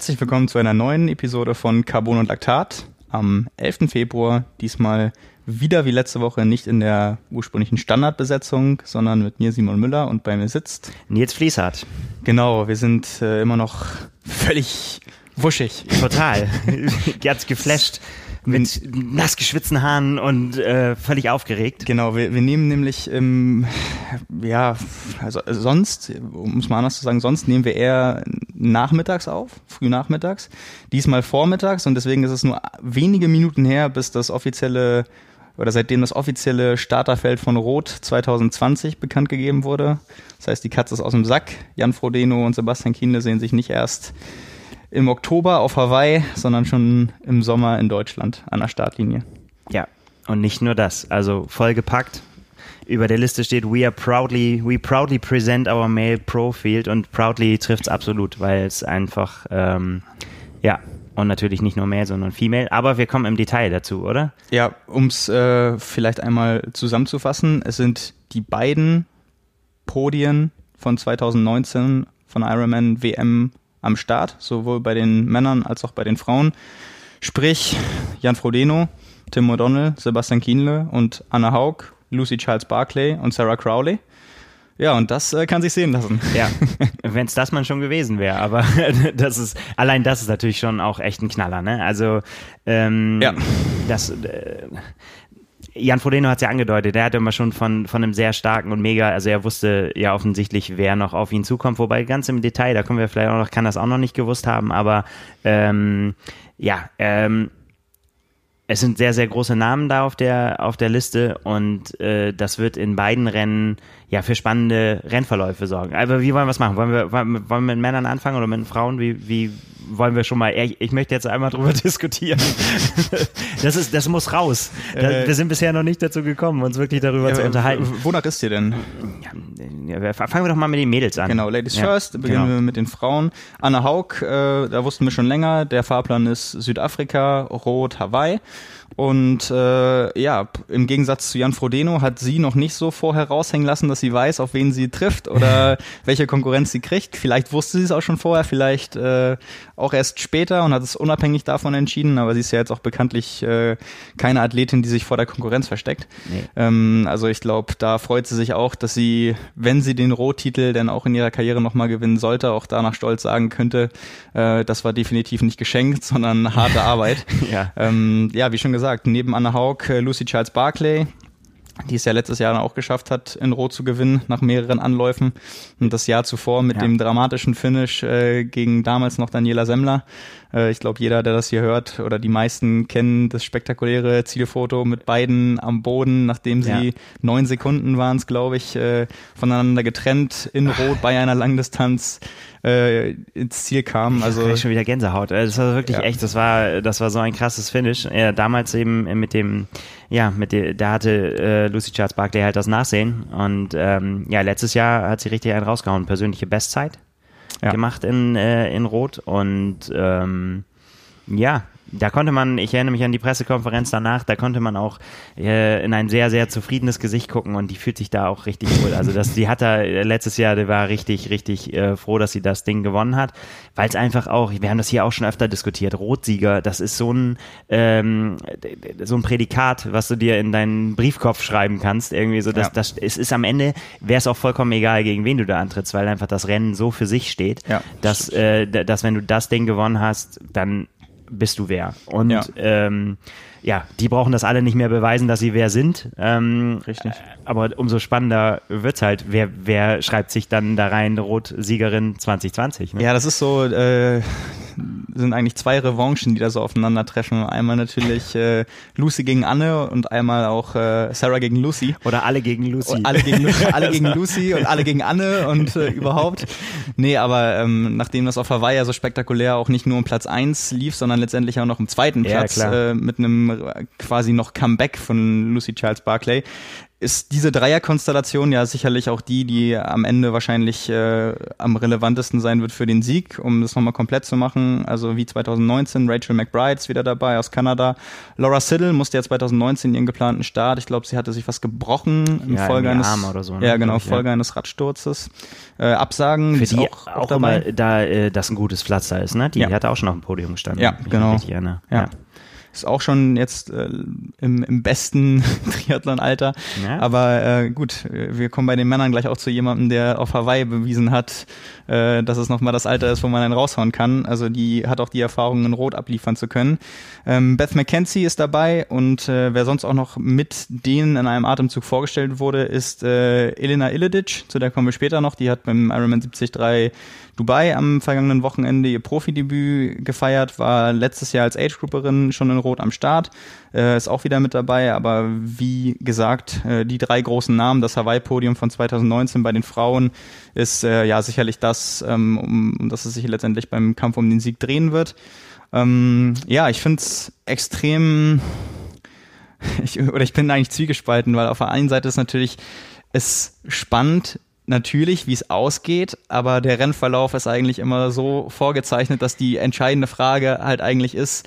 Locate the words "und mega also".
98.72-99.30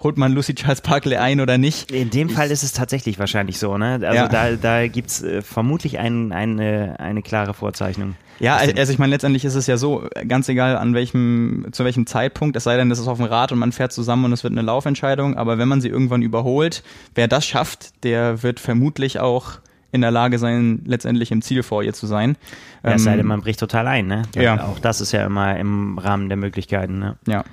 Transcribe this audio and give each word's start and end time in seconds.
holt 0.00 0.16
man 0.16 0.32
Lucy 0.32 0.54
Charles 0.54 0.80
Barkley 0.80 1.16
ein 1.16 1.40
oder 1.40 1.58
nicht? 1.58 1.90
In 1.90 2.10
dem 2.10 2.30
Fall 2.30 2.50
ist 2.50 2.62
es 2.62 2.72
tatsächlich 2.72 3.18
wahrscheinlich 3.18 3.58
so, 3.58 3.76
ne? 3.78 3.94
Also 3.94 4.14
ja. 4.14 4.28
da, 4.28 4.52
da 4.52 4.86
gibt's 4.86 5.22
äh, 5.22 5.42
vermutlich 5.42 5.98
ein, 5.98 6.32
eine, 6.32 7.00
eine 7.00 7.22
klare 7.22 7.54
Vorzeichnung. 7.54 8.14
Ja, 8.40 8.56
also 8.56 8.92
ich 8.92 9.00
meine, 9.00 9.10
letztendlich 9.10 9.44
ist 9.44 9.56
es 9.56 9.66
ja 9.66 9.76
so, 9.76 10.08
ganz 10.28 10.48
egal 10.48 10.76
an 10.76 10.94
welchem, 10.94 11.66
zu 11.72 11.84
welchem 11.84 12.06
Zeitpunkt, 12.06 12.56
es 12.56 12.62
sei 12.62 12.76
denn, 12.76 12.88
es 12.90 13.00
ist 13.00 13.08
auf 13.08 13.18
dem 13.18 13.26
Rad 13.26 13.50
und 13.50 13.58
man 13.58 13.72
fährt 13.72 13.92
zusammen 13.92 14.26
und 14.26 14.32
es 14.32 14.44
wird 14.44 14.52
eine 14.52 14.62
Laufentscheidung, 14.62 15.36
aber 15.36 15.58
wenn 15.58 15.66
man 15.66 15.80
sie 15.80 15.88
irgendwann 15.88 16.22
überholt, 16.22 16.84
wer 17.16 17.26
das 17.26 17.44
schafft, 17.44 18.04
der 18.04 18.44
wird 18.44 18.60
vermutlich 18.60 19.18
auch 19.18 19.58
in 19.90 20.02
der 20.02 20.10
Lage 20.10 20.38
sein, 20.38 20.82
letztendlich 20.84 21.32
im 21.32 21.42
Ziel 21.42 21.62
vor 21.62 21.82
ihr 21.82 21.94
zu 21.94 22.06
sein. 22.06 22.36
Ja, 22.84 22.92
es 22.92 23.04
sei 23.04 23.12
denn, 23.12 23.20
ähm, 23.20 23.26
man 23.26 23.40
bricht 23.40 23.58
total 23.58 23.86
ein, 23.88 24.06
ne? 24.06 24.22
Ja. 24.36 24.66
Auch 24.66 24.78
das 24.78 25.00
ist 25.00 25.12
ja 25.12 25.24
immer 25.24 25.56
im 25.56 25.98
Rahmen 25.98 26.28
der 26.28 26.36
Möglichkeiten, 26.36 26.98
ne? 26.98 27.16
Ja. 27.26 27.44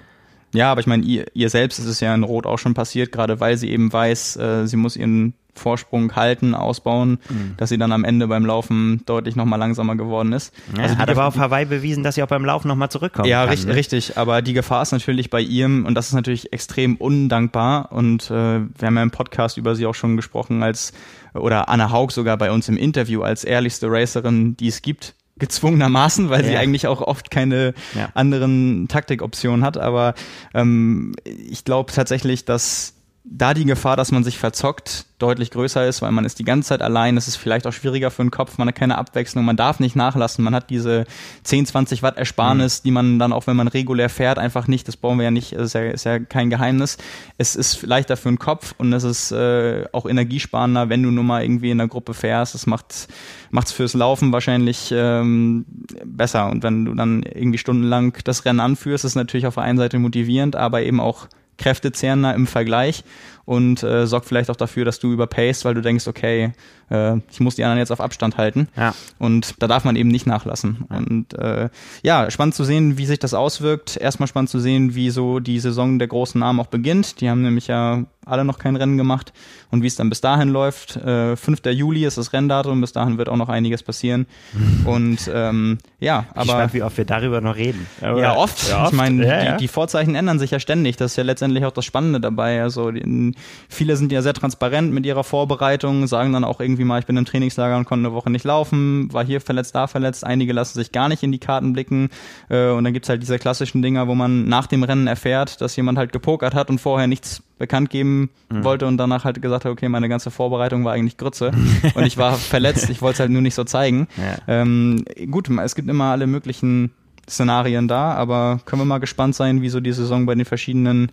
Ja, 0.56 0.72
aber 0.72 0.82
ich 0.82 0.88
meine, 0.88 1.04
ihr, 1.04 1.26
ihr 1.34 1.50
selbst 1.50 1.80
ist 1.80 1.86
es 1.86 2.00
ja 2.00 2.14
in 2.14 2.24
Rot 2.24 2.46
auch 2.46 2.58
schon 2.58 2.74
passiert, 2.74 3.12
gerade 3.12 3.40
weil 3.40 3.58
sie 3.58 3.70
eben 3.70 3.92
weiß, 3.92 4.38
äh, 4.38 4.68
sie 4.68 4.78
muss 4.78 4.96
ihren 4.96 5.34
Vorsprung 5.56 6.16
halten, 6.16 6.54
ausbauen, 6.54 7.20
mhm. 7.30 7.54
dass 7.58 7.70
sie 7.70 7.78
dann 7.78 7.92
am 7.92 8.04
Ende 8.04 8.28
beim 8.28 8.46
Laufen 8.46 9.02
deutlich 9.06 9.36
nochmal 9.36 9.58
langsamer 9.58 9.96
geworden 9.96 10.34
ist. 10.34 10.54
Ja, 10.76 10.84
also 10.84 10.98
hat 10.98 11.10
aber 11.10 11.26
auf 11.26 11.38
Hawaii 11.38 11.66
bewiesen, 11.66 12.04
dass 12.04 12.16
sie 12.16 12.24
auch 12.24 12.28
beim 12.28 12.46
Laufen 12.46 12.68
nochmal 12.68 12.90
zurückkommt. 12.90 13.28
Ja, 13.28 13.42
kann, 13.42 13.50
richtig, 13.50 13.68
ne? 13.68 13.76
richtig. 13.76 14.18
Aber 14.18 14.42
die 14.42 14.54
Gefahr 14.54 14.82
ist 14.82 14.92
natürlich 14.92 15.30
bei 15.30 15.42
ihrem, 15.42 15.86
und 15.86 15.96
das 15.96 16.08
ist 16.08 16.14
natürlich 16.14 16.54
extrem 16.54 16.98
undankbar. 16.98 17.92
Und 17.92 18.30
äh, 18.30 18.32
wir 18.32 18.88
haben 18.88 18.98
ja 18.98 19.04
im 19.04 19.12
Podcast 19.12 19.58
über 19.58 19.76
sie 19.76 19.86
auch 19.86 19.96
schon 19.96 20.18
gesprochen, 20.18 20.62
als 20.62 20.94
oder 21.34 21.70
Anna 21.70 21.92
Haug 21.92 22.12
sogar 22.12 22.38
bei 22.38 22.52
uns 22.52 22.70
im 22.70 22.78
Interview 22.78 23.22
als 23.22 23.44
ehrlichste 23.44 23.88
Racerin, 23.90 24.56
die 24.58 24.68
es 24.68 24.82
gibt, 24.82 25.16
gezwungenermaßen, 25.38 26.30
weil 26.30 26.44
ja. 26.44 26.48
sie 26.48 26.58
eigentlich 26.58 26.88
auch 26.88 27.02
oft 27.02 27.30
keine 27.30 27.74
ja. 27.94 28.10
anderen 28.14 28.88
Taktikoptionen 28.88 29.66
hat. 29.66 29.78
Aber 29.78 30.14
ähm, 30.54 31.14
ich 31.24 31.66
glaube 31.66 31.92
tatsächlich, 31.92 32.46
dass 32.46 32.95
da 33.28 33.54
die 33.56 33.66
Gefahr, 33.66 33.98
dass 33.98 34.12
man 34.12 34.24
sich 34.24 34.38
verzockt, 34.38 35.06
deutlich 35.18 35.50
größer 35.50 35.88
ist, 35.88 36.02
weil 36.02 36.12
man 36.12 36.26
ist 36.26 36.38
die 36.40 36.44
ganze 36.44 36.70
Zeit 36.70 36.82
allein, 36.82 37.18
es 37.18 37.28
ist 37.28 37.38
vielleicht 37.38 37.66
auch 37.66 37.74
schwieriger 37.74 38.12
für 38.12 38.22
den 38.22 38.32
Kopf, 38.32 38.58
man 38.58 38.68
hat 38.68 38.76
keine 38.76 38.98
Abwechslung, 38.98 39.46
man 39.46 39.56
darf 39.56 39.80
nicht 39.80 39.96
nachlassen, 39.96 40.44
man 40.44 40.54
hat 40.54 40.70
diese 40.70 41.06
10, 41.44 41.66
20 41.66 42.04
Watt 42.04 42.18
Ersparnis, 42.18 42.80
mhm. 42.80 42.84
die 42.84 42.92
man 42.92 43.20
dann 43.20 43.34
auch, 43.34 43.48
wenn 43.48 43.56
man 43.56 43.68
regulär 43.68 44.10
fährt, 44.10 44.38
einfach 44.38 44.68
nicht, 44.68 44.88
das 44.88 44.98
brauchen 44.98 45.18
wir 45.18 45.26
ja 45.26 45.32
nicht, 45.32 45.54
ist 45.54 45.74
ja, 45.74 45.82
ist 45.82 46.04
ja 46.04 46.20
kein 46.20 46.50
Geheimnis. 46.50 46.98
Es 47.38 47.56
ist 47.56 47.82
leichter 47.82 48.18
für 48.18 48.30
den 48.30 48.40
Kopf 48.40 48.76
und 48.78 48.94
es 48.94 49.04
ist 49.04 49.32
äh, 49.32 49.86
auch 49.92 50.06
energiesparender, 50.06 50.90
wenn 50.90 51.02
du 51.02 51.10
nur 51.10 51.24
mal 51.24 51.44
irgendwie 51.44 51.72
in 51.72 51.78
der 51.80 51.88
Gruppe 51.88 52.14
fährst, 52.14 52.54
das 52.54 52.68
macht 52.68 53.08
macht's 53.50 53.72
fürs 53.72 53.94
Laufen 53.94 54.34
wahrscheinlich 54.34 54.94
ähm, 54.96 55.66
besser. 56.06 56.50
Und 56.50 56.62
wenn 56.62 56.86
du 56.86 56.94
dann 56.94 57.24
irgendwie 57.24 57.58
stundenlang 57.58 58.16
das 58.24 58.46
Rennen 58.46 58.60
anführst, 58.60 59.06
ist 59.06 59.16
natürlich 59.16 59.48
auf 59.48 59.56
der 59.56 59.64
einen 59.64 59.78
Seite 59.78 59.98
motivierend, 59.98 60.56
aber 60.56 60.84
eben 60.84 61.00
auch 61.00 61.28
kräftezehrender 61.58 62.34
im 62.34 62.48
Vergleich 62.48 63.04
und 63.46 63.84
äh, 63.84 64.08
sorgt 64.08 64.26
vielleicht 64.26 64.50
auch 64.50 64.56
dafür, 64.56 64.86
dass 64.86 65.00
du 65.00 65.12
überpaced, 65.12 65.66
weil 65.66 65.76
du 65.76 65.82
denkst, 65.82 66.08
okay, 66.08 66.54
äh, 66.90 67.18
ich 67.32 67.40
muss 67.40 67.56
die 67.56 67.64
anderen 67.64 67.80
jetzt 67.80 67.92
auf 67.92 68.02
Abstand 68.02 68.38
halten. 68.38 68.68
Ja. 68.76 68.94
Und 69.20 69.56
da 69.60 69.68
darf 69.68 69.84
man 69.84 69.96
eben 69.96 70.10
nicht 70.10 70.26
nachlassen. 70.26 70.86
Ja. 70.90 70.98
Und 70.98 71.34
äh, 71.36 71.70
ja, 72.04 72.30
spannend 72.32 72.56
zu 72.56 72.64
sehen, 72.64 72.98
wie 72.98 73.06
sich 73.06 73.20
das 73.20 73.34
auswirkt. 73.34 73.98
Erstmal 73.98 74.28
spannend 74.28 74.50
zu 74.50 74.60
sehen, 74.60 74.96
wie 74.96 75.12
so 75.12 75.40
die 75.40 75.60
Saison 75.60 76.00
der 76.00 76.08
großen 76.08 76.40
Namen 76.40 76.60
auch 76.60 76.68
beginnt. 76.68 77.22
Die 77.22 77.30
haben 77.30 77.44
nämlich 77.44 77.68
ja 77.68 78.06
alle 78.26 78.46
noch 78.46 78.60
kein 78.60 78.76
Rennen 78.76 78.98
gemacht 78.98 79.34
und 79.72 79.84
wie 79.84 79.88
es 79.88 79.96
dann 79.96 80.10
bis 80.10 80.22
dahin 80.22 80.50
läuft. 80.50 80.96
Äh, 80.98 81.36
5. 81.36 81.66
Juli 81.72 82.06
ist 82.06 82.18
das 82.18 82.34
Renndatum, 82.34 82.82
bis 82.82 82.94
dahin 82.94 83.18
wird 83.18 83.30
auch 83.30 83.38
noch 83.38 83.50
einiges 83.50 83.84
passieren. 83.84 84.26
und 84.86 85.30
ähm, 85.34 85.78
ja, 86.00 86.26
aber. 86.34 86.46
Ich 86.46 86.54
weiß, 86.54 86.74
wie 86.74 86.84
oft 86.84 86.98
wir 86.98 87.06
darüber 87.06 87.42
noch 87.42 87.56
reden. 87.56 87.86
Aber 88.02 88.20
ja, 88.20 88.36
oft. 88.36 88.70
Ja, 88.70 88.84
oft. 88.84 88.92
Ich 88.92 88.98
meine, 88.98 89.26
ja, 89.26 89.52
die, 89.54 89.58
die, 89.64 89.68
Vorzeichen 89.68 90.16
ändern 90.16 90.40
sich 90.40 90.52
ja 90.52 90.60
ständig. 90.60 90.98
Das 90.98 91.12
ist 91.12 91.18
ja 91.18 91.24
letztendlich 91.24 91.66
auch 91.66 91.72
das 91.72 91.86
Spannende 91.86 92.20
dabei. 92.20 92.62
Also 92.62 92.92
die, 92.92 93.34
viele 93.70 93.98
sind 93.98 94.12
ja 94.12 94.22
sehr 94.22 94.34
transparent 94.34 94.94
mit 94.94 95.06
ihrer 95.06 95.24
Vorbereitung, 95.24 96.08
sagen 96.08 96.34
dann 96.34 96.44
auch 96.44 96.60
irgendwie 96.60 96.84
mal, 96.84 97.00
ich 97.00 97.06
bin 97.06 97.18
im 97.18 97.26
Trainingslager 97.26 97.78
und 97.78 97.86
konnte 97.86 98.08
eine 98.08 98.16
Woche 98.16 98.30
nicht 98.30 98.46
laufen, 98.46 99.12
war 99.14 99.26
hier 99.26 99.42
verletzt, 99.42 99.76
da 99.76 99.88
verletzt. 99.88 100.26
Einige 100.26 100.54
lassen 100.54 100.76
sich 100.76 100.92
gar 100.92 101.10
nicht 101.10 101.24
in 101.24 101.32
die 101.32 101.40
Karten 101.40 101.74
blicken. 101.74 102.10
Äh, 102.50 102.70
und 102.70 102.84
dann 102.84 102.94
gibt's 102.94 103.10
halt 103.10 103.22
diese 103.22 103.40
klassischen 103.40 103.82
Dinger, 103.82 104.08
wo 104.08 104.16
man 104.16 104.48
nach 104.48 104.68
dem 104.68 104.84
Rennen 104.84 105.08
erfährt, 105.08 105.62
dass 105.62 105.76
jemand 105.76 105.98
halt 105.98 106.12
gepokert 106.12 106.54
hat 106.54 106.70
und 106.70 106.80
vorher 106.80 107.08
nichts 107.08 107.44
bekannt 107.58 107.90
geben 107.90 108.30
mhm. 108.50 108.64
wollte 108.64 108.86
und 108.86 108.98
danach 108.98 109.24
halt 109.24 109.42
gesagt 109.42 109.66
hat, 109.66 109.72
okay, 109.72 109.88
meine 109.90 110.10
ganze 110.10 110.32
Vorbereitung 110.32 110.84
war 110.84 110.94
eigentlich 110.94 111.18
Grütze 111.18 111.52
und 111.94 112.06
ich 112.06 112.18
war 112.18 112.34
verletzt, 112.34 112.90
ich 112.90 113.02
wollte 113.02 113.16
es 113.16 113.20
halt 113.22 113.32
nur 113.32 113.42
nicht 113.42 113.56
so 113.56 113.64
zeigen. 113.64 114.08
Ja. 114.18 114.62
Ähm, 114.62 115.06
gut, 115.32 115.50
es 115.50 115.76
gibt 115.76 115.90
immer 115.90 116.06
alle 116.06 116.28
möglichen 116.28 116.92
Szenarien 117.30 117.88
da, 117.88 118.14
aber 118.14 118.60
können 118.66 118.82
wir 118.82 118.86
mal 118.86 119.00
gespannt 119.00 119.36
sein, 119.36 119.62
wie 119.62 119.70
so 119.70 119.80
die 119.80 119.94
Saison 119.94 120.26
bei 120.26 120.36
den 120.36 120.46
verschiedenen 120.46 121.12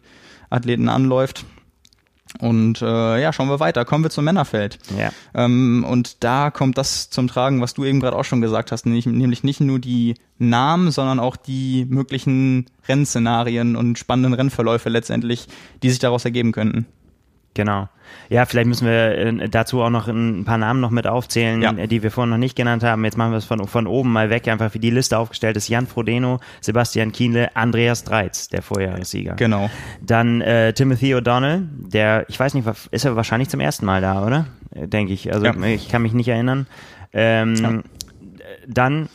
Athleten 0.50 0.88
anläuft. 0.88 1.44
Und 2.40 2.80
äh, 2.82 3.20
ja, 3.20 3.32
schauen 3.32 3.48
wir 3.48 3.60
weiter. 3.60 3.84
Kommen 3.84 4.04
wir 4.04 4.10
zum 4.10 4.24
Männerfeld. 4.24 4.78
Ja. 4.98 5.10
Ähm, 5.34 5.84
und 5.88 6.24
da 6.24 6.50
kommt 6.50 6.78
das 6.78 7.10
zum 7.10 7.28
Tragen, 7.28 7.60
was 7.60 7.74
du 7.74 7.84
eben 7.84 8.00
gerade 8.00 8.16
auch 8.16 8.24
schon 8.24 8.40
gesagt 8.40 8.72
hast, 8.72 8.86
nämlich, 8.86 9.06
nämlich 9.06 9.44
nicht 9.44 9.60
nur 9.60 9.78
die 9.78 10.14
Namen, 10.38 10.90
sondern 10.90 11.20
auch 11.20 11.36
die 11.36 11.86
möglichen 11.88 12.66
Rennszenarien 12.88 13.76
und 13.76 13.98
spannenden 13.98 14.34
Rennverläufe 14.34 14.88
letztendlich, 14.88 15.46
die 15.82 15.90
sich 15.90 15.98
daraus 15.98 16.24
ergeben 16.24 16.52
könnten. 16.52 16.86
Genau. 17.54 17.88
Ja, 18.28 18.44
vielleicht 18.46 18.66
müssen 18.66 18.86
wir 18.86 19.18
äh, 19.18 19.48
dazu 19.48 19.82
auch 19.82 19.90
noch 19.90 20.08
ein 20.08 20.44
paar 20.44 20.58
Namen 20.58 20.80
noch 20.80 20.90
mit 20.90 21.06
aufzählen, 21.06 21.62
ja. 21.62 21.72
die 21.72 22.02
wir 22.02 22.10
vorhin 22.10 22.30
noch 22.30 22.38
nicht 22.38 22.56
genannt 22.56 22.82
haben. 22.82 23.04
Jetzt 23.04 23.16
machen 23.16 23.32
wir 23.32 23.38
es 23.38 23.44
von, 23.44 23.66
von 23.66 23.86
oben 23.86 24.12
mal 24.12 24.30
weg, 24.30 24.48
einfach 24.48 24.72
wie 24.74 24.78
die 24.78 24.90
Liste 24.90 25.18
aufgestellt 25.18 25.56
ist. 25.56 25.68
Jan 25.68 25.86
Frodeno, 25.86 26.40
Sebastian 26.60 27.12
Kienle, 27.12 27.54
Andreas 27.54 28.04
Dreiz, 28.04 28.48
der 28.48 28.62
Vorjahressieger. 28.62 29.34
Genau. 29.34 29.70
Dann 30.00 30.40
äh, 30.40 30.72
Timothy 30.72 31.14
O'Donnell, 31.14 31.62
der, 31.70 32.26
ich 32.28 32.38
weiß 32.38 32.54
nicht, 32.54 32.66
ist 32.90 33.04
er 33.04 33.16
wahrscheinlich 33.16 33.48
zum 33.48 33.60
ersten 33.60 33.86
Mal 33.86 34.00
da, 34.00 34.24
oder? 34.26 34.46
Äh, 34.74 34.88
denke 34.88 35.12
ich. 35.12 35.32
Also 35.32 35.46
ja. 35.46 35.54
ich 35.64 35.88
kann 35.88 36.02
mich 36.02 36.12
nicht 36.12 36.28
erinnern. 36.28 36.66
Ähm, 37.12 37.54
ja. 37.56 37.82
Dann 38.66 39.08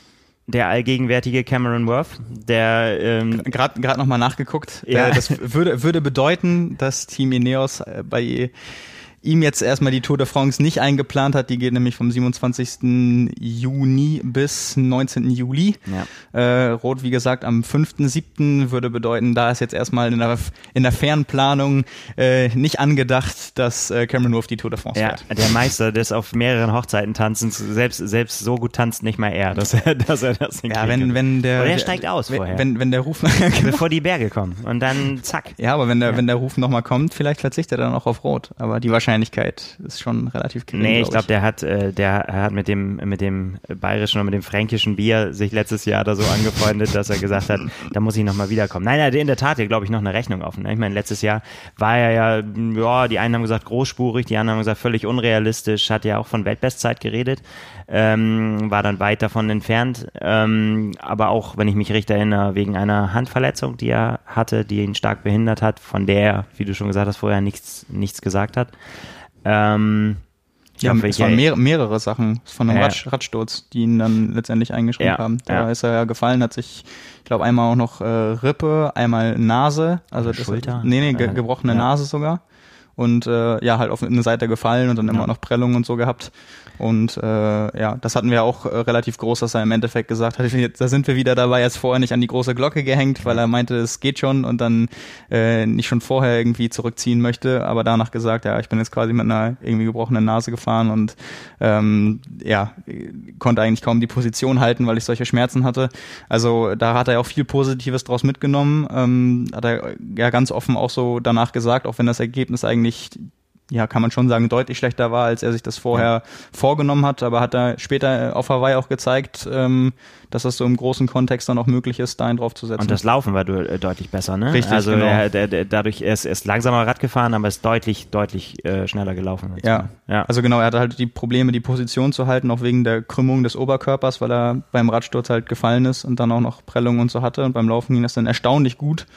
der 0.47 0.67
allgegenwärtige 0.67 1.43
Cameron 1.43 1.87
Worth, 1.87 2.19
der 2.29 2.97
ähm, 3.01 3.43
gerade 3.43 3.79
gerade 3.81 3.99
noch 3.99 4.05
mal 4.05 4.17
nachgeguckt. 4.17 4.83
Ja. 4.87 5.09
Äh, 5.09 5.13
das 5.13 5.29
würde 5.53 5.83
würde 5.83 6.01
bedeuten, 6.01 6.77
dass 6.77 7.05
Team 7.05 7.33
Ineos 7.33 7.81
äh, 7.81 8.03
bei 8.09 8.51
ihm 9.21 9.41
jetzt 9.41 9.61
erstmal 9.61 9.91
die 9.91 10.01
Tour 10.01 10.17
de 10.17 10.25
France 10.25 10.61
nicht 10.61 10.79
eingeplant 10.79 11.35
hat. 11.35 11.49
Die 11.49 11.57
geht 11.57 11.73
nämlich 11.73 11.95
vom 11.95 12.11
27. 12.11 13.33
Juni 13.39 14.21
bis 14.23 14.77
19. 14.77 15.29
Juli. 15.29 15.75
Ja. 15.85 16.39
Äh, 16.39 16.69
Rot, 16.71 17.03
wie 17.03 17.09
gesagt, 17.09 17.43
am 17.43 17.61
5.7. 17.61 18.71
würde 18.71 18.89
bedeuten, 18.89 19.33
da 19.33 19.51
ist 19.51 19.59
jetzt 19.59 19.73
erstmal 19.73 20.13
in 20.13 20.19
der, 20.19 20.37
in 20.73 20.83
der 20.83 20.91
Fernplanung 20.91 21.83
äh, 22.17 22.49
nicht 22.49 22.79
angedacht, 22.79 23.57
dass 23.57 23.91
äh, 23.91 24.07
Cameron 24.07 24.33
Wolf 24.33 24.47
die 24.47 24.57
Tour 24.57 24.69
de 24.69 24.79
France 24.79 24.99
ja, 24.99 25.09
fährt. 25.09 25.37
Der 25.37 25.49
Meister 25.49 25.91
des 25.91 26.11
auf 26.11 26.33
mehreren 26.33 26.71
Hochzeiten 26.71 27.13
tanzens, 27.13 27.57
selbst, 27.57 27.97
selbst 27.97 28.39
so 28.39 28.55
gut 28.55 28.73
tanzt 28.73 29.03
nicht 29.03 29.17
mal 29.17 29.29
er, 29.29 29.53
dass 29.53 29.73
er, 29.73 29.95
dass 29.95 30.23
er 30.23 30.35
das 30.35 30.63
nicht 30.63 30.75
Ja, 30.75 30.87
wenn, 30.87 31.13
wenn 31.13 31.41
der. 31.41 31.61
Oder 31.61 31.71
er 31.71 31.79
steigt 31.79 32.05
aus 32.05 32.29
wenn, 32.29 32.37
vorher. 32.37 32.57
Wenn, 32.57 32.79
wenn 32.79 32.91
der 32.91 33.01
Ruf. 33.01 33.21
Bevor 33.63 33.89
die 33.89 34.01
Berge 34.01 34.29
kommen. 34.29 34.55
Und 34.63 34.79
dann 34.79 35.23
zack. 35.23 35.53
Ja, 35.57 35.73
aber 35.73 35.87
wenn 35.87 35.99
der, 35.99 36.11
ja. 36.11 36.17
wenn 36.17 36.27
der 36.27 36.35
Ruf 36.35 36.57
nochmal 36.57 36.83
kommt, 36.83 37.13
vielleicht 37.13 37.41
verzichtet 37.41 37.79
er 37.79 37.85
dann 37.85 37.93
auch 37.93 38.05
auf 38.05 38.23
Rot. 38.23 38.51
Aber 38.57 38.79
die 38.79 38.91
Wahrscheinlichkeit 38.91 39.06
ist 39.85 40.01
schon 40.01 40.27
relativ 40.27 40.65
gering. 40.65 40.81
Nee, 40.81 41.01
ich 41.01 41.09
glaube, 41.09 41.27
glaub, 41.27 41.27
der 41.27 41.41
hat, 41.41 41.63
äh, 41.63 41.93
der 41.93 42.25
hat 42.27 42.51
mit 42.51 42.67
dem, 42.67 42.97
mit 42.97 43.21
dem 43.21 43.57
bayerischen 43.67 44.19
und 44.19 44.25
mit 44.25 44.33
dem 44.33 44.43
fränkischen 44.43 44.95
Bier 44.95 45.33
sich 45.33 45.51
letztes 45.51 45.85
Jahr 45.85 46.03
da 46.03 46.15
so 46.15 46.23
angefreundet, 46.23 46.93
dass 46.93 47.09
er 47.09 47.17
gesagt 47.17 47.49
hat, 47.49 47.59
da 47.93 47.99
muss 47.99 48.17
ich 48.17 48.23
nochmal 48.23 48.49
wiederkommen. 48.49 48.85
Nein, 48.85 48.99
er 48.99 49.07
hatte 49.07 49.17
in 49.17 49.27
der 49.27 49.37
Tat 49.37 49.57
hier, 49.57 49.67
glaube 49.67 49.85
ich, 49.85 49.91
noch 49.91 49.99
eine 49.99 50.13
Rechnung 50.13 50.41
offen. 50.41 50.63
Ne? 50.63 50.73
Ich 50.73 50.79
meine, 50.79 50.93
letztes 50.93 51.21
Jahr 51.21 51.41
war 51.77 51.97
er 51.97 52.11
ja, 52.11 52.43
ja, 52.75 53.07
die 53.07 53.19
einen 53.19 53.35
haben 53.35 53.41
gesagt 53.41 53.65
großspurig, 53.65 54.25
die 54.25 54.37
anderen 54.37 54.57
haben 54.57 54.61
gesagt 54.61 54.79
völlig 54.79 55.05
unrealistisch, 55.05 55.89
hat 55.89 56.05
ja 56.05 56.17
auch 56.17 56.27
von 56.27 56.45
Weltbestzeit 56.45 56.99
geredet, 56.99 57.41
ähm, 57.87 58.69
war 58.69 58.83
dann 58.83 58.99
weit 58.99 59.21
davon 59.21 59.49
entfernt. 59.49 60.07
Ähm, 60.19 60.91
aber 60.99 61.29
auch, 61.29 61.57
wenn 61.57 61.67
ich 61.67 61.75
mich 61.75 61.91
recht 61.91 62.09
erinnere, 62.09 62.55
wegen 62.55 62.75
einer 62.75 63.13
Handverletzung, 63.13 63.77
die 63.77 63.89
er 63.89 64.19
hatte, 64.25 64.65
die 64.65 64.83
ihn 64.83 64.95
stark 64.95 65.23
behindert 65.23 65.61
hat, 65.61 65.79
von 65.79 66.05
der 66.05 66.21
er, 66.21 66.45
wie 66.57 66.65
du 66.65 66.75
schon 66.75 66.87
gesagt 66.87 67.07
hast, 67.07 67.17
vorher 67.17 67.41
nichts, 67.41 67.85
nichts 67.89 68.21
gesagt 68.21 68.57
hat. 68.57 68.69
Ähm, 69.45 70.17
ja, 70.79 70.93
hoffe, 70.93 71.07
es 71.07 71.19
waren 71.19 71.35
mehr, 71.35 71.55
mehrere 71.55 71.99
Sachen 71.99 72.41
von 72.45 72.69
einem 72.69 72.79
ja. 72.79 72.85
Rad, 72.85 73.11
Radsturz, 73.11 73.67
die 73.69 73.83
ihn 73.83 73.99
dann 73.99 74.33
letztendlich 74.33 74.73
eingeschränkt 74.73 75.17
ja, 75.17 75.23
haben. 75.23 75.39
Da 75.45 75.53
ja. 75.53 75.71
ist 75.71 75.83
er 75.83 75.93
ja 75.93 76.03
gefallen, 76.03 76.43
hat 76.43 76.53
sich, 76.53 76.83
ich 77.17 77.23
glaube, 77.23 77.45
einmal 77.45 77.71
auch 77.71 77.75
noch 77.75 78.01
äh, 78.01 78.05
Rippe, 78.05 78.91
einmal 78.95 79.37
Nase, 79.37 80.01
also 80.11 80.31
das, 80.31 80.45
Schulter. 80.45 80.81
nee, 80.83 80.99
nee, 80.99 81.13
ge 81.13 81.33
gebrochene 81.33 81.73
Nase 81.73 82.05
sogar. 82.05 82.41
Und 82.95 83.27
äh, 83.27 83.63
ja, 83.63 83.77
halt 83.77 83.91
auf 83.91 84.01
eine 84.01 84.23
Seite 84.23 84.47
gefallen 84.47 84.89
und 84.89 84.95
dann 84.97 85.07
immer 85.07 85.27
noch 85.27 85.39
Prellungen 85.39 85.75
und 85.75 85.85
so 85.85 85.95
gehabt. 85.97 86.31
Und 86.77 87.17
äh, 87.17 87.79
ja, 87.79 87.97
das 88.01 88.15
hatten 88.15 88.29
wir 88.29 88.43
auch 88.43 88.65
äh, 88.65 88.77
relativ 88.79 89.17
groß, 89.17 89.39
dass 89.39 89.55
er 89.55 89.63
im 89.63 89.71
Endeffekt 89.71 90.07
gesagt 90.07 90.39
hat, 90.39 90.45
da 90.79 90.87
sind 90.87 91.07
wir 91.07 91.15
wieder 91.15 91.35
dabei, 91.35 91.61
jetzt 91.61 91.77
vorher 91.77 91.99
nicht 91.99 92.13
an 92.13 92.21
die 92.21 92.27
große 92.27 92.55
Glocke 92.55 92.83
gehängt, 92.83 93.25
weil 93.25 93.37
er 93.37 93.47
meinte, 93.47 93.75
es 93.75 93.99
geht 93.99 94.19
schon 94.19 94.45
und 94.45 94.61
dann 94.61 94.87
äh, 95.31 95.65
nicht 95.65 95.87
schon 95.87 96.01
vorher 96.01 96.37
irgendwie 96.37 96.69
zurückziehen 96.69 97.21
möchte, 97.21 97.65
aber 97.65 97.83
danach 97.83 98.11
gesagt, 98.11 98.45
ja, 98.45 98.59
ich 98.59 98.69
bin 98.69 98.79
jetzt 98.79 98.91
quasi 98.91 99.13
mit 99.13 99.25
einer 99.25 99.57
irgendwie 99.61 99.85
gebrochenen 99.85 100.25
Nase 100.25 100.51
gefahren 100.51 100.89
und 100.89 101.15
ähm, 101.59 102.21
ja, 102.43 102.73
konnte 103.39 103.61
eigentlich 103.61 103.81
kaum 103.81 103.99
die 103.99 104.07
Position 104.07 104.59
halten, 104.59 104.85
weil 104.87 104.97
ich 104.97 105.03
solche 105.03 105.25
Schmerzen 105.25 105.63
hatte. 105.63 105.89
Also 106.29 106.75
da 106.75 106.93
hat 106.93 107.07
er 107.07 107.19
auch 107.19 107.25
viel 107.25 107.45
Positives 107.45 108.03
draus 108.03 108.23
mitgenommen, 108.23 108.87
ähm, 108.91 109.47
hat 109.53 109.65
er 109.65 109.95
ja 110.15 110.29
ganz 110.29 110.51
offen 110.51 110.77
auch 110.77 110.89
so 110.89 111.19
danach 111.19 111.51
gesagt, 111.51 111.87
auch 111.87 111.97
wenn 111.97 112.05
das 112.05 112.19
Ergebnis 112.19 112.63
eigentlich 112.63 113.09
ja, 113.69 113.85
kann 113.85 114.01
man 114.01 114.11
schon 114.11 114.29
sagen, 114.29 114.47
deutlich 114.47 114.77
schlechter 114.77 115.11
war, 115.11 115.25
als 115.25 115.43
er 115.43 115.51
sich 115.51 115.61
das 115.61 115.77
vorher 115.77 116.07
ja. 116.07 116.23
vorgenommen 116.53 117.05
hat, 117.05 117.21
aber 117.21 117.41
hat 117.41 117.53
er 117.53 117.77
später 117.77 118.35
auf 118.35 118.49
Hawaii 118.49 118.75
auch 118.75 118.87
gezeigt, 118.87 119.47
ähm, 119.51 119.93
dass 120.29 120.43
das 120.43 120.57
so 120.57 120.65
im 120.65 120.77
großen 120.77 121.07
Kontext 121.07 121.49
dann 121.49 121.57
auch 121.57 121.67
möglich 121.67 121.99
ist, 121.99 122.19
da 122.19 122.27
einen 122.27 122.37
draufzusetzen. 122.37 122.81
Und 122.81 122.91
das 122.91 123.03
Laufen 123.03 123.33
war 123.33 123.47
äh, 123.47 123.77
deutlich 123.77 124.09
besser, 124.09 124.37
ne? 124.37 124.53
Richtig, 124.53 124.71
also 124.71 124.91
genau. 124.91 125.05
er, 125.05 125.29
der, 125.29 125.65
dadurch, 125.65 126.01
er 126.01 126.13
ist, 126.13 126.25
er 126.25 126.31
ist 126.31 126.45
langsamer 126.45 126.87
Rad 126.87 127.01
gefahren, 127.01 127.33
aber 127.33 127.49
ist 127.49 127.65
deutlich, 127.65 128.09
deutlich 128.09 128.63
äh, 128.65 128.87
schneller 128.87 129.15
gelaufen. 129.15 129.53
Ja. 129.63 129.89
ja, 130.07 130.23
also 130.23 130.41
genau, 130.41 130.59
er 130.59 130.67
hatte 130.67 130.79
halt 130.79 130.97
die 130.97 131.07
Probleme, 131.07 131.51
die 131.51 131.59
Position 131.59 132.13
zu 132.13 132.25
halten, 132.25 132.51
auch 132.51 132.61
wegen 132.61 132.85
der 132.85 133.01
Krümmung 133.01 133.43
des 133.43 133.57
Oberkörpers, 133.57 134.21
weil 134.21 134.31
er 134.31 134.61
beim 134.71 134.89
Radsturz 134.89 135.29
halt 135.29 135.49
gefallen 135.49 135.85
ist 135.85 136.05
und 136.05 136.19
dann 136.19 136.31
auch 136.31 136.41
noch 136.41 136.65
Prellungen 136.65 137.01
und 137.01 137.11
so 137.11 137.21
hatte 137.21 137.43
und 137.43 137.51
beim 137.51 137.67
Laufen 137.67 137.93
ging 137.93 138.03
das 138.03 138.13
dann 138.13 138.27
erstaunlich 138.27 138.77
gut. 138.77 139.07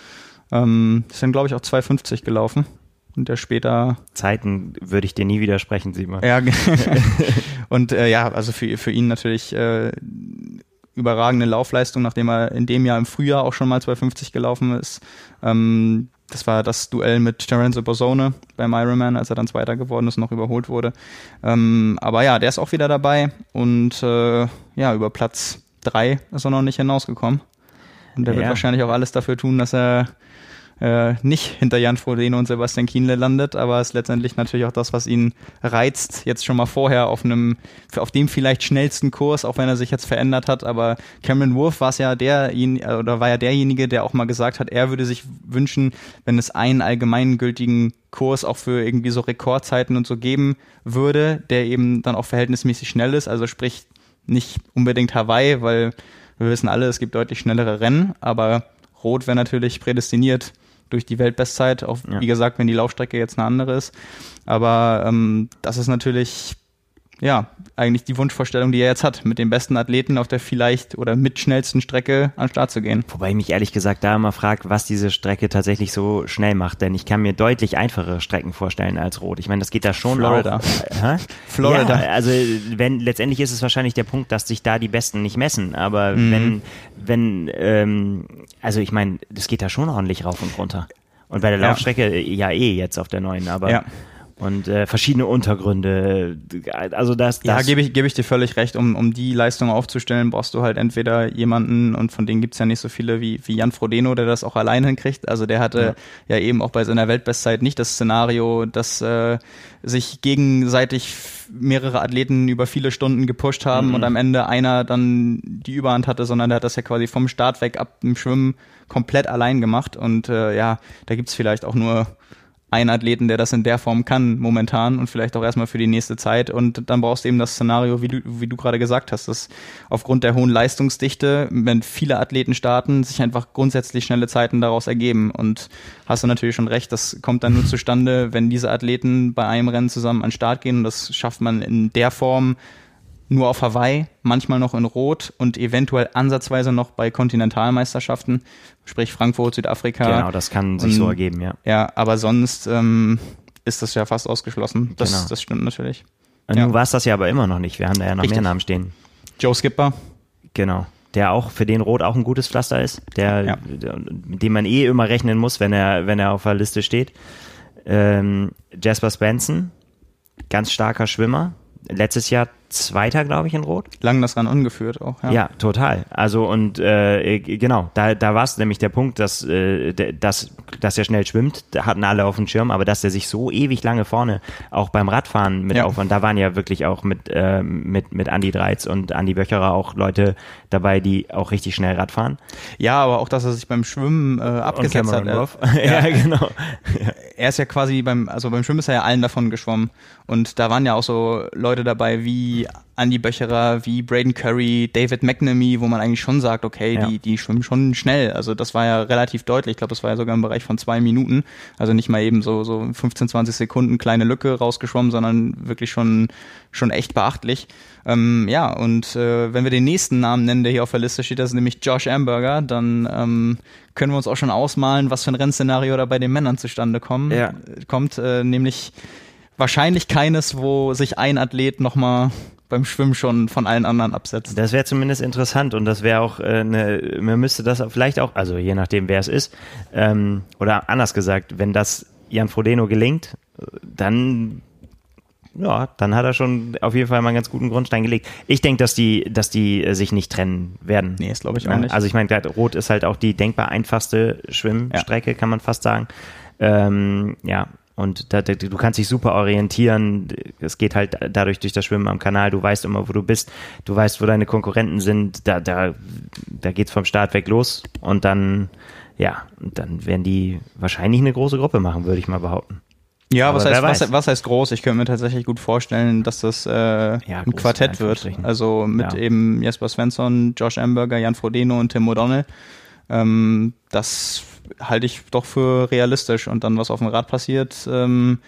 Ähm, 0.53 1.05
ist 1.09 1.23
dann, 1.23 1.31
glaube 1.31 1.47
ich, 1.47 1.55
auch 1.55 1.61
2,50 1.61 2.25
gelaufen 2.25 2.67
und 3.17 3.29
der 3.29 3.37
später. 3.37 3.97
Zeiten 4.15 4.75
würde 4.81 5.05
ich 5.07 5.15
dir 5.15 5.25
nie 5.25 5.41
widersprechen, 5.41 5.95
Simon. 5.95 6.23
Ja, 6.23 6.41
und 7.69 7.93
äh, 7.93 8.09
ja, 8.09 8.31
also 8.31 8.53
für, 8.53 8.77
für 8.77 8.91
ihn 8.91 9.09
natürlich 9.09 9.55
äh, 9.55 9.93
überragende 10.95 11.47
Laufleistung, 11.47 12.03
nachdem 12.03 12.29
er 12.29 12.53
in 12.53 12.67
dem 12.67 12.87
Jahr 12.87 12.99
im 12.99 13.07
Frühjahr 13.07 13.43
auch 13.43 13.53
schon 13.53 13.69
mal 13.69 13.81
250 13.83 14.33
gelaufen 14.33 14.79
ist. 14.79 15.01
Ähm, 15.43 16.09
das 16.31 16.47
war 16.47 16.63
das 16.63 16.91
Duell 16.91 17.19
mit 17.19 17.39
Terenzo 17.47 17.83
Bozzone 17.83 18.35
beim 18.57 18.73
Ironman, 18.73 19.17
als 19.17 19.31
er 19.31 19.37
dann 19.37 19.49
Zweiter 19.49 19.77
geworden 19.77 20.07
ist 20.07 20.17
und 20.17 20.23
noch 20.23 20.33
überholt 20.33 20.69
wurde. 20.69 20.93
Ähm, 21.43 21.99
aber 22.01 22.23
ja, 22.23 22.39
der 22.39 22.49
ist 22.49 22.59
auch 22.59 22.71
wieder 22.73 22.87
dabei 22.87 23.33
und 23.53 24.03
äh, 24.03 24.47
ja, 24.77 24.95
über 24.95 25.11
Platz 25.11 25.63
drei 25.83 26.21
ist 26.31 26.45
er 26.45 26.51
noch 26.51 26.63
nicht 26.63 26.77
hinausgekommen. 26.77 27.41
Und 28.17 28.25
der 28.27 28.35
ja. 28.35 28.41
wird 28.41 28.49
wahrscheinlich 28.51 28.83
auch 28.83 28.91
alles 28.91 29.13
dafür 29.13 29.37
tun, 29.37 29.59
dass 29.59 29.75
er 29.75 30.07
äh, 30.81 31.15
nicht 31.23 31.45
hinter 31.59 31.77
Jan 31.77 31.99
Frodeno 31.99 32.39
und 32.39 32.49
Sebastian 32.49 32.87
Kienle 32.87 33.15
landet, 33.15 33.55
aber 33.55 33.81
es 33.81 33.89
ist 33.89 33.95
letztendlich 33.95 34.37
natürlich 34.37 34.65
auch 34.65 34.73
das, 34.73 34.93
was 34.93 35.07
ihn 35.07 35.35
reizt, 35.63 36.23
jetzt 36.25 36.45
schon 36.45 36.57
mal 36.57 36.67
vorher 36.67 37.09
auf 37.09 37.25
einem, 37.25 37.59
auf 37.97 38.11
dem 38.11 38.29
vielleicht 38.29 38.63
schnellsten 38.63 39.11
Kurs, 39.11 39.45
auch 39.45 39.59
wenn 39.59 39.69
er 39.69 39.77
sich 39.77 39.91
jetzt 39.91 40.07
verändert 40.07 40.49
hat, 40.49 40.65
aber 40.65 40.97
Cameron 41.23 41.55
Wolf 41.55 41.81
war 41.83 41.91
es 41.91 41.99
ja 41.99 42.15
der, 42.15 42.53
oder 42.99 43.21
war 43.21 43.29
ja 43.29 43.37
derjenige, 43.37 43.89
der 43.89 44.05
auch 44.05 44.15
mal 44.15 44.25
gesagt 44.25 44.59
hat, 44.59 44.71
er 44.71 44.89
würde 44.89 45.05
sich 45.05 45.25
wünschen, 45.47 45.93
wenn 46.25 46.39
es 46.39 46.51
einen 46.51 46.81
allgemeingültigen 46.81 47.93
Kurs 48.11 48.45
auch 48.45 48.57
für 48.57 48.83
irgendwie 48.83 49.11
so 49.11 49.21
Rekordzeiten 49.21 49.97
und 49.97 50.07
so 50.07 50.17
geben 50.17 50.57
würde, 50.85 51.43
der 51.51 51.67
eben 51.67 52.01
dann 52.01 52.17
auch 52.17 52.25
verhältnismäßig 52.25 52.89
schnell 52.89 53.13
ist, 53.13 53.29
also 53.29 53.47
sprich 53.47 53.87
nicht 54.27 54.57
unbedingt 54.75 55.15
Hawaii, 55.15 55.61
weil 55.61 55.93
wir 56.39 56.49
wissen 56.49 56.69
alle, 56.69 56.87
es 56.87 56.99
gibt 56.99 57.15
deutlich 57.15 57.39
schnellere 57.39 57.81
Rennen, 57.81 58.15
aber 58.21 58.65
Rot 59.05 59.27
wäre 59.27 59.37
natürlich 59.37 59.81
prädestiniert 59.81 60.53
durch 60.91 61.07
die 61.07 61.19
Weltbestzeit, 61.19 61.85
auch 61.85 61.99
ja. 62.11 62.21
wie 62.21 62.27
gesagt, 62.27 62.59
wenn 62.59 62.67
die 62.67 62.73
Laufstrecke 62.73 63.19
jetzt 63.19 63.39
eine 63.39 63.47
andere 63.47 63.77
ist. 63.77 63.95
Aber 64.47 65.05
ähm, 65.07 65.49
das 65.63 65.77
ist 65.77 65.89
natürlich 65.89 66.57
ja, 67.21 67.47
eigentlich 67.77 68.05
die 68.05 68.17
Wunschvorstellung, 68.17 68.73
die 68.73 68.81
er 68.81 68.89
jetzt 68.89 69.05
hat, 69.05 69.25
mit 69.25 69.39
den 69.39 69.51
besten 69.51 69.77
Athleten 69.77 70.19
auf 70.19 70.29
der 70.29 70.41
vielleicht 70.41 70.97
oder 70.97 71.17
mit 71.17 71.39
schnellsten 71.39 71.81
Strecke 71.81 72.33
an 72.37 72.47
den 72.47 72.51
Start 72.51 72.71
zu 72.71 72.81
gehen. 72.81 73.05
Wobei 73.09 73.31
ich 73.31 73.35
mich 73.35 73.51
ehrlich 73.51 73.73
gesagt 73.73 74.05
da 74.05 74.17
immer 74.17 74.33
frage, 74.33 74.69
was 74.69 74.85
diese 74.85 75.11
Strecke 75.11 75.49
tatsächlich 75.49 75.93
so 75.93 76.27
schnell 76.27 76.55
macht, 76.55 76.81
denn 76.81 76.95
ich 76.95 77.05
kann 77.05 77.23
mir 77.23 77.33
deutlich 77.33 77.77
einfachere 77.77 78.21
Strecken 78.21 78.53
vorstellen 78.53 78.99
als 78.99 79.21
Rot. 79.21 79.39
Ich 79.39 79.49
meine, 79.49 79.61
das 79.61 79.71
geht 79.71 79.85
da 79.85 79.93
schon 79.93 80.19
Florida. 80.19 80.57
auch. 80.57 81.03
Äh, 81.03 81.19
Florida. 81.47 82.03
Ja, 82.03 82.11
also 82.11 82.31
wenn 82.31 83.01
letztendlich 83.01 83.41
ist 83.41 83.53
es 83.53 83.63
wahrscheinlich 83.63 83.95
der 83.95 84.05
Punkt, 84.05 84.33
dass 84.33 84.49
sich 84.49 84.63
da 84.63 84.79
die 84.79 84.89
Besten 84.89 85.23
nicht 85.23 85.37
messen, 85.37 85.75
aber 85.75 86.17
mhm. 86.17 86.33
wenn 86.33 86.63
wenn 86.97 87.51
ähm, 87.55 88.25
also 88.63 88.81
ich 88.81 88.93
meine, 88.93 89.19
das 89.31 89.49
geht 89.49 89.63
da 89.63 89.69
schon 89.69 89.89
ordentlich 89.89 90.25
rauf 90.25 90.43
und 90.43 90.57
runter. 90.59 90.89
Und 91.29 91.43
bei 91.43 91.51
der 91.51 91.59
Laufstrecke 91.59 92.19
ja, 92.19 92.51
ja 92.51 92.51
eh 92.51 92.75
jetzt 92.75 92.99
auf 92.99 93.09
der 93.09 93.21
neuen, 93.21 93.49
aber 93.49 93.71
ja 93.71 93.85
und 94.41 94.69
äh, 94.69 94.87
verschiedene 94.87 95.27
Untergründe. 95.27 96.39
Also 96.93 97.15
das, 97.15 97.41
das 97.41 97.47
ja, 97.47 97.63
gebe 97.63 97.81
ich, 97.81 97.93
gebe 97.93 98.07
ich 98.07 98.15
dir 98.15 98.25
völlig 98.25 98.57
recht. 98.57 98.77
Um, 98.77 98.97
um 98.97 99.13
die 99.13 99.35
Leistung 99.35 99.71
aufzustellen, 99.71 100.31
brauchst 100.31 100.55
du 100.55 100.63
halt 100.63 100.79
entweder 100.79 101.33
jemanden, 101.33 101.95
und 101.95 102.11
von 102.11 102.27
denen 102.27 102.41
gibt's 102.41 102.59
ja 102.59 102.67
nicht 102.67 102.81
so 102.81 102.89
viele 102.89 103.21
wie, 103.21 103.41
wie 103.45 103.57
Jan 103.57 103.73
Frodeno, 103.73 104.15
der 104.15 104.27
das 104.27 104.43
auch 104.43 104.57
allein 104.57 104.85
hinkriegt. 104.85 105.29
Also 105.29 105.47
der 105.47 105.61
hatte 105.61 105.95
ja, 106.29 106.37
ja 106.37 106.43
eben 106.43 106.63
auch 106.63 106.71
bei 106.71 106.85
seiner 106.85 107.07
Weltbestzeit 107.07 107.63
nicht 107.63 107.79
das 107.79 107.95
Szenario, 107.95 108.67
dass 108.67 109.01
äh, 109.03 109.39
sich 109.83 110.21
gegenseitig 110.21 111.15
mehrere 111.53 112.01
Athleten 112.01 112.49
über 112.49 112.67
viele 112.67 112.91
Stunden 112.91 113.27
gepusht 113.27 113.67
haben 113.67 113.89
mhm. 113.89 113.95
und 113.95 114.05
am 114.05 114.17
Ende 114.17 114.47
einer 114.47 114.85
dann 114.85 115.41
die 115.43 115.75
Überhand 115.75 116.07
hatte, 116.07 116.25
sondern 116.25 116.51
der 116.51 116.57
hat 116.57 116.65
das 116.65 116.77
ja 116.77 116.83
quasi 116.83 117.07
vom 117.07 117.29
Start 117.29 117.61
weg 117.61 117.79
ab 117.79 118.01
dem 118.01 118.17
Schwimmen 118.17 118.55
komplett 118.89 119.27
allein 119.27 119.61
gemacht. 119.61 119.97
Und 119.97 120.29
äh, 120.29 120.57
ja, 120.57 120.79
da 121.07 121.15
gibt's 121.15 121.35
vielleicht 121.35 121.65
auch 121.65 121.75
nur 121.75 122.07
einen 122.71 122.91
Athleten, 122.91 123.29
der 123.29 123.37
das 123.37 123.53
in 123.53 123.63
der 123.63 123.79
Form 123.79 124.05
kann 124.05 124.39
momentan 124.39 124.99
und 124.99 125.09
vielleicht 125.09 125.37
auch 125.37 125.43
erstmal 125.43 125.67
für 125.67 125.79
die 125.79 125.87
nächste 125.87 126.17
Zeit. 126.17 126.51
Und 126.51 126.89
dann 126.89 127.01
brauchst 127.01 127.25
du 127.25 127.29
eben 127.29 127.39
das 127.39 127.55
Szenario, 127.55 128.01
wie 128.01 128.09
du, 128.09 128.21
wie 128.25 128.47
du 128.47 128.57
gerade 128.57 128.79
gesagt 128.79 129.13
hast, 129.13 129.29
dass 129.29 129.49
aufgrund 129.89 130.23
der 130.23 130.35
hohen 130.35 130.51
Leistungsdichte, 130.51 131.49
wenn 131.51 131.83
viele 131.83 132.21
Athleten 132.21 132.55
starten, 132.55 133.03
sich 133.03 133.21
einfach 133.23 133.53
grundsätzlich 133.53 134.05
schnelle 134.05 134.29
Zeiten 134.29 134.61
daraus 134.61 134.87
ergeben. 134.87 135.31
Und 135.31 135.69
hast 136.07 136.23
du 136.23 136.27
natürlich 136.27 136.55
schon 136.55 136.69
recht, 136.69 136.93
das 136.93 137.19
kommt 137.23 137.43
dann 137.43 137.55
nur 137.55 137.67
zustande, 137.67 138.33
wenn 138.33 138.51
diese 138.51 138.71
Athleten 138.71 139.35
bei 139.35 139.47
einem 139.47 139.69
Rennen 139.69 139.89
zusammen 139.89 140.23
an 140.23 140.29
den 140.29 140.33
Start 140.33 140.61
gehen. 140.61 140.79
Und 140.79 140.85
das 140.85 141.15
schafft 141.15 141.41
man 141.41 141.63
in 141.63 141.93
der 141.93 142.11
Form 142.11 142.57
nur 143.31 143.49
auf 143.49 143.63
Hawaii, 143.63 144.07
manchmal 144.23 144.59
noch 144.59 144.75
in 144.75 144.85
Rot 144.85 145.33
und 145.39 145.57
eventuell 145.57 146.11
ansatzweise 146.15 146.73
noch 146.73 146.91
bei 146.91 147.13
Kontinentalmeisterschaften, 147.13 148.43
sprich 148.85 149.13
Frankfurt, 149.13 149.55
Südafrika. 149.55 150.05
Genau, 150.05 150.31
das 150.33 150.51
kann 150.51 150.81
sich 150.81 150.95
und, 150.95 150.99
so 150.99 151.09
ergeben, 151.09 151.41
ja. 151.41 151.55
Ja, 151.65 151.93
aber 151.95 152.19
sonst 152.19 152.67
ähm, 152.67 153.21
ist 153.65 153.83
das 153.83 153.95
ja 153.95 154.05
fast 154.05 154.29
ausgeschlossen. 154.29 154.95
Das, 154.97 155.13
genau. 155.13 155.29
das 155.29 155.41
stimmt 155.41 155.63
natürlich. 155.63 156.05
Und 156.49 156.57
ja. 156.57 156.65
nun 156.65 156.75
war 156.75 156.83
es 156.83 156.91
das 156.91 157.05
ja 157.05 157.15
aber 157.15 157.29
immer 157.29 157.47
noch 157.47 157.61
nicht. 157.61 157.79
Wir 157.79 157.89
haben 157.89 158.01
da 158.01 158.07
ja 158.07 158.17
noch 158.17 158.25
Richtig. 158.25 158.37
mehr 158.37 158.43
Namen 158.43 158.59
stehen. 158.59 158.93
Joe 159.39 159.55
Skipper. 159.55 159.93
Genau. 160.55 160.87
Der 161.15 161.31
auch, 161.31 161.53
für 161.53 161.67
den 161.67 161.81
Rot 161.81 162.03
auch 162.03 162.17
ein 162.17 162.25
gutes 162.25 162.49
Pflaster 162.49 162.83
ist, 162.83 163.01
der, 163.17 163.45
ja. 163.45 163.59
mit 164.27 164.43
dem 164.43 164.53
man 164.53 164.65
eh 164.65 164.87
immer 164.87 165.09
rechnen 165.09 165.39
muss, 165.39 165.61
wenn 165.61 165.73
er, 165.73 166.09
wenn 166.09 166.19
er 166.19 166.33
auf 166.33 166.43
der 166.43 166.55
Liste 166.55 166.83
steht. 166.83 167.13
Ähm, 167.87 168.51
Jasper 168.83 169.11
Spencer, 169.11 169.65
ganz 170.49 170.73
starker 170.73 171.07
Schwimmer. 171.07 171.53
Letztes 171.89 172.31
Jahr 172.31 172.49
Zweiter, 172.71 173.25
glaube 173.25 173.49
ich, 173.49 173.55
in 173.55 173.65
Rot. 173.65 173.87
Lang 174.01 174.23
das 174.23 174.37
Rennen 174.37 174.47
angeführt 174.47 175.01
auch. 175.01 175.21
Ja, 175.25 175.31
ja 175.33 175.51
total. 175.59 176.05
Also 176.09 176.47
und 176.47 176.79
äh, 176.79 177.41
genau, 177.41 177.91
da, 177.95 178.15
da 178.15 178.35
war 178.35 178.45
es 178.45 178.59
nämlich 178.59 178.79
der 178.79 178.91
Punkt, 178.91 179.19
dass, 179.19 179.43
äh, 179.43 179.93
dass, 179.93 180.55
dass 180.81 180.97
er 180.97 181.03
schnell 181.03 181.27
schwimmt, 181.27 181.65
da 181.73 181.85
hatten 181.85 182.05
alle 182.05 182.25
auf 182.25 182.37
dem 182.37 182.47
Schirm, 182.47 182.71
aber 182.71 182.85
dass 182.85 183.03
er 183.03 183.11
sich 183.11 183.27
so 183.27 183.51
ewig 183.51 183.83
lange 183.83 184.05
vorne 184.05 184.41
auch 184.71 184.91
beim 184.91 185.09
Radfahren 185.09 185.65
mit 185.65 185.79
ja. 185.79 185.85
aufwand, 185.85 186.13
da 186.13 186.23
waren 186.23 186.37
ja 186.37 186.55
wirklich 186.55 186.87
auch 186.87 187.03
mit, 187.03 187.29
äh, 187.29 187.61
mit, 187.63 188.15
mit 188.15 188.29
Andi 188.29 188.53
Dreiz 188.53 188.87
und 188.87 189.11
Andi 189.11 189.35
Böcherer 189.35 189.73
auch 189.73 189.97
Leute 189.97 190.37
dabei, 190.71 191.01
die 191.01 191.29
auch 191.31 191.51
richtig 191.51 191.75
schnell 191.75 191.97
Radfahren. 191.97 192.39
Ja, 192.79 193.03
aber 193.03 193.19
auch, 193.19 193.29
dass 193.29 193.45
er 193.45 193.53
sich 193.53 193.67
beim 193.67 193.83
Schwimmen 193.83 194.39
äh, 194.39 194.43
abgesetzt 194.43 195.13
hat. 195.13 195.25
ja, 195.75 196.07
ja, 196.07 196.11
genau. 196.11 196.51
Er 197.37 197.49
ist 197.49 197.59
ja 197.59 197.65
quasi 197.65 198.03
beim, 198.03 198.29
also 198.29 198.49
beim 198.51 198.63
Schwimmen 198.63 198.79
ist 198.79 198.89
er 198.89 198.95
ja 198.95 199.03
allen 199.03 199.23
davon 199.23 199.51
geschwommen. 199.51 199.91
Und 200.27 200.61
da 200.61 200.71
waren 200.71 200.87
ja 200.87 200.95
auch 200.95 201.03
so 201.03 201.47
Leute 201.53 201.83
dabei 201.83 202.25
wie 202.25 202.60
Andy 202.97 203.19
Böcherer, 203.19 203.87
wie 203.87 204.03
Braden 204.03 204.35
Curry, 204.35 204.91
David 204.93 205.23
McNamee, 205.23 205.81
wo 205.81 205.89
man 205.89 206.01
eigentlich 206.01 206.21
schon 206.21 206.41
sagt, 206.41 206.65
okay, 206.65 206.95
ja. 206.95 207.07
die, 207.07 207.19
die 207.19 207.39
schwimmen 207.39 207.63
schon 207.63 207.95
schnell. 207.95 208.33
Also 208.33 208.55
das 208.55 208.75
war 208.75 208.85
ja 208.85 209.03
relativ 209.03 209.45
deutlich. 209.45 209.73
Ich 209.73 209.77
glaube, 209.79 209.89
das 209.89 210.03
war 210.03 210.11
ja 210.11 210.17
sogar 210.17 210.35
im 210.35 210.43
Bereich 210.43 210.65
von 210.65 210.77
zwei 210.77 211.01
Minuten. 211.01 211.45
Also 211.79 211.95
nicht 211.95 212.11
mal 212.11 212.21
eben 212.21 212.43
so, 212.43 212.63
so 212.63 212.91
15, 212.93 213.29
20 213.29 213.55
Sekunden 213.55 213.97
kleine 213.97 214.25
Lücke 214.25 214.59
rausgeschwommen, 214.59 215.11
sondern 215.11 215.55
wirklich 215.67 215.91
schon, 215.91 216.29
schon 216.73 216.91
echt 216.91 217.15
beachtlich. 217.15 217.69
Ähm, 218.05 218.47
ja, 218.49 218.71
und 218.71 219.17
äh, 219.17 219.53
wenn 219.55 219.65
wir 219.65 219.71
den 219.71 219.85
nächsten 219.85 220.21
Namen 220.21 220.45
nennen, 220.45 220.63
der 220.63 220.73
hier 220.73 220.83
auf 220.83 220.91
der 220.91 221.01
Liste 221.01 221.23
steht, 221.23 221.39
das 221.39 221.51
ist 221.51 221.55
nämlich 221.55 221.79
Josh 221.83 222.07
Amberger, 222.07 222.61
dann 222.61 223.09
ähm, 223.11 223.59
können 223.95 224.13
wir 224.13 224.17
uns 224.17 224.27
auch 224.27 224.37
schon 224.37 224.51
ausmalen, 224.51 225.11
was 225.11 225.25
für 225.25 225.31
ein 225.31 225.37
Rennszenario 225.37 225.97
da 225.97 226.05
bei 226.05 226.19
den 226.19 226.33
Männern 226.33 226.59
zustande 226.59 227.01
kommen, 227.01 227.31
ja. 227.31 227.55
kommt. 227.87 228.19
Äh, 228.19 228.45
nämlich 228.45 228.93
wahrscheinlich 229.61 230.09
keines, 230.09 230.57
wo 230.57 230.95
sich 230.95 231.19
ein 231.19 231.39
Athlet 231.39 231.81
nochmal 231.81 232.31
beim 232.69 232.85
Schwimmen 232.85 233.15
schon 233.15 233.49
von 233.49 233.67
allen 233.67 233.85
anderen 233.85 234.15
absetzt. 234.15 234.57
Das 234.57 234.73
wäre 234.73 234.85
zumindest 234.85 235.21
interessant 235.21 235.75
und 235.75 235.85
das 235.85 236.03
wäre 236.03 236.21
auch 236.21 236.41
äh, 236.41 236.61
eine, 236.61 237.19
man 237.21 237.39
müsste 237.39 237.63
das 237.63 237.83
vielleicht 237.89 238.19
auch, 238.19 238.35
also 238.35 238.57
je 238.57 238.75
nachdem 238.75 239.09
wer 239.09 239.19
es 239.19 239.29
ist, 239.29 239.57
ähm, 239.93 240.43
oder 240.59 240.89
anders 240.89 241.15
gesagt, 241.15 241.59
wenn 241.59 241.73
das 241.73 242.07
Jan 242.29 242.49
Frodeno 242.49 242.87
gelingt, 242.87 243.37
dann 243.83 244.63
ja, 245.55 245.89
dann 245.97 246.15
hat 246.15 246.25
er 246.25 246.33
schon 246.33 246.79
auf 246.81 246.95
jeden 246.95 247.09
Fall 247.09 247.21
mal 247.23 247.31
einen 247.31 247.35
ganz 247.35 247.51
guten 247.51 247.71
Grundstein 247.71 248.05
gelegt. 248.05 248.29
Ich 248.47 248.61
denke, 248.61 248.79
dass 248.79 248.95
die, 248.95 249.25
dass 249.31 249.51
die 249.51 249.85
äh, 249.85 249.95
sich 249.95 250.13
nicht 250.13 250.31
trennen 250.31 250.79
werden. 250.81 251.17
Nee, 251.19 251.29
das 251.29 251.41
glaube 251.41 251.59
ich 251.59 251.69
auch 251.69 251.77
nicht. 251.77 251.93
Also 251.93 252.07
ich 252.07 252.15
meine, 252.15 252.31
Rot 252.57 252.77
ist 252.77 252.89
halt 252.89 253.05
auch 253.05 253.17
die 253.17 253.35
denkbar 253.35 253.69
einfachste 253.69 254.43
Schwimmstrecke, 254.49 255.33
ja. 255.33 255.37
kann 255.37 255.49
man 255.49 255.59
fast 255.59 255.83
sagen. 255.83 256.07
Ähm, 256.61 257.37
ja, 257.43 257.67
und 257.97 258.33
da, 258.33 258.41
da, 258.41 258.55
du 258.55 258.77
kannst 258.77 258.99
dich 258.99 259.09
super 259.09 259.35
orientieren. 259.35 260.29
Es 260.59 260.79
geht 260.79 260.95
halt 260.95 261.19
dadurch 261.31 261.59
durch 261.59 261.73
das 261.73 261.85
Schwimmen 261.85 262.09
am 262.09 262.19
Kanal. 262.19 262.51
Du 262.51 262.63
weißt 262.63 262.85
immer, 262.85 263.09
wo 263.09 263.13
du 263.13 263.23
bist. 263.23 263.53
Du 263.85 263.95
weißt, 263.95 264.23
wo 264.23 264.27
deine 264.27 264.47
Konkurrenten 264.47 265.01
sind. 265.01 265.47
Da, 265.47 265.61
da, 265.61 265.95
da 266.47 266.73
geht's 266.73 266.93
vom 266.93 267.05
Start 267.05 267.35
weg 267.35 267.49
los. 267.49 267.83
Und 268.01 268.25
dann, 268.25 268.71
ja, 269.19 269.43
dann 269.61 270.07
werden 270.07 270.25
die 270.25 270.61
wahrscheinlich 270.77 271.21
eine 271.21 271.33
große 271.33 271.59
Gruppe 271.59 271.81
machen, 271.81 272.07
würde 272.07 272.19
ich 272.19 272.29
mal 272.29 272.41
behaupten. 272.41 272.81
Ja, 273.33 273.55
was 273.55 273.65
heißt, 273.65 273.83
was, 273.83 274.13
was, 274.13 274.27
heißt 274.27 274.43
groß? 274.45 274.73
Ich 274.73 274.83
könnte 274.83 274.97
mir 274.97 275.05
tatsächlich 275.05 275.45
gut 275.45 275.61
vorstellen, 275.61 276.25
dass 276.25 276.41
das 276.41 276.67
äh, 276.67 276.73
ja, 276.73 277.43
ein 277.47 277.55
Quartett 277.55 278.01
wird. 278.01 278.29
Also 278.43 278.87
mit 278.89 279.13
ja. 279.13 279.19
eben 279.19 279.63
Jesper 279.63 279.89
Svensson, 279.89 280.55
Josh 280.57 280.79
Amberger, 280.79 281.17
Jan 281.19 281.37
Frodeno 281.37 281.79
und 281.79 281.93
Tim 281.93 282.09
O'Donnell. 282.09 282.45
Ähm, 283.11 283.75
das 283.91 284.45
halte 284.81 285.07
ich 285.07 285.23
doch 285.31 285.45
für 285.45 285.91
realistisch. 285.91 286.49
Und 286.49 286.65
dann, 286.65 286.79
was 286.79 286.91
auf 286.91 287.01
dem 287.01 287.09
Rad 287.09 287.29
passiert, 287.29 287.89
ähm, 287.91 288.39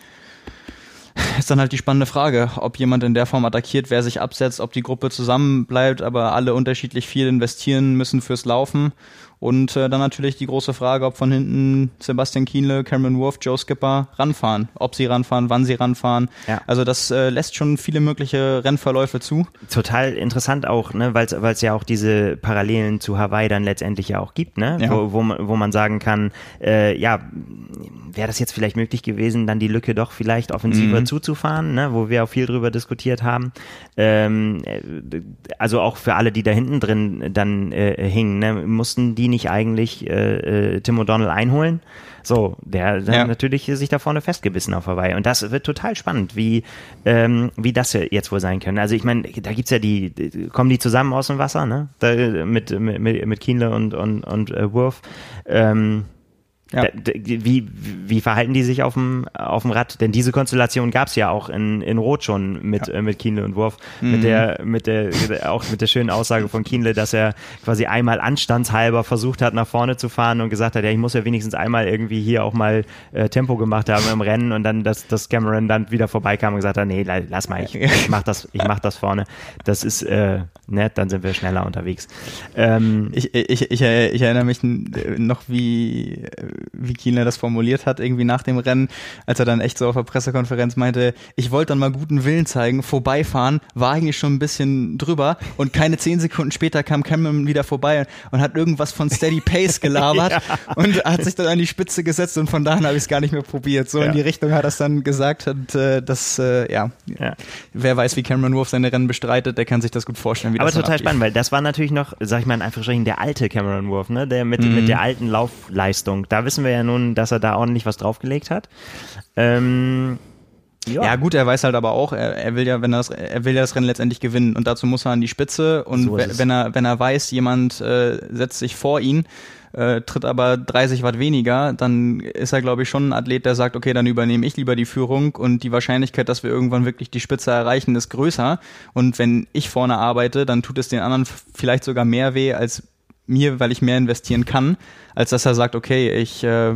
ist 1.38 1.50
dann 1.50 1.60
halt 1.60 1.72
die 1.72 1.78
spannende 1.78 2.06
Frage, 2.06 2.50
ob 2.56 2.78
jemand 2.78 3.04
in 3.04 3.14
der 3.14 3.26
Form 3.26 3.44
attackiert, 3.44 3.90
wer 3.90 4.02
sich 4.02 4.20
absetzt, 4.20 4.60
ob 4.60 4.72
die 4.72 4.82
Gruppe 4.82 5.10
zusammenbleibt, 5.10 6.00
aber 6.00 6.32
alle 6.32 6.54
unterschiedlich 6.54 7.06
viel 7.06 7.26
investieren 7.26 7.96
müssen 7.96 8.22
fürs 8.22 8.44
Laufen 8.44 8.92
und 9.42 9.74
äh, 9.76 9.88
dann 9.88 9.98
natürlich 9.98 10.36
die 10.36 10.46
große 10.46 10.72
Frage, 10.72 11.04
ob 11.04 11.16
von 11.16 11.32
hinten 11.32 11.90
Sebastian 11.98 12.44
Kienle, 12.44 12.84
Cameron 12.84 13.18
Wolf, 13.18 13.38
Joe 13.40 13.58
Skipper 13.58 14.06
ranfahren. 14.14 14.68
Ob 14.76 14.94
sie 14.94 15.06
ranfahren, 15.06 15.50
wann 15.50 15.64
sie 15.64 15.74
ranfahren. 15.74 16.30
Ja. 16.46 16.60
Also 16.68 16.84
das 16.84 17.10
äh, 17.10 17.28
lässt 17.28 17.56
schon 17.56 17.76
viele 17.76 17.98
mögliche 17.98 18.62
Rennverläufe 18.64 19.18
zu. 19.18 19.44
Total 19.68 20.12
interessant 20.12 20.68
auch, 20.68 20.94
ne, 20.94 21.12
weil 21.14 21.26
es 21.26 21.60
ja 21.60 21.74
auch 21.74 21.82
diese 21.82 22.36
Parallelen 22.36 23.00
zu 23.00 23.18
Hawaii 23.18 23.48
dann 23.48 23.64
letztendlich 23.64 24.10
ja 24.10 24.20
auch 24.20 24.34
gibt, 24.34 24.58
ne? 24.58 24.78
Ja. 24.80 24.92
Wo, 24.92 25.12
wo, 25.12 25.24
wo 25.40 25.56
man 25.56 25.72
sagen 25.72 25.98
kann, 25.98 26.30
äh, 26.62 26.96
ja, 26.96 27.18
wäre 28.14 28.26
das 28.26 28.38
jetzt 28.38 28.52
vielleicht 28.52 28.76
möglich 28.76 29.02
gewesen, 29.02 29.46
dann 29.46 29.58
die 29.58 29.68
Lücke 29.68 29.94
doch 29.94 30.12
vielleicht 30.12 30.52
offensiver 30.52 31.00
mhm. 31.00 31.06
zuzufahren, 31.06 31.74
ne? 31.74 31.92
wo 31.92 32.08
wir 32.08 32.24
auch 32.24 32.28
viel 32.28 32.46
drüber 32.46 32.70
diskutiert 32.70 33.22
haben. 33.22 33.52
Ähm, 33.96 34.62
äh, 34.64 35.20
also 35.58 35.80
auch 35.80 35.96
für 35.96 36.14
alle, 36.14 36.32
die 36.32 36.42
da 36.42 36.50
hinten 36.50 36.80
drin 36.80 37.30
dann 37.32 37.72
äh, 37.72 38.08
hingen, 38.08 38.38
ne? 38.38 38.54
mussten 38.66 39.14
die 39.14 39.28
nicht 39.28 39.50
eigentlich 39.50 40.08
äh, 40.08 40.76
äh, 40.76 40.80
Tim 40.80 40.98
O'Donnell 40.98 41.28
einholen? 41.28 41.80
So, 42.22 42.56
der 42.62 43.00
ja. 43.00 43.20
hat 43.20 43.28
natürlich 43.28 43.64
sich 43.66 43.88
da 43.88 43.98
vorne 43.98 44.20
festgebissen 44.20 44.74
auf 44.74 44.86
Hawaii. 44.86 45.14
Und 45.14 45.26
das 45.26 45.50
wird 45.50 45.66
total 45.66 45.96
spannend, 45.96 46.36
wie, 46.36 46.62
ähm, 47.04 47.50
wie 47.56 47.72
das 47.72 47.92
jetzt 47.92 48.30
wohl 48.30 48.40
sein 48.40 48.60
können. 48.60 48.78
Also 48.78 48.94
ich 48.94 49.04
meine, 49.04 49.22
da 49.22 49.52
gibt's 49.52 49.70
ja 49.70 49.80
die, 49.80 50.12
kommen 50.52 50.70
die 50.70 50.78
zusammen 50.78 51.12
aus 51.12 51.26
dem 51.26 51.38
Wasser, 51.38 51.66
ne? 51.66 51.88
Da, 51.98 52.14
mit, 52.44 52.78
mit, 52.78 53.26
mit 53.26 53.40
Kienle 53.40 53.70
und, 53.70 53.94
und, 53.94 54.22
und 54.22 54.50
äh, 54.52 54.72
Wurf. 54.72 55.02
Ähm, 55.46 56.04
ja. 56.72 56.86
Wie, 57.14 57.68
wie 57.72 58.20
verhalten 58.20 58.54
die 58.54 58.62
sich 58.62 58.82
auf 58.82 58.94
dem, 58.94 59.26
auf 59.34 59.62
dem 59.62 59.70
Rad? 59.70 60.00
Denn 60.00 60.12
diese 60.12 60.32
Konstellation 60.32 60.90
gab 60.90 61.08
es 61.08 61.16
ja 61.16 61.30
auch 61.30 61.48
in, 61.48 61.82
in 61.82 61.98
Rot 61.98 62.24
schon 62.24 62.62
mit, 62.62 62.88
ja. 62.88 62.94
äh, 62.94 63.02
mit 63.02 63.18
Kienle 63.18 63.44
und 63.44 63.56
Wurf. 63.56 63.76
Mhm. 64.00 64.10
Mit 64.12 64.24
der, 64.24 64.60
mit 64.64 64.86
der, 64.86 65.10
auch 65.50 65.64
mit 65.70 65.80
der 65.80 65.86
schönen 65.86 66.10
Aussage 66.10 66.48
von 66.48 66.64
Kienle, 66.64 66.92
dass 66.94 67.12
er 67.12 67.34
quasi 67.64 67.86
einmal 67.86 68.20
anstandshalber 68.20 69.04
versucht 69.04 69.42
hat, 69.42 69.54
nach 69.54 69.66
vorne 69.66 69.96
zu 69.96 70.08
fahren 70.08 70.40
und 70.40 70.50
gesagt 70.50 70.76
hat, 70.76 70.84
ja, 70.84 70.90
ich 70.90 70.98
muss 70.98 71.14
ja 71.14 71.24
wenigstens 71.24 71.54
einmal 71.54 71.86
irgendwie 71.86 72.22
hier 72.22 72.44
auch 72.44 72.52
mal 72.52 72.84
äh, 73.12 73.28
Tempo 73.28 73.56
gemacht 73.56 73.88
haben 73.88 74.04
im 74.12 74.20
Rennen 74.20 74.52
und 74.52 74.62
dann, 74.62 74.84
dass, 74.84 75.06
dass 75.06 75.28
Cameron 75.28 75.68
dann 75.68 75.90
wieder 75.90 76.08
vorbeikam 76.08 76.54
und 76.54 76.58
gesagt 76.58 76.78
hat, 76.78 76.86
nee, 76.86 77.04
lass 77.28 77.48
mal, 77.48 77.62
ich, 77.62 77.74
ich 77.80 78.08
mach 78.08 78.22
das, 78.22 78.48
ich 78.52 78.62
mach 78.64 78.80
das 78.80 78.96
vorne. 78.96 79.24
Das 79.64 79.84
ist, 79.84 80.02
äh, 80.02 80.40
nett, 80.66 80.98
dann 80.98 81.08
sind 81.08 81.22
wir 81.22 81.34
schneller 81.34 81.66
unterwegs. 81.66 82.08
Ähm, 82.56 83.10
ich, 83.12 83.34
ich, 83.34 83.70
ich, 83.70 83.80
ich 83.82 84.22
erinnere 84.22 84.44
mich 84.44 84.60
noch, 84.62 85.42
wie, 85.48 86.24
wie 86.72 86.94
Kienle 86.94 87.24
das 87.24 87.36
formuliert 87.36 87.86
hat, 87.86 88.00
irgendwie 88.00 88.24
nach 88.24 88.42
dem 88.42 88.58
Rennen, 88.58 88.88
als 89.26 89.38
er 89.38 89.44
dann 89.44 89.60
echt 89.60 89.78
so 89.78 89.88
auf 89.88 89.94
der 89.94 90.02
Pressekonferenz 90.02 90.76
meinte, 90.76 91.14
ich 91.36 91.50
wollte 91.50 91.70
dann 91.70 91.78
mal 91.78 91.92
guten 91.92 92.24
Willen 92.24 92.46
zeigen, 92.46 92.82
vorbeifahren, 92.82 93.60
war 93.74 93.92
eigentlich 93.92 94.18
schon 94.18 94.34
ein 94.34 94.38
bisschen 94.38 94.98
drüber 94.98 95.38
und 95.56 95.72
keine 95.72 95.96
zehn 95.96 96.20
Sekunden 96.20 96.52
später 96.52 96.82
kam 96.82 97.02
Cameron 97.02 97.46
wieder 97.46 97.64
vorbei 97.64 98.06
und 98.30 98.40
hat 98.40 98.56
irgendwas 98.56 98.92
von 98.92 99.10
Steady 99.10 99.40
Pace 99.40 99.80
gelabert 99.80 100.32
ja. 100.48 100.58
und 100.74 101.04
hat 101.04 101.24
sich 101.24 101.34
dann 101.34 101.46
an 101.46 101.58
die 101.58 101.66
Spitze 101.66 102.04
gesetzt 102.04 102.38
und 102.38 102.48
von 102.48 102.64
da 102.64 102.74
an 102.74 102.84
habe 102.84 102.96
ich 102.96 103.02
es 103.02 103.08
gar 103.08 103.20
nicht 103.20 103.32
mehr 103.32 103.42
probiert. 103.42 103.90
So 103.90 104.00
ja. 104.00 104.06
in 104.06 104.12
die 104.12 104.20
Richtung 104.20 104.52
hat 104.52 104.64
er 104.64 104.68
es 104.68 104.76
dann 104.76 105.02
gesagt 105.04 105.48
und 105.48 105.74
äh, 105.74 106.02
das, 106.02 106.38
äh, 106.38 106.72
ja. 106.72 106.90
ja, 107.18 107.34
wer 107.72 107.96
weiß, 107.96 108.16
wie 108.16 108.22
Cameron 108.22 108.54
Wolf 108.54 108.68
seine 108.68 108.92
Rennen 108.92 109.06
bestreitet, 109.06 109.58
der 109.58 109.64
kann 109.64 109.80
sich 109.82 109.90
das 109.90 110.06
gut 110.06 110.18
vorstellen. 110.18 110.54
Wie 110.54 110.60
Aber 110.60 110.70
total 110.70 110.98
spannend, 110.98 111.20
weil 111.20 111.32
das 111.32 111.52
war 111.52 111.60
natürlich 111.60 111.90
noch, 111.90 112.14
sag 112.20 112.40
ich 112.40 112.46
mal 112.46 112.54
in 112.54 112.62
Anführungsstrichen, 112.62 113.04
der 113.04 113.20
alte 113.20 113.48
Cameron 113.48 113.88
Wolf, 113.88 114.08
ne? 114.08 114.26
der 114.26 114.44
mit, 114.44 114.62
mhm. 114.62 114.74
mit 114.74 114.88
der 114.88 115.00
alten 115.00 115.28
Laufleistung. 115.28 116.26
Da 116.28 116.44
wissen 116.52 116.64
wir 116.64 116.70
ja 116.70 116.82
nun, 116.82 117.14
dass 117.14 117.32
er 117.32 117.40
da 117.40 117.56
ordentlich 117.56 117.86
was 117.86 117.96
draufgelegt 117.96 118.50
hat. 118.50 118.68
Ähm, 119.36 120.18
ja. 120.86 121.02
ja. 121.02 121.16
gut, 121.16 121.32
er 121.32 121.46
weiß 121.46 121.64
halt 121.64 121.74
aber 121.74 121.92
auch, 121.92 122.12
er, 122.12 122.36
er 122.36 122.54
will 122.54 122.66
ja, 122.66 122.82
wenn 122.82 122.92
er 122.92 122.98
das, 122.98 123.08
er 123.08 123.44
will 123.44 123.54
ja 123.54 123.62
das 123.62 123.74
Rennen 123.74 123.86
letztendlich 123.86 124.20
gewinnen 124.20 124.54
und 124.54 124.66
dazu 124.66 124.86
muss 124.86 125.06
er 125.06 125.12
an 125.12 125.22
die 125.22 125.28
Spitze 125.28 125.84
und 125.84 126.04
so 126.04 126.18
wenn 126.18 126.50
er, 126.50 126.74
wenn 126.74 126.84
er 126.84 126.98
weiß, 126.98 127.30
jemand 127.30 127.80
äh, 127.80 128.18
setzt 128.30 128.58
sich 128.58 128.76
vor 128.76 129.00
ihn, 129.00 129.24
äh, 129.72 130.02
tritt 130.02 130.26
aber 130.26 130.58
30 130.58 131.02
Watt 131.02 131.18
weniger, 131.18 131.72
dann 131.72 132.20
ist 132.20 132.52
er, 132.52 132.60
glaube 132.60 132.82
ich, 132.82 132.90
schon 132.90 133.08
ein 133.08 133.12
Athlet, 133.14 133.46
der 133.46 133.54
sagt, 133.54 133.76
okay, 133.76 133.94
dann 133.94 134.06
übernehme 134.06 134.44
ich 134.44 134.56
lieber 134.56 134.76
die 134.76 134.84
Führung 134.84 135.34
und 135.34 135.62
die 135.62 135.72
Wahrscheinlichkeit, 135.72 136.28
dass 136.28 136.42
wir 136.42 136.50
irgendwann 136.50 136.84
wirklich 136.84 137.10
die 137.10 137.20
Spitze 137.20 137.52
erreichen, 137.52 137.96
ist 137.96 138.10
größer. 138.10 138.60
Und 138.92 139.18
wenn 139.18 139.46
ich 139.52 139.70
vorne 139.70 139.96
arbeite, 139.96 140.44
dann 140.44 140.62
tut 140.62 140.76
es 140.76 140.88
den 140.88 141.00
anderen 141.00 141.26
vielleicht 141.54 141.84
sogar 141.84 142.04
mehr 142.04 142.34
weh 142.34 142.52
als 142.52 142.82
mir, 143.26 143.60
weil 143.60 143.72
ich 143.72 143.82
mehr 143.82 143.98
investieren 143.98 144.44
kann, 144.44 144.76
als 145.14 145.30
dass 145.30 145.46
er 145.46 145.54
sagt, 145.54 145.74
okay, 145.74 146.10
ich 146.10 146.44
äh, 146.44 146.74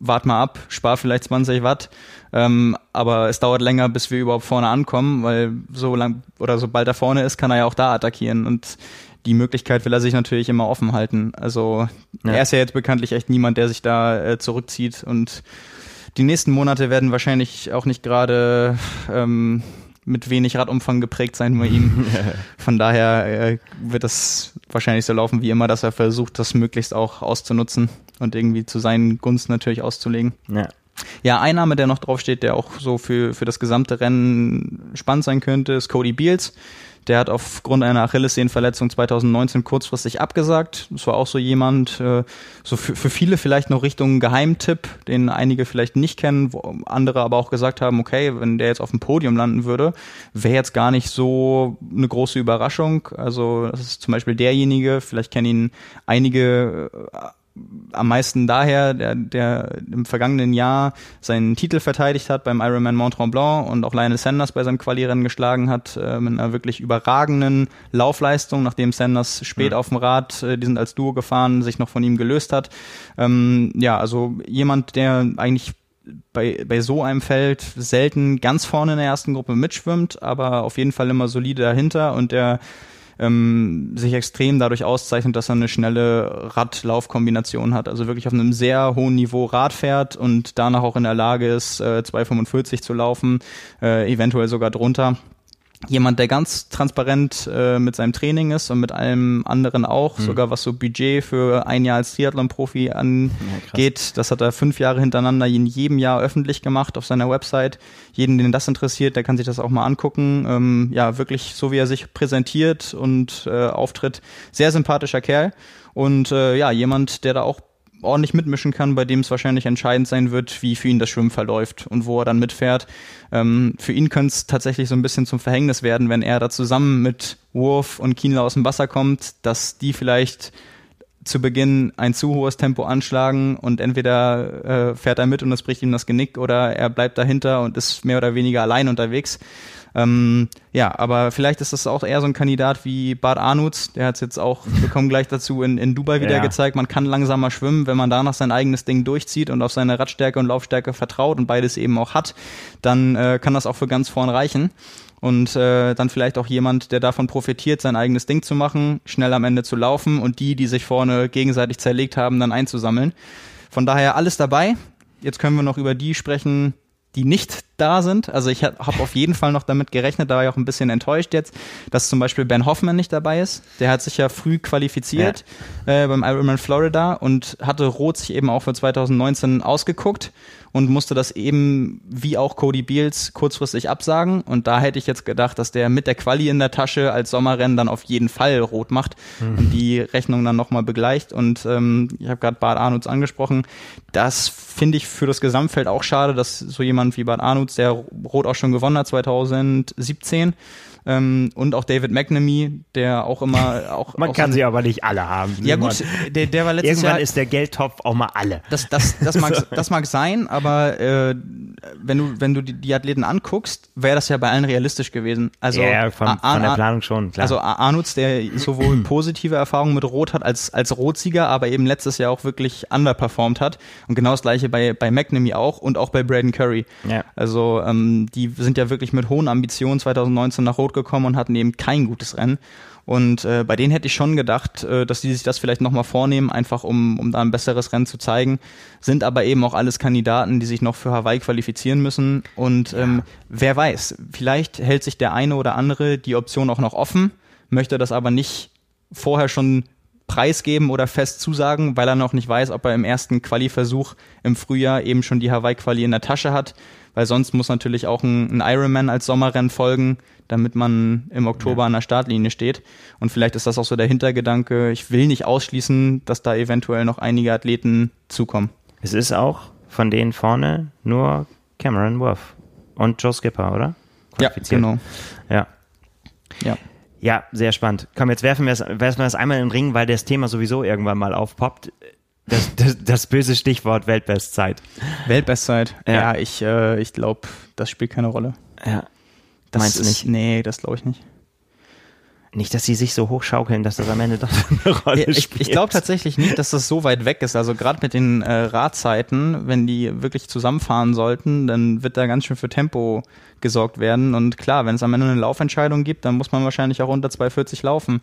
warte 0.00 0.28
mal 0.28 0.42
ab, 0.42 0.58
spare 0.68 0.96
vielleicht 0.96 1.24
20 1.24 1.62
Watt, 1.62 1.90
ähm, 2.32 2.76
aber 2.92 3.28
es 3.28 3.40
dauert 3.40 3.62
länger, 3.62 3.88
bis 3.88 4.10
wir 4.10 4.20
überhaupt 4.20 4.44
vorne 4.44 4.68
ankommen, 4.68 5.22
weil 5.22 5.52
so 5.72 5.96
lang 5.96 6.22
oder 6.38 6.58
sobald 6.58 6.86
er 6.88 6.94
vorne 6.94 7.22
ist, 7.22 7.36
kann 7.36 7.50
er 7.50 7.58
ja 7.58 7.64
auch 7.64 7.74
da 7.74 7.94
attackieren 7.94 8.46
und 8.46 8.78
die 9.26 9.34
Möglichkeit 9.34 9.84
will 9.84 9.92
er 9.92 10.00
sich 10.00 10.14
natürlich 10.14 10.48
immer 10.48 10.68
offen 10.68 10.92
halten. 10.92 11.32
Also 11.34 11.88
ja. 12.24 12.32
er 12.32 12.42
ist 12.42 12.52
ja 12.52 12.58
jetzt 12.58 12.72
bekanntlich 12.72 13.12
echt 13.12 13.28
niemand, 13.28 13.58
der 13.58 13.68
sich 13.68 13.82
da 13.82 14.24
äh, 14.24 14.38
zurückzieht 14.38 15.04
und 15.04 15.42
die 16.16 16.22
nächsten 16.22 16.50
Monate 16.50 16.90
werden 16.90 17.12
wahrscheinlich 17.12 17.72
auch 17.72 17.84
nicht 17.84 18.02
gerade 18.02 18.78
ähm, 19.12 19.62
mit 20.08 20.30
wenig 20.30 20.56
Radumfang 20.56 21.00
geprägt 21.00 21.36
sein 21.36 21.58
bei 21.58 21.66
ihm. 21.66 22.06
Von 22.58 22.78
daher 22.78 23.26
äh, 23.26 23.58
wird 23.80 24.04
das 24.04 24.54
wahrscheinlich 24.70 25.04
so 25.04 25.12
laufen 25.12 25.42
wie 25.42 25.50
immer, 25.50 25.68
dass 25.68 25.82
er 25.82 25.92
versucht, 25.92 26.38
das 26.38 26.54
möglichst 26.54 26.94
auch 26.94 27.22
auszunutzen 27.22 27.88
und 28.18 28.34
irgendwie 28.34 28.66
zu 28.66 28.78
seinen 28.78 29.18
Gunsten 29.18 29.52
natürlich 29.52 29.82
auszulegen. 29.82 30.32
Ja. 30.48 30.68
Ja, 31.22 31.40
ein 31.40 31.54
Name, 31.54 31.76
der 31.76 31.86
noch 31.86 31.98
draufsteht, 31.98 32.42
der 32.42 32.56
auch 32.56 32.72
so 32.80 32.98
für, 32.98 33.32
für 33.32 33.44
das 33.44 33.60
gesamte 33.60 34.00
Rennen 34.00 34.90
spannend 34.94 35.24
sein 35.24 35.38
könnte, 35.38 35.74
ist 35.74 35.88
Cody 35.88 36.12
Beals. 36.12 36.54
Der 37.08 37.18
hat 37.18 37.30
aufgrund 37.30 37.82
einer 37.82 38.02
Achillessehnenverletzung 38.02 38.90
2019 38.90 39.64
kurzfristig 39.64 40.20
abgesagt. 40.20 40.86
Das 40.90 41.06
war 41.06 41.14
auch 41.14 41.26
so 41.26 41.38
jemand, 41.38 42.00
äh, 42.00 42.22
so 42.62 42.76
für, 42.76 43.10
viele 43.10 43.38
vielleicht 43.38 43.70
noch 43.70 43.82
Richtung 43.82 44.20
Geheimtipp, 44.20 44.88
den 45.06 45.30
einige 45.30 45.64
vielleicht 45.64 45.96
nicht 45.96 46.18
kennen, 46.18 46.52
wo 46.52 46.60
andere 46.86 47.20
aber 47.20 47.38
auch 47.38 47.50
gesagt 47.50 47.80
haben, 47.80 47.98
okay, 47.98 48.38
wenn 48.38 48.58
der 48.58 48.68
jetzt 48.68 48.80
auf 48.80 48.90
dem 48.90 49.00
Podium 49.00 49.36
landen 49.36 49.64
würde, 49.64 49.94
wäre 50.34 50.54
jetzt 50.54 50.74
gar 50.74 50.90
nicht 50.90 51.08
so 51.08 51.78
eine 51.96 52.06
große 52.06 52.38
Überraschung. 52.38 53.08
Also 53.16 53.68
das 53.68 53.80
ist 53.80 54.02
zum 54.02 54.12
Beispiel 54.12 54.36
derjenige, 54.36 55.00
vielleicht 55.00 55.32
kennen 55.32 55.46
ihn 55.46 55.70
einige 56.06 56.90
äh, 57.12 57.18
am 57.92 58.08
meisten 58.08 58.46
daher, 58.46 58.94
der, 58.94 59.14
der 59.14 59.78
im 59.90 60.04
vergangenen 60.04 60.52
Jahr 60.52 60.92
seinen 61.20 61.56
Titel 61.56 61.80
verteidigt 61.80 62.30
hat 62.30 62.44
beim 62.44 62.60
Ironman 62.60 62.94
Mont 62.94 63.14
Tremblant 63.14 63.68
und 63.68 63.84
auch 63.84 63.94
Lionel 63.94 64.18
Sanders 64.18 64.52
bei 64.52 64.64
seinem 64.64 64.78
Qualirennen 64.78 65.24
geschlagen 65.24 65.70
hat, 65.70 65.96
äh, 65.96 66.20
mit 66.20 66.32
einer 66.32 66.52
wirklich 66.52 66.80
überragenden 66.80 67.68
Laufleistung, 67.92 68.62
nachdem 68.62 68.92
Sanders 68.92 69.44
spät 69.46 69.72
mhm. 69.72 69.78
auf 69.78 69.88
dem 69.88 69.98
Rad, 69.98 70.42
äh, 70.42 70.58
die 70.58 70.66
sind 70.66 70.78
als 70.78 70.94
Duo 70.94 71.12
gefahren, 71.12 71.62
sich 71.62 71.78
noch 71.78 71.88
von 71.88 72.02
ihm 72.02 72.16
gelöst 72.16 72.52
hat. 72.52 72.70
Ähm, 73.16 73.72
ja, 73.74 73.98
also 73.98 74.36
jemand, 74.46 74.96
der 74.96 75.26
eigentlich 75.36 75.72
bei, 76.32 76.64
bei 76.66 76.80
so 76.80 77.02
einem 77.02 77.20
Feld 77.20 77.60
selten 77.60 78.40
ganz 78.40 78.64
vorne 78.64 78.92
in 78.92 78.98
der 78.98 79.06
ersten 79.06 79.34
Gruppe 79.34 79.56
mitschwimmt, 79.56 80.22
aber 80.22 80.62
auf 80.62 80.78
jeden 80.78 80.92
Fall 80.92 81.10
immer 81.10 81.28
solide 81.28 81.62
dahinter 81.62 82.14
und 82.14 82.32
der 82.32 82.60
ähm, 83.18 83.92
sich 83.96 84.12
extrem 84.14 84.58
dadurch 84.58 84.84
auszeichnet, 84.84 85.36
dass 85.36 85.48
er 85.48 85.54
eine 85.54 85.68
schnelle 85.68 86.50
Rad-Lauf-Kombination 86.56 87.74
hat. 87.74 87.88
Also 87.88 88.06
wirklich 88.06 88.26
auf 88.26 88.32
einem 88.32 88.52
sehr 88.52 88.94
hohen 88.94 89.14
Niveau 89.14 89.46
Rad 89.46 89.72
fährt 89.72 90.16
und 90.16 90.58
danach 90.58 90.82
auch 90.82 90.96
in 90.96 91.02
der 91.04 91.14
Lage 91.14 91.48
ist, 91.48 91.80
äh, 91.80 92.02
2,45 92.04 92.82
zu 92.82 92.94
laufen, 92.94 93.40
äh, 93.82 94.10
eventuell 94.12 94.48
sogar 94.48 94.70
drunter 94.70 95.16
jemand, 95.86 96.18
der 96.18 96.26
ganz 96.26 96.68
transparent 96.68 97.48
äh, 97.52 97.78
mit 97.78 97.94
seinem 97.94 98.12
Training 98.12 98.50
ist 98.50 98.70
und 98.70 98.80
mit 98.80 98.90
allem 98.90 99.44
anderen 99.46 99.84
auch, 99.84 100.18
mhm. 100.18 100.24
sogar 100.24 100.50
was 100.50 100.62
so 100.62 100.72
Budget 100.72 101.24
für 101.24 101.66
ein 101.66 101.84
Jahr 101.84 101.96
als 101.96 102.14
Triathlon-Profi 102.14 102.90
angeht. 102.90 104.00
Ja, 104.00 104.12
das 104.14 104.30
hat 104.30 104.40
er 104.40 104.50
fünf 104.50 104.80
Jahre 104.80 105.00
hintereinander 105.00 105.46
in 105.46 105.66
jedem 105.66 105.98
Jahr 105.98 106.20
öffentlich 106.20 106.62
gemacht 106.62 106.98
auf 106.98 107.06
seiner 107.06 107.30
Website. 107.30 107.78
Jeden, 108.12 108.38
den 108.38 108.50
das 108.50 108.66
interessiert, 108.66 109.14
der 109.14 109.22
kann 109.22 109.36
sich 109.36 109.46
das 109.46 109.60
auch 109.60 109.68
mal 109.68 109.84
angucken. 109.84 110.44
Ähm, 110.48 110.90
ja, 110.92 111.16
wirklich 111.16 111.54
so 111.54 111.70
wie 111.70 111.78
er 111.78 111.86
sich 111.86 112.12
präsentiert 112.12 112.94
und 112.94 113.46
äh, 113.46 113.68
auftritt. 113.68 114.20
Sehr 114.50 114.72
sympathischer 114.72 115.20
Kerl. 115.20 115.52
Und 115.94 116.32
äh, 116.32 116.56
ja, 116.56 116.70
jemand, 116.70 117.24
der 117.24 117.34
da 117.34 117.42
auch 117.42 117.60
ordentlich 118.02 118.34
mitmischen 118.34 118.72
kann, 118.72 118.94
bei 118.94 119.04
dem 119.04 119.20
es 119.20 119.30
wahrscheinlich 119.30 119.66
entscheidend 119.66 120.08
sein 120.08 120.30
wird, 120.30 120.62
wie 120.62 120.76
für 120.76 120.88
ihn 120.88 120.98
das 120.98 121.08
Schwimmen 121.08 121.30
verläuft 121.30 121.86
und 121.86 122.06
wo 122.06 122.20
er 122.20 122.24
dann 122.24 122.38
mitfährt. 122.38 122.86
Ähm, 123.32 123.74
für 123.78 123.92
ihn 123.92 124.08
könnte 124.08 124.32
es 124.32 124.46
tatsächlich 124.46 124.88
so 124.88 124.94
ein 124.94 125.02
bisschen 125.02 125.26
zum 125.26 125.38
Verhängnis 125.38 125.82
werden, 125.82 126.08
wenn 126.08 126.22
er 126.22 126.40
da 126.40 126.50
zusammen 126.50 127.02
mit 127.02 127.38
Wurf 127.52 127.98
und 127.98 128.16
Kienler 128.16 128.42
aus 128.42 128.54
dem 128.54 128.64
Wasser 128.64 128.86
kommt, 128.86 129.34
dass 129.42 129.78
die 129.78 129.92
vielleicht 129.92 130.52
zu 131.24 131.40
Beginn 131.40 131.92
ein 131.96 132.14
zu 132.14 132.34
hohes 132.34 132.56
Tempo 132.56 132.84
anschlagen 132.84 133.56
und 133.56 133.80
entweder 133.80 134.90
äh, 134.90 134.94
fährt 134.94 135.18
er 135.18 135.26
mit 135.26 135.42
und 135.42 135.52
es 135.52 135.62
bricht 135.62 135.82
ihm 135.82 135.92
das 135.92 136.06
Genick 136.06 136.38
oder 136.38 136.74
er 136.74 136.88
bleibt 136.88 137.18
dahinter 137.18 137.62
und 137.62 137.76
ist 137.76 138.04
mehr 138.04 138.18
oder 138.18 138.34
weniger 138.34 138.62
allein 138.62 138.88
unterwegs. 138.88 139.38
Ähm, 139.94 140.48
ja, 140.72 140.96
aber 140.98 141.30
vielleicht 141.30 141.60
ist 141.60 141.72
das 141.72 141.86
auch 141.86 142.02
eher 142.02 142.20
so 142.20 142.26
ein 142.26 142.32
Kandidat 142.32 142.84
wie 142.84 143.14
Bart 143.14 143.38
Arnutz, 143.38 143.92
der 143.92 144.06
hat 144.06 144.16
es 144.16 144.20
jetzt 144.20 144.38
auch, 144.38 144.62
wir 144.66 144.88
kommen 144.88 145.08
gleich 145.08 145.28
dazu, 145.28 145.62
in, 145.62 145.78
in 145.78 145.94
Dubai 145.94 146.20
wieder 146.20 146.36
ja. 146.36 146.42
gezeigt, 146.42 146.76
man 146.76 146.88
kann 146.88 147.04
langsamer 147.04 147.50
schwimmen, 147.50 147.86
wenn 147.86 147.96
man 147.96 148.10
danach 148.10 148.34
sein 148.34 148.52
eigenes 148.52 148.84
Ding 148.84 149.04
durchzieht 149.04 149.50
und 149.50 149.62
auf 149.62 149.72
seine 149.72 149.98
Radstärke 149.98 150.38
und 150.38 150.46
Laufstärke 150.46 150.92
vertraut 150.92 151.38
und 151.38 151.46
beides 151.46 151.76
eben 151.76 151.98
auch 151.98 152.14
hat, 152.14 152.34
dann 152.82 153.16
äh, 153.16 153.38
kann 153.40 153.54
das 153.54 153.66
auch 153.66 153.76
für 153.76 153.88
ganz 153.88 154.08
vorn 154.08 154.28
reichen 154.28 154.70
und 155.20 155.56
äh, 155.56 155.94
dann 155.94 156.10
vielleicht 156.10 156.38
auch 156.38 156.46
jemand, 156.46 156.92
der 156.92 157.00
davon 157.00 157.26
profitiert, 157.26 157.80
sein 157.80 157.96
eigenes 157.96 158.26
Ding 158.26 158.42
zu 158.42 158.54
machen, 158.54 159.00
schnell 159.04 159.32
am 159.32 159.44
Ende 159.44 159.62
zu 159.62 159.76
laufen 159.76 160.20
und 160.20 160.38
die, 160.38 160.54
die 160.54 160.66
sich 160.66 160.84
vorne 160.84 161.28
gegenseitig 161.28 161.78
zerlegt 161.78 162.16
haben, 162.16 162.38
dann 162.38 162.52
einzusammeln. 162.52 163.12
Von 163.70 163.86
daher 163.86 164.16
alles 164.16 164.36
dabei. 164.36 164.74
Jetzt 165.20 165.38
können 165.38 165.56
wir 165.56 165.62
noch 165.62 165.78
über 165.78 165.94
die 165.94 166.14
sprechen, 166.14 166.74
die 167.16 167.24
nicht 167.24 167.64
da 167.78 168.02
sind. 168.02 168.28
Also 168.28 168.50
ich 168.50 168.64
habe 168.64 168.78
auf 169.00 169.14
jeden 169.14 169.34
Fall 169.34 169.52
noch 169.52 169.62
damit 169.62 169.90
gerechnet, 169.90 170.30
da 170.30 170.36
war 170.36 170.44
ich 170.44 170.48
auch 170.50 170.56
ein 170.56 170.64
bisschen 170.64 170.90
enttäuscht 170.90 171.32
jetzt, 171.32 171.54
dass 171.90 172.08
zum 172.08 172.18
Beispiel 172.18 172.44
Ben 172.44 172.66
Hoffman 172.66 172.96
nicht 172.96 173.12
dabei 173.12 173.40
ist. 173.40 173.62
Der 173.80 173.90
hat 173.90 174.02
sich 174.02 174.16
ja 174.16 174.28
früh 174.28 174.58
qualifiziert 174.58 175.44
ja. 175.86 176.04
äh, 176.04 176.08
beim 176.08 176.22
Ironman 176.22 176.58
Florida 176.58 177.14
und 177.14 177.56
hatte 177.62 177.86
Rot 177.86 178.16
sich 178.16 178.34
eben 178.34 178.50
auch 178.50 178.60
für 178.60 178.74
2019 178.74 179.62
ausgeguckt 179.62 180.32
und 180.72 180.90
musste 180.90 181.14
das 181.14 181.30
eben 181.30 182.00
wie 182.08 182.36
auch 182.36 182.56
Cody 182.56 182.82
Beals 182.82 183.32
kurzfristig 183.32 183.88
absagen. 183.88 184.42
Und 184.42 184.66
da 184.66 184.80
hätte 184.80 184.98
ich 184.98 185.06
jetzt 185.06 185.24
gedacht, 185.24 185.58
dass 185.58 185.72
der 185.72 185.88
mit 185.88 186.06
der 186.06 186.14
Quali 186.14 186.48
in 186.48 186.58
der 186.58 186.70
Tasche 186.70 187.12
als 187.12 187.30
Sommerrennen 187.30 187.76
dann 187.76 187.88
auf 187.88 188.04
jeden 188.04 188.28
Fall 188.28 188.58
rot 188.58 188.90
macht 188.90 189.16
mhm. 189.40 189.58
und 189.58 189.70
die 189.70 190.00
Rechnung 190.00 190.44
dann 190.44 190.56
nochmal 190.56 190.82
begleicht. 190.82 191.32
Und 191.32 191.64
ähm, 191.66 192.08
ich 192.18 192.28
habe 192.28 192.38
gerade 192.38 192.56
Bart 192.58 192.78
Arnutz 192.78 193.06
angesprochen. 193.06 193.66
Das 194.12 194.48
finde 194.48 194.96
ich 194.96 195.06
für 195.06 195.26
das 195.26 195.40
Gesamtfeld 195.40 195.88
auch 195.88 196.02
schade, 196.02 196.34
dass 196.34 196.58
so 196.58 196.82
jemand 196.82 197.16
wie 197.16 197.24
Bart 197.24 197.40
Arnutz, 197.40 197.74
der 197.74 197.90
Rot 197.90 198.46
auch 198.46 198.54
schon 198.54 198.72
gewonnen 198.72 198.98
hat 198.98 199.06
2017, 199.06 200.54
ähm, 201.08 201.48
und 201.54 201.74
auch 201.74 201.84
David 201.84 202.12
McNamee, 202.12 202.82
der 202.94 203.24
auch 203.24 203.40
immer 203.40 203.94
auch. 203.96 204.18
Man 204.18 204.28
auch 204.30 204.34
kann 204.34 204.52
so, 204.52 204.56
sie 204.56 204.64
aber 204.64 204.82
nicht 204.82 205.04
alle 205.04 205.26
haben. 205.26 205.56
Ja 205.62 205.76
gut, 205.76 206.04
der, 206.28 206.44
der 206.46 206.66
war 206.66 206.74
letztes 206.74 206.98
Irgendwann 206.98 207.12
Jahr. 207.12 207.20
ist 207.20 207.34
der 207.34 207.46
Geldtopf 207.46 208.00
auch 208.04 208.12
mal 208.12 208.28
alle. 208.34 208.60
Das, 208.68 208.90
das, 208.90 209.18
das, 209.18 209.36
mag, 209.38 209.66
das 209.70 209.88
mag 209.88 210.04
sein, 210.04 210.48
aber 210.48 211.00
äh, 211.00 211.34
wenn 212.02 212.18
du 212.18 212.34
wenn 212.38 212.52
du 212.52 212.60
die, 212.60 212.74
die 212.74 212.94
Athleten 212.94 213.24
anguckst, 213.24 213.90
wäre 213.94 214.16
das 214.16 214.28
ja 214.28 214.36
bei 214.36 214.50
allen 214.50 214.66
realistisch 214.66 215.10
gewesen. 215.10 215.50
Also 215.60 215.80
ja, 215.80 216.10
von, 216.10 216.26
Ar 216.26 216.38
von 216.52 216.62
der 216.62 216.74
Planung 216.74 217.00
schon. 217.00 217.32
Klar. 217.32 217.44
Also 217.44 217.58
Arnutz, 217.58 218.12
der 218.12 218.42
sowohl 218.56 218.98
positive 219.02 219.54
Erfahrungen 219.54 219.94
mit 219.94 220.04
Rot 220.04 220.34
hat 220.34 220.42
als 220.42 220.74
als 220.74 220.94
Rotsieger, 220.94 221.48
aber 221.48 221.68
eben 221.68 221.86
letztes 221.86 222.18
Jahr 222.18 222.30
auch 222.30 222.44
wirklich 222.44 222.84
underperformed 222.90 223.62
hat. 223.62 223.78
Und 224.08 224.14
genau 224.14 224.32
das 224.32 224.42
gleiche 224.42 224.68
bei 224.68 224.92
bei 224.92 225.10
McNamee 225.10 225.54
auch 225.54 225.78
und 225.78 225.96
auch 225.96 226.10
bei 226.10 226.22
Braden 226.22 226.52
Curry. 226.52 226.84
Ja. 227.08 227.24
Also 227.34 227.80
ähm, 227.82 228.26
die 228.34 228.48
sind 228.48 228.76
ja 228.76 228.90
wirklich 228.90 229.14
mit 229.14 229.30
hohen 229.30 229.48
Ambitionen 229.48 230.00
2019 230.00 230.64
nach 230.64 230.76
Rot 230.76 230.92
gekommen 231.02 231.26
und 231.26 231.36
hatten 231.36 231.54
eben 231.54 231.76
kein 231.76 232.06
gutes 232.06 232.36
Rennen. 232.36 232.58
Und 233.08 233.46
äh, 233.46 233.64
bei 233.66 233.74
denen 233.74 233.90
hätte 233.90 234.06
ich 234.06 234.12
schon 234.12 234.36
gedacht, 234.36 234.84
äh, 234.84 235.06
dass 235.06 235.22
die 235.22 235.32
sich 235.32 235.42
das 235.42 235.58
vielleicht 235.58 235.80
nochmal 235.80 236.04
vornehmen, 236.04 236.50
einfach 236.50 236.84
um, 236.84 237.18
um 237.18 237.32
da 237.32 237.40
ein 237.40 237.50
besseres 237.50 237.90
Rennen 237.94 238.04
zu 238.04 238.18
zeigen. 238.18 238.58
Sind 239.00 239.24
aber 239.24 239.44
eben 239.44 239.64
auch 239.64 239.72
alles 239.72 239.98
Kandidaten, 239.98 240.60
die 240.60 240.66
sich 240.66 240.82
noch 240.82 240.94
für 240.94 241.10
Hawaii 241.10 241.38
qualifizieren 241.38 242.02
müssen. 242.02 242.42
Und 242.54 242.92
ähm, 242.92 243.22
wer 243.48 243.74
weiß, 243.74 244.16
vielleicht 244.30 244.78
hält 244.78 245.04
sich 245.04 245.16
der 245.16 245.32
eine 245.32 245.56
oder 245.56 245.74
andere 245.74 246.18
die 246.18 246.36
Option 246.36 246.68
auch 246.68 246.80
noch 246.80 246.92
offen, 246.92 247.30
möchte 247.70 247.96
das 247.96 248.12
aber 248.12 248.30
nicht 248.30 248.72
vorher 249.10 249.48
schon 249.48 249.84
preisgeben 250.26 250.90
oder 250.90 251.06
fest 251.06 251.40
zusagen, 251.40 251.96
weil 251.96 252.08
er 252.08 252.14
noch 252.14 252.34
nicht 252.34 252.46
weiß, 252.46 252.70
ob 252.70 252.84
er 252.84 252.94
im 252.94 253.04
ersten 253.04 253.40
Quali-Versuch 253.40 254.16
im 254.42 254.54
Frühjahr 254.54 255.02
eben 255.02 255.22
schon 255.22 255.40
die 255.40 255.50
Hawaii-Quali 255.50 256.04
in 256.04 256.10
der 256.10 256.20
Tasche 256.20 256.52
hat 256.52 256.74
weil 257.18 257.26
sonst 257.26 257.52
muss 257.52 257.68
natürlich 257.68 258.06
auch 258.06 258.22
ein, 258.22 258.62
ein 258.62 258.62
Ironman 258.64 259.08
als 259.08 259.26
Sommerrennen 259.26 259.70
folgen, 259.70 260.18
damit 260.46 260.76
man 260.76 261.28
im 261.30 261.48
Oktober 261.48 261.82
ja. 261.82 261.86
an 261.86 261.94
der 261.94 262.00
Startlinie 262.00 262.52
steht. 262.52 262.80
Und 263.18 263.30
vielleicht 263.32 263.56
ist 263.56 263.66
das 263.66 263.76
auch 263.76 263.84
so 263.84 263.96
der 263.96 264.06
Hintergedanke. 264.06 264.92
Ich 264.92 265.10
will 265.10 265.26
nicht 265.26 265.44
ausschließen, 265.44 266.22
dass 266.26 266.42
da 266.42 266.54
eventuell 266.54 267.04
noch 267.04 267.18
einige 267.18 267.52
Athleten 267.52 268.12
zukommen. 268.28 268.70
Es 269.02 269.14
ist 269.14 269.32
auch 269.32 269.72
von 269.88 270.12
denen 270.12 270.32
vorne 270.32 270.92
nur 271.02 271.46
Cameron 271.80 272.20
Worth 272.20 272.38
und 272.94 273.20
Joe 273.20 273.32
Skipper, 273.32 273.74
oder? 273.74 273.96
Ja, 274.40 274.52
genau. 274.68 274.98
Ja. 275.50 275.66
Ja. 276.62 276.78
Ja, 277.18 277.42
sehr 277.50 277.72
spannend. 277.72 278.06
Komm, 278.14 278.30
jetzt 278.30 278.44
werfen 278.44 278.64
wir 278.64 278.74
es, 278.74 278.78
werfen 278.78 279.18
wir 279.18 279.24
das 279.24 279.34
einmal 279.34 279.58
in 279.58 279.64
den 279.64 279.72
Ring, 279.72 279.92
weil 279.92 280.06
das 280.06 280.24
Thema 280.24 280.46
sowieso 280.46 280.84
irgendwann 280.84 281.18
mal 281.18 281.34
aufpoppt. 281.34 281.90
Das, 282.48 282.74
das, 282.76 282.96
das 283.04 283.26
böse 283.26 283.54
Stichwort 283.54 284.06
Weltbestzeit. 284.06 284.82
Weltbestzeit. 285.26 285.94
Ja, 286.06 286.14
ja 286.14 286.34
ich, 286.36 286.62
äh, 286.62 287.00
ich 287.00 287.12
glaube, 287.12 287.42
das 287.76 287.90
spielt 287.90 288.10
keine 288.10 288.28
Rolle. 288.28 288.54
Ja. 288.84 289.04
Das 289.70 289.82
Meinst 289.82 289.98
du 289.98 290.04
nicht? 290.04 290.24
Nee, 290.24 290.62
das 290.62 290.78
glaube 290.78 290.96
ich 290.96 291.04
nicht. 291.04 291.22
Nicht, 292.54 292.72
dass 292.72 292.84
sie 292.84 292.94
sich 292.94 293.12
so 293.12 293.28
hochschaukeln, 293.28 293.82
dass 293.82 293.96
das 293.96 294.08
am 294.08 294.18
Ende 294.20 294.38
doch 294.38 294.48
eine 294.84 294.96
Rolle 294.96 295.24
ich, 295.24 295.44
spielt. 295.44 295.60
Ich 295.60 295.70
glaube 295.70 295.92
tatsächlich 295.92 296.38
nicht, 296.38 296.58
dass 296.58 296.70
das 296.70 296.88
so 296.88 297.04
weit 297.04 297.26
weg 297.26 297.42
ist. 297.42 297.54
Also 297.54 297.74
gerade 297.74 297.98
mit 298.00 298.14
den 298.14 298.40
äh, 298.40 298.52
Radzeiten, 298.52 299.66
wenn 299.66 299.86
die 299.86 300.22
wirklich 300.22 300.48
zusammenfahren 300.48 301.12
sollten, 301.12 301.66
dann 301.66 302.02
wird 302.02 302.16
da 302.16 302.26
ganz 302.26 302.46
schön 302.46 302.56
für 302.56 302.70
Tempo 302.70 303.22
gesorgt 303.60 303.98
werden. 303.98 304.34
Und 304.34 304.56
klar, 304.56 304.86
wenn 304.86 304.94
es 304.94 305.02
am 305.02 305.12
Ende 305.12 305.26
eine 305.26 305.38
Laufentscheidung 305.38 306.04
gibt, 306.04 306.24
dann 306.24 306.36
muss 306.36 306.50
man 306.50 306.64
wahrscheinlich 306.64 307.02
auch 307.02 307.08
unter 307.08 307.28
2,40 307.28 307.84
laufen, 307.84 308.22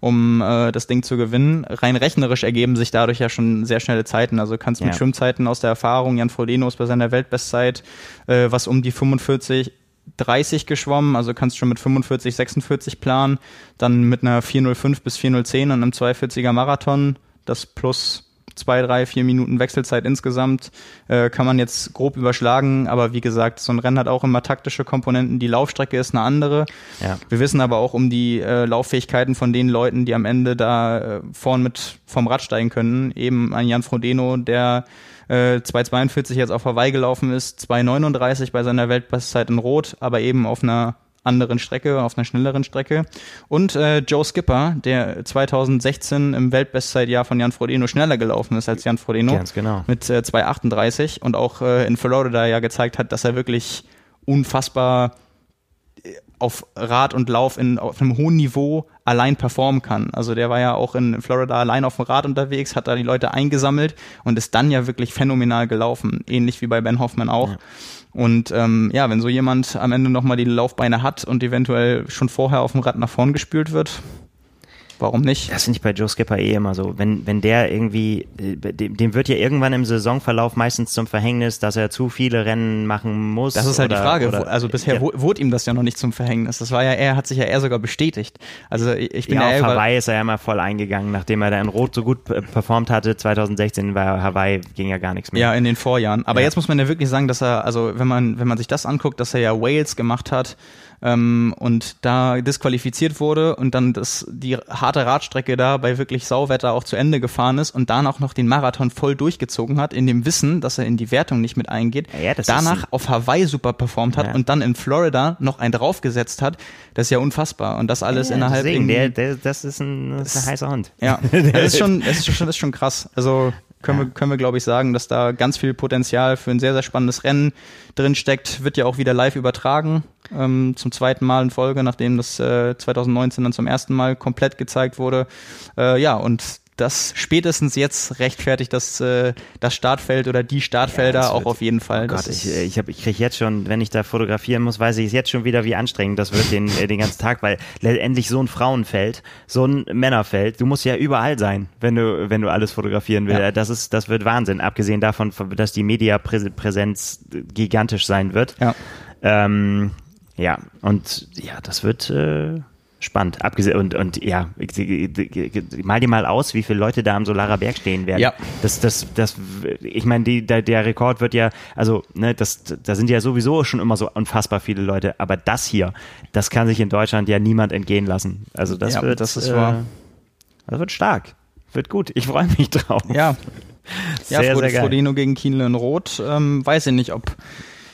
um 0.00 0.42
äh, 0.42 0.72
das 0.72 0.86
Ding 0.86 1.02
zu 1.02 1.16
gewinnen. 1.16 1.64
Rein 1.64 1.96
rechnerisch 1.96 2.44
ergeben 2.44 2.76
sich 2.76 2.90
dadurch 2.90 3.18
ja 3.18 3.28
schon 3.28 3.64
sehr 3.64 3.80
schnelle 3.80 4.04
Zeiten. 4.04 4.38
Also 4.38 4.58
kannst 4.58 4.80
du 4.80 4.84
mit 4.84 4.94
Schwimmzeiten 4.94 5.46
aus 5.46 5.60
der 5.60 5.70
Erfahrung, 5.70 6.16
Jan 6.16 6.30
Frodeno 6.30 6.68
ist 6.68 6.76
bei 6.76 6.86
seiner 6.86 7.10
Weltbestzeit 7.10 7.82
äh, 8.26 8.50
was 8.50 8.66
um 8.66 8.82
die 8.82 8.92
45 8.92 9.72
30 10.18 10.66
geschwommen, 10.66 11.16
also 11.16 11.34
kannst 11.34 11.58
schon 11.58 11.68
mit 11.68 11.80
45, 11.80 12.36
46 12.36 13.00
planen, 13.00 13.38
dann 13.76 14.04
mit 14.04 14.22
einer 14.22 14.40
405 14.40 15.02
bis 15.02 15.16
405 15.16 15.64
und 15.64 15.72
einem 15.72 15.90
240er 15.90 16.52
Marathon, 16.52 17.18
das 17.44 17.66
plus 17.66 18.25
zwei, 18.56 18.82
drei, 18.82 19.06
vier 19.06 19.22
Minuten 19.22 19.60
Wechselzeit 19.60 20.04
insgesamt 20.04 20.70
äh, 21.08 21.30
kann 21.30 21.46
man 21.46 21.58
jetzt 21.58 21.92
grob 21.94 22.16
überschlagen. 22.16 22.88
Aber 22.88 23.12
wie 23.12 23.20
gesagt, 23.20 23.60
so 23.60 23.72
ein 23.72 23.78
Rennen 23.78 23.98
hat 23.98 24.08
auch 24.08 24.24
immer 24.24 24.42
taktische 24.42 24.84
Komponenten. 24.84 25.38
Die 25.38 25.46
Laufstrecke 25.46 25.98
ist 25.98 26.14
eine 26.14 26.24
andere. 26.24 26.66
Ja. 27.00 27.18
Wir 27.28 27.38
wissen 27.38 27.60
aber 27.60 27.76
auch 27.76 27.94
um 27.94 28.10
die 28.10 28.40
äh, 28.40 28.64
Lauffähigkeiten 28.64 29.34
von 29.34 29.52
den 29.52 29.68
Leuten, 29.68 30.04
die 30.04 30.14
am 30.14 30.24
Ende 30.24 30.56
da 30.56 30.98
äh, 30.98 31.20
vorn 31.32 31.62
mit 31.62 31.98
vom 32.06 32.26
Rad 32.26 32.42
steigen 32.42 32.70
können. 32.70 33.12
Eben 33.12 33.54
ein 33.54 33.68
Jan 33.68 33.82
Frodeno, 33.82 34.36
der 34.36 34.84
äh, 35.28 35.56
2,42 35.56 36.34
jetzt 36.34 36.50
auf 36.50 36.64
Hawaii 36.64 36.92
gelaufen 36.92 37.32
ist, 37.32 37.70
2,39 37.70 38.52
bei 38.52 38.62
seiner 38.62 38.88
Weltbestzeit 38.88 39.50
in 39.50 39.58
Rot, 39.58 39.96
aber 40.00 40.20
eben 40.20 40.46
auf 40.46 40.62
einer 40.62 40.96
anderen 41.26 41.58
Strecke, 41.58 42.00
auf 42.02 42.16
einer 42.16 42.24
schnelleren 42.24 42.64
Strecke. 42.64 43.04
Und 43.48 43.74
äh, 43.74 43.98
Joe 43.98 44.24
Skipper, 44.24 44.76
der 44.84 45.24
2016 45.24 46.34
im 46.34 46.52
Weltbestzeitjahr 46.52 47.24
von 47.24 47.40
Jan 47.40 47.52
Frodeno 47.52 47.86
schneller 47.86 48.16
gelaufen 48.16 48.56
ist 48.56 48.68
als 48.68 48.84
Jan 48.84 48.98
Frodeno. 48.98 49.32
Ganz 49.32 49.52
genau. 49.52 49.84
Mit 49.86 50.08
äh, 50.08 50.18
2,38 50.18 51.20
und 51.20 51.36
auch 51.36 51.60
äh, 51.62 51.86
in 51.86 51.96
Florida 51.96 52.46
ja 52.46 52.60
gezeigt 52.60 52.98
hat, 52.98 53.12
dass 53.12 53.24
er 53.24 53.34
wirklich 53.34 53.84
unfassbar 54.24 55.14
äh, 56.02 56.12
auf 56.38 56.66
Rad 56.76 57.14
und 57.14 57.28
Lauf 57.28 57.56
in, 57.56 57.78
auf 57.78 58.00
einem 58.00 58.16
hohen 58.18 58.36
Niveau 58.36 58.86
allein 59.06 59.36
performen 59.36 59.80
kann. 59.80 60.10
Also 60.12 60.34
der 60.34 60.50
war 60.50 60.60
ja 60.60 60.74
auch 60.74 60.94
in 60.94 61.22
Florida 61.22 61.58
allein 61.58 61.84
auf 61.84 61.96
dem 61.96 62.04
Rad 62.04 62.26
unterwegs, 62.26 62.76
hat 62.76 62.88
da 62.88 62.94
die 62.94 63.02
Leute 63.02 63.32
eingesammelt 63.32 63.94
und 64.24 64.36
ist 64.36 64.54
dann 64.54 64.70
ja 64.70 64.86
wirklich 64.86 65.14
phänomenal 65.14 65.66
gelaufen. 65.66 66.24
Ähnlich 66.28 66.60
wie 66.60 66.66
bei 66.66 66.80
Ben 66.80 66.98
Hoffman 66.98 67.30
auch. 67.30 67.50
Ja. 67.50 67.58
Und 68.16 68.50
ähm, 68.50 68.90
ja, 68.94 69.10
wenn 69.10 69.20
so 69.20 69.28
jemand 69.28 69.76
am 69.76 69.92
Ende 69.92 70.08
nochmal 70.08 70.38
die 70.38 70.44
Laufbeine 70.44 71.02
hat 71.02 71.24
und 71.24 71.42
eventuell 71.42 72.08
schon 72.08 72.30
vorher 72.30 72.62
auf 72.62 72.72
dem 72.72 72.80
Rad 72.80 72.96
nach 72.96 73.10
vorn 73.10 73.34
gespült 73.34 73.72
wird, 73.72 74.00
Warum 74.98 75.20
nicht? 75.20 75.52
Das 75.52 75.64
finde 75.64 75.76
ich 75.76 75.82
bei 75.82 75.90
Joe 75.90 76.08
Skipper 76.08 76.38
eh 76.38 76.54
immer 76.54 76.74
so. 76.74 76.96
Wenn, 76.96 77.26
wenn 77.26 77.40
der 77.40 77.70
irgendwie, 77.70 78.26
äh, 78.38 78.56
dem, 78.72 78.96
dem 78.96 79.14
wird 79.14 79.28
ja 79.28 79.36
irgendwann 79.36 79.72
im 79.72 79.84
Saisonverlauf 79.84 80.56
meistens 80.56 80.92
zum 80.92 81.06
Verhängnis, 81.06 81.58
dass 81.58 81.76
er 81.76 81.90
zu 81.90 82.08
viele 82.08 82.46
Rennen 82.46 82.86
machen 82.86 83.30
muss. 83.32 83.54
Das 83.54 83.66
ist 83.66 83.78
halt 83.78 83.90
oder, 83.90 84.00
die 84.00 84.02
Frage. 84.02 84.28
Oder, 84.28 84.48
also 84.48 84.68
bisher 84.68 84.94
ja. 84.94 85.00
wurde 85.00 85.40
ihm 85.42 85.50
das 85.50 85.66
ja 85.66 85.74
noch 85.74 85.82
nicht 85.82 85.98
zum 85.98 86.12
Verhängnis. 86.12 86.58
Das 86.58 86.70
war 86.70 86.82
ja, 86.82 86.92
er 86.92 87.14
hat 87.14 87.26
sich 87.26 87.38
ja 87.38 87.44
eher 87.44 87.60
sogar 87.60 87.78
bestätigt. 87.78 88.38
Also 88.70 88.92
ich 88.92 89.28
bin 89.28 89.38
ja, 89.38 89.50
ja 89.50 89.60
auf 89.60 89.66
Hawaii 89.66 89.98
ist 89.98 90.08
er 90.08 90.14
ja 90.14 90.20
immer 90.22 90.38
voll 90.38 90.60
eingegangen, 90.60 91.12
nachdem 91.12 91.42
er 91.42 91.50
da 91.50 91.60
in 91.60 91.68
Rot 91.68 91.94
so 91.94 92.02
gut 92.02 92.24
performt 92.24 92.90
hatte. 92.90 93.16
2016 93.16 93.94
war 93.94 94.22
Hawaii 94.22 94.60
ging 94.74 94.88
ja 94.88 94.98
gar 94.98 95.12
nichts 95.12 95.32
mehr. 95.32 95.42
Ja, 95.42 95.54
in 95.54 95.64
den 95.64 95.76
Vorjahren. 95.76 96.26
Aber 96.26 96.40
ja. 96.40 96.46
jetzt 96.46 96.56
muss 96.56 96.68
man 96.68 96.78
ja 96.78 96.88
wirklich 96.88 97.08
sagen, 97.08 97.28
dass 97.28 97.42
er, 97.42 97.64
also 97.64 97.92
wenn 97.98 98.08
man, 98.08 98.38
wenn 98.38 98.48
man 98.48 98.56
sich 98.56 98.66
das 98.66 98.86
anguckt, 98.86 99.20
dass 99.20 99.34
er 99.34 99.40
ja 99.40 99.60
Wales 99.60 99.96
gemacht 99.96 100.32
hat, 100.32 100.56
ähm, 101.02 101.54
und 101.58 102.04
da 102.04 102.40
disqualifiziert 102.40 103.20
wurde 103.20 103.56
und 103.56 103.74
dann 103.74 103.92
das, 103.92 104.26
die 104.28 104.56
harte 104.56 105.06
Radstrecke 105.06 105.56
da 105.56 105.76
bei 105.76 105.98
wirklich 105.98 106.26
Sauwetter 106.26 106.72
auch 106.72 106.84
zu 106.84 106.96
Ende 106.96 107.20
gefahren 107.20 107.58
ist 107.58 107.70
und 107.70 107.90
danach 107.90 108.20
noch 108.20 108.32
den 108.32 108.48
Marathon 108.48 108.90
voll 108.90 109.14
durchgezogen 109.14 109.80
hat, 109.80 109.92
in 109.92 110.06
dem 110.06 110.24
Wissen, 110.24 110.60
dass 110.60 110.78
er 110.78 110.86
in 110.86 110.96
die 110.96 111.10
Wertung 111.10 111.40
nicht 111.40 111.56
mit 111.56 111.68
eingeht, 111.68 112.08
ja, 112.20 112.34
danach 112.34 112.86
auf 112.90 113.08
Hawaii 113.08 113.46
super 113.46 113.72
performt 113.72 114.16
hat 114.16 114.28
ja. 114.28 114.34
und 114.34 114.48
dann 114.48 114.62
in 114.62 114.74
Florida 114.74 115.36
noch 115.40 115.58
einen 115.58 115.72
draufgesetzt 115.72 116.42
hat, 116.42 116.56
das 116.94 117.06
ist 117.06 117.10
ja 117.10 117.18
unfassbar 117.18 117.78
und 117.78 117.88
das 117.88 118.02
alles 118.02 118.30
ja, 118.30 118.36
innerhalb 118.36 118.64
deswegen, 118.64 118.88
der, 118.88 119.08
der, 119.10 119.36
das 119.36 119.64
ist 119.64 119.80
ein, 119.80 120.18
das 120.18 120.34
ist 120.34 120.46
ein 120.46 120.52
heißer 120.52 120.68
Hund. 120.68 120.92
Ja, 121.00 121.18
das 121.32 121.74
ist 121.74 121.78
schon, 121.78 122.00
das 122.00 122.18
ist 122.18 122.26
schon, 122.26 122.46
das 122.46 122.56
ist 122.56 122.58
schon 122.58 122.72
krass. 122.72 123.08
Also 123.14 123.52
können 123.82 123.98
ja. 123.98 124.04
wir, 124.06 124.10
können 124.10 124.30
wir 124.30 124.38
glaube 124.38 124.58
ich 124.58 124.64
sagen, 124.64 124.92
dass 124.92 125.08
da 125.08 125.32
ganz 125.32 125.56
viel 125.56 125.74
Potenzial 125.74 126.36
für 126.36 126.50
ein 126.50 126.60
sehr, 126.60 126.72
sehr 126.72 126.82
spannendes 126.82 127.24
Rennen 127.24 127.52
drin 127.94 128.14
steckt. 128.14 128.64
Wird 128.64 128.76
ja 128.76 128.84
auch 128.86 128.98
wieder 128.98 129.14
live 129.14 129.36
übertragen, 129.36 130.04
ähm, 130.36 130.74
zum 130.76 130.92
zweiten 130.92 131.24
Mal 131.24 131.42
in 131.42 131.50
Folge, 131.50 131.82
nachdem 131.82 132.16
das 132.16 132.40
äh, 132.40 132.76
2019 132.76 133.44
dann 133.44 133.52
zum 133.52 133.66
ersten 133.66 133.94
Mal 133.94 134.16
komplett 134.16 134.58
gezeigt 134.58 134.98
wurde. 134.98 135.26
Äh, 135.76 136.00
ja, 136.00 136.14
und 136.14 136.60
das 136.76 137.12
spätestens 137.16 137.74
jetzt 137.74 138.18
rechtfertigt 138.20 138.72
das, 138.72 139.00
äh, 139.00 139.32
das 139.60 139.74
Startfeld 139.74 140.28
oder 140.28 140.42
die 140.42 140.60
Startfelder 140.60 141.20
ja, 141.20 141.30
auch 141.30 141.46
auf 141.46 141.62
jeden 141.62 141.80
Fall. 141.80 142.04
Oh 142.04 142.08
Gott, 142.08 142.26
ich, 142.26 142.46
ich, 142.48 142.78
hab, 142.78 142.88
ich 142.88 143.02
kriege 143.02 143.18
jetzt 143.18 143.36
schon, 143.36 143.68
wenn 143.68 143.80
ich 143.80 143.90
da 143.90 144.02
fotografieren 144.02 144.62
muss, 144.62 144.78
weiß 144.78 144.98
ich 144.98 145.12
jetzt 145.12 145.30
schon 145.30 145.44
wieder, 145.44 145.64
wie 145.64 145.74
anstrengend 145.74 146.18
das 146.18 146.32
wird 146.32 146.50
den, 146.50 146.68
äh, 146.78 146.86
den 146.86 146.98
ganzen 146.98 147.18
Tag, 147.18 147.42
weil 147.42 147.58
letztendlich 147.80 148.28
so 148.28 148.42
ein 148.42 148.48
Frauenfeld, 148.48 149.22
so 149.46 149.66
ein 149.66 149.86
Männerfeld, 149.92 150.60
du 150.60 150.66
musst 150.66 150.84
ja 150.84 150.96
überall 150.96 151.38
sein, 151.38 151.68
wenn 151.80 151.94
du, 151.94 152.28
wenn 152.28 152.42
du 152.42 152.50
alles 152.50 152.72
fotografieren 152.72 153.26
willst. 153.26 153.40
Ja. 153.40 153.52
Das 153.52 153.70
ist, 153.70 153.94
das 153.94 154.08
wird 154.08 154.24
Wahnsinn, 154.24 154.60
abgesehen 154.60 155.00
davon, 155.00 155.32
dass 155.56 155.72
die 155.72 155.82
Mediapräsenz 155.82 157.20
gigantisch 157.54 158.06
sein 158.06 158.34
wird. 158.34 158.54
Ja. 158.60 158.74
Ähm, 159.22 159.92
ja, 160.36 160.58
und 160.82 161.28
ja, 161.34 161.60
das 161.62 161.82
wird, 161.82 162.10
äh, 162.10 162.60
spannend. 162.98 163.44
Abgesehen 163.44 163.76
und, 163.76 163.94
und 163.94 164.22
ja, 164.24 164.50
mal 165.82 166.00
dir 166.00 166.08
mal 166.08 166.26
aus, 166.26 166.54
wie 166.54 166.62
viele 166.62 166.78
Leute 166.78 167.02
da 167.02 167.16
am 167.16 167.26
Solarer 167.26 167.58
Berg 167.58 167.76
stehen 167.76 168.06
werden. 168.06 168.20
Ja. 168.20 168.32
Das, 168.62 168.80
das, 168.80 169.06
das, 169.14 169.36
ich 169.80 170.04
meine, 170.04 170.24
die, 170.24 170.46
der, 170.46 170.62
der 170.62 170.84
Rekord 170.84 171.20
wird 171.20 171.34
ja, 171.34 171.50
also, 171.74 172.02
ne, 172.14 172.34
das, 172.34 172.64
da 172.64 172.94
sind 172.94 173.10
ja 173.10 173.20
sowieso 173.20 173.64
schon 173.64 173.80
immer 173.80 173.96
so 173.96 174.10
unfassbar 174.10 174.60
viele 174.60 174.82
Leute, 174.82 175.18
aber 175.20 175.36
das 175.36 175.66
hier, 175.66 175.92
das 176.32 176.50
kann 176.50 176.66
sich 176.66 176.80
in 176.80 176.88
Deutschland 176.88 177.28
ja 177.28 177.38
niemand 177.38 177.72
entgehen 177.72 178.06
lassen. 178.06 178.46
Also 178.54 178.76
das 178.76 178.94
ja, 178.94 179.02
wird, 179.02 179.20
das 179.20 179.36
ist 179.36 179.48
äh, 179.48 179.54
wahr. 179.54 179.84
Das 180.66 180.78
wird 180.78 180.92
stark. 180.92 181.34
Wird 181.72 181.88
gut. 181.88 182.10
Ich 182.14 182.26
freue 182.26 182.48
mich 182.58 182.70
drauf. 182.70 183.02
Ja. 183.12 183.36
Sehr, 184.24 184.42
ja, 184.42 184.54
Frod 184.54 184.70
Frodeno 184.72 185.14
gegen 185.14 185.34
Kienle 185.34 185.66
in 185.66 185.74
Rot. 185.74 186.20
Ähm, 186.26 186.66
weiß 186.66 186.88
ich 186.88 186.92
nicht, 186.92 187.12
ob 187.12 187.36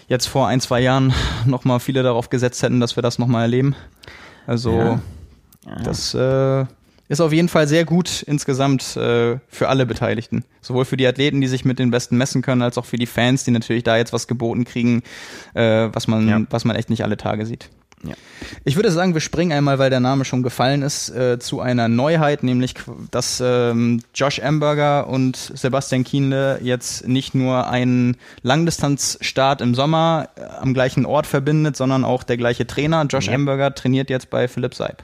jetzt 0.08 0.26
vor 0.26 0.48
ein, 0.48 0.60
zwei 0.60 0.80
Jahren 0.80 1.12
nochmal 1.44 1.80
viele 1.80 2.02
darauf 2.02 2.30
gesetzt 2.30 2.62
hätten, 2.62 2.80
dass 2.80 2.96
wir 2.96 3.02
das 3.02 3.18
nochmal 3.18 3.42
erleben. 3.42 3.74
Also 4.46 4.72
ja. 4.72 5.00
Ja. 5.66 5.82
das 5.82 6.14
äh, 6.14 6.64
ist 7.08 7.20
auf 7.20 7.32
jeden 7.32 7.48
Fall 7.48 7.68
sehr 7.68 7.84
gut 7.84 8.22
insgesamt 8.22 8.96
äh, 8.96 9.38
für 9.48 9.68
alle 9.68 9.86
Beteiligten. 9.86 10.44
Sowohl 10.60 10.84
für 10.84 10.96
die 10.96 11.06
Athleten, 11.06 11.40
die 11.40 11.46
sich 11.46 11.64
mit 11.64 11.78
den 11.78 11.90
Besten 11.90 12.16
messen 12.16 12.42
können, 12.42 12.62
als 12.62 12.78
auch 12.78 12.86
für 12.86 12.96
die 12.96 13.06
Fans, 13.06 13.44
die 13.44 13.50
natürlich 13.50 13.84
da 13.84 13.96
jetzt 13.96 14.12
was 14.12 14.26
geboten 14.26 14.64
kriegen, 14.64 15.02
äh, 15.54 15.88
was 15.92 16.08
man, 16.08 16.28
ja. 16.28 16.40
was 16.50 16.64
man 16.64 16.76
echt 16.76 16.90
nicht 16.90 17.04
alle 17.04 17.16
Tage 17.16 17.46
sieht. 17.46 17.68
Ja. 18.04 18.14
Ich 18.64 18.76
würde 18.76 18.90
sagen, 18.90 19.14
wir 19.14 19.20
springen 19.20 19.52
einmal, 19.52 19.78
weil 19.78 19.90
der 19.90 20.00
Name 20.00 20.24
schon 20.24 20.42
gefallen 20.42 20.82
ist, 20.82 21.08
äh, 21.10 21.38
zu 21.38 21.60
einer 21.60 21.88
Neuheit, 21.88 22.42
nämlich 22.42 22.74
dass 23.10 23.42
ähm, 23.44 24.02
Josh 24.14 24.40
Amberger 24.40 25.08
und 25.08 25.36
Sebastian 25.36 26.04
Kienle 26.04 26.58
jetzt 26.62 27.06
nicht 27.06 27.34
nur 27.34 27.68
einen 27.68 28.16
Langdistanzstart 28.42 29.60
im 29.60 29.74
Sommer 29.74 30.28
äh, 30.36 30.42
am 30.60 30.74
gleichen 30.74 31.06
Ort 31.06 31.26
verbindet, 31.26 31.76
sondern 31.76 32.04
auch 32.04 32.22
der 32.22 32.36
gleiche 32.36 32.66
Trainer. 32.66 33.04
Josh 33.08 33.28
ja. 33.28 33.34
Amberger 33.34 33.74
trainiert 33.74 34.10
jetzt 34.10 34.30
bei 34.30 34.48
Philipp 34.48 34.74
Seib. 34.74 35.02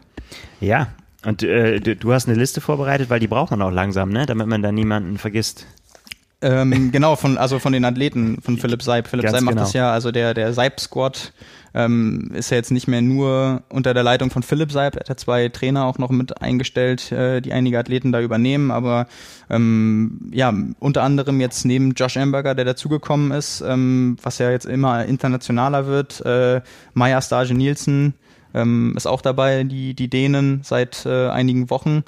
Ja, 0.61 0.89
und 1.25 1.43
äh, 1.43 1.81
du 1.81 2.13
hast 2.13 2.29
eine 2.29 2.39
Liste 2.39 2.61
vorbereitet, 2.61 3.11
weil 3.11 3.21
die 3.21 3.27
braucht 3.27 3.51
man 3.51 3.63
auch 3.63 3.71
langsam, 3.71 4.11
ne? 4.11 4.27
damit 4.27 4.47
man 4.47 4.63
da 4.63 4.73
niemanden 4.73 5.19
vergisst. 5.19 5.67
Ähm, 6.41 6.93
genau, 6.93 7.17
von, 7.17 7.37
also 7.37 7.59
von 7.59 7.73
den 7.73 7.85
Athleten 7.85 8.41
von 8.41 8.59
Philipp 8.59 8.83
Seib. 8.83 9.09
Philipp 9.09 9.29
Seib 9.29 9.43
macht 9.43 9.55
genau. 9.55 9.63
das 9.63 9.73
ja, 9.73 9.91
also 9.91 10.13
der, 10.13 10.35
der 10.35 10.53
Seib-Squad 10.53 11.33
ähm, 11.75 12.31
ist 12.35 12.51
ja 12.51 12.57
jetzt 12.57 12.71
nicht 12.71 12.89
mehr 12.89 13.03
nur 13.03 13.63
unter 13.69 13.95
der 13.95 14.03
Leitung 14.03 14.31
von 14.31 14.43
Philipp 14.43 14.73
Seib, 14.73 14.97
er 14.97 15.09
hat 15.09 15.21
zwei 15.21 15.49
Trainer 15.49 15.85
auch 15.85 15.99
noch 15.99 16.11
mit 16.11 16.41
eingestellt, 16.41 17.13
äh, 17.13 17.41
die 17.41 17.53
einige 17.53 17.79
Athleten 17.79 18.13
da 18.13 18.21
übernehmen, 18.21 18.71
aber 18.71 19.07
ähm, 19.51 20.31
ja, 20.33 20.53
unter 20.79 21.03
anderem 21.03 21.41
jetzt 21.41 21.65
neben 21.65 21.93
Josh 21.93 22.17
Amberger, 22.17 22.55
der 22.55 22.65
dazugekommen 22.65 23.31
ist, 23.33 23.63
ähm, 23.67 24.17
was 24.23 24.39
ja 24.39 24.51
jetzt 24.51 24.67
immer 24.67 25.05
internationaler 25.05 25.87
wird, 25.87 26.25
äh, 26.25 26.61
Maya 26.95 27.21
Stage 27.21 27.55
Nielsen 27.55 28.15
ähm, 28.55 28.95
ist 28.97 29.07
auch 29.07 29.21
dabei, 29.21 29.65
die, 29.65 29.95
die 29.95 30.09
Dänen 30.09 30.61
seit 30.63 31.05
äh, 31.07 31.29
einigen 31.29 31.71
Wochen 31.71 32.05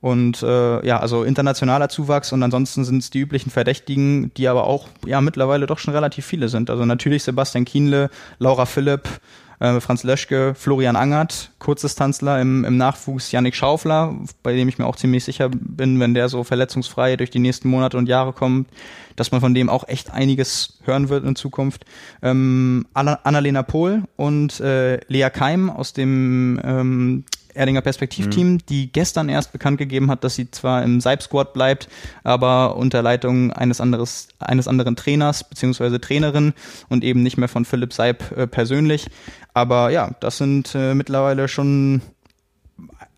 und 0.00 0.42
äh, 0.42 0.86
ja, 0.86 0.98
also 0.98 1.24
internationaler 1.24 1.88
Zuwachs 1.88 2.32
und 2.32 2.42
ansonsten 2.42 2.84
sind 2.84 2.98
es 2.98 3.10
die 3.10 3.20
üblichen 3.20 3.50
Verdächtigen, 3.50 4.32
die 4.34 4.48
aber 4.48 4.64
auch 4.64 4.88
ja 5.04 5.20
mittlerweile 5.20 5.66
doch 5.66 5.78
schon 5.78 5.92
relativ 5.92 6.24
viele 6.24 6.48
sind. 6.48 6.70
Also 6.70 6.84
natürlich 6.84 7.22
Sebastian 7.22 7.66
Kienle, 7.66 8.10
Laura 8.38 8.64
Philipp, 8.64 9.08
äh, 9.60 9.78
Franz 9.80 10.02
Löschke, 10.02 10.54
Florian 10.54 10.96
Angert, 10.96 11.52
Kurzdistanzler 11.58 12.40
im, 12.40 12.64
im 12.64 12.78
Nachwuchs 12.78 13.30
Yannick 13.30 13.54
Schaufler, 13.54 14.16
bei 14.42 14.54
dem 14.54 14.68
ich 14.68 14.78
mir 14.78 14.86
auch 14.86 14.96
ziemlich 14.96 15.24
sicher 15.24 15.50
bin, 15.50 16.00
wenn 16.00 16.14
der 16.14 16.30
so 16.30 16.44
verletzungsfrei 16.44 17.16
durch 17.16 17.30
die 17.30 17.38
nächsten 17.38 17.68
Monate 17.68 17.98
und 17.98 18.08
Jahre 18.08 18.32
kommt, 18.32 18.68
dass 19.16 19.32
man 19.32 19.42
von 19.42 19.54
dem 19.54 19.68
auch 19.68 19.86
echt 19.86 20.10
einiges 20.10 20.78
hören 20.84 21.10
wird 21.10 21.26
in 21.26 21.36
Zukunft. 21.36 21.84
Ähm, 22.22 22.86
Annalena 22.94 23.62
Pohl 23.62 24.04
und 24.16 24.60
äh, 24.60 24.98
Lea 25.08 25.28
Keim 25.30 25.68
aus 25.68 25.92
dem 25.92 26.58
ähm, 26.64 27.24
Erdinger 27.54 27.80
Perspektivteam, 27.80 28.52
mhm. 28.52 28.58
die 28.68 28.92
gestern 28.92 29.28
erst 29.28 29.52
bekannt 29.52 29.78
gegeben 29.78 30.10
hat, 30.10 30.24
dass 30.24 30.34
sie 30.34 30.50
zwar 30.50 30.82
im 30.82 31.00
Seib-Squad 31.00 31.52
bleibt, 31.52 31.88
aber 32.24 32.76
unter 32.76 33.02
Leitung 33.02 33.52
eines, 33.52 33.80
anderes, 33.80 34.28
eines 34.38 34.68
anderen 34.68 34.96
Trainers 34.96 35.48
bzw. 35.48 35.98
Trainerin 35.98 36.54
und 36.88 37.04
eben 37.04 37.22
nicht 37.22 37.36
mehr 37.36 37.48
von 37.48 37.64
Philipp 37.64 37.92
Seib 37.92 38.36
äh, 38.36 38.46
persönlich. 38.46 39.06
Aber 39.54 39.90
ja, 39.90 40.12
das 40.20 40.38
sind 40.38 40.74
äh, 40.74 40.94
mittlerweile 40.94 41.48
schon 41.48 42.02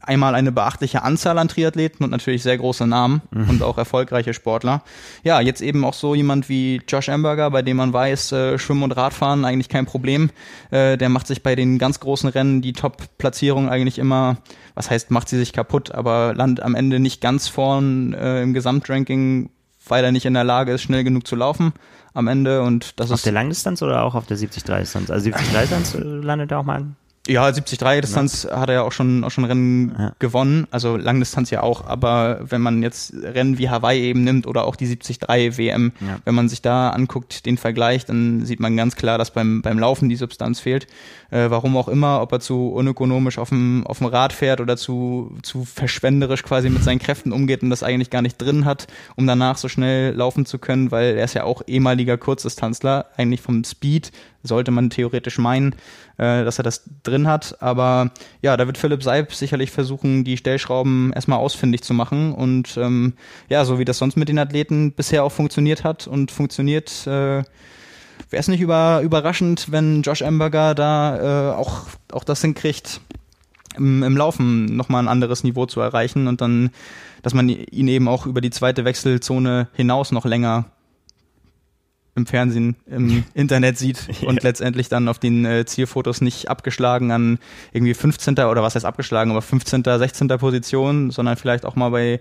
einmal 0.03 0.35
eine 0.35 0.53
beachtliche 0.53 1.03
Anzahl 1.03 1.39
an 1.39 1.49
Triathleten 1.49 2.05
und 2.05 2.11
natürlich 2.11 2.43
sehr 2.43 2.59
große 2.59 2.87
Namen 2.87 3.23
mhm. 3.31 3.51
und 3.51 3.63
auch 3.63 3.79
erfolgreiche 3.79 4.35
Sportler. 4.35 4.83
Ja, 5.23 5.41
jetzt 5.41 5.61
eben 5.61 5.85
auch 5.85 5.95
so 5.95 6.15
jemand 6.15 6.49
wie 6.49 6.81
Josh 6.89 7.09
Amberger, 7.09 7.51
bei 7.51 7.63
dem 7.63 7.77
man 7.77 7.93
weiß, 7.93 8.33
äh, 8.33 8.59
Schwimmen 8.59 8.83
und 8.83 8.93
Radfahren 8.93 9.45
eigentlich 9.45 9.69
kein 9.69 9.87
Problem. 9.87 10.31
Äh, 10.71 10.99
der 10.99 11.09
macht 11.09 11.27
sich 11.27 11.43
bei 11.43 11.55
den 11.55 11.79
ganz 11.79 12.01
großen 12.01 12.29
Rennen 12.29 12.63
die 12.63 12.73
Top-Platzierung 12.73 13.69
eigentlich 13.69 13.99
immer, 13.99 14.39
was 14.75 14.91
heißt, 14.91 15.11
macht 15.11 15.29
sie 15.29 15.39
sich 15.39 15.53
kaputt, 15.53 15.93
aber 15.93 16.35
landet 16.35 16.65
am 16.65 16.75
Ende 16.75 17.01
nicht 17.01 17.21
ganz 17.21 17.49
vorn 17.49 18.15
äh, 18.15 18.43
im 18.43 18.55
Gesamtranking 18.55 19.51
weil 19.89 20.05
er 20.05 20.13
nicht 20.13 20.27
in 20.27 20.35
der 20.35 20.45
Lage 20.45 20.73
ist, 20.73 20.83
schnell 20.83 21.05
genug 21.05 21.27
zu 21.27 21.37
laufen 21.37 21.73
am 22.15 22.29
Ende. 22.29 22.63
Und 22.63 22.99
das 23.01 23.11
auf 23.11 23.17
ist 23.17 23.27
der 23.27 23.33
Langdistanz 23.33 23.83
oder 23.83 24.05
auch 24.05 24.15
auf 24.15 24.27
der 24.27 24.37
70-3-Distanz? 24.37 25.11
Also 25.11 25.31
70-3-Distanz 25.31 25.97
landet 25.99 26.53
er 26.53 26.61
auch 26.61 26.65
mal 26.65 26.87
ja, 27.29 27.47
73-Distanz 27.47 28.49
ja. 28.51 28.59
hat 28.59 28.69
er 28.69 28.75
ja 28.75 28.83
auch 28.83 28.91
schon, 28.91 29.23
auch 29.23 29.31
schon 29.31 29.45
Rennen 29.45 29.95
ja. 29.97 30.13
gewonnen, 30.19 30.67
also 30.73 30.97
Langdistanz 30.97 31.51
ja 31.51 31.63
auch, 31.63 31.87
aber 31.87 32.41
wenn 32.43 32.61
man 32.61 32.83
jetzt 32.83 33.15
Rennen 33.15 33.59
wie 33.59 33.71
Hawaii 33.71 34.03
eben 34.03 34.25
nimmt 34.25 34.47
oder 34.47 34.65
auch 34.65 34.75
die 34.75 34.87
73 34.87 35.57
WM, 35.57 35.93
ja. 36.01 36.19
wenn 36.25 36.35
man 36.35 36.49
sich 36.49 36.63
da 36.63 36.91
anguckt, 36.91 37.47
den 37.47 37.59
Vergleich, 37.59 38.05
dann 38.07 38.45
sieht 38.45 38.59
man 38.59 38.77
ganz 38.77 38.97
klar, 38.97 39.19
dass 39.19 39.31
beim, 39.31 39.63
beim 39.63 39.79
Laufen 39.79 40.09
die 40.09 40.17
Substanz 40.17 40.59
fehlt. 40.59 40.89
Äh, 41.31 41.49
warum 41.49 41.77
auch 41.77 41.89
immer, 41.89 42.21
ob 42.21 42.33
er 42.33 42.41
zu 42.41 42.73
unökonomisch 42.73 43.39
auf 43.39 43.51
dem, 43.51 43.87
auf 43.87 43.99
dem 43.99 44.09
Rad 44.09 44.33
fährt 44.33 44.61
oder 44.61 44.77
zu, 44.77 45.33
zu 45.43 45.65
verschwenderisch 45.65 46.43
quasi 46.43 46.71
mit 46.71 46.83
seinen 46.83 46.99
Kräften 46.99 47.31
umgeht 47.31 47.63
und 47.63 47.71
das 47.71 47.85
eigentlich 47.85 48.11
gar 48.11 48.23
nicht 48.23 48.43
drin 48.43 48.65
hat, 48.65 48.89
um 49.15 49.29
danach 49.29 49.59
so 49.59 49.69
schnell 49.69 50.13
laufen 50.13 50.45
zu 50.45 50.59
können, 50.59 50.91
weil 50.91 51.17
er 51.17 51.25
ist 51.25 51.35
ja 51.35 51.45
auch 51.45 51.63
ehemaliger 51.69 52.19
Kurzdistanzler, 52.19 53.07
eigentlich 53.17 53.41
vom 53.41 53.63
Speed 53.63 54.11
sollte 54.43 54.71
man 54.71 54.91
theoretisch 54.91 55.39
meinen, 55.39 55.75
äh, 56.23 56.45
dass 56.45 56.59
er 56.59 56.63
das 56.63 56.85
drin 57.03 57.27
hat. 57.27 57.61
Aber 57.61 58.13
ja, 58.43 58.57
da 58.57 58.67
wird 58.67 58.79
Philipp 58.79 59.03
Seib 59.03 59.35
sicherlich 59.35 59.73
versuchen, 59.73 60.23
die 60.23 60.37
Stellschrauben 60.37 61.13
erstmal 61.13 61.39
ausfindig 61.39 61.83
zu 61.83 61.95
machen. 61.95 62.33
Und 62.33 62.77
ähm, 62.77 63.15
ja, 63.49 63.65
so 63.65 63.81
wie 63.81 63.85
das 63.85 63.99
sonst 63.99 64.17
mit 64.17 64.29
den 64.29 64.39
Athleten 64.39 64.93
bisher 64.93 65.25
auch 65.25 65.33
funktioniert 65.33 65.83
hat 65.83 66.07
und 66.07 66.31
funktioniert, 66.31 67.07
äh, 67.09 67.09
wäre 67.41 67.47
es 68.31 68.47
nicht 68.47 68.61
über, 68.61 69.01
überraschend, 69.03 69.73
wenn 69.73 70.03
Josh 70.03 70.23
Amberger 70.23 70.77
da 70.77 71.55
äh, 71.55 71.57
auch, 71.57 71.87
auch 72.13 72.25
das 72.25 72.41
hinkriegt, 72.41 73.01
im, 73.77 74.05
im 74.05 74.17
Laufen 74.17 74.77
nochmal 74.77 75.03
ein 75.03 75.09
anderes 75.09 75.43
Niveau 75.43 75.67
zu 75.67 75.81
erreichen 75.81 76.29
und 76.29 76.41
dann, 76.41 76.71
dass 77.23 77.35
man 77.35 77.49
ihn 77.49 77.89
eben 77.89 78.07
auch 78.07 78.27
über 78.27 78.41
die 78.41 78.51
zweite 78.51 78.85
Wechselzone 78.85 79.69
hinaus 79.73 80.13
noch 80.13 80.25
länger 80.25 80.67
im 82.15 82.27
Fernsehen, 82.27 82.77
im 82.87 83.25
Internet 83.35 83.79
sieht 83.79 84.09
und 84.27 84.43
letztendlich 84.43 84.89
dann 84.89 85.09
auf 85.09 85.19
den 85.19 85.45
äh, 85.45 85.65
Zielfotos 85.65 86.21
nicht 86.21 86.51
abgeschlagen 86.51 87.11
an 87.11 87.39
irgendwie 87.73 87.95
15. 87.95 88.35
oder 88.39 88.63
was 88.63 88.75
heißt 88.75 88.85
abgeschlagen, 88.85 89.31
aber 89.31 89.43
15., 89.43 89.83
16. 89.85 90.29
Position, 90.29 91.11
sondern 91.11 91.37
vielleicht 91.37 91.65
auch 91.65 91.75
mal 91.75 91.91
bei 91.91 92.21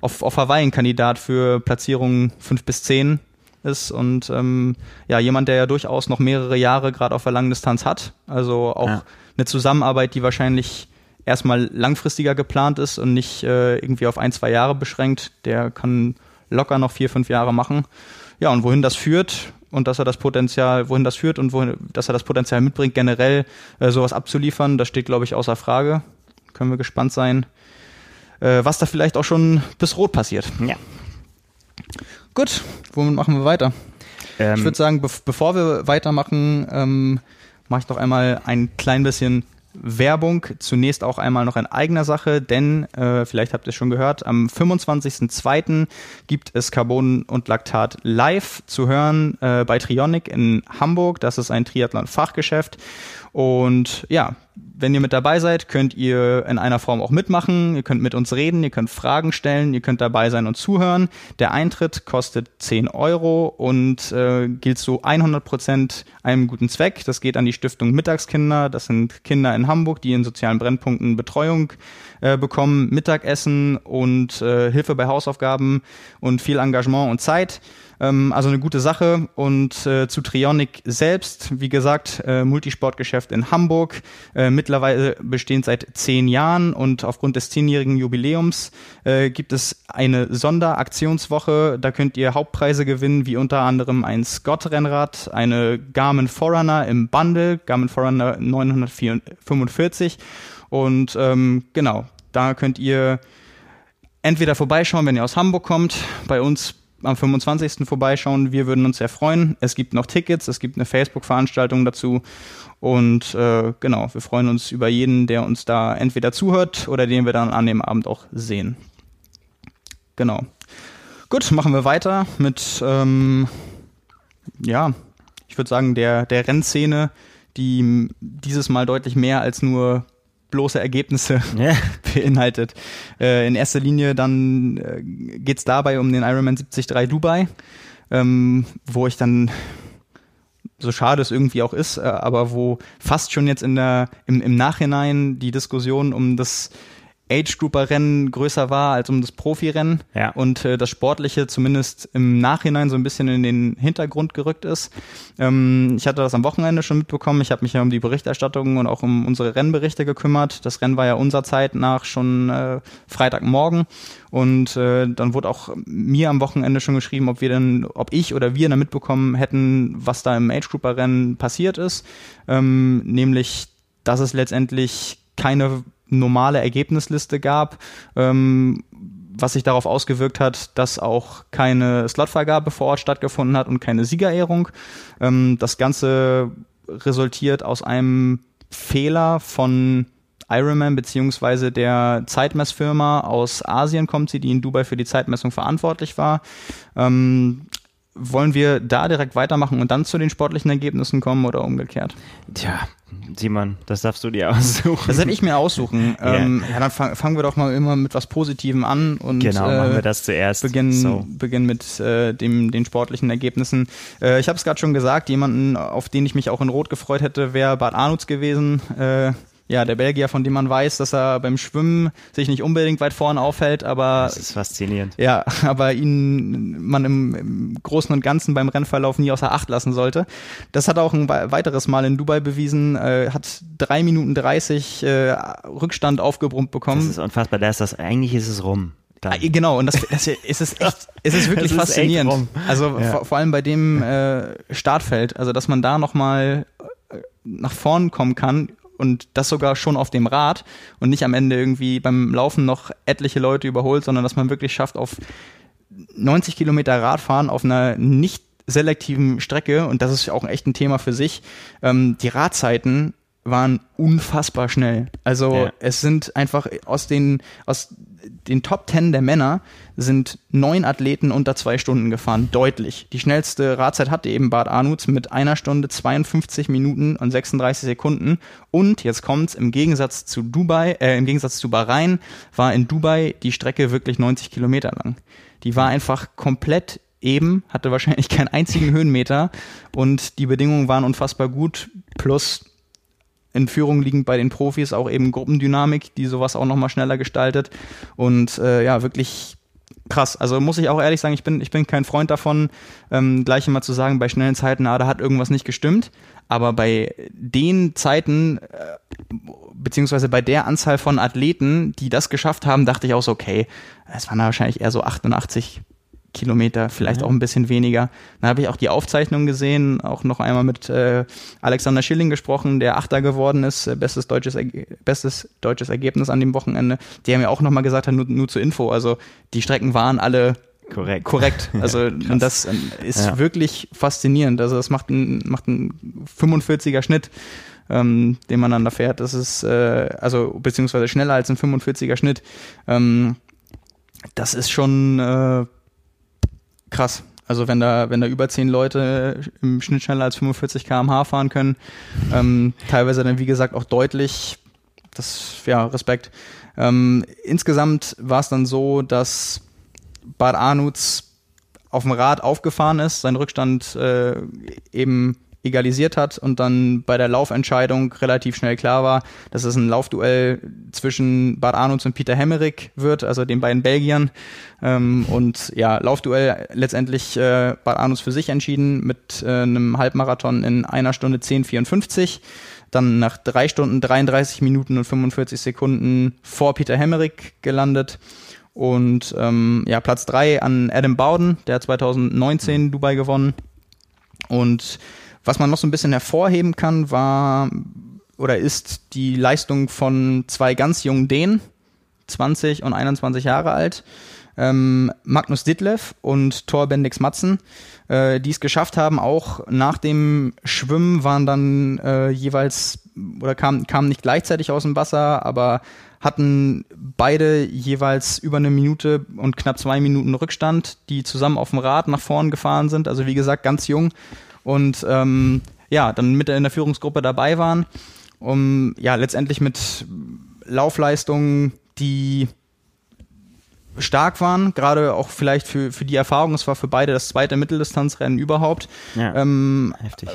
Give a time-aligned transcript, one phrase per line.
[0.00, 3.20] auf, auf Hawaii ein Kandidat für Platzierungen 5 bis 10
[3.62, 4.76] ist und ähm,
[5.08, 8.12] ja, jemand, der ja durchaus noch mehrere Jahre gerade auf der langen Distanz hat.
[8.26, 9.02] Also auch ja.
[9.36, 10.88] eine Zusammenarbeit, die wahrscheinlich
[11.24, 15.32] erstmal langfristiger geplant ist und nicht äh, irgendwie auf ein, zwei Jahre beschränkt.
[15.44, 16.16] Der kann
[16.50, 17.84] locker noch vier, fünf Jahre machen.
[18.42, 21.76] Ja, und wohin das führt und dass er das Potenzial, wohin das führt und wohin,
[21.92, 23.46] dass er das Potenzial mitbringt, generell
[23.78, 26.02] äh, sowas abzuliefern, das steht, glaube ich, außer Frage.
[26.52, 27.46] Können wir gespannt sein,
[28.40, 30.44] äh, was da vielleicht auch schon bis Rot passiert.
[30.58, 30.74] Ja.
[32.34, 32.62] Gut,
[32.94, 33.72] womit machen wir weiter?
[34.40, 37.20] Ähm, ich würde sagen, be bevor wir weitermachen, ähm,
[37.68, 39.44] mache ich doch einmal ein klein bisschen
[39.74, 40.46] Werbung.
[40.58, 44.26] Zunächst auch einmal noch in eigener Sache, denn äh, vielleicht habt ihr es schon gehört,
[44.26, 45.86] am 25.02.
[46.26, 51.20] gibt es Carbon und Laktat live zu hören äh, bei Trionic in Hamburg.
[51.20, 52.78] Das ist ein Triathlon-Fachgeschäft.
[53.32, 57.76] Und ja, wenn ihr mit dabei seid, könnt ihr in einer Form auch mitmachen.
[57.76, 61.08] Ihr könnt mit uns reden, ihr könnt Fragen stellen, ihr könnt dabei sein und zuhören.
[61.38, 67.04] Der Eintritt kostet 10 Euro und äh, gilt zu 100 Prozent einem guten Zweck.
[67.06, 68.68] Das geht an die Stiftung Mittagskinder.
[68.68, 71.72] Das sind Kinder in Hamburg, die in sozialen Brennpunkten Betreuung
[72.20, 75.82] äh, bekommen, Mittagessen und äh, Hilfe bei Hausaufgaben
[76.20, 77.60] und viel Engagement und Zeit.
[78.02, 79.28] Ähm, also eine gute Sache.
[79.36, 84.02] Und äh, zu Trionic selbst, wie gesagt, äh, Multisportgeschäft in Hamburg,
[84.34, 88.72] äh, mittlerweile bestehend seit zehn Jahren und aufgrund des zehnjährigen Jubiläums
[89.04, 91.78] äh, gibt es eine Sonderaktionswoche.
[91.80, 97.58] Da könnt ihr Hauptpreise gewinnen, wie unter anderem ein Scott-Rennrad, eine Garmin Forerunner im Bundle,
[97.64, 100.18] Garmin Forerunner 945
[100.72, 103.20] und ähm, genau, da könnt ihr
[104.22, 107.86] entweder vorbeischauen, wenn ihr aus Hamburg kommt, bei uns am 25.
[107.86, 108.52] vorbeischauen.
[108.52, 109.56] Wir würden uns sehr freuen.
[109.60, 112.22] Es gibt noch Tickets, es gibt eine Facebook-Veranstaltung dazu.
[112.80, 117.24] Und äh, genau, wir freuen uns über jeden, der uns da entweder zuhört oder den
[117.24, 118.76] wir dann an dem Abend auch sehen.
[120.16, 120.44] Genau.
[121.28, 123.48] Gut, machen wir weiter mit, ähm,
[124.58, 124.92] ja,
[125.48, 127.10] ich würde sagen, der, der Rennszene,
[127.56, 130.04] die dieses Mal deutlich mehr als nur
[130.52, 131.74] bloße Ergebnisse ja.
[132.14, 132.74] beinhaltet.
[133.18, 135.02] Äh, in erster Linie dann äh,
[135.38, 137.48] geht es dabei um den Ironman 73 Dubai,
[138.12, 139.50] ähm, wo ich dann
[140.78, 144.40] so schade es irgendwie auch ist, äh, aber wo fast schon jetzt in der im,
[144.40, 146.70] im Nachhinein die Diskussion um das
[147.32, 150.30] Age-Grouper-Rennen größer war als um das Profirennen ja.
[150.30, 154.92] und äh, das Sportliche zumindest im Nachhinein so ein bisschen in den Hintergrund gerückt ist.
[155.38, 157.40] Ähm, ich hatte das am Wochenende schon mitbekommen.
[157.40, 160.64] Ich habe mich ja um die Berichterstattung und auch um unsere Rennberichte gekümmert.
[160.66, 163.86] Das Rennen war ja unserer Zeit nach schon äh, Freitagmorgen
[164.30, 168.34] und äh, dann wurde auch mir am Wochenende schon geschrieben, ob wir denn, ob ich
[168.34, 172.06] oder wir dann mitbekommen hätten, was da im Age-Grouper-Rennen passiert ist.
[172.48, 173.68] Ähm, nämlich,
[174.04, 175.82] dass es letztendlich keine
[176.18, 177.78] normale Ergebnisliste gab,
[178.16, 178.84] ähm,
[179.34, 184.04] was sich darauf ausgewirkt hat, dass auch keine Slotvergabe vor Ort stattgefunden hat und keine
[184.04, 184.68] Siegerehrung.
[185.20, 186.50] Ähm, das Ganze
[186.88, 190.06] resultiert aus einem Fehler von
[190.48, 196.18] Ironman beziehungsweise der Zeitmessfirma aus Asien kommt sie, die in Dubai für die Zeitmessung verantwortlich
[196.18, 196.42] war.
[196.94, 197.62] Ähm,
[198.14, 202.14] wollen wir da direkt weitermachen und dann zu den sportlichen Ergebnissen kommen oder umgekehrt?
[202.52, 202.80] Tja,
[203.36, 205.04] Simon, das darfst du dir aussuchen.
[205.06, 206.16] Das hätte ich mir aussuchen.
[206.22, 206.36] yeah.
[206.36, 209.68] ähm, ja, dann fang, fangen wir doch mal immer mit was Positivem an und genau,
[209.68, 210.62] äh, machen wir das zuerst.
[210.62, 211.26] Beginnen, so.
[211.26, 213.88] beginnen mit äh, dem, den sportlichen Ergebnissen.
[214.20, 216.90] Äh, ich habe es gerade schon gesagt, jemanden, auf den ich mich auch in Rot
[216.90, 218.80] gefreut hätte, wäre Bart Arnutz gewesen.
[219.68, 223.12] Ja, der Belgier, von dem man weiß, dass er beim Schwimmen sich nicht unbedingt weit
[223.12, 224.24] vorne aufhält, aber.
[224.24, 225.14] Das ist faszinierend.
[225.16, 229.92] Ja, aber ihn man im, im Großen und Ganzen beim Rennverlauf nie außer Acht lassen
[229.92, 230.26] sollte.
[230.72, 235.04] Das hat er auch ein weiteres Mal in Dubai bewiesen, äh, hat drei Minuten dreißig
[235.04, 235.32] äh,
[235.66, 237.00] Rückstand aufgebrummt bekommen.
[237.00, 238.92] Das ist unfassbar, da ist das, eigentlich ist es rum.
[239.24, 242.48] Ah, genau, und das, das ist es echt, ist es wirklich faszinierend.
[242.66, 243.10] Also ja.
[243.12, 246.66] vor, vor, allem bei dem äh, Startfeld, also dass man da nochmal
[247.08, 250.64] äh, nach vorn kommen kann und das sogar schon auf dem Rad
[251.00, 254.72] und nicht am Ende irgendwie beim Laufen noch etliche Leute überholt, sondern dass man wirklich
[254.72, 255.16] schafft, auf
[256.14, 260.98] 90 Kilometer Radfahren auf einer nicht selektiven Strecke, und das ist auch echt ein Thema
[260.98, 261.42] für sich,
[261.82, 263.12] ähm, die Radzeiten
[263.44, 265.06] waren unfassbar schnell.
[265.24, 265.72] Also ja.
[265.80, 267.88] es sind einfach aus den, aus
[268.48, 269.60] den Top Ten der Männer
[269.96, 273.08] sind neun Athleten unter zwei Stunden gefahren, deutlich.
[273.12, 278.38] Die schnellste Radzeit hatte eben Bart Arnutz mit einer Stunde 52 Minuten und 36 Sekunden.
[278.70, 282.20] Und jetzt kommt's, im Gegensatz zu Dubai, äh, im Gegensatz zu Bahrain,
[282.54, 285.16] war in Dubai die Strecke wirklich 90 Kilometer lang.
[285.64, 289.50] Die war einfach komplett eben, hatte wahrscheinlich keinen einzigen Höhenmeter
[289.94, 291.90] und die Bedingungen waren unfassbar gut.
[292.18, 292.71] Plus
[293.52, 297.70] in Führung liegend bei den Profis auch eben Gruppendynamik, die sowas auch nochmal schneller gestaltet.
[298.16, 299.56] Und äh, ja, wirklich
[300.08, 300.36] krass.
[300.36, 302.70] Also muss ich auch ehrlich sagen, ich bin, ich bin kein Freund davon,
[303.10, 306.10] ähm, gleich immer zu sagen, bei schnellen Zeiten, ah, da hat irgendwas nicht gestimmt.
[306.48, 308.98] Aber bei den Zeiten, äh,
[309.74, 313.66] beziehungsweise bei der Anzahl von Athleten, die das geschafft haben, dachte ich auch so, okay,
[314.14, 315.80] es waren wahrscheinlich eher so 88
[316.34, 317.26] Kilometer, vielleicht ja.
[317.26, 318.08] auch ein bisschen weniger.
[318.40, 321.24] Dann habe ich auch die Aufzeichnung gesehen, auch noch einmal mit äh,
[321.60, 324.56] Alexander Schilling gesprochen, der Achter geworden ist, äh, bestes deutsches,
[325.04, 326.98] bestes deutsches Ergebnis an dem Wochenende.
[327.26, 329.18] Die haben ja auch nochmal gesagt, nur, nur zur Info, also
[329.52, 330.54] die Strecken waren alle
[330.90, 331.24] korrekt.
[331.24, 331.70] korrekt.
[331.80, 333.38] Also ja, das ähm, ist ja.
[333.38, 334.60] wirklich faszinierend.
[334.60, 335.92] Also das macht ein, macht ein
[336.40, 337.30] 45er Schnitt.
[337.90, 339.20] Ähm, den man dann da fährt.
[339.20, 342.42] Das ist, äh, also, beziehungsweise schneller als ein 45er Schnitt.
[342.86, 343.36] Ähm,
[344.34, 345.66] das ist schon, äh,
[346.92, 347.24] krass.
[347.48, 351.48] Also wenn da, wenn da über zehn Leute im Schnitt schneller als 45 km/h fahren
[351.48, 351.76] können,
[352.32, 354.58] ähm, teilweise dann wie gesagt auch deutlich,
[355.14, 356.30] das ja Respekt.
[356.76, 359.60] Ähm, insgesamt war es dann so, dass
[360.38, 361.24] Bad Arnutz
[361.90, 364.36] auf dem Rad aufgefahren ist, sein Rückstand äh,
[364.92, 369.88] eben egalisiert hat und dann bei der Laufentscheidung relativ schnell klar war, dass es ein
[369.88, 370.60] Laufduell
[370.90, 374.30] zwischen Bad Arnolds und Peter Hemmerich wird, also den beiden Belgiern.
[374.82, 380.64] Ähm, und ja, Laufduell letztendlich äh, Bad Arnolds für sich entschieden mit äh, einem Halbmarathon
[380.64, 382.40] in einer Stunde 10,54
[382.92, 388.18] dann nach drei Stunden 33 Minuten und 45 Sekunden vor Peter Hemmerich gelandet.
[388.74, 393.54] Und ähm, ja, Platz drei an Adam Bowden, der hat 2019 Dubai gewonnen.
[394.48, 394.98] Und
[395.44, 397.70] was man noch so ein bisschen hervorheben kann, war
[398.36, 401.60] oder ist die Leistung von zwei ganz jungen Dänen,
[402.26, 404.04] 20 und 21 Jahre alt,
[404.56, 407.58] ähm, Magnus Ditlev und Thor Bendix Matzen,
[408.08, 412.98] äh, die es geschafft haben, auch nach dem Schwimmen waren dann äh, jeweils
[413.40, 415.82] oder kamen kamen nicht gleichzeitig aus dem Wasser, aber
[416.20, 416.84] hatten
[417.16, 422.08] beide jeweils über eine Minute und knapp zwei Minuten Rückstand, die zusammen auf dem Rad
[422.08, 423.08] nach vorn gefahren sind.
[423.08, 424.12] Also wie gesagt, ganz jung
[424.64, 427.86] und ähm, ja, dann mit in der Führungsgruppe dabei waren,
[428.38, 430.06] um ja letztendlich mit
[430.64, 432.48] Laufleistungen, die
[433.98, 437.56] stark waren, gerade auch vielleicht für, für die Erfahrung, es war für beide das zweite
[437.56, 440.30] Mitteldistanzrennen überhaupt, ja, ähm, heftig.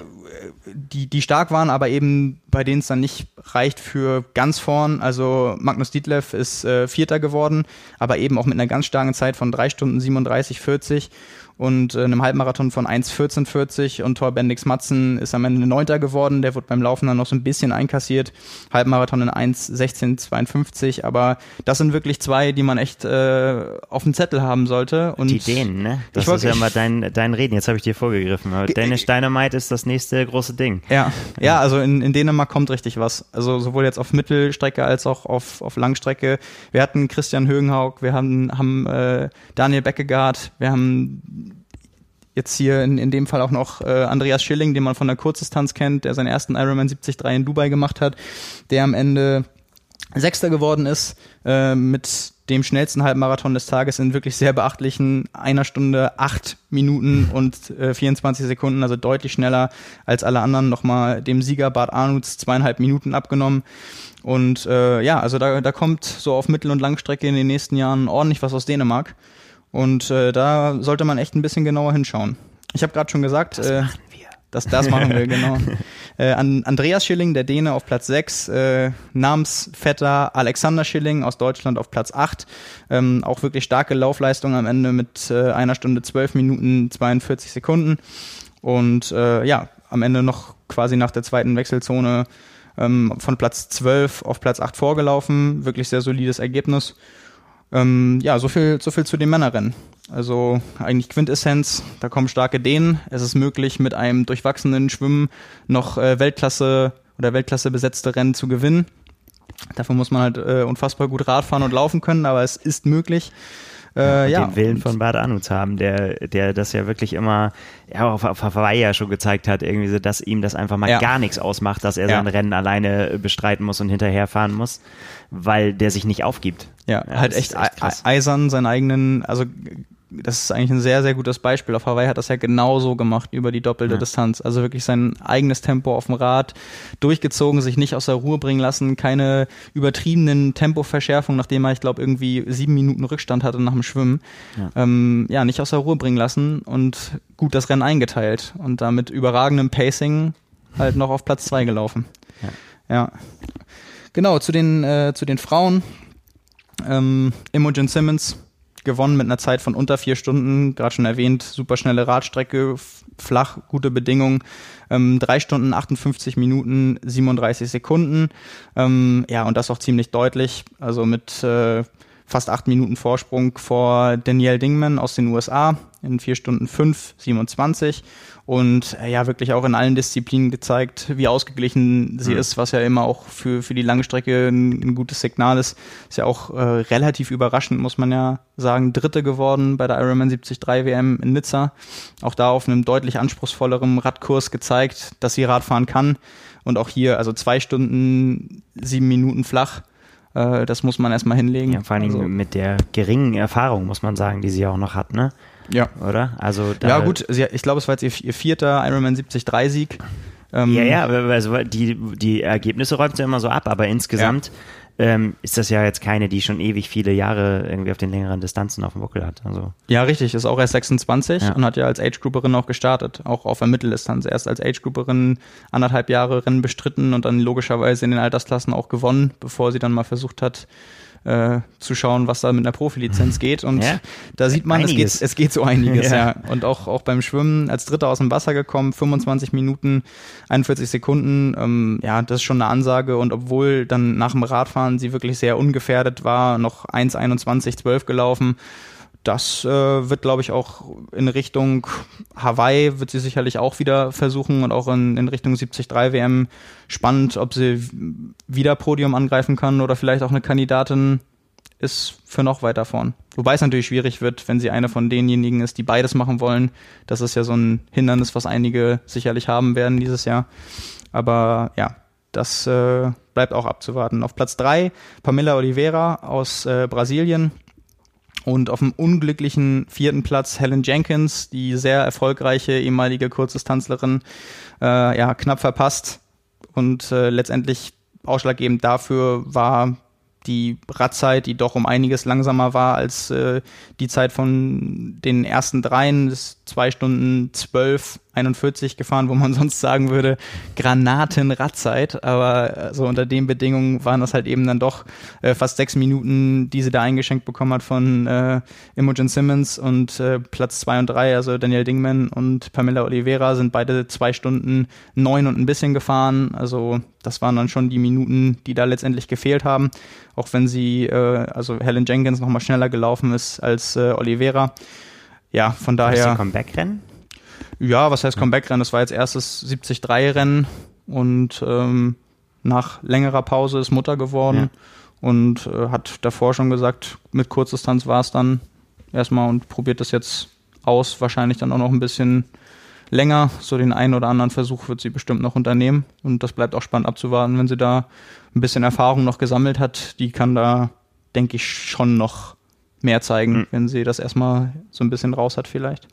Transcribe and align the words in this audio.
Die, 0.65 1.07
die 1.07 1.21
stark 1.21 1.49
waren, 1.51 1.69
aber 1.69 1.89
eben 1.89 2.39
bei 2.51 2.63
denen 2.63 2.79
es 2.79 2.87
dann 2.87 2.99
nicht 2.99 3.27
reicht 3.37 3.79
für 3.79 4.25
ganz 4.33 4.59
vorn. 4.59 5.01
Also 5.01 5.55
Magnus 5.59 5.91
Dietlev 5.91 6.33
ist 6.33 6.65
äh, 6.65 6.87
Vierter 6.87 7.19
geworden, 7.19 7.65
aber 7.97 8.17
eben 8.17 8.37
auch 8.37 8.45
mit 8.45 8.53
einer 8.53 8.67
ganz 8.67 8.85
starken 8.85 9.13
Zeit 9.13 9.35
von 9.35 9.51
drei 9.51 9.69
Stunden 9.69 9.99
37, 9.99 10.59
40 10.59 11.09
und 11.57 11.95
äh, 11.95 12.03
einem 12.03 12.21
Halbmarathon 12.21 12.71
von 12.71 12.87
1,1440 12.87 14.03
und 14.03 14.17
Thor 14.17 14.31
Bendix 14.31 14.65
Matzen 14.65 15.17
ist 15.17 15.33
am 15.33 15.45
Ende 15.45 15.65
Neunter 15.65 15.99
geworden. 15.99 16.41
Der 16.41 16.55
wird 16.55 16.67
beim 16.67 16.81
Laufen 16.81 17.07
dann 17.07 17.17
noch 17.17 17.25
so 17.25 17.35
ein 17.35 17.43
bisschen 17.43 17.71
einkassiert. 17.71 18.31
Halbmarathon 18.71 19.23
in 19.23 19.29
1,1652, 19.29 21.03
aber 21.03 21.37
das 21.65 21.79
sind 21.79 21.93
wirklich 21.93 22.19
zwei, 22.19 22.51
die 22.51 22.63
man 22.63 22.77
echt 22.77 23.05
äh, 23.05 23.63
auf 23.89 24.03
dem 24.03 24.13
Zettel 24.13 24.41
haben 24.41 24.67
sollte. 24.67 25.15
Und 25.15 25.29
die 25.29 25.39
Dänen, 25.39 25.81
ne? 25.81 26.01
Das 26.13 26.27
ist 26.27 26.43
ja 26.43 26.51
immer 26.53 26.69
dein, 26.69 27.11
dein 27.13 27.33
Reden. 27.33 27.55
Jetzt 27.55 27.67
habe 27.67 27.77
ich 27.77 27.83
dir 27.83 27.95
vorgegriffen. 27.95 28.53
Aber 28.53 28.67
Danish 28.67 29.05
Dynamite 29.05 29.57
ist 29.57 29.71
das 29.71 29.85
nächste 29.85 30.25
große 30.25 30.53
Ding. 30.53 30.81
Ja, 30.89 31.11
ja, 31.39 31.59
also 31.59 31.79
in, 31.79 32.01
in 32.01 32.13
Dänemark 32.13 32.49
kommt 32.49 32.69
richtig 32.69 32.97
was. 32.97 33.25
Also 33.33 33.59
sowohl 33.59 33.83
jetzt 33.83 33.97
auf 33.97 34.13
Mittelstrecke 34.13 34.83
als 34.83 35.07
auch 35.07 35.25
auf, 35.25 35.61
auf 35.61 35.75
Langstrecke. 35.75 36.37
Wir 36.71 36.81
hatten 36.81 37.07
Christian 37.07 37.47
Högenhaug, 37.47 38.01
wir 38.01 38.13
haben, 38.13 38.51
haben 38.57 38.85
äh, 38.85 39.29
Daniel 39.55 39.81
Beckegaard, 39.81 40.51
wir 40.59 40.71
haben 40.71 41.46
jetzt 42.37 42.55
hier 42.55 42.83
in, 42.83 42.97
in 42.97 43.11
dem 43.11 43.27
Fall 43.27 43.41
auch 43.41 43.51
noch 43.51 43.81
äh, 43.81 44.03
Andreas 44.03 44.41
Schilling, 44.41 44.73
den 44.73 44.83
man 44.83 44.95
von 44.95 45.07
der 45.07 45.17
Kurzdistanz 45.17 45.73
kennt, 45.73 46.05
der 46.05 46.13
seinen 46.13 46.27
ersten 46.27 46.55
Ironman 46.55 46.87
73 46.87 47.19
in 47.25 47.43
Dubai 47.43 47.67
gemacht 47.67 47.99
hat, 47.99 48.15
der 48.69 48.83
am 48.83 48.93
Ende 48.93 49.43
Sechster 50.15 50.49
geworden 50.49 50.85
ist, 50.85 51.17
äh, 51.43 51.75
mit 51.75 52.31
dem 52.49 52.63
schnellsten 52.63 53.03
Halbmarathon 53.03 53.53
des 53.53 53.65
Tages 53.65 53.99
in 53.99 54.13
wirklich 54.13 54.37
sehr 54.37 54.53
beachtlichen 54.53 55.25
einer 55.33 55.65
Stunde 55.65 56.17
acht 56.17 56.57
Minuten 56.69 57.29
und 57.33 57.71
äh, 57.71 57.93
24 57.93 58.45
Sekunden, 58.45 58.83
also 58.83 58.95
deutlich 58.95 59.33
schneller 59.33 59.69
als 60.05 60.23
alle 60.23 60.39
anderen, 60.39 60.69
nochmal 60.69 61.21
dem 61.21 61.41
Sieger 61.41 61.71
Bart 61.71 61.91
Arnutz 61.91 62.37
zweieinhalb 62.37 62.79
Minuten 62.79 63.15
abgenommen. 63.15 63.63
Und 64.23 64.65
äh, 64.65 65.01
ja, 65.01 65.19
also 65.19 65.39
da, 65.39 65.59
da 65.59 65.71
kommt 65.71 66.05
so 66.05 66.35
auf 66.35 66.47
Mittel- 66.47 66.71
und 66.71 66.79
Langstrecke 66.79 67.27
in 67.27 67.35
den 67.35 67.47
nächsten 67.47 67.75
Jahren 67.75 68.07
ordentlich 68.07 68.41
was 68.41 68.53
aus 68.53 68.65
Dänemark. 68.65 69.15
Und 69.71 70.09
äh, 70.11 70.31
da 70.31 70.77
sollte 70.81 71.05
man 71.05 71.17
echt 71.17 71.35
ein 71.35 71.41
bisschen 71.41 71.65
genauer 71.65 71.93
hinschauen. 71.93 72.37
Ich 72.73 72.83
habe 72.83 72.93
gerade 72.93 73.09
schon 73.09 73.21
gesagt, 73.21 73.57
das 73.57 73.69
äh, 73.69 73.81
machen 73.81 73.99
wir. 74.09 74.27
dass 74.51 74.65
das 74.65 74.89
machen 74.89 75.13
will, 75.13 75.27
genau. 75.27 75.57
Äh, 76.19 76.31
Andreas 76.31 77.05
Schilling, 77.05 77.35
der 77.35 77.43
Däne, 77.43 77.73
auf 77.73 77.85
Platz 77.85 78.07
6. 78.07 78.47
Äh, 78.47 78.91
Namensvetter 79.13 80.35
Alexander 80.35 80.83
Schilling 80.83 81.23
aus 81.23 81.37
Deutschland 81.37 81.77
auf 81.77 81.91
Platz 81.91 82.11
8. 82.11 82.47
Ähm, 82.89 83.23
auch 83.23 83.43
wirklich 83.43 83.63
starke 83.63 83.93
Laufleistung 83.93 84.55
am 84.55 84.65
Ende 84.65 84.93
mit 84.93 85.29
äh, 85.29 85.51
einer 85.51 85.75
Stunde 85.75 86.01
12 86.01 86.33
Minuten 86.33 86.89
42 86.89 87.51
Sekunden. 87.51 87.99
Und 88.61 89.11
äh, 89.11 89.43
ja, 89.43 89.69
am 89.91 90.01
Ende 90.01 90.23
noch 90.23 90.55
quasi 90.67 90.97
nach 90.97 91.11
der 91.11 91.21
zweiten 91.21 91.55
Wechselzone 91.55 92.25
ähm, 92.79 93.13
von 93.19 93.37
Platz 93.37 93.69
12 93.69 94.23
auf 94.23 94.39
Platz 94.39 94.59
8 94.59 94.75
vorgelaufen. 94.75 95.65
Wirklich 95.65 95.87
sehr 95.89 96.01
solides 96.01 96.39
Ergebnis. 96.39 96.95
Ähm, 97.71 98.19
ja, 98.21 98.39
so 98.39 98.47
viel, 98.47 98.79
so 98.81 98.91
viel 98.91 99.05
zu 99.05 99.17
den 99.17 99.29
Männerrennen. 99.29 99.73
Also 100.09 100.61
eigentlich 100.79 101.09
Quintessenz, 101.09 101.83
da 101.99 102.07
kommen 102.07 102.29
starke 102.29 102.59
Dänen. 102.59 102.99
Es 103.09 103.21
ist 103.21 103.35
möglich, 103.35 103.79
mit 103.79 103.93
einem 103.93 104.25
durchwachsenen 104.25 104.89
Schwimmen 104.89 105.29
noch 105.67 105.97
äh, 105.97 106.19
Weltklasse 106.19 106.93
oder 107.17 107.33
Weltklasse 107.33 107.71
besetzte 107.71 108.15
Rennen 108.15 108.33
zu 108.33 108.47
gewinnen. 108.47 108.85
Dafür 109.75 109.95
muss 109.95 110.11
man 110.11 110.21
halt 110.21 110.37
äh, 110.37 110.63
unfassbar 110.63 111.07
gut 111.07 111.27
Radfahren 111.27 111.63
und 111.63 111.73
laufen 111.73 111.99
können, 111.99 112.25
aber 112.25 112.43
es 112.43 112.55
ist 112.55 112.85
möglich. 112.85 113.31
Äh, 113.97 114.31
ja, 114.31 114.45
den 114.45 114.55
Willen 114.55 114.77
von 114.77 114.99
Bad 114.99 115.15
Anuts 115.15 115.49
haben, 115.49 115.75
der, 115.75 116.27
der 116.27 116.53
das 116.53 116.71
ja 116.71 116.85
wirklich 116.85 117.13
immer 117.13 117.51
ja, 117.91 118.07
auf, 118.07 118.23
auf 118.23 118.43
Hawaii 118.43 118.79
ja 118.79 118.93
schon 118.93 119.09
gezeigt 119.09 119.47
hat, 119.47 119.63
irgendwie 119.63 119.87
so, 119.87 119.97
dass 119.97 120.21
ihm 120.21 120.43
das 120.43 120.53
einfach 120.53 120.77
mal 120.77 120.89
ja. 120.89 120.99
gar 120.99 121.17
nichts 121.17 121.39
ausmacht, 121.39 121.83
dass 121.83 121.97
er 121.97 122.07
ja. 122.07 122.17
sein 122.17 122.27
Rennen 122.27 122.53
alleine 122.53 123.17
bestreiten 123.17 123.65
muss 123.65 123.81
und 123.81 123.89
hinterherfahren 123.89 124.53
muss, 124.53 124.81
weil 125.31 125.73
der 125.73 125.89
sich 125.89 126.05
nicht 126.05 126.23
aufgibt. 126.23 126.67
Ja, 126.87 127.03
ja 127.07 127.19
halt 127.19 127.35
echt, 127.35 127.53
echt 127.53 128.05
eisern 128.05 128.49
seinen 128.49 128.65
eigenen, 128.65 129.23
also 129.25 129.45
das 130.09 130.43
ist 130.43 130.51
eigentlich 130.51 130.71
ein 130.71 130.79
sehr, 130.79 131.01
sehr 131.03 131.13
gutes 131.13 131.39
Beispiel. 131.39 131.75
Auf 131.75 131.85
Hawaii 131.85 132.07
hat 132.07 132.17
das 132.17 132.29
ja 132.29 132.37
genauso 132.37 132.95
gemacht 132.95 133.29
über 133.33 133.51
die 133.51 133.61
doppelte 133.61 133.95
ja. 133.95 133.99
Distanz. 133.99 134.41
Also 134.41 134.61
wirklich 134.61 134.83
sein 134.83 135.15
eigenes 135.21 135.61
Tempo 135.61 135.93
auf 135.95 136.05
dem 136.05 136.15
Rad 136.15 136.53
durchgezogen, 136.99 137.61
sich 137.61 137.77
nicht 137.77 137.93
aus 137.93 138.05
der 138.05 138.15
Ruhe 138.15 138.37
bringen 138.37 138.59
lassen, 138.59 138.95
keine 138.95 139.47
übertriebenen 139.73 140.53
Tempoverschärfungen, 140.53 141.37
nachdem 141.37 141.65
er, 141.65 141.73
ich 141.73 141.81
glaube, 141.81 142.01
irgendwie 142.01 142.45
sieben 142.47 142.73
Minuten 142.73 143.03
Rückstand 143.03 143.43
hatte 143.43 143.61
nach 143.61 143.73
dem 143.73 143.83
Schwimmen. 143.83 144.21
Ja. 144.57 144.83
Ähm, 144.83 145.27
ja, 145.29 145.43
nicht 145.43 145.59
aus 145.59 145.71
der 145.71 145.79
Ruhe 145.79 145.97
bringen 145.97 146.17
lassen 146.17 146.61
und 146.61 147.19
gut 147.35 147.53
das 147.53 147.69
Rennen 147.69 147.81
eingeteilt 147.81 148.53
und 148.57 148.79
damit 148.81 149.09
überragendem 149.09 149.69
Pacing 149.69 150.33
halt 150.77 150.95
noch 150.95 151.09
auf 151.09 151.25
Platz 151.25 151.45
zwei 151.45 151.65
gelaufen. 151.65 152.05
Ja. 152.41 152.95
ja. 152.95 153.11
Genau, 154.13 154.39
zu 154.39 154.51
den, 154.51 154.83
äh, 154.83 155.11
zu 155.13 155.25
den 155.25 155.37
Frauen. 155.37 155.83
Ähm, 156.85 157.33
Imogen 157.51 157.87
Simmons 157.87 158.37
gewonnen 158.83 159.17
mit 159.17 159.27
einer 159.27 159.37
Zeit 159.37 159.61
von 159.61 159.75
unter 159.75 159.97
vier 159.97 160.15
Stunden, 160.15 160.73
gerade 160.73 160.95
schon 160.95 161.05
erwähnt, 161.05 161.43
super 161.43 161.77
schnelle 161.77 162.07
Radstrecke, 162.07 162.75
flach, 163.17 163.59
gute 163.67 163.91
Bedingungen, 163.91 164.39
ähm, 164.89 165.19
drei 165.19 165.39
Stunden 165.39 165.73
58 165.73 166.37
Minuten 166.37 166.97
37 167.03 167.69
Sekunden, 167.69 168.29
ähm, 168.75 169.25
ja 169.29 169.43
und 169.43 169.57
das 169.57 169.69
auch 169.69 169.77
ziemlich 169.77 170.11
deutlich, 170.11 170.63
also 170.79 171.05
mit 171.05 171.43
äh, 171.43 171.83
fast 172.25 172.49
acht 172.49 172.67
Minuten 172.67 172.95
Vorsprung 172.95 173.57
vor 173.57 174.17
Danielle 174.17 174.59
Dingman 174.59 174.99
aus 174.99 175.15
den 175.15 175.27
USA 175.27 175.77
in 176.01 176.19
vier 176.19 176.35
Stunden 176.35 176.67
fünf 176.67 177.13
27 177.17 178.03
und 178.47 178.97
äh, 179.01 179.11
ja 179.11 179.27
wirklich 179.27 179.51
auch 179.51 179.65
in 179.65 179.75
allen 179.75 179.95
Disziplinen 179.95 180.51
gezeigt, 180.51 181.11
wie 181.17 181.27
ausgeglichen 181.27 182.17
sie 182.17 182.31
mhm. 182.31 182.39
ist, 182.39 182.55
was 182.55 182.71
ja 182.71 182.79
immer 182.79 183.03
auch 183.03 183.23
für, 183.23 183.61
für 183.61 183.73
die 183.73 183.81
lange 183.81 184.05
Strecke 184.05 184.47
ein, 184.47 184.71
ein 184.71 184.95
gutes 184.95 185.19
Signal 185.19 185.57
ist. 185.57 185.77
Ist 186.07 186.17
ja 186.17 186.23
auch 186.23 186.51
äh, 186.51 186.61
relativ 186.61 187.29
überraschend, 187.29 187.81
muss 187.81 187.97
man 187.97 188.09
ja 188.09 188.39
sagen, 188.55 188.93
Dritte 188.93 189.21
geworden 189.21 189.75
bei 189.75 189.85
der 189.85 189.99
Ironman 189.99 190.29
73 190.29 190.59
WM 190.65 191.19
in 191.21 191.33
Nizza. 191.33 191.73
Auch 192.21 192.35
da 192.35 192.49
auf 192.49 192.69
einem 192.69 192.85
deutlich 192.85 193.19
anspruchsvolleren 193.19 193.99
Radkurs 193.99 194.49
gezeigt, 194.49 195.11
dass 195.19 195.33
sie 195.33 195.43
Radfahren 195.43 195.85
kann. 195.85 196.17
Und 196.63 196.77
auch 196.77 196.87
hier, 196.87 197.17
also 197.17 197.33
zwei 197.33 197.59
Stunden, 197.59 198.63
sieben 198.75 199.09
Minuten 199.09 199.43
flach. 199.43 199.81
Äh, 200.35 200.65
das 200.65 200.83
muss 200.83 200.99
man 200.99 201.11
erstmal 201.11 201.35
hinlegen. 201.35 201.73
Ja, 201.73 201.81
vor 201.81 201.95
allen 201.95 202.03
Dingen 202.03 202.15
also, 202.15 202.29
mit 202.29 202.53
der 202.53 202.77
geringen 202.93 203.33
Erfahrung, 203.33 203.85
muss 203.85 204.03
man 204.03 204.15
sagen, 204.15 204.41
die 204.41 204.49
sie 204.49 204.65
auch 204.65 204.77
noch 204.77 204.95
hat, 204.95 205.11
ne? 205.11 205.33
Ja. 205.69 205.89
Oder? 206.07 206.31
Also 206.37 206.73
ja, 206.81 206.99
gut, 206.99 207.25
ich 207.29 207.61
glaube, 207.61 207.79
es 207.79 207.87
war 207.87 207.93
jetzt 207.93 208.03
ihr, 208.03 208.25
ihr 208.25 208.33
vierter 208.33 208.85
Ironman 208.87 209.15
73-Sieg. 209.15 209.99
Ähm, 210.53 210.73
ja, 210.73 210.83
ja, 210.83 211.05
also 211.05 211.57
die, 211.57 211.95
die 212.15 212.41
Ergebnisse 212.41 212.95
räumt 212.95 213.17
sie 213.17 213.23
immer 213.23 213.39
so 213.39 213.49
ab, 213.49 213.67
aber 213.67 213.87
insgesamt 213.87 214.49
ja. 214.97 215.05
ähm, 215.05 215.35
ist 215.41 215.57
das 215.57 215.69
ja 215.69 215.83
jetzt 215.83 215.99
keine, 215.99 216.29
die 216.29 216.41
schon 216.41 216.61
ewig 216.61 216.87
viele 216.87 217.11
Jahre 217.11 217.67
irgendwie 217.69 217.91
auf 217.91 217.97
den 217.97 218.11
längeren 218.11 218.39
Distanzen 218.39 218.85
auf 218.85 218.93
dem 218.93 219.01
Buckel 219.01 219.25
hat. 219.25 219.41
Also. 219.43 219.73
Ja, 219.89 220.03
richtig, 220.03 220.33
ist 220.33 220.45
auch 220.45 220.57
erst 220.57 220.71
26 220.71 221.43
ja. 221.43 221.51
und 221.51 221.65
hat 221.65 221.75
ja 221.75 221.85
als 221.85 221.99
Age-Grouperin 221.99 222.55
auch 222.55 222.65
gestartet, 222.65 223.21
auch 223.25 223.45
auf 223.45 223.59
der 223.59 223.67
Mitteldistanz. 223.67 224.25
Erst 224.25 224.47
als 224.47 224.61
Age-Grouperin 224.61 225.37
anderthalb 225.71 226.09
Jahre 226.09 226.45
Rennen 226.45 226.61
bestritten 226.61 227.13
und 227.13 227.25
dann 227.25 227.41
logischerweise 227.41 228.05
in 228.05 228.11
den 228.11 228.19
Altersklassen 228.19 228.73
auch 228.73 228.87
gewonnen, 228.87 229.33
bevor 229.41 229.73
sie 229.73 229.79
dann 229.79 229.91
mal 229.91 230.05
versucht 230.05 230.41
hat, 230.41 230.67
äh, 231.23 231.59
zu 231.79 231.95
schauen, 231.95 232.27
was 232.27 232.41
da 232.41 232.51
mit 232.53 232.65
einer 232.65 232.71
Profilizenz 232.71 233.39
geht. 233.39 233.63
Und 233.63 233.83
ja? 233.83 233.99
da 234.35 234.49
sieht 234.49 234.65
man, 234.65 234.81
es 234.81 234.91
geht, 234.91 235.21
es 235.21 235.35
geht 235.35 235.53
so 235.53 235.63
einiges, 235.63 236.09
ja. 236.11 236.17
ja. 236.17 236.35
Und 236.49 236.65
auch, 236.65 236.87
auch 236.87 237.01
beim 237.01 237.21
Schwimmen 237.21 237.69
als 237.69 237.85
Dritter 237.85 238.07
aus 238.07 238.17
dem 238.19 238.31
Wasser 238.31 238.53
gekommen, 238.53 238.93
25 238.93 239.53
Minuten, 239.53 240.03
41 240.49 240.89
Sekunden. 240.89 241.55
Ähm, 241.57 241.99
ja, 242.03 242.21
das 242.21 242.37
ist 242.37 242.43
schon 242.43 242.61
eine 242.61 242.71
Ansage. 242.71 243.17
Und 243.17 243.33
obwohl 243.33 243.85
dann 243.85 244.17
nach 244.17 244.31
dem 244.31 244.43
Radfahren 244.43 244.99
sie 244.99 245.13
wirklich 245.13 245.37
sehr 245.37 245.57
ungefährdet 245.57 246.23
war, 246.23 246.57
noch 246.57 246.85
1,21,12 246.85 248.05
gelaufen, 248.05 248.57
das 249.27 249.65
äh, 249.65 249.69
wird, 249.69 250.21
glaube 250.21 250.41
ich, 250.41 250.51
auch 250.51 250.85
in 251.11 251.27
Richtung 251.27 251.85
Hawaii 252.35 252.99
wird 252.99 253.09
sie 253.11 253.19
sicherlich 253.19 253.57
auch 253.57 253.79
wieder 253.79 254.11
versuchen 254.11 254.63
und 254.63 254.71
auch 254.71 254.87
in, 254.87 255.17
in 255.17 255.27
Richtung 255.27 255.55
73 255.55 255.89
WM 255.89 256.47
spannend, 256.87 257.35
ob 257.35 257.53
sie 257.53 257.89
wieder 258.47 258.75
Podium 258.75 259.15
angreifen 259.15 259.57
kann 259.57 259.81
oder 259.81 259.95
vielleicht 259.97 260.23
auch 260.23 260.29
eine 260.29 260.41
Kandidatin 260.41 261.19
ist 261.79 262.15
für 262.25 262.43
noch 262.43 262.63
weiter 262.63 262.85
vorn. 262.85 263.13
Wobei 263.35 263.53
es 263.53 263.61
natürlich 263.61 263.87
schwierig 263.87 264.21
wird, 264.21 264.47
wenn 264.47 264.59
sie 264.59 264.71
eine 264.71 264.89
von 264.89 265.09
denjenigen 265.09 265.61
ist, 265.61 265.77
die 265.77 265.83
beides 265.83 266.15
machen 266.15 266.39
wollen. 266.39 266.71
Das 267.05 267.21
ist 267.21 267.35
ja 267.35 267.43
so 267.43 267.53
ein 267.53 267.81
Hindernis, 267.91 268.33
was 268.33 268.45
einige 268.45 269.01
sicherlich 269.05 269.47
haben 269.47 269.75
werden 269.75 269.99
dieses 269.99 270.25
Jahr. 270.25 270.47
Aber 271.11 271.71
ja, 271.75 271.97
das 272.31 272.65
äh, 272.65 273.11
bleibt 273.33 273.53
auch 273.53 273.65
abzuwarten. 273.65 274.23
Auf 274.23 274.35
Platz 274.35 274.57
drei 274.57 274.91
Pamela 275.21 275.55
Oliveira 275.55 276.15
aus 276.15 276.65
äh, 276.65 276.87
Brasilien 276.89 277.51
und 278.47 278.69
auf 278.69 278.79
dem 278.79 278.93
unglücklichen 278.93 279.87
vierten 279.89 280.23
Platz 280.23 280.61
Helen 280.61 280.81
Jenkins, 280.81 281.49
die 281.49 281.75
sehr 281.75 281.99
erfolgreiche 281.99 282.79
ehemalige 282.79 283.27
Kurzdistanzlerin, 283.27 284.21
äh, 284.81 285.17
ja, 285.17 285.33
knapp 285.33 285.59
verpasst. 285.59 286.21
Und 286.71 287.11
äh, 287.11 287.29
letztendlich 287.29 287.91
ausschlaggebend 288.23 288.85
dafür 288.85 289.43
war 289.53 289.97
die 290.45 290.77
Radzeit, 290.89 291.45
die 291.45 291.57
doch 291.57 291.75
um 291.75 291.85
einiges 291.85 292.23
langsamer 292.23 292.73
war 292.73 292.95
als 292.95 293.29
äh, 293.31 293.61
die 293.99 294.07
Zeit 294.07 294.31
von 294.31 295.17
den 295.25 295.43
ersten 295.43 295.81
dreien, 295.81 296.29
das 296.29 296.55
zwei 296.67 296.91
Stunden 296.91 297.49
zwölf 297.53 298.19
41 298.37 298.97
gefahren, 298.97 299.29
wo 299.29 299.35
man 299.35 299.53
sonst 299.55 299.79
sagen 299.79 300.09
würde, 300.09 300.37
Granatenradzeit. 300.75 302.23
Aber 302.23 302.77
also 302.77 303.07
unter 303.07 303.25
den 303.25 303.47
Bedingungen 303.47 304.05
waren 304.05 304.21
das 304.21 304.33
halt 304.33 304.47
eben 304.47 304.65
dann 304.67 304.79
doch 304.79 305.05
äh, 305.41 305.55
fast 305.55 305.77
sechs 305.77 305.95
Minuten, 305.95 306.69
die 306.69 306.83
sie 306.83 306.91
da 306.91 307.01
eingeschenkt 307.01 307.45
bekommen 307.45 307.73
hat 307.73 307.83
von 307.83 308.27
äh, 308.27 308.61
Imogen 308.95 309.27
Simmons 309.27 309.79
und 309.79 310.19
äh, 310.19 310.39
Platz 310.39 310.79
zwei 310.79 310.99
und 310.99 311.07
drei, 311.07 311.35
also 311.35 311.57
Daniel 311.57 311.83
Dingman 311.83 312.29
und 312.29 312.71
Pamela 312.71 313.03
Oliveira 313.03 313.55
sind 313.55 313.71
beide 313.71 314.07
zwei 314.07 314.33
Stunden 314.33 314.87
neun 315.15 315.47
und 315.47 315.57
ein 315.57 315.65
bisschen 315.65 315.93
gefahren. 315.93 316.53
Also 316.53 317.01
das 317.23 317.41
waren 317.41 317.55
dann 317.55 317.69
schon 317.69 317.89
die 317.89 317.99
Minuten, 317.99 318.57
die 318.67 318.73
da 318.73 318.85
letztendlich 318.85 319.27
gefehlt 319.27 319.63
haben. 319.63 319.91
Auch 320.35 320.47
wenn 320.53 320.67
sie, 320.67 321.07
äh, 321.07 321.45
also 321.51 321.79
Helen 321.79 322.05
Jenkins 322.05 322.39
nochmal 322.39 322.61
schneller 322.61 322.89
gelaufen 322.89 323.33
ist 323.33 323.59
als 323.59 323.95
äh, 323.95 324.11
Oliveira. 324.11 324.73
Ja, 325.57 325.71
von 325.71 325.97
daher. 325.97 326.35
Comeback-Rennen? 326.35 327.01
Ja, 327.79 328.11
was 328.11 328.23
heißt 328.23 328.37
Comeback-Rennen? 328.37 328.79
Das 328.79 328.93
war 328.93 328.99
jetzt 328.99 329.11
erstes 329.11 329.65
73-Rennen 329.67 330.67
und 331.07 331.63
ähm, 331.65 332.15
nach 332.61 333.01
längerer 333.01 333.41
Pause 333.41 333.79
ist 333.79 333.89
Mutter 333.89 334.17
geworden 334.17 334.69
ja. 335.21 335.27
und 335.27 335.65
äh, 335.65 335.89
hat 335.89 336.17
davor 336.21 336.53
schon 336.53 336.69
gesagt, 336.69 337.17
mit 337.31 337.49
Kurzdistanz 337.49 338.05
war 338.05 338.19
es 338.19 338.29
dann 338.29 338.61
erstmal 339.11 339.49
und 339.49 339.67
probiert 339.67 339.99
das 339.99 340.11
jetzt 340.11 340.49
aus, 340.83 341.19
wahrscheinlich 341.21 341.57
dann 341.57 341.71
auch 341.71 341.79
noch 341.79 341.91
ein 341.91 341.99
bisschen 341.99 342.45
länger. 343.09 343.49
So 343.59 343.79
den 343.79 343.93
einen 343.93 344.13
oder 344.13 344.27
anderen 344.27 344.51
Versuch 344.51 344.89
wird 344.89 345.01
sie 345.01 345.09
bestimmt 345.09 345.41
noch 345.41 345.55
unternehmen 345.55 346.05
und 346.21 346.43
das 346.43 346.53
bleibt 346.53 346.75
auch 346.75 346.83
spannend 346.83 347.07
abzuwarten, 347.07 347.57
wenn 347.57 347.67
sie 347.67 347.77
da 347.77 348.05
ein 348.55 348.61
bisschen 348.61 348.83
Erfahrung 348.83 349.23
noch 349.23 349.39
gesammelt 349.39 349.79
hat. 349.79 350.19
Die 350.19 350.31
kann 350.31 350.53
da, 350.53 350.91
denke 351.33 351.55
ich, 351.55 351.65
schon 351.67 352.15
noch 352.15 352.57
mehr 353.01 353.21
zeigen, 353.21 353.59
mhm. 353.59 353.67
wenn 353.71 353.87
sie 353.87 354.03
das 354.03 354.19
erstmal 354.19 354.73
so 354.91 355.03
ein 355.03 355.09
bisschen 355.09 355.33
raus 355.33 355.57
hat 355.57 355.67
vielleicht. 355.67 356.07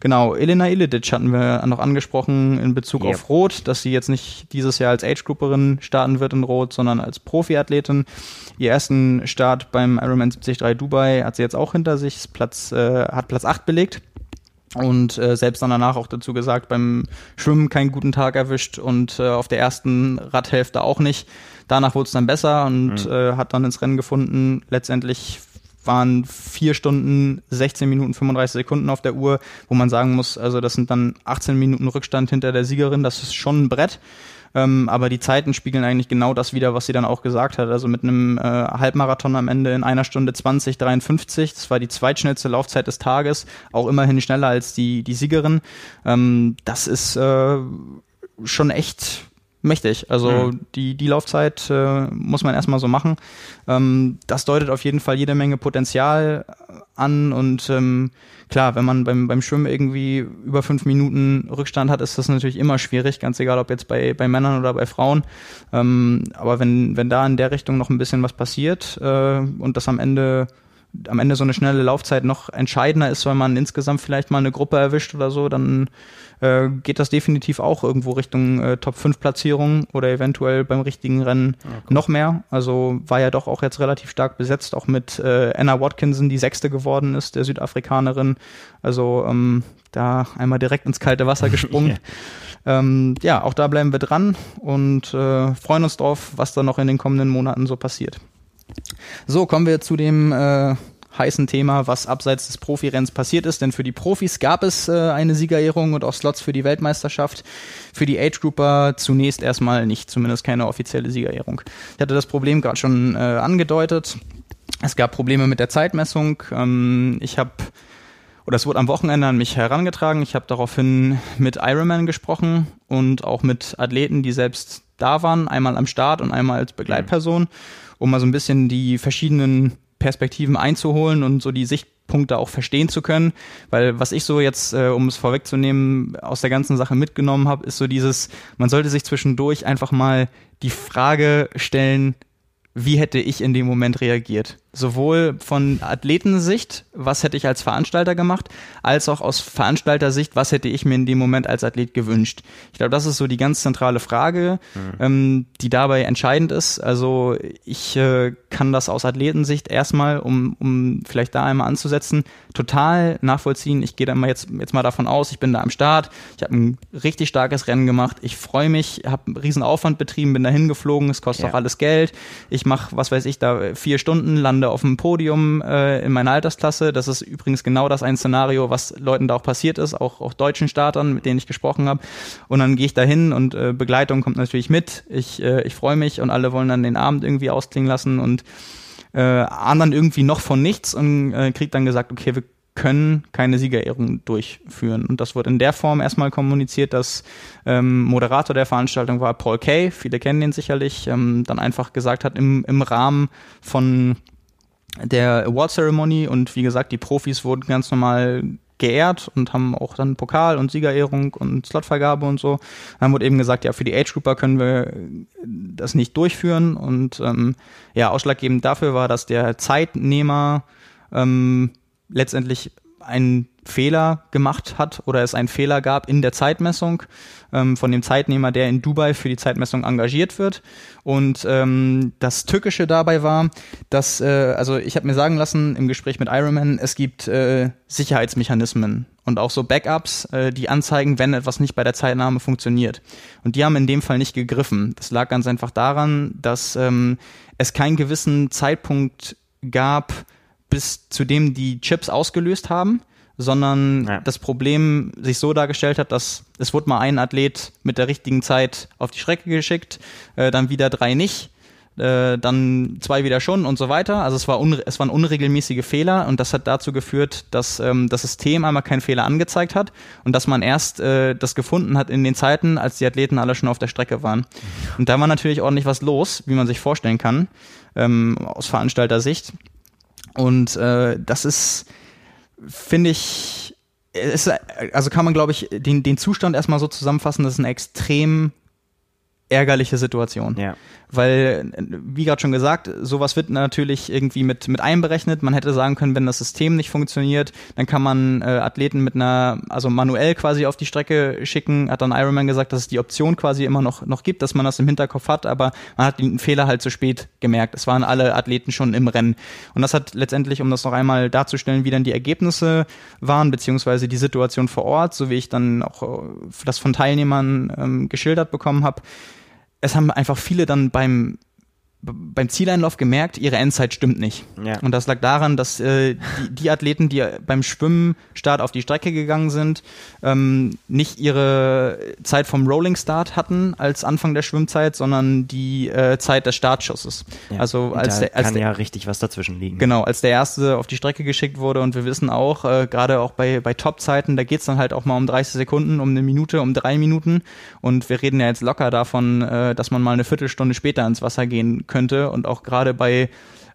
Genau, 0.00 0.34
Elena 0.34 0.66
Iledic 0.70 1.12
hatten 1.12 1.30
wir 1.30 1.64
noch 1.66 1.78
angesprochen 1.78 2.58
in 2.58 2.72
Bezug 2.72 3.04
yep. 3.04 3.14
auf 3.14 3.28
Rot, 3.28 3.68
dass 3.68 3.82
sie 3.82 3.92
jetzt 3.92 4.08
nicht 4.08 4.50
dieses 4.54 4.78
Jahr 4.78 4.92
als 4.92 5.04
Age-Grouperin 5.04 5.78
starten 5.82 6.20
wird 6.20 6.32
in 6.32 6.42
Rot, 6.42 6.72
sondern 6.72 7.00
als 7.00 7.18
Profiathletin. 7.18 8.06
Ihr 8.56 8.70
ersten 8.70 9.26
Start 9.26 9.70
beim 9.72 10.00
Ironman 10.02 10.30
73 10.30 10.78
Dubai 10.78 11.22
hat 11.22 11.36
sie 11.36 11.42
jetzt 11.42 11.54
auch 11.54 11.72
hinter 11.72 11.98
sich, 11.98 12.32
Platz, 12.32 12.72
äh, 12.72 13.04
hat 13.08 13.28
Platz 13.28 13.44
8 13.44 13.66
belegt. 13.66 14.00
und 14.74 15.18
äh, 15.18 15.36
selbst 15.36 15.60
dann 15.60 15.70
danach 15.70 15.96
auch 15.96 16.06
dazu 16.06 16.32
gesagt, 16.32 16.68
beim 16.68 17.04
Schwimmen 17.36 17.68
keinen 17.68 17.92
guten 17.92 18.12
Tag 18.12 18.36
erwischt 18.36 18.78
und 18.78 19.18
äh, 19.18 19.28
auf 19.28 19.48
der 19.48 19.58
ersten 19.58 20.18
Radhälfte 20.18 20.80
auch 20.82 21.00
nicht. 21.00 21.28
Danach 21.68 21.94
wurde 21.94 22.06
es 22.06 22.12
dann 22.12 22.26
besser 22.26 22.64
und 22.66 23.04
mhm. 23.04 23.12
äh, 23.12 23.32
hat 23.32 23.52
dann 23.52 23.64
ins 23.64 23.82
Rennen 23.82 23.96
gefunden. 23.96 24.62
Letztendlich 24.70 25.40
waren 25.84 26.24
vier 26.24 26.74
Stunden, 26.74 27.42
16 27.50 27.88
Minuten, 27.88 28.14
35 28.14 28.52
Sekunden 28.52 28.90
auf 28.90 29.00
der 29.00 29.14
Uhr, 29.14 29.40
wo 29.68 29.74
man 29.74 29.88
sagen 29.88 30.14
muss, 30.14 30.38
also 30.38 30.60
das 30.60 30.74
sind 30.74 30.90
dann 30.90 31.14
18 31.24 31.58
Minuten 31.58 31.88
Rückstand 31.88 32.30
hinter 32.30 32.52
der 32.52 32.64
Siegerin. 32.64 33.02
Das 33.02 33.22
ist 33.22 33.34
schon 33.34 33.64
ein 33.64 33.68
Brett. 33.68 34.00
Ähm, 34.54 34.88
aber 34.88 35.08
die 35.08 35.20
Zeiten 35.20 35.54
spiegeln 35.54 35.84
eigentlich 35.84 36.08
genau 36.08 36.34
das 36.34 36.52
wieder, 36.52 36.74
was 36.74 36.86
sie 36.86 36.92
dann 36.92 37.04
auch 37.04 37.22
gesagt 37.22 37.58
hat. 37.58 37.68
Also 37.68 37.86
mit 37.86 38.02
einem 38.02 38.36
äh, 38.38 38.42
Halbmarathon 38.42 39.36
am 39.36 39.48
Ende 39.48 39.72
in 39.72 39.84
einer 39.84 40.04
Stunde 40.04 40.32
20, 40.32 40.76
53. 40.76 41.54
Das 41.54 41.70
war 41.70 41.78
die 41.78 41.88
zweitschnellste 41.88 42.48
Laufzeit 42.48 42.86
des 42.86 42.98
Tages. 42.98 43.46
Auch 43.72 43.86
immerhin 43.86 44.20
schneller 44.20 44.48
als 44.48 44.74
die, 44.74 45.04
die 45.04 45.14
Siegerin. 45.14 45.60
Ähm, 46.04 46.56
das 46.64 46.88
ist 46.88 47.16
äh, 47.16 47.58
schon 48.44 48.70
echt 48.70 49.29
mächtig. 49.62 50.10
Also 50.10 50.30
mhm. 50.30 50.60
die, 50.74 50.96
die 50.96 51.08
Laufzeit 51.08 51.68
äh, 51.70 52.06
muss 52.10 52.44
man 52.44 52.54
erstmal 52.54 52.80
so 52.80 52.88
machen. 52.88 53.16
Ähm, 53.68 54.18
das 54.26 54.44
deutet 54.44 54.70
auf 54.70 54.84
jeden 54.84 55.00
Fall 55.00 55.16
jede 55.16 55.34
Menge 55.34 55.56
Potenzial 55.56 56.44
an 56.96 57.32
und 57.32 57.68
ähm, 57.70 58.10
klar, 58.48 58.74
wenn 58.74 58.84
man 58.84 59.04
beim, 59.04 59.28
beim 59.28 59.42
Schwimmen 59.42 59.66
irgendwie 59.66 60.18
über 60.18 60.62
fünf 60.62 60.84
Minuten 60.84 61.48
Rückstand 61.50 61.90
hat, 61.90 62.00
ist 62.00 62.18
das 62.18 62.28
natürlich 62.28 62.58
immer 62.58 62.78
schwierig, 62.78 63.20
ganz 63.20 63.40
egal, 63.40 63.58
ob 63.58 63.70
jetzt 63.70 63.88
bei, 63.88 64.14
bei 64.14 64.28
Männern 64.28 64.58
oder 64.58 64.74
bei 64.74 64.86
Frauen. 64.86 65.24
Ähm, 65.72 66.24
aber 66.34 66.58
wenn, 66.58 66.96
wenn 66.96 67.08
da 67.08 67.24
in 67.26 67.36
der 67.36 67.50
Richtung 67.50 67.78
noch 67.78 67.90
ein 67.90 67.98
bisschen 67.98 68.22
was 68.22 68.32
passiert 68.32 68.98
äh, 69.00 69.38
und 69.38 69.76
das 69.76 69.88
am 69.88 69.98
Ende 69.98 70.48
am 71.08 71.18
Ende 71.18 71.36
so 71.36 71.44
eine 71.44 71.54
schnelle 71.54 71.82
Laufzeit 71.82 72.24
noch 72.24 72.48
entscheidender 72.48 73.10
ist, 73.10 73.24
weil 73.26 73.34
man 73.34 73.56
insgesamt 73.56 74.00
vielleicht 74.00 74.30
mal 74.30 74.38
eine 74.38 74.50
Gruppe 74.50 74.78
erwischt 74.78 75.14
oder 75.14 75.30
so, 75.30 75.48
dann 75.48 75.88
äh, 76.40 76.68
geht 76.68 76.98
das 76.98 77.10
definitiv 77.10 77.60
auch 77.60 77.84
irgendwo 77.84 78.12
Richtung 78.12 78.60
äh, 78.60 78.76
Top 78.76 78.96
5 78.96 79.20
Platzierung 79.20 79.86
oder 79.92 80.08
eventuell 80.08 80.64
beim 80.64 80.80
richtigen 80.80 81.22
Rennen 81.22 81.56
ja, 81.62 81.70
cool. 81.70 81.94
noch 81.94 82.08
mehr. 82.08 82.42
Also 82.50 83.00
war 83.06 83.20
ja 83.20 83.30
doch 83.30 83.46
auch 83.46 83.62
jetzt 83.62 83.78
relativ 83.78 84.10
stark 84.10 84.36
besetzt, 84.36 84.74
auch 84.74 84.86
mit 84.86 85.18
äh, 85.18 85.52
Anna 85.56 85.80
Watkinson, 85.80 86.28
die 86.28 86.38
sechste 86.38 86.70
geworden 86.70 87.14
ist, 87.14 87.36
der 87.36 87.44
Südafrikanerin. 87.44 88.36
Also 88.82 89.24
ähm, 89.28 89.62
da 89.92 90.26
einmal 90.36 90.58
direkt 90.58 90.86
ins 90.86 91.00
kalte 91.00 91.26
Wasser 91.26 91.48
gesprungen. 91.50 91.98
yeah. 92.66 92.78
ähm, 92.78 93.14
ja, 93.22 93.42
auch 93.42 93.54
da 93.54 93.68
bleiben 93.68 93.92
wir 93.92 93.98
dran 93.98 94.36
und 94.60 95.14
äh, 95.14 95.54
freuen 95.54 95.84
uns 95.84 95.96
drauf, 95.96 96.32
was 96.36 96.52
da 96.52 96.62
noch 96.62 96.78
in 96.78 96.88
den 96.88 96.98
kommenden 96.98 97.28
Monaten 97.28 97.66
so 97.66 97.76
passiert. 97.76 98.18
So, 99.26 99.46
kommen 99.46 99.66
wir 99.66 99.80
zu 99.80 99.96
dem 99.96 100.32
äh, 100.32 100.74
heißen 101.16 101.46
Thema, 101.46 101.86
was 101.86 102.06
abseits 102.06 102.46
des 102.46 102.58
Profirenns 102.58 103.10
passiert 103.10 103.46
ist. 103.46 103.60
Denn 103.60 103.72
für 103.72 103.82
die 103.82 103.92
Profis 103.92 104.38
gab 104.38 104.62
es 104.62 104.88
äh, 104.88 104.92
eine 104.92 105.34
Siegerehrung 105.34 105.92
und 105.92 106.04
auch 106.04 106.14
Slots 106.14 106.40
für 106.40 106.52
die 106.52 106.64
Weltmeisterschaft. 106.64 107.44
Für 107.92 108.06
die 108.06 108.18
Age 108.18 108.40
Grouper 108.40 108.94
zunächst 108.96 109.42
erstmal 109.42 109.86
nicht, 109.86 110.10
zumindest 110.10 110.44
keine 110.44 110.66
offizielle 110.66 111.10
Siegerehrung. 111.10 111.62
Ich 111.96 112.00
hatte 112.00 112.14
das 112.14 112.26
Problem 112.26 112.60
gerade 112.60 112.76
schon 112.76 113.14
äh, 113.14 113.18
angedeutet. 113.18 114.16
Es 114.82 114.96
gab 114.96 115.12
Probleme 115.12 115.46
mit 115.46 115.60
der 115.60 115.68
Zeitmessung. 115.68 116.42
Ähm, 116.52 117.18
ich 117.20 117.38
habe 117.38 117.52
oder 118.46 118.56
es 118.56 118.66
wurde 118.66 118.78
am 118.78 118.88
Wochenende 118.88 119.26
an 119.26 119.36
mich 119.36 119.56
herangetragen. 119.56 120.22
Ich 120.22 120.34
habe 120.34 120.46
daraufhin 120.48 121.20
mit 121.38 121.56
Ironman 121.56 122.06
gesprochen 122.06 122.66
und 122.88 123.22
auch 123.22 123.42
mit 123.42 123.76
Athleten, 123.78 124.22
die 124.22 124.32
selbst 124.32 124.82
da 124.96 125.22
waren, 125.22 125.46
einmal 125.46 125.76
am 125.76 125.86
Start 125.86 126.20
und 126.20 126.32
einmal 126.32 126.58
als 126.58 126.72
Begleitperson, 126.72 127.48
um 128.00 128.10
mal 128.10 128.18
so 128.18 128.26
ein 128.26 128.32
bisschen 128.32 128.68
die 128.68 128.98
verschiedenen 128.98 129.74
Perspektiven 130.00 130.56
einzuholen 130.56 131.22
und 131.22 131.42
so 131.42 131.52
die 131.52 131.66
Sichtpunkte 131.66 132.38
auch 132.38 132.48
verstehen 132.48 132.88
zu 132.88 133.02
können. 133.02 133.32
Weil 133.68 134.00
was 134.00 134.10
ich 134.10 134.24
so 134.24 134.40
jetzt, 134.40 134.72
äh, 134.72 134.88
um 134.88 135.06
es 135.06 135.16
vorwegzunehmen, 135.16 136.16
aus 136.16 136.40
der 136.40 136.50
ganzen 136.50 136.76
Sache 136.76 136.96
mitgenommen 136.96 137.46
habe, 137.46 137.66
ist 137.66 137.76
so 137.76 137.86
dieses, 137.86 138.30
man 138.56 138.70
sollte 138.70 138.88
sich 138.88 139.04
zwischendurch 139.04 139.66
einfach 139.66 139.92
mal 139.92 140.28
die 140.62 140.70
Frage 140.70 141.50
stellen, 141.54 142.14
wie 142.74 142.98
hätte 142.98 143.18
ich 143.18 143.42
in 143.42 143.52
dem 143.52 143.66
Moment 143.66 144.00
reagiert? 144.00 144.56
Sowohl 144.72 145.36
von 145.44 145.80
Athletensicht, 145.82 146.84
was 146.92 147.24
hätte 147.24 147.36
ich 147.36 147.46
als 147.46 147.62
Veranstalter 147.62 148.14
gemacht, 148.14 148.48
als 148.82 149.08
auch 149.08 149.20
aus 149.20 149.40
Veranstaltersicht, 149.40 150.36
was 150.36 150.52
hätte 150.52 150.68
ich 150.68 150.84
mir 150.84 150.94
in 150.94 151.06
dem 151.06 151.18
Moment 151.18 151.48
als 151.48 151.64
Athlet 151.64 151.92
gewünscht. 151.92 152.42
Ich 152.72 152.78
glaube, 152.78 152.90
das 152.90 153.06
ist 153.06 153.16
so 153.16 153.26
die 153.26 153.36
ganz 153.36 153.62
zentrale 153.62 153.98
Frage, 153.98 154.60
mhm. 154.74 154.92
ähm, 155.00 155.46
die 155.60 155.70
dabei 155.70 156.02
entscheidend 156.02 156.52
ist. 156.52 156.78
Also 156.78 157.36
ich 157.64 157.96
äh, 157.96 158.32
kann 158.50 158.72
das 158.72 158.88
aus 158.88 159.04
Athletensicht 159.04 159.68
erstmal, 159.68 160.20
um, 160.20 160.56
um 160.60 161.02
vielleicht 161.06 161.34
da 161.34 161.44
einmal 161.44 161.66
anzusetzen, 161.66 162.22
total 162.54 163.18
nachvollziehen. 163.22 163.82
Ich 163.82 163.96
gehe 163.96 164.06
da 164.06 164.14
mal 164.14 164.28
jetzt, 164.28 164.48
jetzt 164.50 164.72
mal 164.72 164.82
davon 164.82 165.08
aus, 165.08 165.32
ich 165.32 165.40
bin 165.40 165.52
da 165.52 165.62
am 165.62 165.70
Start, 165.70 166.10
ich 166.36 166.44
habe 166.44 166.54
ein 166.54 166.78
richtig 166.92 167.28
starkes 167.28 167.66
Rennen 167.66 167.86
gemacht, 167.86 168.18
ich 168.20 168.36
freue 168.36 168.68
mich, 168.68 169.02
habe 169.04 169.22
einen 169.26 169.36
riesen 169.36 169.62
Aufwand 169.64 169.98
betrieben, 169.98 170.32
bin 170.32 170.44
da 170.44 170.50
hingeflogen, 170.50 171.10
es 171.10 171.22
kostet 171.22 171.44
ja. 171.44 171.50
auch 171.50 171.54
alles 171.54 171.78
Geld. 171.78 172.12
Ich 172.50 172.66
mache, 172.66 172.96
was 172.96 173.10
weiß 173.10 173.26
ich, 173.26 173.38
da 173.40 173.74
vier 173.74 173.98
Stunden, 173.98 174.36
lande 174.36 174.59
lande 174.60 174.70
auf 174.70 174.82
dem 174.82 174.96
Podium 174.96 175.62
äh, 175.62 176.00
in 176.00 176.12
meiner 176.12 176.32
Altersklasse. 176.32 176.92
Das 176.92 177.08
ist 177.08 177.22
übrigens 177.22 177.64
genau 177.64 177.88
das 177.88 178.02
ein 178.02 178.16
Szenario, 178.16 178.70
was 178.70 178.94
Leuten 178.98 179.26
da 179.26 179.36
auch 179.36 179.42
passiert 179.42 179.78
ist, 179.78 179.94
auch, 179.94 180.20
auch 180.20 180.34
deutschen 180.34 180.68
Startern, 180.68 181.14
mit 181.14 181.24
denen 181.24 181.38
ich 181.38 181.46
gesprochen 181.46 181.88
habe. 181.88 182.00
Und 182.48 182.58
dann 182.58 182.76
gehe 182.76 182.86
ich 182.86 182.94
da 182.94 183.02
hin 183.02 183.32
und 183.32 183.54
äh, 183.54 183.72
Begleitung 183.72 184.20
kommt 184.20 184.36
natürlich 184.36 184.70
mit. 184.70 185.04
Ich, 185.08 185.42
äh, 185.42 185.62
ich 185.62 185.74
freue 185.74 185.96
mich 185.96 186.20
und 186.20 186.30
alle 186.30 186.52
wollen 186.52 186.68
dann 186.68 186.82
den 186.82 186.96
Abend 186.96 187.24
irgendwie 187.24 187.50
ausklingen 187.50 187.88
lassen 187.88 188.18
und 188.18 188.44
äh, 189.12 189.20
ahnen 189.20 189.92
irgendwie 189.92 190.22
noch 190.22 190.40
von 190.40 190.62
nichts 190.62 190.94
und 190.94 191.32
äh, 191.32 191.52
kriegt 191.52 191.74
dann 191.74 191.84
gesagt, 191.84 192.12
okay, 192.12 192.34
wir 192.34 192.44
können 192.74 193.24
keine 193.32 193.58
Siegerehrung 193.58 194.24
durchführen. 194.24 195.04
Und 195.06 195.20
das 195.20 195.34
wird 195.34 195.46
in 195.46 195.58
der 195.58 195.72
Form 195.72 196.00
erstmal 196.00 196.30
kommuniziert, 196.30 196.92
dass 196.92 197.24
ähm, 197.66 198.04
Moderator 198.04 198.54
der 198.54 198.66
Veranstaltung 198.66 199.20
war 199.20 199.34
Paul 199.34 199.58
Kay, 199.58 199.90
viele 199.90 200.18
kennen 200.18 200.40
ihn 200.40 200.52
sicherlich, 200.52 201.06
ähm, 201.06 201.44
dann 201.46 201.58
einfach 201.58 201.92
gesagt 201.92 202.24
hat, 202.24 202.38
im, 202.38 202.64
im 202.66 202.82
Rahmen 202.82 203.28
von 203.60 204.16
der 205.02 205.46
Award 205.46 205.70
Ceremony 205.70 206.26
und 206.26 206.54
wie 206.56 206.62
gesagt, 206.62 206.92
die 206.92 206.98
Profis 206.98 207.44
wurden 207.44 207.66
ganz 207.66 207.90
normal 207.90 208.42
geehrt 208.78 209.30
und 209.36 209.52
haben 209.52 209.76
auch 209.76 209.94
dann 209.94 210.16
Pokal 210.16 210.56
und 210.56 210.70
Siegerehrung 210.70 211.34
und 211.34 211.66
Slotvergabe 211.66 212.26
und 212.26 212.40
so. 212.40 212.58
Dann 212.98 213.12
wurde 213.12 213.26
eben 213.26 213.38
gesagt, 213.38 213.64
ja, 213.64 213.72
für 213.72 213.84
die 213.84 213.94
Age 213.94 214.12
Grouper 214.12 214.34
können 214.34 214.58
wir 214.58 214.92
das 215.44 215.94
nicht 215.94 216.16
durchführen 216.16 216.76
und 216.76 217.20
ähm, 217.20 217.54
ja, 217.94 218.10
ausschlaggebend 218.10 218.64
dafür 218.64 218.94
war, 218.94 219.06
dass 219.06 219.26
der 219.26 219.58
Zeitnehmer 219.58 220.64
ähm, 221.12 221.70
letztendlich 222.08 222.72
einen 223.10 223.48
Fehler 223.64 224.24
gemacht 224.30 224.78
hat 224.78 225.02
oder 225.06 225.22
es 225.22 225.34
einen 225.34 225.48
Fehler 225.48 225.80
gab 225.80 226.08
in 226.08 226.22
der 226.22 226.32
Zeitmessung 226.32 227.02
ähm, 227.52 227.76
von 227.76 227.92
dem 227.92 228.02
Zeitnehmer, 228.02 228.52
der 228.52 228.68
in 228.68 228.82
Dubai 228.82 229.14
für 229.14 229.28
die 229.28 229.36
Zeitmessung 229.36 229.84
engagiert 229.84 230.38
wird. 230.38 230.62
Und 231.02 231.46
ähm, 231.48 232.12
das 232.18 232.46
Tückische 232.46 232.86
dabei 232.86 233.22
war, 233.22 233.50
dass, 233.90 234.20
äh, 234.20 234.54
also 234.56 234.78
ich 234.78 234.96
habe 234.96 235.06
mir 235.06 235.14
sagen 235.14 235.36
lassen 235.36 235.76
im 235.76 235.88
Gespräch 235.88 236.18
mit 236.18 236.28
Ironman, 236.30 236.78
es 236.78 236.94
gibt 236.94 237.28
äh, 237.28 237.70
Sicherheitsmechanismen 237.86 239.06
und 239.24 239.38
auch 239.38 239.50
so 239.50 239.64
Backups, 239.64 240.24
äh, 240.26 240.52
die 240.52 240.68
anzeigen, 240.68 241.18
wenn 241.18 241.34
etwas 241.34 241.60
nicht 241.60 241.74
bei 241.74 241.84
der 241.84 241.94
Zeitnahme 241.94 242.40
funktioniert. 242.40 243.02
Und 243.44 243.56
die 243.56 243.64
haben 243.64 243.76
in 243.76 243.86
dem 243.86 244.02
Fall 244.02 244.18
nicht 244.18 244.34
gegriffen. 244.34 244.94
Das 244.96 245.10
lag 245.10 245.28
ganz 245.28 245.46
einfach 245.46 245.70
daran, 245.70 246.32
dass 246.40 246.76
ähm, 246.76 247.18
es 247.58 247.72
keinen 247.72 247.96
gewissen 247.96 248.50
Zeitpunkt 248.50 249.36
gab, 249.70 250.12
bis 250.70 251.08
zu 251.08 251.24
dem 251.24 251.54
die 251.54 251.80
Chips 251.80 252.08
ausgelöst 252.08 252.70
haben 252.70 253.02
sondern 253.40 254.06
ja. 254.06 254.20
das 254.20 254.38
Problem 254.38 255.12
sich 255.20 255.38
so 255.38 255.52
dargestellt 255.52 255.98
hat, 255.98 256.12
dass 256.12 256.44
es 256.58 256.74
wurde 256.74 256.90
mal 256.90 256.98
ein 256.98 257.18
Athlet 257.18 257.72
mit 257.82 257.96
der 257.98 258.06
richtigen 258.06 258.42
Zeit 258.42 258.88
auf 258.98 259.10
die 259.10 259.18
Strecke 259.18 259.48
geschickt, 259.48 259.98
äh, 260.36 260.50
dann 260.50 260.68
wieder 260.68 260.90
drei 260.90 261.14
nicht, 261.14 261.50
äh, 261.96 262.36
dann 262.36 262.98
zwei 263.00 263.24
wieder 263.24 263.40
schon 263.40 263.64
und 263.64 263.78
so 263.78 263.88
weiter. 263.88 264.22
Also 264.22 264.36
es, 264.36 264.46
war 264.46 264.60
es 264.84 264.98
waren 264.98 265.08
unregelmäßige 265.08 265.84
Fehler 265.84 266.28
und 266.28 266.38
das 266.38 266.52
hat 266.52 266.66
dazu 266.66 266.92
geführt, 266.92 267.46
dass 267.50 267.80
ähm, 267.80 268.08
das 268.10 268.22
System 268.22 268.64
einmal 268.64 268.82
keinen 268.82 269.00
Fehler 269.00 269.24
angezeigt 269.24 269.74
hat 269.74 269.90
und 270.24 270.32
dass 270.32 270.46
man 270.46 270.60
erst 270.60 271.00
äh, 271.00 271.34
das 271.34 271.54
gefunden 271.54 271.96
hat 271.96 272.10
in 272.10 272.22
den 272.22 272.34
Zeiten, 272.34 272.76
als 272.76 272.98
die 272.98 273.06
Athleten 273.06 273.38
alle 273.38 273.54
schon 273.54 273.70
auf 273.70 273.78
der 273.78 273.88
Strecke 273.88 274.22
waren. 274.22 274.44
Und 274.98 275.08
da 275.08 275.18
war 275.18 275.26
natürlich 275.26 275.62
ordentlich 275.62 275.86
was 275.86 276.02
los, 276.02 276.42
wie 276.44 276.54
man 276.54 276.66
sich 276.66 276.78
vorstellen 276.78 277.18
kann, 277.18 277.48
ähm, 277.96 278.36
aus 278.38 278.66
Veranstalter-Sicht. 278.66 279.54
Und 280.34 280.76
äh, 280.76 281.18
das 281.18 281.44
ist 281.44 281.86
finde 282.66 283.10
ich, 283.10 283.74
ist, 284.12 284.50
also 284.92 285.10
kann 285.10 285.24
man, 285.24 285.34
glaube 285.34 285.52
ich, 285.52 285.68
den, 285.70 286.02
den 286.02 286.16
Zustand 286.16 286.56
erstmal 286.56 286.78
so 286.78 286.88
zusammenfassen, 286.88 287.44
das 287.44 287.54
ist 287.54 287.58
ein 287.58 287.64
extrem 287.64 288.52
ärgerliche 289.50 289.98
Situation. 289.98 290.56
Ja. 290.58 290.76
Weil, 291.12 291.72
wie 291.76 292.24
gerade 292.24 292.40
schon 292.40 292.52
gesagt, 292.52 292.88
sowas 293.02 293.34
wird 293.34 293.50
natürlich 293.50 294.12
irgendwie 294.12 294.44
mit, 294.44 294.68
mit 294.68 294.80
einberechnet. 294.80 295.42
Man 295.42 295.54
hätte 295.54 295.72
sagen 295.72 295.96
können, 295.96 296.14
wenn 296.14 296.24
das 296.24 296.38
System 296.38 296.76
nicht 296.76 296.88
funktioniert, 296.88 297.52
dann 297.74 297.86
kann 297.86 298.00
man 298.00 298.42
äh, 298.42 298.44
Athleten 298.44 299.00
mit 299.00 299.16
einer, 299.16 299.60
also 299.68 299.90
manuell 299.90 300.36
quasi 300.36 300.66
auf 300.66 300.76
die 300.76 300.86
Strecke 300.86 301.40
schicken. 301.42 301.90
Hat 301.90 302.00
dann 302.00 302.12
Ironman 302.12 302.46
gesagt, 302.46 302.72
dass 302.72 302.82
es 302.82 302.88
die 302.88 303.00
Option 303.00 303.34
quasi 303.34 303.64
immer 303.64 303.82
noch, 303.82 304.06
noch 304.06 304.22
gibt, 304.22 304.42
dass 304.42 304.54
man 304.54 304.64
das 304.64 304.78
im 304.78 304.86
Hinterkopf 304.86 305.26
hat, 305.26 305.46
aber 305.46 305.72
man 305.96 306.06
hat 306.06 306.20
den 306.20 306.38
Fehler 306.38 306.68
halt 306.68 306.80
zu 306.80 306.90
spät 306.90 307.28
gemerkt. 307.40 307.74
Es 307.74 307.88
waren 307.88 308.04
alle 308.04 308.36
Athleten 308.36 308.70
schon 308.70 308.94
im 308.94 309.08
Rennen. 309.08 309.34
Und 309.74 309.82
das 309.82 309.94
hat 309.94 310.14
letztendlich, 310.14 310.62
um 310.62 310.70
das 310.70 310.84
noch 310.84 310.92
einmal 310.92 311.28
darzustellen, 311.28 311.84
wie 311.84 311.90
dann 311.90 312.04
die 312.04 312.12
Ergebnisse 312.12 312.86
waren, 313.20 313.50
beziehungsweise 313.50 314.06
die 314.06 314.16
Situation 314.16 314.68
vor 314.68 314.84
Ort, 314.84 315.14
so 315.14 315.28
wie 315.28 315.34
ich 315.34 315.48
dann 315.48 315.82
auch 315.82 316.02
äh, 316.02 316.30
das 316.64 316.78
von 316.78 316.92
Teilnehmern 316.92 317.72
ähm, 317.76 318.08
geschildert 318.08 318.52
bekommen 318.52 318.84
habe, 318.84 319.02
es 319.80 319.94
haben 319.94 320.10
einfach 320.10 320.36
viele 320.38 320.66
dann 320.66 320.90
beim 320.90 321.38
beim 322.02 322.48
Zieleinlauf 322.48 322.96
gemerkt, 322.96 323.36
ihre 323.36 323.56
Endzeit 323.56 323.92
stimmt 323.92 324.18
nicht. 324.18 324.44
Ja. 324.64 324.78
Und 324.80 324.92
das 324.92 325.06
lag 325.06 325.20
daran, 325.20 325.58
dass 325.58 325.80
äh, 325.80 326.14
die, 326.14 326.50
die 326.50 326.70
Athleten, 326.70 327.10
die 327.10 327.22
beim 327.46 327.62
Schwimmen 327.62 328.16
Start 328.32 328.62
auf 328.62 328.72
die 328.72 328.80
Strecke 328.80 329.12
gegangen 329.12 329.50
sind, 329.50 329.82
ähm, 330.22 330.78
nicht 330.88 331.20
ihre 331.20 331.98
Zeit 332.22 332.46
vom 332.46 332.66
Rolling 332.66 332.96
Start 332.96 333.36
hatten 333.36 333.74
als 333.76 334.02
Anfang 334.04 334.32
der 334.32 334.40
Schwimmzeit, 334.40 334.96
sondern 334.96 335.46
die 335.46 335.90
äh, 335.90 336.16
Zeit 336.18 336.46
des 336.46 336.54
Startschusses. 336.56 337.26
Ja. 337.50 337.58
Also 337.58 337.92
als 337.92 338.14
da 338.14 338.26
der, 338.26 338.36
als 338.36 338.44
kann 338.46 338.54
der, 338.54 338.62
ja 338.62 338.70
richtig 338.72 339.06
was 339.06 339.18
dazwischen 339.18 339.60
liegen. 339.60 339.76
Genau, 339.76 340.02
als 340.02 340.22
der 340.22 340.30
erste 340.30 340.78
auf 340.78 340.86
die 340.86 340.96
Strecke 340.96 341.22
geschickt 341.22 341.58
wurde 341.58 341.82
und 341.82 341.94
wir 341.94 342.06
wissen 342.06 342.30
auch, 342.30 342.64
äh, 342.64 342.86
gerade 342.90 343.20
auch 343.20 343.32
bei, 343.32 343.60
bei 343.60 343.74
Top-Zeiten, 343.74 344.38
da 344.38 344.44
geht's 344.44 344.64
dann 344.64 344.78
halt 344.78 344.94
auch 344.94 345.04
mal 345.04 345.18
um 345.18 345.26
30 345.26 345.52
Sekunden, 345.52 346.00
um 346.00 346.10
eine 346.10 346.22
Minute, 346.22 346.62
um 346.62 346.72
drei 346.72 346.96
Minuten 346.96 347.42
und 347.82 348.08
wir 348.08 348.22
reden 348.22 348.40
ja 348.40 348.46
jetzt 348.46 348.62
locker 348.62 348.90
davon, 348.90 349.42
äh, 349.42 349.74
dass 349.74 349.90
man 349.90 350.00
mal 350.00 350.12
eine 350.12 350.24
Viertelstunde 350.24 350.74
später 350.74 351.06
ins 351.06 351.20
Wasser 351.20 351.46
gehen 351.46 351.84
könnte 351.90 352.30
und 352.30 352.46
auch 352.46 352.62
gerade 352.62 352.94
bei 352.94 353.28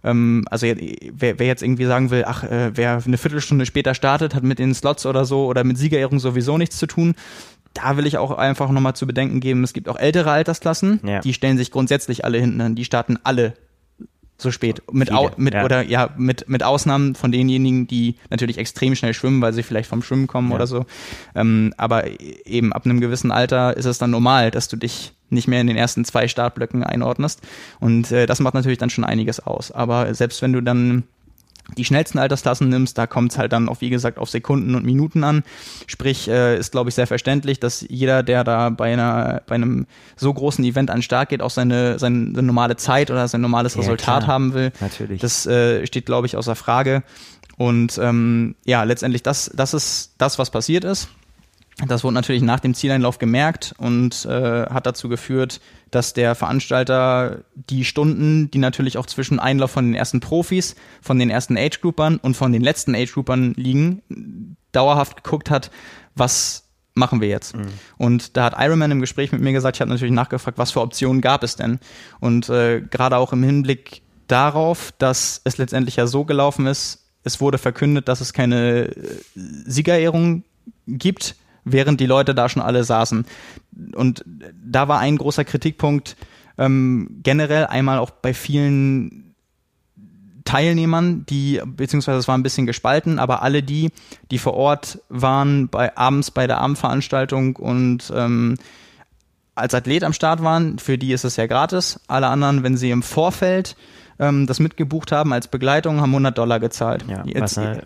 ähm, 0.03 0.45
also 0.51 0.65
wer, 0.67 1.39
wer 1.39 1.45
jetzt 1.47 1.61
irgendwie 1.63 1.85
sagen 1.85 2.09
will, 2.11 2.23
ach, 2.27 2.43
äh, 2.43 2.71
wer 2.75 3.01
eine 3.05 3.17
Viertelstunde 3.17 3.65
später 3.65 3.93
startet, 3.95 4.33
hat 4.35 4.43
mit 4.43 4.59
den 4.59 4.73
Slots 4.73 5.05
oder 5.05 5.25
so 5.25 5.45
oder 5.47 5.63
mit 5.63 5.77
Siegerehrung 5.77 6.19
sowieso 6.19 6.57
nichts 6.57 6.77
zu 6.77 6.85
tun. 6.87 7.15
Da 7.73 7.97
will 7.97 8.05
ich 8.05 8.17
auch 8.17 8.31
einfach 8.31 8.69
nochmal 8.69 8.95
zu 8.95 9.05
bedenken 9.05 9.39
geben, 9.41 9.63
es 9.63 9.73
gibt 9.73 9.89
auch 9.89 9.97
ältere 9.97 10.31
Altersklassen, 10.31 11.01
Ja. 11.03 11.19
die 11.19 11.33
stellen 11.33 11.57
sich 11.57 11.71
grundsätzlich 11.71 12.23
alle 12.23 12.37
hinten 12.39 12.61
an, 12.61 12.75
die 12.75 12.85
starten 12.85 13.17
alle 13.23 13.53
so 14.37 14.51
spät. 14.51 14.81
Mit, 14.91 15.07
Viele, 15.09 15.19
au, 15.19 15.31
mit 15.37 15.53
ja. 15.53 15.63
oder 15.63 15.81
ja, 15.83 16.09
mit, 16.17 16.49
mit 16.49 16.61
Ausnahmen 16.63 17.15
von 17.15 17.31
denjenigen, 17.31 17.87
die 17.87 18.15
natürlich 18.29 18.57
extrem 18.57 18.95
schnell 18.95 19.13
schwimmen, 19.13 19.41
weil 19.41 19.53
sie 19.53 19.63
vielleicht 19.63 19.89
vom 19.89 20.01
Schwimmen 20.01 20.27
kommen 20.27 20.49
Ja. 20.49 20.55
oder 20.55 20.67
so. 20.67 20.85
Ähm, 21.35 21.73
aber 21.77 22.03
eben 22.45 22.73
ab 22.73 22.85
einem 22.85 22.99
gewissen 22.99 23.31
Alter 23.31 23.77
ist 23.77 23.85
es 23.85 23.97
dann 23.97 24.11
normal, 24.11 24.51
dass 24.51 24.67
du 24.67 24.75
dich 24.75 25.13
nicht 25.29 25.47
mehr 25.47 25.61
in 25.61 25.67
den 25.67 25.77
ersten 25.77 26.05
zwei 26.05 26.27
Startblöcken 26.27 26.83
einordnest. 26.83 27.41
Und 27.79 28.11
äh, 28.11 28.25
das 28.25 28.39
macht 28.39 28.53
natürlich 28.53 28.77
dann 28.77 28.89
schon 28.89 29.03
einiges 29.05 29.39
aus. 29.39 29.71
Aber 29.71 30.13
selbst 30.13 30.41
wenn 30.41 30.53
du 30.53 30.61
dann 30.61 31.03
die 31.77 31.85
schnellsten 31.85 32.19
Altersklassen 32.19 32.69
nimmst, 32.69 32.97
da 32.97 33.07
kommt 33.07 33.31
es 33.31 33.37
halt 33.37 33.51
dann 33.51 33.69
auch, 33.69 33.81
wie 33.81 33.89
gesagt, 33.89 34.17
auf 34.17 34.29
Sekunden 34.29 34.75
und 34.75 34.85
Minuten 34.85 35.23
an. 35.23 35.43
Sprich, 35.87 36.27
äh, 36.27 36.57
ist, 36.57 36.71
glaube 36.71 36.89
ich, 36.89 36.95
sehr 36.95 37.07
verständlich, 37.07 37.59
dass 37.59 37.85
jeder, 37.89 38.23
der 38.23 38.43
da 38.43 38.69
bei, 38.69 38.93
einer, 38.93 39.41
bei 39.47 39.55
einem 39.55 39.87
so 40.15 40.33
großen 40.33 40.63
Event 40.63 40.89
an 40.91 40.97
den 40.97 41.03
Start 41.03 41.29
geht, 41.29 41.41
auch 41.41 41.49
seine, 41.49 41.97
seine, 41.97 42.33
seine 42.35 42.47
normale 42.47 42.75
Zeit 42.75 43.09
oder 43.09 43.27
sein 43.27 43.41
normales 43.41 43.73
Ja, 43.73 43.81
Resultat 43.81 44.23
klar. 44.23 44.33
haben 44.33 44.53
will. 44.53 44.71
Natürlich. 44.79 45.21
Das 45.21 45.45
äh, 45.47 45.85
steht, 45.87 46.05
glaube 46.05 46.27
ich, 46.27 46.37
außer 46.37 46.55
Frage. 46.55 47.03
Und 47.57 47.97
ähm, 47.97 48.55
ja, 48.65 48.83
letztendlich, 48.83 49.23
das, 49.23 49.49
das 49.53 49.73
ist 49.73 50.13
das, 50.17 50.37
was 50.37 50.51
passiert 50.51 50.83
ist. 50.83 51.07
Das 51.85 52.05
wurde 52.05 52.13
natürlich 52.13 52.41
nach 52.41 52.61
dem 52.61 52.73
Zieleinlauf 52.73 53.19
gemerkt 53.19 53.75
und 53.77 54.25
äh, 54.25 54.65
hat 54.67 54.85
dazu 54.85 55.09
geführt, 55.09 55.59
dass 55.91 56.13
der 56.13 56.33
Veranstalter 56.33 57.43
die 57.53 57.83
Stunden, 57.83 58.49
die 58.49 58.59
natürlich 58.59 58.97
auch 58.97 59.05
zwischen 59.07 59.39
Einlauf 59.39 59.71
von 59.71 59.85
den 59.85 59.93
ersten 59.93 60.21
Profis, 60.21 60.75
von 61.01 61.19
den 61.19 61.29
ersten 61.29 61.57
Age-Groupern 61.57 62.17
und 62.17 62.37
von 62.37 62.53
den 62.53 62.61
letzten 62.61 62.95
Age-Groupern 62.95 63.55
liegen, 63.57 64.55
dauerhaft 64.71 65.23
geguckt 65.23 65.49
hat, 65.49 65.69
was 66.15 66.63
machen 66.93 67.19
wir 67.19 67.27
jetzt? 67.27 67.55
Und 67.97 68.37
da 68.37 68.45
hat 68.45 68.55
Ironman 68.57 68.91
im 68.91 69.01
Gespräch 69.01 69.33
mit 69.33 69.41
mir 69.41 69.51
gesagt, 69.51 69.75
ich 69.75 69.81
habe 69.81 69.91
natürlich 69.91 70.13
nachgefragt, 70.13 70.57
was 70.57 70.71
für 70.71 70.79
Optionen 70.79 71.21
gab 71.21 71.43
es 71.43 71.57
denn? 71.57 71.79
Und 72.21 72.47
äh, 72.47 72.81
gerade 72.81 73.17
auch 73.17 73.33
im 73.33 73.43
Hinblick 73.43 74.01
darauf, 74.27 74.93
dass 74.97 75.41
es 75.43 75.57
letztendlich 75.57 75.97
ja 75.97 76.07
so 76.07 76.23
gelaufen 76.23 76.67
ist, 76.67 77.01
es 77.23 77.41
wurde 77.41 77.57
verkündet, 77.57 78.07
dass 78.07 78.21
es 78.21 78.31
keine 78.31 78.85
äh, 78.85 79.19
Siegerehrung 79.35 80.43
gibt, 80.87 81.35
während 81.65 81.99
die 81.99 82.05
Leute 82.05 82.33
da 82.33 82.47
schon 82.47 82.61
alle 82.61 82.83
saßen. 82.83 83.25
Und 83.95 84.23
da 84.63 84.87
war 84.87 84.99
ein 84.99 85.17
großer 85.17 85.43
Kritikpunkt 85.43 86.15
ähm, 86.57 87.19
generell 87.23 87.65
einmal 87.65 87.99
auch 87.99 88.11
bei 88.11 88.33
vielen 88.33 89.35
Teilnehmern, 90.45 91.25
die, 91.27 91.59
beziehungsweise 91.65 92.19
es 92.19 92.27
war 92.27 92.37
ein 92.37 92.43
bisschen 92.43 92.67
gespalten, 92.67 93.17
aber 93.17 93.41
alle 93.41 93.63
die, 93.63 93.89
die 94.29 94.37
vor 94.37 94.53
Ort 94.53 94.99
waren, 95.09 95.69
bei 95.69 95.97
abends 95.97 96.29
bei 96.29 96.45
der 96.45 96.59
Abendveranstaltung 96.59 97.55
und 97.55 98.13
ähm, 98.15 98.55
als 99.55 99.73
Athlet 99.73 100.03
am 100.03 100.13
Start 100.13 100.43
waren, 100.43 100.77
für 100.77 100.97
die 100.99 101.13
ist 101.13 101.23
es 101.23 101.35
ja 101.37 101.47
gratis. 101.47 101.99
Alle 102.07 102.27
anderen, 102.27 102.61
wenn 102.61 102.77
sie 102.77 102.91
im 102.91 103.01
Vorfeld 103.01 103.75
ähm, 104.19 104.45
das 104.45 104.59
mitgebucht 104.59 105.11
haben 105.11 105.33
als 105.33 105.47
Begleitung, 105.47 105.99
haben 105.99 106.11
100 106.11 106.37
Dollar 106.37 106.59
gezahlt. 106.59 107.05
ja, 107.09 107.23
Jetzt- 107.25 107.41
was 107.41 107.57
halt 107.57 107.85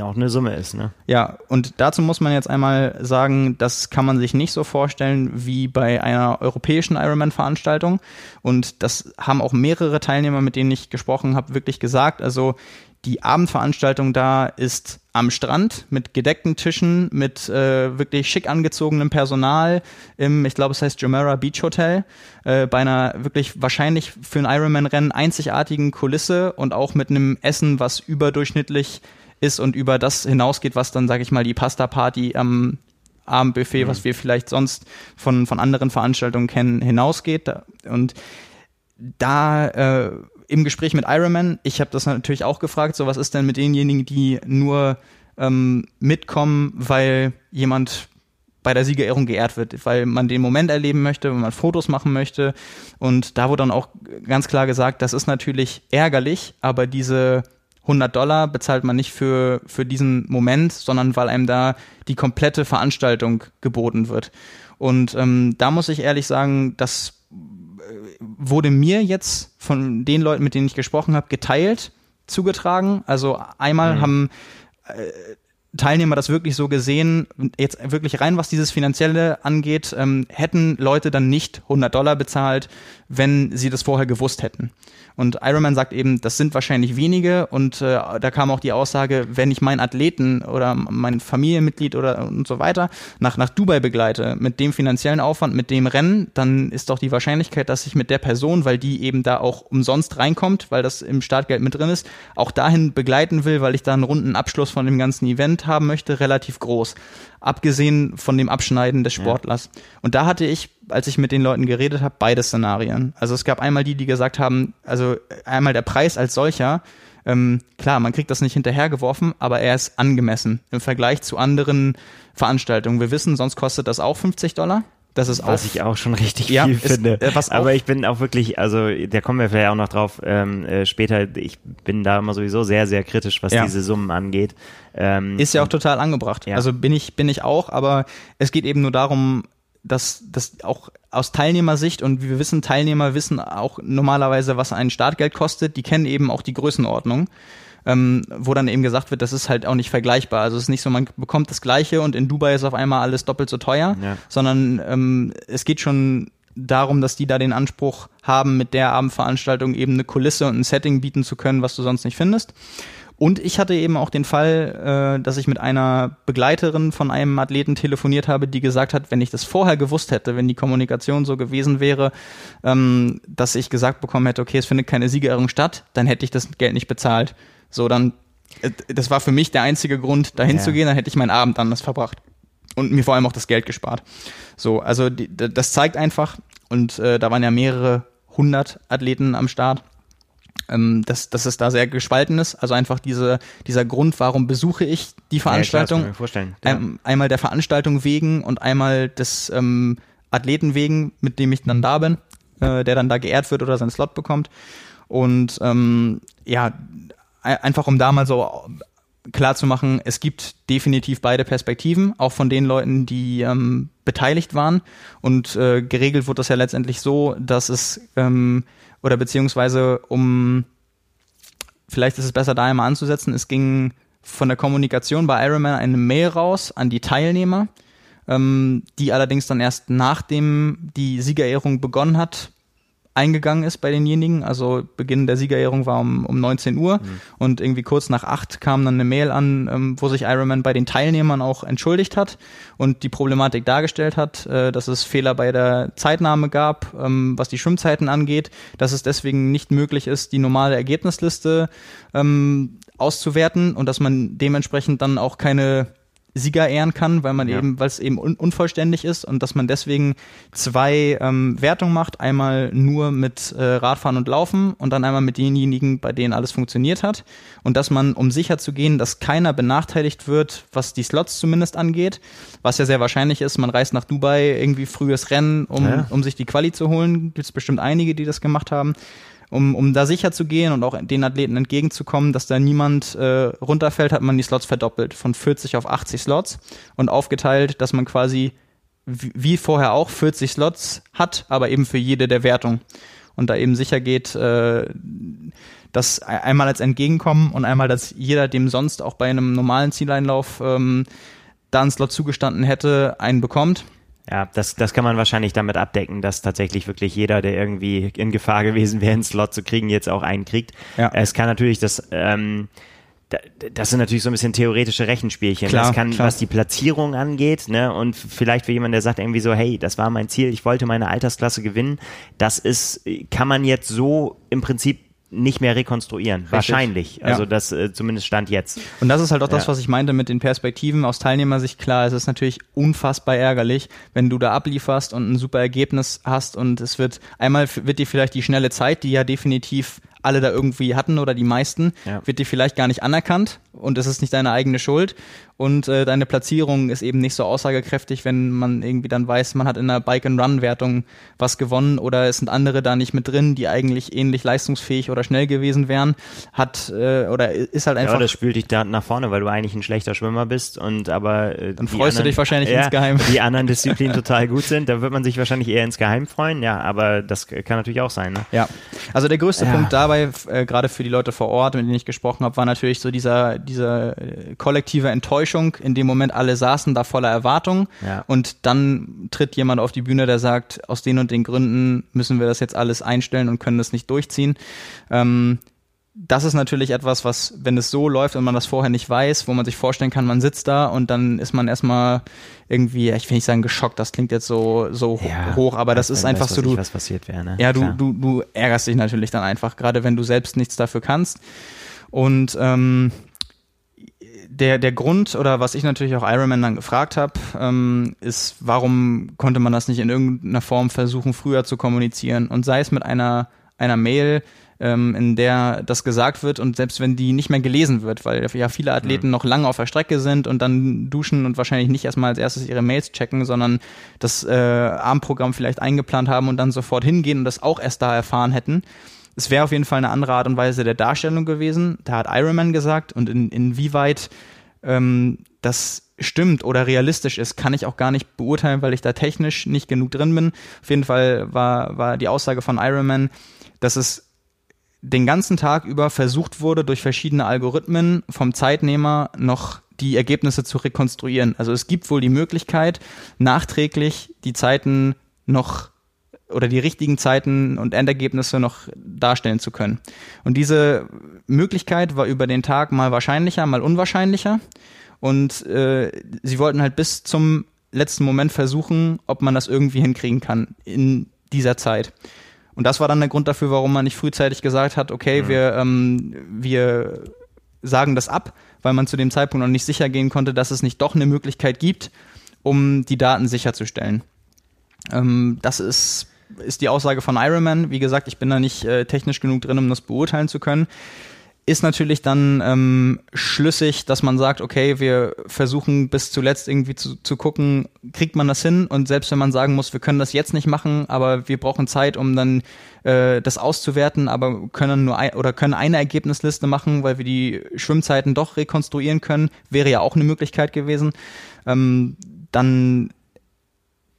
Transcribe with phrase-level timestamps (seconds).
[0.00, 0.92] auch eine Summe ist, ne?
[1.06, 5.30] ja, und dazu muss man jetzt einmal sagen, das kann man sich nicht so vorstellen
[5.34, 8.00] wie bei einer europäischen Ironman-Veranstaltung.
[8.42, 12.22] Und das haben auch mehrere Teilnehmer, mit denen ich gesprochen habe, wirklich gesagt.
[12.22, 12.56] Also
[13.04, 19.82] die Abendveranstaltung da ist am Strand mit gedeckten Tischen, mit äh, wirklich schick angezogenem Personal
[20.16, 22.04] im, ich glaube, es heißt Jumeirah Beach Hotel,
[22.44, 27.80] äh, bei einer wirklich wahrscheinlich für ein Ironman-Rennen einzigartigen Kulisse und auch mit einem Essen,
[27.80, 29.02] was überdurchschnittlich
[29.42, 32.78] ist und über das hinausgeht, was dann, sage ich mal, die Pasta-Party am
[33.26, 34.86] Abendbuffet, was wir vielleicht sonst
[35.16, 37.52] von, von anderen Veranstaltungen kennen, hinausgeht.
[37.84, 38.14] Und
[38.96, 40.12] da äh,
[40.48, 43.56] im Gespräch mit Ironman, ich habe das natürlich auch gefragt, so was ist denn mit
[43.56, 44.96] denjenigen, die nur
[45.36, 48.08] ähm, mitkommen, weil jemand
[48.62, 52.12] bei der Siegerehrung geehrt wird, weil man den Moment erleben möchte, wenn man Fotos machen
[52.12, 52.54] möchte.
[53.00, 53.88] Und da wurde dann auch
[54.24, 57.42] ganz klar gesagt, das ist natürlich ärgerlich, aber diese
[57.82, 61.76] 100 Dollar bezahlt man nicht für, für diesen Moment, sondern weil einem da
[62.08, 64.30] die komplette Veranstaltung geboten wird.
[64.78, 67.22] Und ähm, da muss ich ehrlich sagen, das
[68.20, 71.92] wurde mir jetzt von den Leuten, mit denen ich gesprochen habe, geteilt
[72.26, 73.02] zugetragen.
[73.06, 74.30] Also einmal haben
[74.86, 75.36] äh,
[75.76, 77.26] Teilnehmer das wirklich so gesehen,
[77.58, 82.68] jetzt wirklich rein, was dieses Finanzielle angeht, ähm, hätten Leute dann nicht 100 Dollar bezahlt,
[83.08, 84.70] wenn sie das vorher gewusst hätten.
[85.16, 89.26] Und Ironman sagt eben, das sind wahrscheinlich wenige und äh, da kam auch die Aussage,
[89.30, 92.88] wenn ich meinen Athleten oder mein Familienmitglied oder und so weiter
[93.18, 97.12] nach, nach Dubai begleite, mit dem finanziellen Aufwand, mit dem Rennen, dann ist doch die
[97.12, 101.02] Wahrscheinlichkeit, dass ich mit der Person, weil die eben da auch umsonst reinkommt, weil das
[101.02, 104.70] im Startgeld mit drin ist, auch dahin begleiten will, weil ich da einen runden Abschluss
[104.70, 106.94] von dem ganzen Event haben möchte, relativ groß.
[107.40, 109.68] Abgesehen von dem Abschneiden des Sportlers.
[110.00, 113.12] Und da hatte ich, als ich mit den Leuten geredet habe, beide Szenarien.
[113.18, 116.82] Also es gab einmal die, die gesagt haben, also einmal der Preis als solcher,
[117.24, 121.96] ähm, klar, man kriegt das nicht hinterhergeworfen, aber er ist angemessen im Vergleich zu anderen
[122.34, 122.98] Veranstaltungen.
[123.00, 124.82] Wir wissen, sonst kostet das auch 50 Dollar
[125.14, 127.20] Das ist was auch, ich auch schon richtig Ja, viel ist- finde.
[127.20, 130.20] äh, was Aber ich bin auch wirklich, also da kommen wir vielleicht auch noch drauf
[130.24, 131.28] ähm, äh, später.
[131.36, 133.62] Ich bin da immer sowieso sehr, sehr kritisch, was Ja.
[133.64, 134.54] diese Summen angeht.
[134.94, 136.46] Ähm, Ist ja auch total angebracht.
[136.46, 136.56] Ja.
[136.56, 138.04] Also bin ich, bin ich auch, aber
[138.38, 139.44] es geht eben nur darum,
[139.84, 144.90] dass das auch aus Teilnehmersicht und wie wir wissen, Teilnehmer wissen auch normalerweise, was ein
[144.90, 145.76] Startgeld kostet.
[145.76, 147.28] Die kennen eben auch die Größenordnung.
[147.84, 150.42] Ähm, wo dann eben gesagt wird, das ist halt auch nicht vergleichbar.
[150.42, 153.00] Also es ist nicht so, man bekommt das Gleiche und in Dubai ist auf einmal
[153.02, 154.16] alles doppelt so teuer, Ja.
[154.28, 159.74] sondern ähm, es geht schon darum, dass die da den Anspruch haben, mit der Abendveranstaltung
[159.74, 162.54] eben eine Kulisse und ein Setting bieten zu können, was du sonst nicht findest.
[163.22, 167.38] Und ich hatte eben auch den Fall, äh, dass ich mit einer Begleiterin von einem
[167.38, 171.24] Athleten telefoniert habe, die gesagt hat, wenn ich das vorher gewusst hätte, wenn die Kommunikation
[171.24, 172.10] so gewesen wäre,
[172.64, 176.32] ähm, dass ich gesagt bekommen hätte, okay, es findet keine Siegerehrung statt, dann hätte ich
[176.32, 177.36] das Geld nicht bezahlt.
[177.70, 178.12] So, dann,
[178.60, 180.62] äh, das war für mich der einzige Grund, dahin Ja.
[180.64, 182.18] zu gehen, dann hätte ich meinen Abend anders verbracht.
[182.74, 184.02] Und mir vor allem auch das Geld gespart.
[184.56, 186.38] So, also das zeigt einfach,
[186.70, 188.02] und äh, da waren ja mehrere
[188.36, 189.84] hundert Athleten am Start,
[190.68, 192.54] ähm, dass, dass es da sehr gespalten ist.
[192.56, 196.56] Also einfach diese, dieser Grund, warum besuche ich die ja, klar, Veranstaltung, ich mir vorstellen.
[196.64, 196.72] Ja.
[196.72, 199.98] ähm, einmal der Veranstaltung wegen und einmal des ähm,
[200.30, 202.18] Athleten wegen, mit dem ich dann da bin,
[202.60, 204.48] äh, der dann da geehrt wird oder seinen Slot bekommt.
[205.08, 206.72] Und ähm, ja,
[207.42, 208.64] ein- einfach um da mal so
[209.32, 214.54] klar zu machen, es gibt definitiv beide Perspektiven, auch von den Leuten, die ähm, beteiligt
[214.54, 214.80] waren.
[215.20, 218.64] Und äh, geregelt wurde das ja letztendlich so, dass es ähm,
[219.02, 220.64] oder beziehungsweise um
[221.88, 223.34] vielleicht ist es besser da einmal anzusetzen.
[223.34, 223.92] Es ging
[224.22, 227.68] von der Kommunikation bei Ironman eine Mail raus an die Teilnehmer,
[228.28, 232.52] ähm, die allerdings dann erst nachdem die Siegerehrung begonnen hat,
[233.14, 234.42] eingegangen ist bei denjenigen.
[234.42, 237.00] Also Beginn der Siegerehrung war um, um 19 Uhr
[237.38, 240.72] und irgendwie kurz nach 8 kam dann eine Mail an, ähm, wo sich Ironman bei
[240.72, 242.38] den Teilnehmern auch entschuldigt hat
[242.78, 247.48] und die Problematik dargestellt hat, äh, dass es Fehler bei der Zeitnahme gab, ähm, was
[247.48, 251.68] die Schwimmzeiten angeht, dass es deswegen nicht möglich ist, die normale Ergebnisliste
[252.14, 255.88] ähm, auszuwerten und dass man dementsprechend dann auch keine
[256.34, 257.58] Sieger ehren kann, weil man Ja.
[257.58, 260.14] eben, weil es eben un unvollständig ist und dass man deswegen
[260.52, 265.36] zwei ähm, Wertungen macht, einmal nur mit äh, Radfahren und Laufen und dann einmal mit
[265.38, 267.24] denjenigen, bei denen alles funktioniert hat.
[267.62, 271.76] Und dass man, um sicher zu gehen, dass keiner benachteiligt wird, was die Slots zumindest
[271.76, 272.20] angeht,
[272.62, 276.06] was ja sehr wahrscheinlich ist, man reist nach Dubai, irgendwie frühes Rennen, um, Ja.
[276.10, 278.94] um sich die Quali zu holen, gibt es bestimmt einige, die das gemacht haben
[279.52, 283.52] um, um da sicher zu gehen und auch den Athleten entgegenzukommen, dass da niemand äh,
[283.60, 286.58] runterfällt, hat man die Slots verdoppelt, von 40 auf 80 Slots
[286.96, 288.52] und aufgeteilt, dass man quasi
[289.04, 292.80] wie vorher auch 40 Slots hat, aber eben für jede der Wertung.
[293.34, 294.86] Und da eben sicher geht, äh,
[295.92, 299.92] dass e- einmal als Entgegenkommen und einmal, dass jeder, dem sonst auch bei einem normalen
[299.92, 301.04] Zieleinlauf ähm,
[301.70, 303.84] da einen Slot zugestanden hätte, einen bekommt.
[304.30, 308.30] Ja, das, das kann man wahrscheinlich damit abdecken, dass tatsächlich wirklich jeder, der irgendwie in
[308.30, 310.70] Gefahr gewesen wäre, einen Slot zu kriegen, jetzt auch einen kriegt.
[310.96, 311.10] Ja.
[311.12, 312.68] Es kann natürlich das, ähm,
[313.30, 313.38] da-
[313.72, 315.68] das sind natürlich so ein bisschen theoretische Rechenspielchen.
[315.68, 316.28] Klar, das kann, klar.
[316.28, 319.98] was die Platzierung angeht, ne, und vielleicht für jemanden, der sagt irgendwie so, hey, das
[319.98, 321.98] war mein Ziel, ich wollte meine Altersklasse gewinnen,
[322.38, 323.00] das ist,
[323.30, 325.00] kann man jetzt so im Prinzip
[325.32, 326.46] nicht mehr rekonstruieren.
[326.50, 327.16] Wahrscheinlich.
[327.16, 327.24] Ja.
[327.28, 328.78] Also das äh, zumindest stand jetzt.
[329.00, 329.68] Und das ist halt auch das, Ja.
[329.68, 331.78] was ich meinte mit den Perspektiven aus Teilnehmersicht.
[331.78, 336.56] Klar, es ist natürlich unfassbar ärgerlich, wenn du da ablieferst und ein super Ergebnis hast
[336.56, 340.50] und es wird, einmal wird dir vielleicht die schnelle Zeit, die ja definitiv alle da
[340.50, 342.24] irgendwie hatten oder die meisten, Ja.
[342.24, 345.14] wird dir vielleicht gar nicht anerkannt und es ist nicht deine eigene Schuld
[345.56, 349.66] und äh, deine Platzierung ist eben nicht so aussagekräftig, wenn man irgendwie dann weiß, man
[349.66, 351.04] hat in der Bike-and-Run-Wertung
[351.38, 355.22] was gewonnen oder es sind andere da nicht mit drin, die eigentlich ähnlich leistungsfähig oder
[355.24, 356.14] schnell gewesen wären,
[356.52, 359.48] hat äh, oder ist halt Ja, einfach das spült dich da nach vorne, weil du
[359.48, 363.18] eigentlich ein schlechter Schwimmer bist und aber äh, Dann freust du dich wahrscheinlich ja, insgeheim.
[363.30, 366.80] Die anderen Disziplinen total gut sind, da wird man sich wahrscheinlich eher insgeheim freuen, ja,
[366.80, 368.40] aber das kann natürlich auch sein, ne?
[368.52, 368.68] Ja,
[369.12, 369.72] also der größte Ja.
[369.72, 372.64] Punkt dabei, äh, gerade für die Leute vor Ort, mit denen ich gesprochen habe, war
[372.64, 375.76] natürlich so dieser, diese äh, kollektive Enttäuschung.
[375.80, 378.24] In dem Moment alle saßen da voller Erwartung Ja.
[378.26, 382.38] und dann tritt jemand auf die Bühne, der sagt, aus den und den Gründen müssen
[382.38, 384.56] wir das jetzt alles einstellen und können das nicht durchziehen.
[385.10, 385.58] Ähm,
[386.14, 389.48] das ist natürlich etwas, was, wenn es so läuft und man das vorher nicht weiß,
[389.48, 392.20] wo man sich vorstellen kann, man sitzt da und dann ist man erstmal
[392.68, 396.10] irgendwie, ich will nicht sagen geschockt, das klingt jetzt so, so ho- hoch, aber das
[396.10, 397.56] ist einfach weiß, so, du, was passiert wäre, ne?
[397.58, 401.00] ja, du, du, du ärgerst dich natürlich dann einfach, gerade wenn du selbst nichts dafür
[401.00, 401.38] kannst.
[402.10, 403.10] Und ähm,
[404.62, 409.30] der, der Grund oder was ich natürlich auch Ironman dann gefragt habe, ähm, ist, warum
[409.36, 413.04] konnte man das nicht in irgendeiner Form versuchen, früher zu kommunizieren und sei es mit
[413.04, 414.44] einer, einer Mail,
[414.78, 418.46] ähm, in der das gesagt wird und selbst wenn die nicht mehr gelesen wird, weil
[418.54, 419.32] ja viele Athleten mhm.
[419.32, 422.68] noch lange auf der Strecke sind und dann duschen und wahrscheinlich nicht erstmal als erstes
[422.68, 423.80] ihre Mails checken, sondern
[424.20, 428.14] das äh, Abendprogramm vielleicht eingeplant haben und dann sofort hingehen und das auch erst da
[428.14, 428.84] erfahren hätten.
[429.36, 431.98] Es wäre auf jeden Fall eine andere Art und Weise der Darstellung gewesen.
[432.04, 434.30] Da hat Ironman gesagt und in, inwieweit
[434.82, 439.12] ähm, das stimmt oder realistisch ist, kann ich auch gar nicht beurteilen, weil ich da
[439.12, 440.52] technisch nicht genug drin bin.
[440.82, 443.30] Auf jeden Fall war, war die Aussage von Ironman,
[443.80, 444.28] dass es
[445.00, 450.78] den ganzen Tag über versucht wurde, durch verschiedene Algorithmen vom Zeitnehmer noch die Ergebnisse zu
[450.78, 451.54] rekonstruieren.
[451.58, 453.00] Also es gibt wohl die Möglichkeit,
[453.38, 455.91] nachträglich die Zeiten noch
[456.52, 460.00] oder die richtigen Zeiten und Endergebnisse noch darstellen zu können.
[460.44, 461.08] Und diese
[461.46, 464.60] Möglichkeit war über den Tag mal wahrscheinlicher, mal unwahrscheinlicher.
[465.20, 466.10] Und äh,
[466.42, 471.26] sie wollten halt bis zum letzten Moment versuchen, ob man das irgendwie hinkriegen kann in
[471.52, 472.12] dieser Zeit.
[472.74, 475.48] Und das war dann der Grund dafür, warum man nicht frühzeitig gesagt hat, okay, mhm.
[475.48, 477.24] wir, ähm, wir
[477.82, 480.82] sagen das ab, weil man zu dem Zeitpunkt noch nicht sicher gehen konnte, dass es
[480.82, 482.10] nicht doch eine Möglichkeit gibt,
[482.62, 484.22] um die Daten sicherzustellen.
[485.10, 486.28] Ähm, das ist
[486.64, 487.90] ist die Aussage von Ironman.
[487.90, 490.86] Wie gesagt, ich bin da nicht äh, technisch genug drin, um das beurteilen zu können.
[491.64, 497.14] Ist natürlich dann ähm, schlüssig, dass man sagt, okay, wir versuchen bis zuletzt irgendwie zu,
[497.22, 498.88] zu gucken, kriegt man das hin?
[498.88, 501.86] Und selbst wenn man sagen muss, wir können das jetzt nicht machen, aber wir brauchen
[501.86, 502.64] Zeit, um dann
[503.04, 507.62] äh, das auszuwerten, aber können nur ein, oder können eine Ergebnisliste machen, weil wir die
[507.76, 511.12] Schwimmzeiten doch rekonstruieren können, wäre ja auch eine Möglichkeit gewesen.
[511.64, 512.16] Ähm,
[512.50, 513.10] dann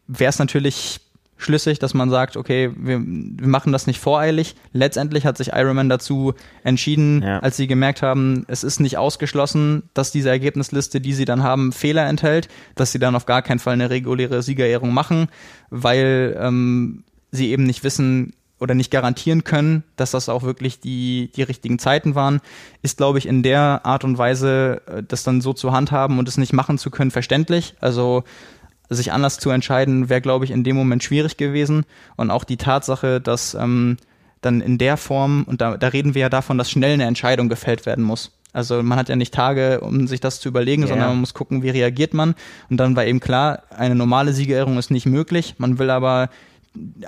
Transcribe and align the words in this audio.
wäre 0.08 0.30
es 0.30 0.40
natürlich 0.40 1.02
schlüssig, 1.44 1.80
dass 1.80 1.94
man 1.94 2.10
sagt, 2.10 2.38
okay, 2.38 2.72
wir, 2.76 3.00
wir 3.00 3.48
machen 3.48 3.72
das 3.72 3.88
nicht 3.88 4.00
voreilig. 4.00 4.56
Letztendlich 4.72 5.26
hat 5.26 5.38
sich 5.38 5.50
Ironman 5.54 5.90
dazu 5.90 6.34
entschieden, 6.64 7.22
ja. 7.22 7.40
als 7.40 7.58
sie 7.58 7.68
gemerkt 7.68 8.02
haben, 8.02 8.46
es 8.48 8.64
ist 8.64 8.80
nicht 8.80 8.98
ausgeschlossen, 8.98 9.84
dass 9.94 10.12
diese 10.12 10.30
Ergebnisliste, 10.30 11.02
die 11.02 11.14
sie 11.14 11.26
dann 11.26 11.44
haben, 11.44 11.72
Fehler 11.72 12.08
enthält, 12.08 12.48
dass 12.76 12.92
sie 12.92 13.00
dann 13.00 13.16
auf 13.16 13.26
gar 13.26 13.42
keinen 13.42 13.60
Fall 13.60 13.74
eine 13.74 13.90
reguläre 13.90 14.42
Siegerehrung 14.42 14.94
machen, 14.94 15.28
weil 15.70 16.38
ähm, 16.40 17.04
sie 17.32 17.52
eben 17.52 17.64
nicht 17.64 17.84
wissen 17.84 18.34
oder 18.64 18.76
nicht 18.76 18.92
garantieren 18.92 19.44
können, 19.44 19.84
dass 19.98 20.12
das 20.12 20.30
auch 20.30 20.44
wirklich 20.44 20.80
die, 20.80 21.30
die 21.36 21.44
richtigen 21.44 21.80
Zeiten 21.80 22.16
waren, 22.16 22.40
ist, 22.82 22.98
glaube 22.98 23.18
ich, 23.18 23.28
in 23.28 23.44
der 23.44 23.82
Art 23.84 24.06
und 24.06 24.18
Weise, 24.18 24.82
äh, 24.88 25.04
das 25.04 25.24
dann 25.24 25.42
so 25.42 25.54
zu 25.54 25.74
handhaben 25.74 26.18
und 26.18 26.28
es 26.28 26.38
nicht 26.38 26.54
machen 26.54 26.78
zu 26.78 26.90
können, 26.90 27.12
verständlich. 27.12 27.76
Also 27.82 28.24
sich 28.96 29.12
anders 29.12 29.40
zu 29.40 29.50
entscheiden, 29.50 30.10
wäre, 30.10 30.22
glaube 30.22 30.46
ich, 30.46 30.52
in 30.52 30.64
dem 30.64 30.76
Moment 30.76 31.04
schwierig 31.04 31.38
gewesen. 31.38 31.86
Und 32.16 32.32
auch 32.32 32.44
die 32.44 32.58
Tatsache, 32.58 33.22
dass 33.22 33.54
ähm, 33.54 33.98
dann 34.42 34.62
in 34.62 34.78
der 34.78 34.98
Form, 34.98 35.44
und 35.48 35.62
da, 35.62 35.78
da 35.78 35.88
reden 35.88 36.16
wir 36.16 36.22
ja 36.22 36.30
davon, 36.30 36.58
dass 36.58 36.70
schnell 36.70 36.94
eine 36.94 37.06
Entscheidung 37.06 37.50
gefällt 37.50 37.86
werden 37.86 38.04
muss. 38.04 38.32
Also 38.54 38.84
man 38.84 38.98
hat 38.98 39.10
ja 39.10 39.16
nicht 39.16 39.34
Tage, 39.34 39.82
um 39.82 40.08
sich 40.08 40.20
das 40.20 40.40
zu 40.40 40.48
überlegen, 40.48 40.84
yeah. 40.84 40.90
sondern 40.90 41.10
man 41.10 41.20
muss 41.20 41.34
gucken, 41.34 41.64
wie 41.64 41.70
reagiert 41.70 42.14
man. 42.14 42.36
Und 42.70 42.78
dann 42.78 42.96
war 42.96 43.06
eben 43.06 43.20
klar, 43.20 43.64
eine 43.76 43.96
normale 43.96 44.34
Siegerehrung 44.34 44.78
ist 44.78 44.92
nicht 44.92 45.08
möglich. 45.08 45.56
Man 45.58 45.80
will 45.80 45.90
aber 45.90 46.30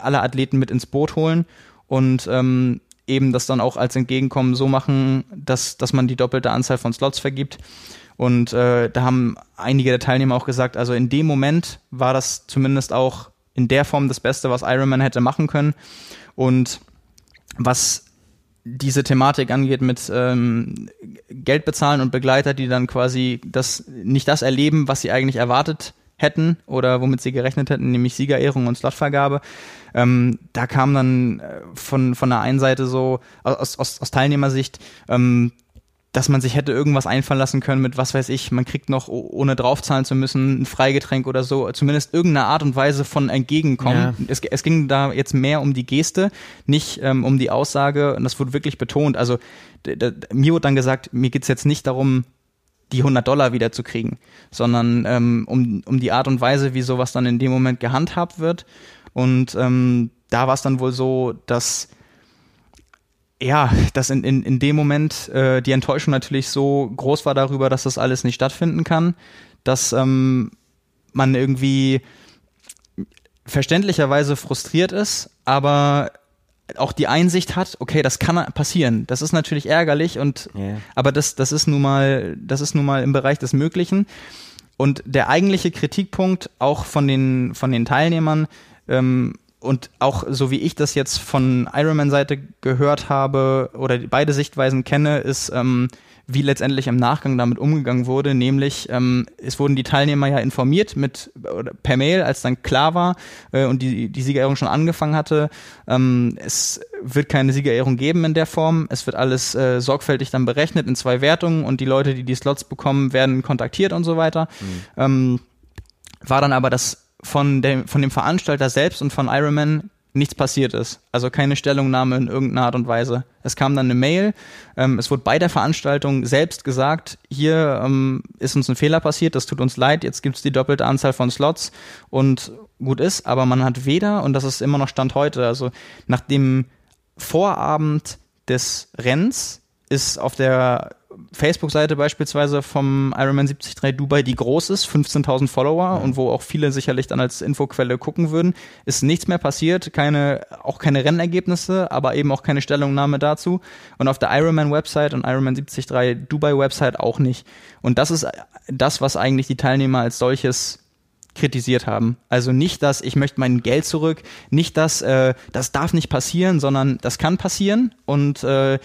alle 0.01 0.21
Athleten 0.21 0.57
mit 0.57 0.71
ins 0.71 0.85
Boot 0.85 1.15
holen 1.15 1.45
und 1.87 2.27
ähm, 2.31 2.81
eben 3.07 3.31
das 3.31 3.45
dann 3.45 3.61
auch 3.61 3.77
als 3.77 3.95
Entgegenkommen 3.95 4.55
so 4.55 4.67
machen, 4.67 5.23
dass, 5.35 5.77
dass 5.77 5.93
man 5.93 6.07
die 6.07 6.15
doppelte 6.15 6.51
Anzahl 6.51 6.77
von 6.77 6.93
Slots 6.93 7.19
vergibt. 7.19 7.59
Und 8.17 8.53
äh, 8.53 8.89
da 8.89 9.01
haben 9.01 9.35
einige 9.57 9.89
der 9.89 9.99
Teilnehmer 9.99 10.35
auch 10.35 10.45
gesagt, 10.45 10.77
also 10.77 10.93
in 10.93 11.09
dem 11.09 11.25
Moment 11.25 11.79
war 11.91 12.13
das 12.13 12.47
zumindest 12.47 12.93
auch 12.93 13.29
in 13.53 13.67
der 13.67 13.85
Form 13.85 14.07
das 14.07 14.19
Beste, 14.19 14.49
was 14.49 14.61
Ironman 14.61 15.01
hätte 15.01 15.21
machen 15.21 15.47
können. 15.47 15.73
Und 16.35 16.81
was 17.57 18.05
diese 18.65 19.03
Thematik 19.03 19.51
angeht 19.51 19.81
mit 19.81 20.11
ähm, 20.13 20.89
Geld 21.29 21.65
bezahlen 21.65 22.01
und 22.01 22.11
Begleiter, 22.11 22.53
die 22.53 22.67
dann 22.67 22.87
quasi 22.87 23.39
das 23.45 23.85
nicht 23.87 24.27
das 24.27 24.41
erleben, 24.41 24.87
was 24.87 25.01
sie 25.01 25.11
eigentlich 25.11 25.35
erwartet 25.35 25.93
hätten 26.17 26.57
oder 26.65 27.01
womit 27.01 27.21
sie 27.21 27.31
gerechnet 27.31 27.69
hätten, 27.69 27.91
nämlich 27.91 28.15
Siegerehrung 28.15 28.67
und 28.67 28.77
Slotvergabe. 28.77 29.41
Ähm, 29.93 30.39
da 30.53 30.65
kam 30.65 30.93
dann 30.93 31.39
äh, 31.39 31.61
von, 31.75 32.15
von 32.15 32.29
der 32.29 32.39
einen 32.39 32.59
Seite 32.59 32.87
so 32.87 33.19
aus, 33.43 33.77
aus, 33.77 34.01
aus 34.01 34.11
Teilnehmersicht, 34.11 34.79
ähm, 35.09 35.51
dass 36.15 36.29
man 36.29 36.39
sich 36.39 36.55
hätte 36.55 36.71
irgendwas 36.71 37.07
einfallen 37.07 37.39
lassen 37.39 37.59
können 37.59 37.81
mit, 37.81 37.97
was 37.97 38.13
weiß 38.13 38.29
ich, 38.29 38.49
man 38.49 38.63
kriegt 38.63 38.89
noch, 38.89 39.09
ohne 39.09 39.57
draufzahlen 39.57 40.05
zu 40.05 40.15
müssen, 40.15 40.61
ein 40.61 40.65
Freigetränk 40.65 41.27
oder 41.27 41.43
so, 41.43 41.69
zumindest 41.73 42.13
irgendeine 42.13 42.47
Art 42.47 42.63
und 42.63 42.73
Weise 42.73 43.03
von 43.03 43.27
entgegenkommen. 43.27 44.15
Ja. 44.17 44.25
Es, 44.29 44.39
es, 44.39 44.63
ging 44.63 44.87
da 44.87 45.11
jetzt 45.11 45.33
mehr 45.33 45.61
um 45.61 45.73
die 45.73 45.85
Geste, 45.85 46.31
nicht 46.67 47.01
ähm, 47.03 47.25
um 47.25 47.37
die 47.37 47.51
Aussage 47.51 48.15
und 48.15 48.23
das 48.23 48.39
wurde 48.39 48.53
wirklich 48.53 48.77
betont. 48.77 49.17
Also 49.17 49.39
mir 50.31 50.53
wurde 50.53 50.61
dann 50.61 50.75
gesagt, 50.77 51.09
mir 51.11 51.29
geht's 51.29 51.49
jetzt 51.49 51.65
nicht 51.65 51.85
darum, 51.85 52.23
die 52.93 52.99
100 52.99 53.27
Dollar 53.27 53.51
wieder 53.51 53.73
zu 53.73 53.83
kriegen, 53.83 54.17
sondern 54.51 55.03
ähm, 55.05 55.45
um, 55.49 55.81
um 55.85 55.99
die 55.99 56.13
Art 56.13 56.29
und 56.29 56.39
Weise, 56.39 56.73
wie 56.73 56.81
sowas 56.81 57.11
dann 57.11 57.25
in 57.25 57.39
dem 57.39 57.51
Moment 57.51 57.81
gehandhabt 57.81 58.39
wird. 58.39 58.65
Und 59.11 59.53
ähm, 59.55 60.11
da 60.29 60.47
war 60.47 60.53
es 60.53 60.61
dann 60.61 60.79
wohl 60.79 60.93
so, 60.93 61.33
dass 61.45 61.89
ja, 63.41 63.71
dass 63.93 64.09
in, 64.09 64.23
in, 64.23 64.43
in 64.43 64.59
dem 64.59 64.75
Moment 64.75 65.29
äh, 65.29 65.61
die 65.61 65.71
Enttäuschung 65.71 66.11
natürlich 66.11 66.49
so 66.49 66.91
groß 66.95 67.25
war 67.25 67.33
darüber, 67.33 67.69
dass 67.69 67.83
das 67.83 67.97
alles 67.97 68.23
nicht 68.23 68.35
stattfinden 68.35 68.83
kann, 68.83 69.15
dass 69.63 69.93
ähm, 69.93 70.51
man 71.13 71.35
irgendwie 71.35 72.01
verständlicherweise 73.45 74.35
frustriert 74.35 74.91
ist, 74.91 75.29
aber 75.43 76.11
auch 76.77 76.93
die 76.93 77.07
Einsicht 77.07 77.55
hat, 77.55 77.77
okay, 77.79 78.01
das 78.01 78.17
kann 78.17 78.51
passieren. 78.53 79.05
Das 79.07 79.21
ist 79.21 79.33
natürlich 79.33 79.67
ärgerlich 79.67 80.17
und 80.17 80.49
yeah. 80.55 80.81
aber 80.95 81.11
das, 81.11 81.35
das 81.35 81.51
ist 81.51 81.67
nun 81.67 81.81
mal, 81.81 82.35
das 82.39 82.61
ist 82.61 82.73
nun 82.73 82.85
mal 82.85 83.03
im 83.03 83.13
Bereich 83.13 83.37
des 83.37 83.53
Möglichen. 83.53 84.07
Und 84.77 85.03
der 85.05 85.29
eigentliche 85.29 85.71
Kritikpunkt 85.71 86.49
auch 86.59 86.85
von 86.85 87.07
den, 87.07 87.53
von 87.53 87.71
den 87.71 87.85
Teilnehmern 87.85 88.47
ähm, 88.87 89.35
und 89.65 89.89
auch 89.99 90.23
so 90.29 90.51
wie 90.51 90.59
ich 90.59 90.75
das 90.75 90.95
jetzt 90.95 91.17
von 91.17 91.69
Ironman-Seite 91.73 92.37
gehört 92.61 93.09
habe 93.09 93.71
oder 93.73 93.97
beide 93.97 94.33
Sichtweisen 94.33 94.83
kenne, 94.83 95.19
ist, 95.19 95.51
ähm, 95.53 95.89
wie 96.27 96.41
letztendlich 96.41 96.87
im 96.87 96.95
Nachgang 96.95 97.37
damit 97.37 97.59
umgegangen 97.59 98.07
wurde, 98.07 98.33
nämlich 98.33 98.87
ähm, 98.89 99.27
es 99.37 99.59
wurden 99.59 99.75
die 99.75 99.83
Teilnehmer 99.83 100.27
ja 100.27 100.39
informiert 100.39 100.95
mit 100.95 101.31
per 101.83 101.97
Mail, 101.97 102.23
als 102.23 102.41
dann 102.41 102.63
klar 102.63 102.95
war 102.95 103.15
äh, 103.51 103.65
und 103.65 103.81
die, 103.81 104.09
die 104.09 104.21
Siegerehrung 104.21 104.55
schon 104.55 104.67
angefangen 104.67 105.15
hatte, 105.15 105.49
ähm, 105.87 106.35
es 106.37 106.81
wird 107.03 107.29
keine 107.29 107.53
Siegerehrung 107.53 107.97
geben 107.97 108.25
in 108.25 108.33
der 108.33 108.47
Form, 108.47 108.87
es 108.89 109.05
wird 109.05 109.15
alles 109.15 109.53
äh, 109.53 109.79
sorgfältig 109.81 110.31
dann 110.31 110.45
berechnet 110.45 110.87
in 110.87 110.95
zwei 110.95 111.21
Wertungen 111.21 111.63
und 111.63 111.79
die 111.79 111.85
Leute, 111.85 112.15
die 112.15 112.23
die 112.23 112.35
Slots 112.35 112.63
bekommen, 112.63 113.13
werden 113.13 113.43
kontaktiert 113.43 113.93
und 113.93 114.03
so 114.03 114.17
weiter. 114.17 114.47
Mhm. 114.61 114.81
Ähm, 114.97 115.39
war 116.21 116.41
dann 116.41 116.53
aber 116.53 116.71
das 116.71 117.04
von 117.25 117.61
dem, 117.61 117.87
von 117.87 118.01
dem 118.01 118.11
Veranstalter 118.11 118.69
selbst 118.69 119.01
und 119.01 119.11
von 119.11 119.27
Ironman 119.27 119.89
nichts 120.13 120.33
passiert 120.33 120.73
ist. 120.73 121.01
Also 121.11 121.29
keine 121.29 121.55
Stellungnahme 121.57 122.15
in 122.15 122.27
irgendeiner 122.27 122.67
Art 122.67 122.75
und 122.75 122.87
Weise. 122.87 123.25
Es 123.43 123.55
kam 123.55 123.75
dann 123.75 123.87
eine 123.87 123.95
Mail, 123.95 124.33
ähm, 124.77 124.97
es 124.97 125.11
wurde 125.11 125.23
bei 125.23 125.37
der 125.37 125.49
Veranstaltung 125.49 126.25
selbst 126.25 126.63
gesagt, 126.63 127.17
hier 127.29 127.81
ähm, 127.83 128.23
ist 128.39 128.55
uns 128.55 128.69
ein 128.69 128.77
Fehler 128.77 129.01
passiert, 129.01 129.35
das 129.35 129.45
tut 129.45 129.59
uns 129.59 129.75
leid, 129.75 130.03
jetzt 130.03 130.23
gibt 130.23 130.37
es 130.37 130.41
die 130.41 130.51
doppelte 130.51 130.85
Anzahl 130.85 131.11
von 131.11 131.29
Slots 131.29 131.71
und 132.09 132.53
gut 132.79 133.01
ist, 133.01 133.25
aber 133.25 133.45
man 133.45 133.63
hat 133.63 133.85
weder, 133.85 134.23
und 134.23 134.33
das 134.33 134.45
ist 134.45 134.61
immer 134.61 134.77
noch 134.77 134.87
Stand 134.87 135.15
heute, 135.15 135.45
also 135.45 135.71
nach 136.07 136.21
dem 136.21 136.65
Vorabend 137.17 138.17
des 138.47 138.89
Rennens 138.97 139.61
ist 139.89 140.17
auf 140.17 140.35
der 140.35 140.95
Facebook-Seite 141.35 141.95
beispielsweise 141.95 142.61
vom 142.61 143.13
Ironman 143.17 143.47
73 143.47 143.95
Dubai, 143.97 144.23
die 144.23 144.35
groß 144.35 144.69
ist, 144.69 144.87
15.000 144.87 145.47
Follower 145.47 146.01
und 146.01 146.15
wo 146.15 146.29
auch 146.29 146.41
viele 146.41 146.71
sicherlich 146.71 147.07
dann 147.07 147.19
als 147.19 147.41
Infoquelle 147.41 147.97
gucken 147.97 148.31
würden, 148.31 148.53
ist 148.85 149.03
nichts 149.03 149.27
mehr 149.27 149.37
passiert, 149.37 149.93
keine, 149.93 150.41
auch 150.63 150.79
keine 150.79 151.03
Rennergebnisse, 151.03 151.91
aber 151.91 152.15
eben 152.15 152.31
auch 152.31 152.41
keine 152.41 152.61
Stellungnahme 152.61 153.19
dazu. 153.19 153.61
Und 153.97 154.07
auf 154.07 154.17
der 154.17 154.29
Ironman-Website 154.31 155.13
und 155.13 155.25
Ironman 155.25 155.55
73 155.55 156.27
Dubai-Website 156.29 156.99
auch 156.99 157.19
nicht. 157.19 157.45
Und 157.81 157.97
das 157.99 158.11
ist 158.11 158.25
das, 158.67 159.01
was 159.01 159.17
eigentlich 159.17 159.47
die 159.47 159.57
Teilnehmer 159.57 159.99
als 159.99 160.17
solches 160.17 160.79
kritisiert 161.35 161.85
haben. 161.85 162.17
Also 162.29 162.51
nicht, 162.51 162.81
dass 162.81 163.01
ich 163.01 163.15
möchte 163.15 163.39
mein 163.39 163.61
Geld 163.61 163.85
zurück, 163.85 164.23
nicht, 164.49 164.77
dass 164.77 165.01
äh, 165.01 165.35
das 165.51 165.71
darf 165.71 165.93
nicht 165.93 166.09
passieren, 166.09 166.59
sondern 166.59 166.97
das 167.01 167.17
kann 167.17 167.37
passieren 167.37 167.93
und 168.05 168.43
äh, 168.43 168.79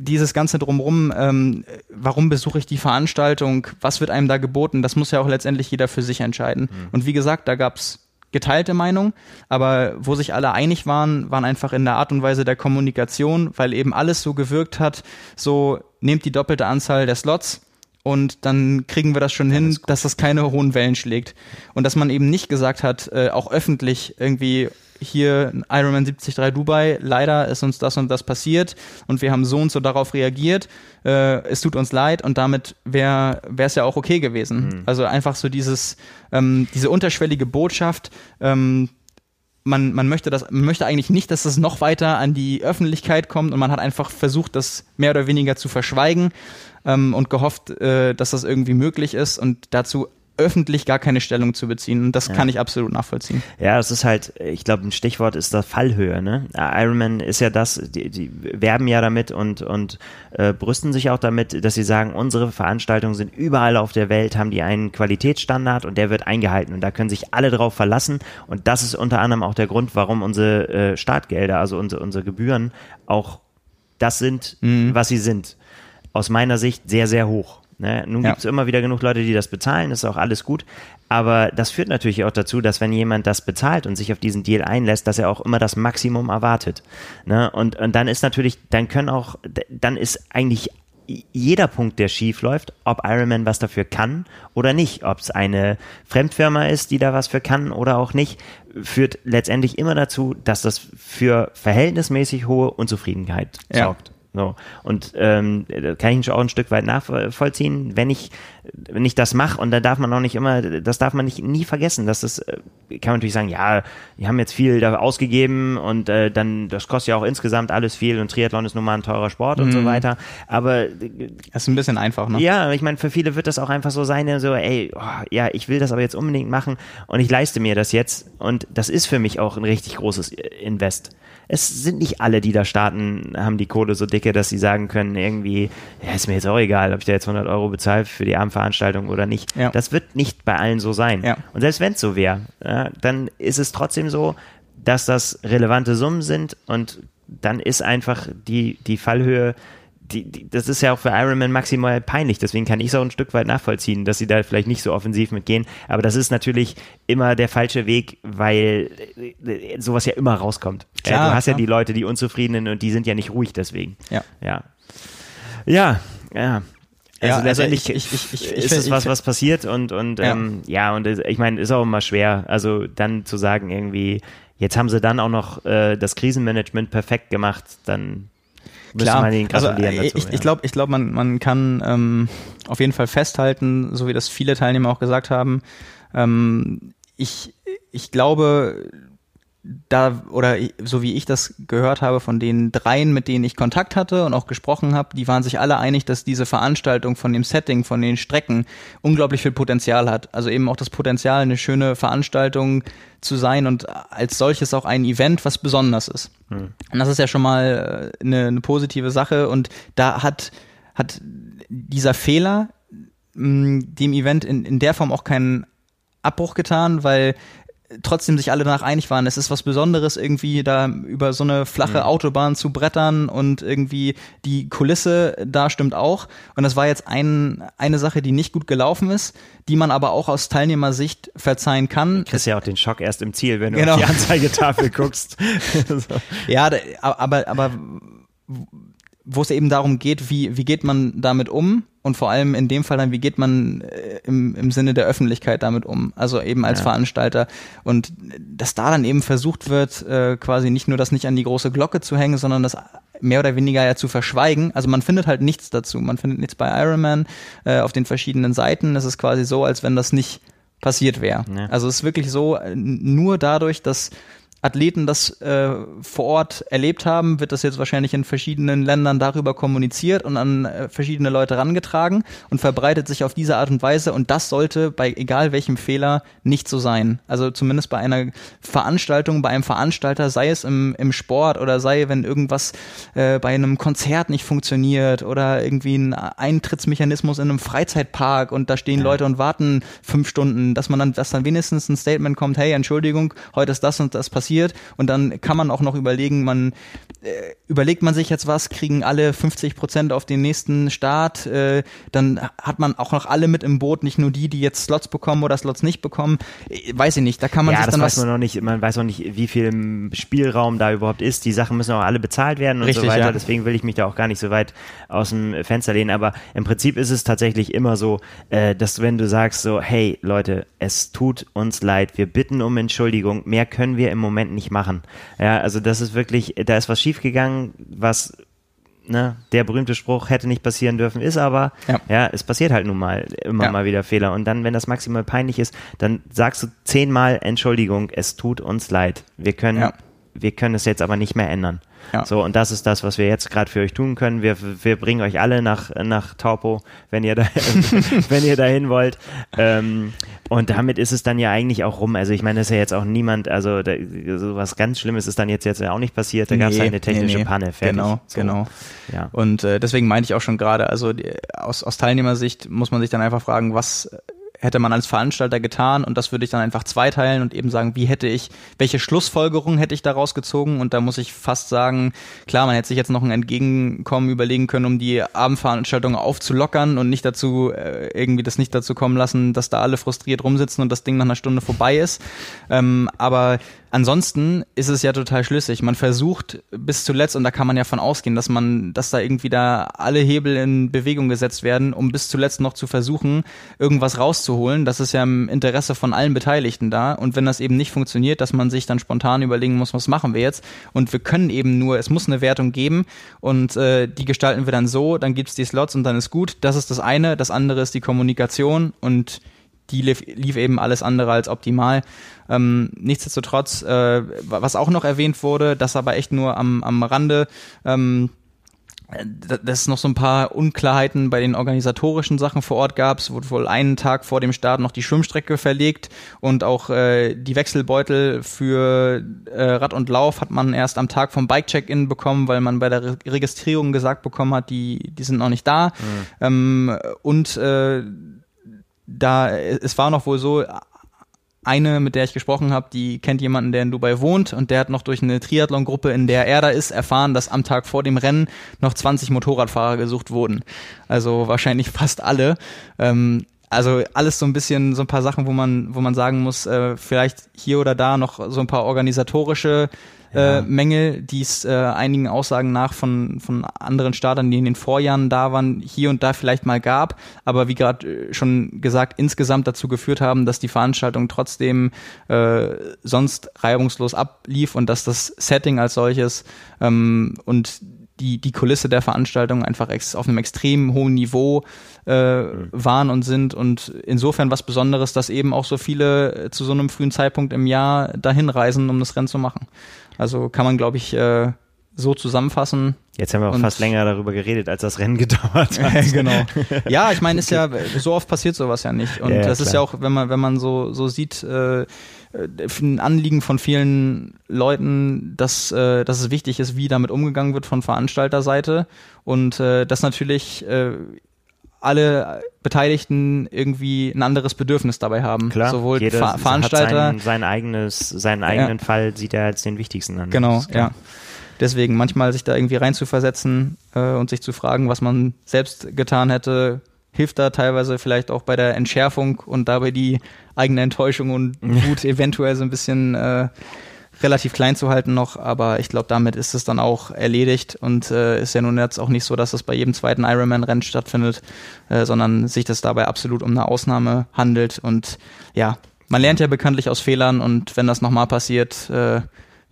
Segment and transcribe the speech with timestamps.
[0.00, 4.96] dieses ganze drumherum, ähm, warum besuche ich die Veranstaltung, was wird einem da geboten, das
[4.96, 6.68] muss ja auch letztendlich jeder für sich entscheiden.
[6.70, 6.88] Mhm.
[6.92, 9.12] Und wie gesagt, da gab's geteilte Meinung,
[9.48, 13.50] aber wo sich alle einig waren, waren einfach in der Art und Weise der Kommunikation,
[13.56, 15.02] weil eben alles so gewirkt hat,
[15.36, 17.62] so nehmt die doppelte Anzahl der Slots
[18.02, 21.34] und dann kriegen wir das schon hin, dass das keine hohen Wellen schlägt.
[21.74, 24.70] Und dass man eben nicht gesagt hat, äh, auch öffentlich irgendwie,
[25.00, 28.76] hier Ironman 73 Dubai, leider ist uns das und das passiert
[29.06, 30.68] und wir haben so und so darauf reagiert.
[31.04, 34.68] Äh, es tut uns leid und damit wäre es ja auch okay gewesen.
[34.68, 34.82] Mhm.
[34.86, 35.96] Also einfach so dieses,
[36.32, 38.90] ähm, diese unterschwellige Botschaft, ähm,
[39.64, 43.28] man, man möchte das, man möchte eigentlich nicht, dass das noch weiter an die Öffentlichkeit
[43.28, 46.32] kommt und man hat einfach versucht, das mehr oder weniger zu verschweigen
[46.84, 50.08] ähm, und gehofft, äh, dass das irgendwie möglich ist und dazu
[50.40, 52.04] öffentlich gar keine Stellung zu beziehen.
[52.06, 52.34] Und das ja.
[52.34, 53.42] kann ich absolut nachvollziehen.
[53.58, 56.22] Ja, es ist halt, ich glaube, ein Stichwort ist da Fallhöhe.
[56.22, 56.46] Ne?
[56.54, 58.30] Ironman ist ja das, die, die
[58.60, 59.98] werben ja damit und, und
[60.32, 64.36] äh, brüsten sich auch damit, dass sie sagen, unsere Veranstaltungen sind überall auf der Welt,
[64.36, 66.74] haben die einen Qualitätsstandard und der wird eingehalten.
[66.74, 68.18] Und da können sich alle drauf verlassen.
[68.46, 72.24] Und das ist unter anderem auch der Grund, warum unsere äh, Startgelder, also unsere, unsere
[72.24, 72.72] Gebühren,
[73.06, 73.40] auch
[73.98, 74.94] das sind, mhm.
[74.94, 75.56] was sie sind.
[76.12, 77.60] Aus meiner Sicht sehr, sehr hoch.
[77.80, 78.04] Ne?
[78.06, 78.30] Nun ja.
[78.30, 80.66] gibt es immer wieder genug Leute, die das bezahlen, das ist auch alles gut.
[81.08, 84.42] Aber das führt natürlich auch dazu, dass wenn jemand das bezahlt und sich auf diesen
[84.42, 86.82] Deal einlässt, dass er auch immer das Maximum erwartet.
[87.24, 87.50] Ne?
[87.50, 89.36] Und, und dann ist natürlich, dann können auch,
[89.70, 90.70] dann ist eigentlich
[91.32, 95.76] jeder Punkt, der schief läuft, ob Ironman was dafür kann oder nicht, ob es eine
[96.04, 98.40] Fremdfirma ist, die da was für kann oder auch nicht,
[98.82, 103.96] führt letztendlich immer dazu, dass das für verhältnismäßig hohe Unzufriedenheit ja.
[104.32, 104.54] So.
[104.84, 108.30] Und ähm, da kann ich auch ein Stück weit nachvollziehen, wenn ich,
[108.72, 111.42] wenn ich das mache und da darf man auch nicht immer, das darf man nicht
[111.42, 112.58] nie vergessen, dass das, äh,
[113.00, 113.82] kann man natürlich sagen, ja,
[114.18, 117.96] die haben jetzt viel da ausgegeben und äh, dann, das kostet ja auch insgesamt alles
[117.96, 119.64] viel und Triathlon ist nun mal ein teurer Sport mhm.
[119.64, 119.86] und so mhm.
[119.86, 120.16] weiter.
[120.46, 120.86] Aber
[121.52, 122.40] das ist ein bisschen einfach, ne?
[122.40, 125.48] Ja, ich meine, für viele wird das auch einfach so sein, so, ey, oh, ja,
[125.52, 126.76] ich will das aber jetzt unbedingt machen
[127.08, 130.28] und ich leiste mir das jetzt und das ist für mich auch ein richtig großes
[130.62, 131.10] Invest
[131.52, 134.86] es sind nicht alle, die da starten, haben die Kohle so dicke, dass sie sagen
[134.86, 135.68] können, irgendwie,
[136.00, 138.36] ja, ist mir jetzt auch egal, ob ich da jetzt 100 Euro bezahle für die
[138.36, 139.56] Abendveranstaltung oder nicht.
[139.56, 139.70] Ja.
[139.70, 141.24] Das wird nicht bei allen so sein.
[141.24, 141.38] Ja.
[141.52, 144.36] Und selbst wenn es so wäre, ja, dann ist es trotzdem so,
[144.84, 149.56] dass das relevante Summen sind und dann ist einfach die, die Fallhöhe
[150.12, 152.38] die, die, das ist ja auch für Ironman maximal peinlich.
[152.38, 154.92] Deswegen kann ich es auch ein Stück weit nachvollziehen, dass sie da vielleicht nicht so
[154.92, 155.66] offensiv mitgehen.
[155.88, 158.90] Aber das ist natürlich immer der falsche Weg, weil
[159.44, 160.86] äh, sowas ja immer rauskommt.
[161.02, 161.54] Klar, du hast klar.
[161.54, 163.96] ja die Leute, die Unzufriedenen und die sind ja nicht ruhig deswegen.
[164.10, 164.24] Ja.
[164.40, 164.64] Ja.
[165.66, 166.00] Ja.
[166.34, 166.62] ja.
[167.22, 170.62] Also, ja, letztendlich ich, ich, ich, ist es was, was passiert und, und ja, ähm,
[170.66, 172.44] ja und ich meine, ist auch immer schwer.
[172.48, 174.22] Also dann zu sagen, irgendwie,
[174.56, 178.30] jetzt haben sie dann auch noch äh, das Krisenmanagement perfekt gemacht, dann
[178.96, 182.28] Klar, also äh, ich, ich glaube, ich glaub, man, man kann ähm,
[182.68, 185.62] auf jeden Fall festhalten, so wie das viele Teilnehmer auch gesagt haben.
[186.14, 187.54] Ähm, ich,
[187.92, 188.90] ich glaube,
[189.62, 193.94] da oder so wie ich das gehört habe von den dreien, mit denen ich Kontakt
[193.94, 197.44] hatte und auch gesprochen habe, die waren sich alle einig, dass diese Veranstaltung von dem
[197.44, 198.64] Setting, von den Strecken
[199.02, 200.34] unglaublich viel Potenzial hat.
[200.34, 202.84] Also eben auch das Potenzial, eine schöne Veranstaltung
[203.20, 206.30] zu sein und als solches auch ein Event, was besonders ist.
[206.48, 206.72] Hm.
[206.90, 210.52] Und das ist ja schon mal äh, eine, eine positive Sache und da hat
[210.94, 211.20] hat
[211.68, 212.68] dieser Fehler
[213.34, 215.66] mh, dem Event in, in der Form auch keinen
[216.22, 217.34] Abbruch getan, weil
[218.02, 221.66] trotzdem sich alle danach einig waren, es ist was Besonderes, irgendwie da über so eine
[221.66, 222.04] flache mhm.
[222.04, 224.14] Autobahn zu brettern und irgendwie
[224.44, 226.28] die Kulisse da stimmt auch.
[226.54, 229.36] Und das war jetzt ein, eine Sache, die nicht gut gelaufen ist,
[229.68, 232.24] die man aber auch aus Teilnehmersicht verzeihen kann.
[232.24, 233.94] Du kriegst ja auch den Schock erst im Ziel, wenn du genau.
[233.94, 235.36] auf die Anzeigetafel guckst.
[235.88, 236.00] so.
[236.46, 236.70] Ja,
[237.00, 237.70] aber, aber
[239.24, 242.68] wo es eben darum geht, wie, wie geht man damit um und vor allem in
[242.68, 246.40] dem Fall dann, wie geht man äh, im, im Sinne der Öffentlichkeit damit um, also
[246.40, 246.84] eben als ja.
[246.84, 247.46] Veranstalter
[247.84, 251.42] und dass da dann eben versucht wird, äh, quasi nicht nur das nicht an die
[251.42, 252.76] große Glocke zu hängen, sondern das
[253.20, 254.74] mehr oder weniger ja zu verschweigen.
[254.74, 256.00] Also man findet halt nichts dazu.
[256.00, 257.26] Man findet nichts bei Ironman
[257.64, 258.96] äh, auf den verschiedenen Seiten.
[258.96, 260.40] Es ist quasi so, als wenn das nicht
[260.80, 261.44] passiert wäre.
[261.54, 261.66] Ja.
[261.66, 264.10] Also es ist wirklich so, nur dadurch, dass
[264.62, 265.70] Athleten das äh,
[266.02, 270.66] vor Ort erlebt haben, wird das jetzt wahrscheinlich in verschiedenen Ländern darüber kommuniziert und an
[270.66, 274.12] äh, verschiedene Leute rangetragen und verbreitet sich auf diese Art und Weise.
[274.12, 277.20] Und das sollte bei egal welchem Fehler nicht so sein.
[277.26, 282.08] Also zumindest bei einer Veranstaltung, bei einem Veranstalter, sei es im, im Sport oder sei,
[282.08, 282.72] wenn irgendwas
[283.14, 288.76] äh, bei einem Konzert nicht funktioniert oder irgendwie ein Eintrittsmechanismus in einem Freizeitpark und da
[288.76, 289.04] stehen ja.
[289.04, 292.72] Leute und warten fünf Stunden, dass man dann, dass dann wenigstens ein Statement kommt, hey,
[292.72, 294.74] Entschuldigung, heute ist das und das passiert passiert.
[294.96, 296.72] Und dann kann man auch noch überlegen, man
[297.22, 301.82] äh, überlegt man sich jetzt was, kriegen alle 50 Prozent auf den nächsten Start, äh,
[302.12, 305.08] dann hat man auch noch alle mit im Boot, nicht nur die, die jetzt Slots
[305.08, 306.38] bekommen oder Slots nicht bekommen,
[306.70, 308.24] äh, weiß ich nicht, da kann man ja, sich dann weiß was...
[308.24, 311.76] man noch nicht, man weiß auch nicht, wie viel Spielraum da überhaupt ist, die Sachen
[311.76, 313.32] müssen auch alle bezahlt werden und Richtig, so weiter, ja.
[313.32, 314.72] deswegen will ich mich da auch gar nicht so weit
[315.08, 319.18] aus dem Fenster lehnen, aber im Prinzip ist es tatsächlich immer so, äh, dass wenn
[319.18, 323.98] du sagst so, hey Leute, es tut uns leid, wir bitten um Entschuldigung, mehr können
[323.98, 325.02] wir im Moment Moment nicht machen.
[325.38, 328.36] Ja, also das ist wirklich, da ist was schiefgegangen, was
[329.08, 332.86] Ne, der berühmte Spruch hätte nicht passieren dürfen, ist aber, ja, ja es passiert halt
[332.86, 333.72] nun mal immer ja.
[333.72, 334.32] mal wieder Fehler.
[334.32, 338.90] Und dann, wenn das maximal peinlich ist, dann sagst du zehnmal Entschuldigung, es tut uns
[338.92, 339.24] leid.
[339.36, 339.94] Wir können, ja.
[340.34, 341.80] wir können es jetzt aber nicht mehr ändern.
[342.12, 342.24] Ja.
[342.26, 344.42] So, und das ist das, was wir jetzt gerade für euch tun können.
[344.42, 347.46] Wir, wir bringen euch alle nach, nach Taupo, wenn ihr da,
[348.28, 349.18] wenn ihr dahin wollt.
[349.56, 350.12] Ähm,
[350.48, 352.16] und damit ist es dann ja eigentlich auch rum.
[352.16, 353.92] Also ich meine, das ist ja jetzt auch niemand, also da,
[354.36, 356.50] so was ganz Schlimmes ist dann jetzt jetzt ja auch nicht passiert.
[356.50, 357.48] Da nee, gab es halt eine technische nee, nee.
[357.48, 357.72] Panne.
[357.72, 357.96] Fertig.
[357.96, 358.40] Genau, so.
[358.40, 358.66] genau.
[359.12, 359.28] Ja.
[359.32, 363.00] Und äh, deswegen meinte ich auch schon gerade, also die, aus, aus Teilnehmersicht muss man
[363.00, 364.10] sich dann einfach fragen, was
[364.60, 367.96] hätte man als Veranstalter getan und das würde ich dann einfach zweiteilen und eben sagen,
[367.96, 372.12] wie hätte ich, welche Schlussfolgerung hätte ich daraus gezogen und da muss ich fast sagen,
[372.46, 377.08] klar, man hätte sich jetzt noch ein Entgegenkommen überlegen können, um die Abendveranstaltung aufzulockern und
[377.08, 380.92] nicht dazu, äh, irgendwie das nicht dazu kommen lassen, dass da alle frustriert rumsitzen und
[380.92, 382.20] das Ding nach einer Stunde vorbei ist.
[382.68, 383.58] Ähm, aber
[383.90, 385.82] ansonsten ist es ja total schlüssig.
[385.82, 389.18] Man versucht bis zuletzt, und da kann man ja von ausgehen, dass man, dass da
[389.18, 393.44] irgendwie da alle Hebel in Bewegung gesetzt werden, um bis zuletzt noch zu versuchen,
[393.78, 394.84] irgendwas rauszuholen.
[394.84, 397.12] Das ist ja im Interesse von allen Beteiligten da.
[397.12, 400.34] Und wenn das eben nicht funktioniert, dass man sich dann spontan überlegen muss, was machen
[400.34, 400.64] wir jetzt?
[400.92, 403.06] Und wir können eben nur, es muss eine Wertung geben
[403.40, 406.58] und äh, die gestalten wir dann so, dann gibt's die Slots und dann ist gut.
[406.60, 407.36] Das ist das eine.
[407.36, 409.40] Das andere ist die Kommunikation und
[409.90, 412.02] die lief, lief eben alles andere als optimal.
[412.48, 417.46] Ähm, nichtsdestotrotz, äh, was auch noch erwähnt wurde, das aber echt nur am, am Rande,
[417.84, 418.30] ähm,
[419.42, 423.18] dass es noch so ein paar Unklarheiten bei den organisatorischen Sachen vor Ort gab.
[423.18, 426.10] Es wurde wohl einen Tag vor dem Start noch die Schwimmstrecke verlegt
[426.40, 431.32] und auch äh, die Wechselbeutel für äh, Rad und Lauf hat man erst am Tag
[431.32, 435.38] vom Bike-Check-In bekommen, weil man bei der Re Registrierung gesagt bekommen hat, die, die sind
[435.38, 435.88] noch nicht da.
[435.88, 436.26] Mhm.
[436.40, 438.02] Ähm, und äh,
[439.18, 440.64] da, es war noch wohl so,
[441.64, 444.80] eine, mit der ich gesprochen habe, die kennt jemanden, der in Dubai wohnt und der
[444.80, 448.02] hat noch durch eine Triathlon-Gruppe, in der er da ist, erfahren, dass am Tag vor
[448.02, 448.48] dem Rennen
[448.80, 450.64] noch 20 Motorradfahrer gesucht wurden.
[451.06, 452.56] Also wahrscheinlich fast alle.
[452.98, 456.40] Ähm, also alles so ein bisschen so ein paar Sachen, wo man, wo man sagen
[456.40, 459.90] muss, äh, vielleicht hier oder da noch so ein paar organisatorische
[460.32, 460.58] ja.
[460.58, 464.74] äh, Mängel, die es äh, einigen Aussagen nach von, von anderen Startern, die in den
[464.74, 469.18] Vorjahren da waren, hier und da vielleicht mal gab, aber wie gerade äh, schon gesagt,
[469.18, 471.90] insgesamt dazu geführt haben, dass die Veranstaltung trotzdem
[472.28, 472.68] äh,
[473.02, 476.44] sonst reibungslos ablief und dass das Setting als solches
[476.80, 477.80] ähm, und
[478.20, 481.64] die, die Kulisse der Veranstaltung einfach auf einem extrem hohen Niveau
[482.06, 482.68] äh, mhm.
[482.72, 486.72] waren und sind und insofern was Besonderes, dass eben auch so viele äh, zu so
[486.72, 489.66] einem frühen Zeitpunkt im Jahr dahin reisen, um das Rennen zu machen.
[490.20, 491.52] Also kann man, glaube ich, äh,
[491.96, 492.94] so zusammenfassen.
[493.16, 496.04] Jetzt haben wir auch fast länger darüber geredet, als das Rennen gedauert hat.
[496.12, 496.44] genau.
[496.86, 499.22] Ja, ich meine, ist ja so oft passiert sowas ja nicht.
[499.22, 499.66] Und ja, ja, das klar.
[499.66, 501.86] ist ja auch, wenn man wenn man so so sieht, äh,
[502.34, 507.64] ein Anliegen von vielen Leuten, dass äh, dass es wichtig ist, wie damit umgegangen wird
[507.64, 508.86] von Veranstalterseite
[509.24, 510.92] und äh, das natürlich äh,
[511.80, 515.48] alle Beteiligten irgendwie ein anderes Bedürfnis dabei haben.
[515.48, 518.84] Klar, sowohl jeder Ver Veranstalter, hat sein, sein eigenes, seinen eigenen ja.
[518.84, 520.30] Fall sieht er als den wichtigsten an.
[520.30, 520.90] Genau, ja.
[521.58, 526.30] Deswegen manchmal sich da irgendwie reinzuversetzen äh, und sich zu fragen, was man selbst getan
[526.30, 526.80] hätte,
[527.12, 530.20] hilft da teilweise vielleicht auch bei der Entschärfung und dabei die
[530.54, 533.48] eigene Enttäuschung und Wut eventuell so ein bisschen äh,
[534.22, 538.10] relativ klein zu halten noch, aber ich glaube, damit ist es dann auch erledigt und
[538.10, 541.42] äh, ist ja nun jetzt auch nicht so, dass es bei jedem zweiten Ironman-Rennen stattfindet,
[541.88, 545.18] äh, sondern sich das dabei absolut um eine Ausnahme handelt und
[545.54, 545.78] ja,
[546.08, 549.22] man lernt ja bekanntlich aus Fehlern und wenn das nochmal passiert, äh,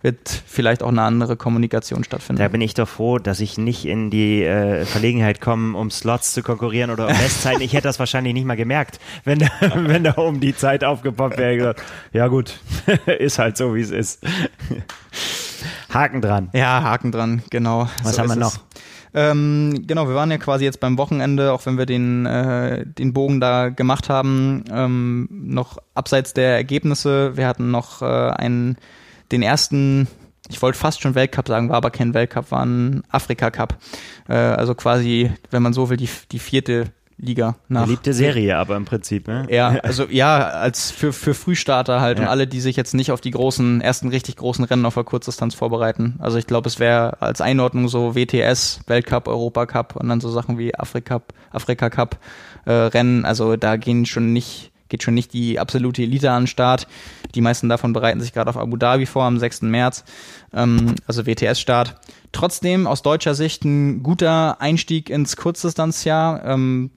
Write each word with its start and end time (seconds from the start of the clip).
wird 0.01 0.29
vielleicht 0.47 0.81
auch 0.81 0.89
eine 0.89 1.01
andere 1.01 1.35
Kommunikation 1.35 2.03
stattfinden. 2.03 2.41
Da 2.41 2.47
bin 2.47 2.61
ich 2.61 2.73
doch 2.73 2.87
froh, 2.87 3.19
dass 3.19 3.39
ich 3.41 3.57
nicht 3.57 3.85
in 3.85 4.09
die 4.09 4.43
äh, 4.43 4.85
Verlegenheit 4.85 5.41
komme, 5.41 5.77
um 5.77 5.91
Slots 5.91 6.33
zu 6.33 6.41
konkurrieren 6.41 6.89
oder 6.89 7.07
um 7.07 7.17
Bestzeiten. 7.17 7.61
Ich 7.61 7.73
hätte 7.73 7.87
das 7.87 7.99
wahrscheinlich 7.99 8.33
nicht 8.33 8.45
mal 8.45 8.55
gemerkt, 8.55 8.99
wenn, 9.25 9.39
wenn 9.75 10.03
da 10.03 10.13
um 10.13 10.39
die 10.39 10.55
Zeit 10.55 10.83
aufgepoppt 10.83 11.37
wäre. 11.37 11.57
Gesagt, 11.57 11.83
ja 12.13 12.27
gut, 12.27 12.59
ist 13.19 13.39
halt 13.39 13.57
so, 13.57 13.75
wie 13.75 13.81
es 13.81 13.91
ist. 13.91 14.23
Haken 15.93 16.21
dran. 16.21 16.49
Ja, 16.53 16.81
Haken 16.81 17.11
dran, 17.11 17.43
genau. 17.49 17.89
Was 18.03 18.15
so 18.15 18.21
haben 18.21 18.29
wir 18.29 18.35
noch? 18.35 18.57
Ähm, 19.13 19.85
genau, 19.87 20.07
wir 20.07 20.15
waren 20.15 20.29
ja 20.29 20.37
quasi 20.37 20.65
jetzt 20.65 20.79
beim 20.79 20.97
Wochenende, 20.97 21.51
auch 21.51 21.65
wenn 21.65 21.77
wir 21.77 21.85
den, 21.85 22.25
äh, 22.25 22.85
den 22.85 23.13
Bogen 23.13 23.39
da 23.39 23.69
gemacht 23.69 24.07
haben, 24.09 24.63
ähm, 24.71 25.27
noch 25.31 25.79
abseits 25.95 26.33
der 26.33 26.55
Ergebnisse. 26.55 27.35
Wir 27.35 27.47
hatten 27.47 27.71
noch 27.71 28.01
äh, 28.01 28.05
einen, 28.05 28.77
den 29.31 29.41
ersten, 29.41 30.07
ich 30.49 30.61
wollte 30.61 30.77
fast 30.77 31.01
schon 31.01 31.15
Weltcup 31.15 31.47
sagen, 31.47 31.69
war 31.69 31.77
aber 31.77 31.91
kein 31.91 32.13
Weltcup, 32.13 32.51
war 32.51 32.65
ein 32.65 33.03
Afrika-Cup. 33.09 33.77
Äh, 34.27 34.33
also 34.33 34.75
quasi, 34.75 35.31
wenn 35.51 35.63
man 35.63 35.73
so 35.73 35.89
will, 35.89 35.97
die, 35.97 36.09
die 36.31 36.39
vierte 36.39 36.91
Liga 37.21 37.57
nach. 37.67 37.83
Beliebte 37.83 38.13
Serie, 38.13 38.57
aber 38.57 38.77
im 38.77 38.85
Prinzip, 38.85 39.27
ne? 39.27 39.45
Ja, 39.49 39.67
also 39.83 40.05
ja, 40.09 40.47
als 40.47 40.89
für, 40.89 41.11
für 41.11 41.33
Frühstarter 41.33 41.99
halt 41.99 42.17
ja. 42.17 42.23
und 42.23 42.29
alle, 42.29 42.47
die 42.47 42.61
sich 42.61 42.77
jetzt 42.77 42.93
nicht 42.93 43.11
auf 43.11 43.19
die 43.19 43.31
großen, 43.31 43.81
ersten 43.81 44.07
richtig 44.07 44.37
großen 44.37 44.63
Rennen 44.63 44.85
auf 44.85 44.93
der 44.93 45.03
Kurzdistanz 45.03 45.53
vorbereiten. 45.53 46.15
Also 46.19 46.37
ich 46.37 46.47
glaube, 46.47 46.69
es 46.69 46.79
wäre 46.79 47.21
als 47.21 47.41
Einordnung 47.41 47.89
so 47.89 48.15
WTS, 48.15 48.81
Weltcup, 48.87 49.27
Europacup 49.27 49.97
und 49.97 50.07
dann 50.07 50.21
so 50.21 50.29
Sachen 50.29 50.57
wie 50.57 50.73
Afrika, 50.75 51.21
Afrika 51.51 51.89
Cup 51.89 52.19
äh, 52.65 52.71
Rennen. 52.71 53.25
Also 53.25 53.57
da 53.57 53.75
gehen 53.75 54.05
schon 54.05 54.31
nicht, 54.31 54.68
geht 54.89 55.03
schon 55.03 55.13
nicht 55.13 55.33
die 55.33 55.59
absolute 55.59 56.03
Elite 56.03 56.31
an 56.31 56.43
den 56.43 56.47
Start. 56.47 56.87
Die 57.35 57.41
meisten 57.41 57.69
davon 57.69 57.93
bereiten 57.93 58.19
sich 58.19 58.33
gerade 58.33 58.49
auf 58.49 58.57
Abu 58.57 58.75
Dhabi 58.75 59.05
vor 59.05 59.23
am 59.23 59.39
6. 59.39 59.63
März, 59.63 60.03
ähm, 60.53 60.95
also 61.07 61.25
WTS-Start. 61.25 61.95
Trotzdem 62.31 62.85
aus 62.85 63.01
deutscher 63.01 63.35
Sicht 63.35 63.63
ein 63.63 64.03
guter 64.03 64.61
Einstieg 64.61 65.09
ins 65.09 65.37
Kurzdistanzjahr. 65.37 66.43
Ähm, 66.45 66.91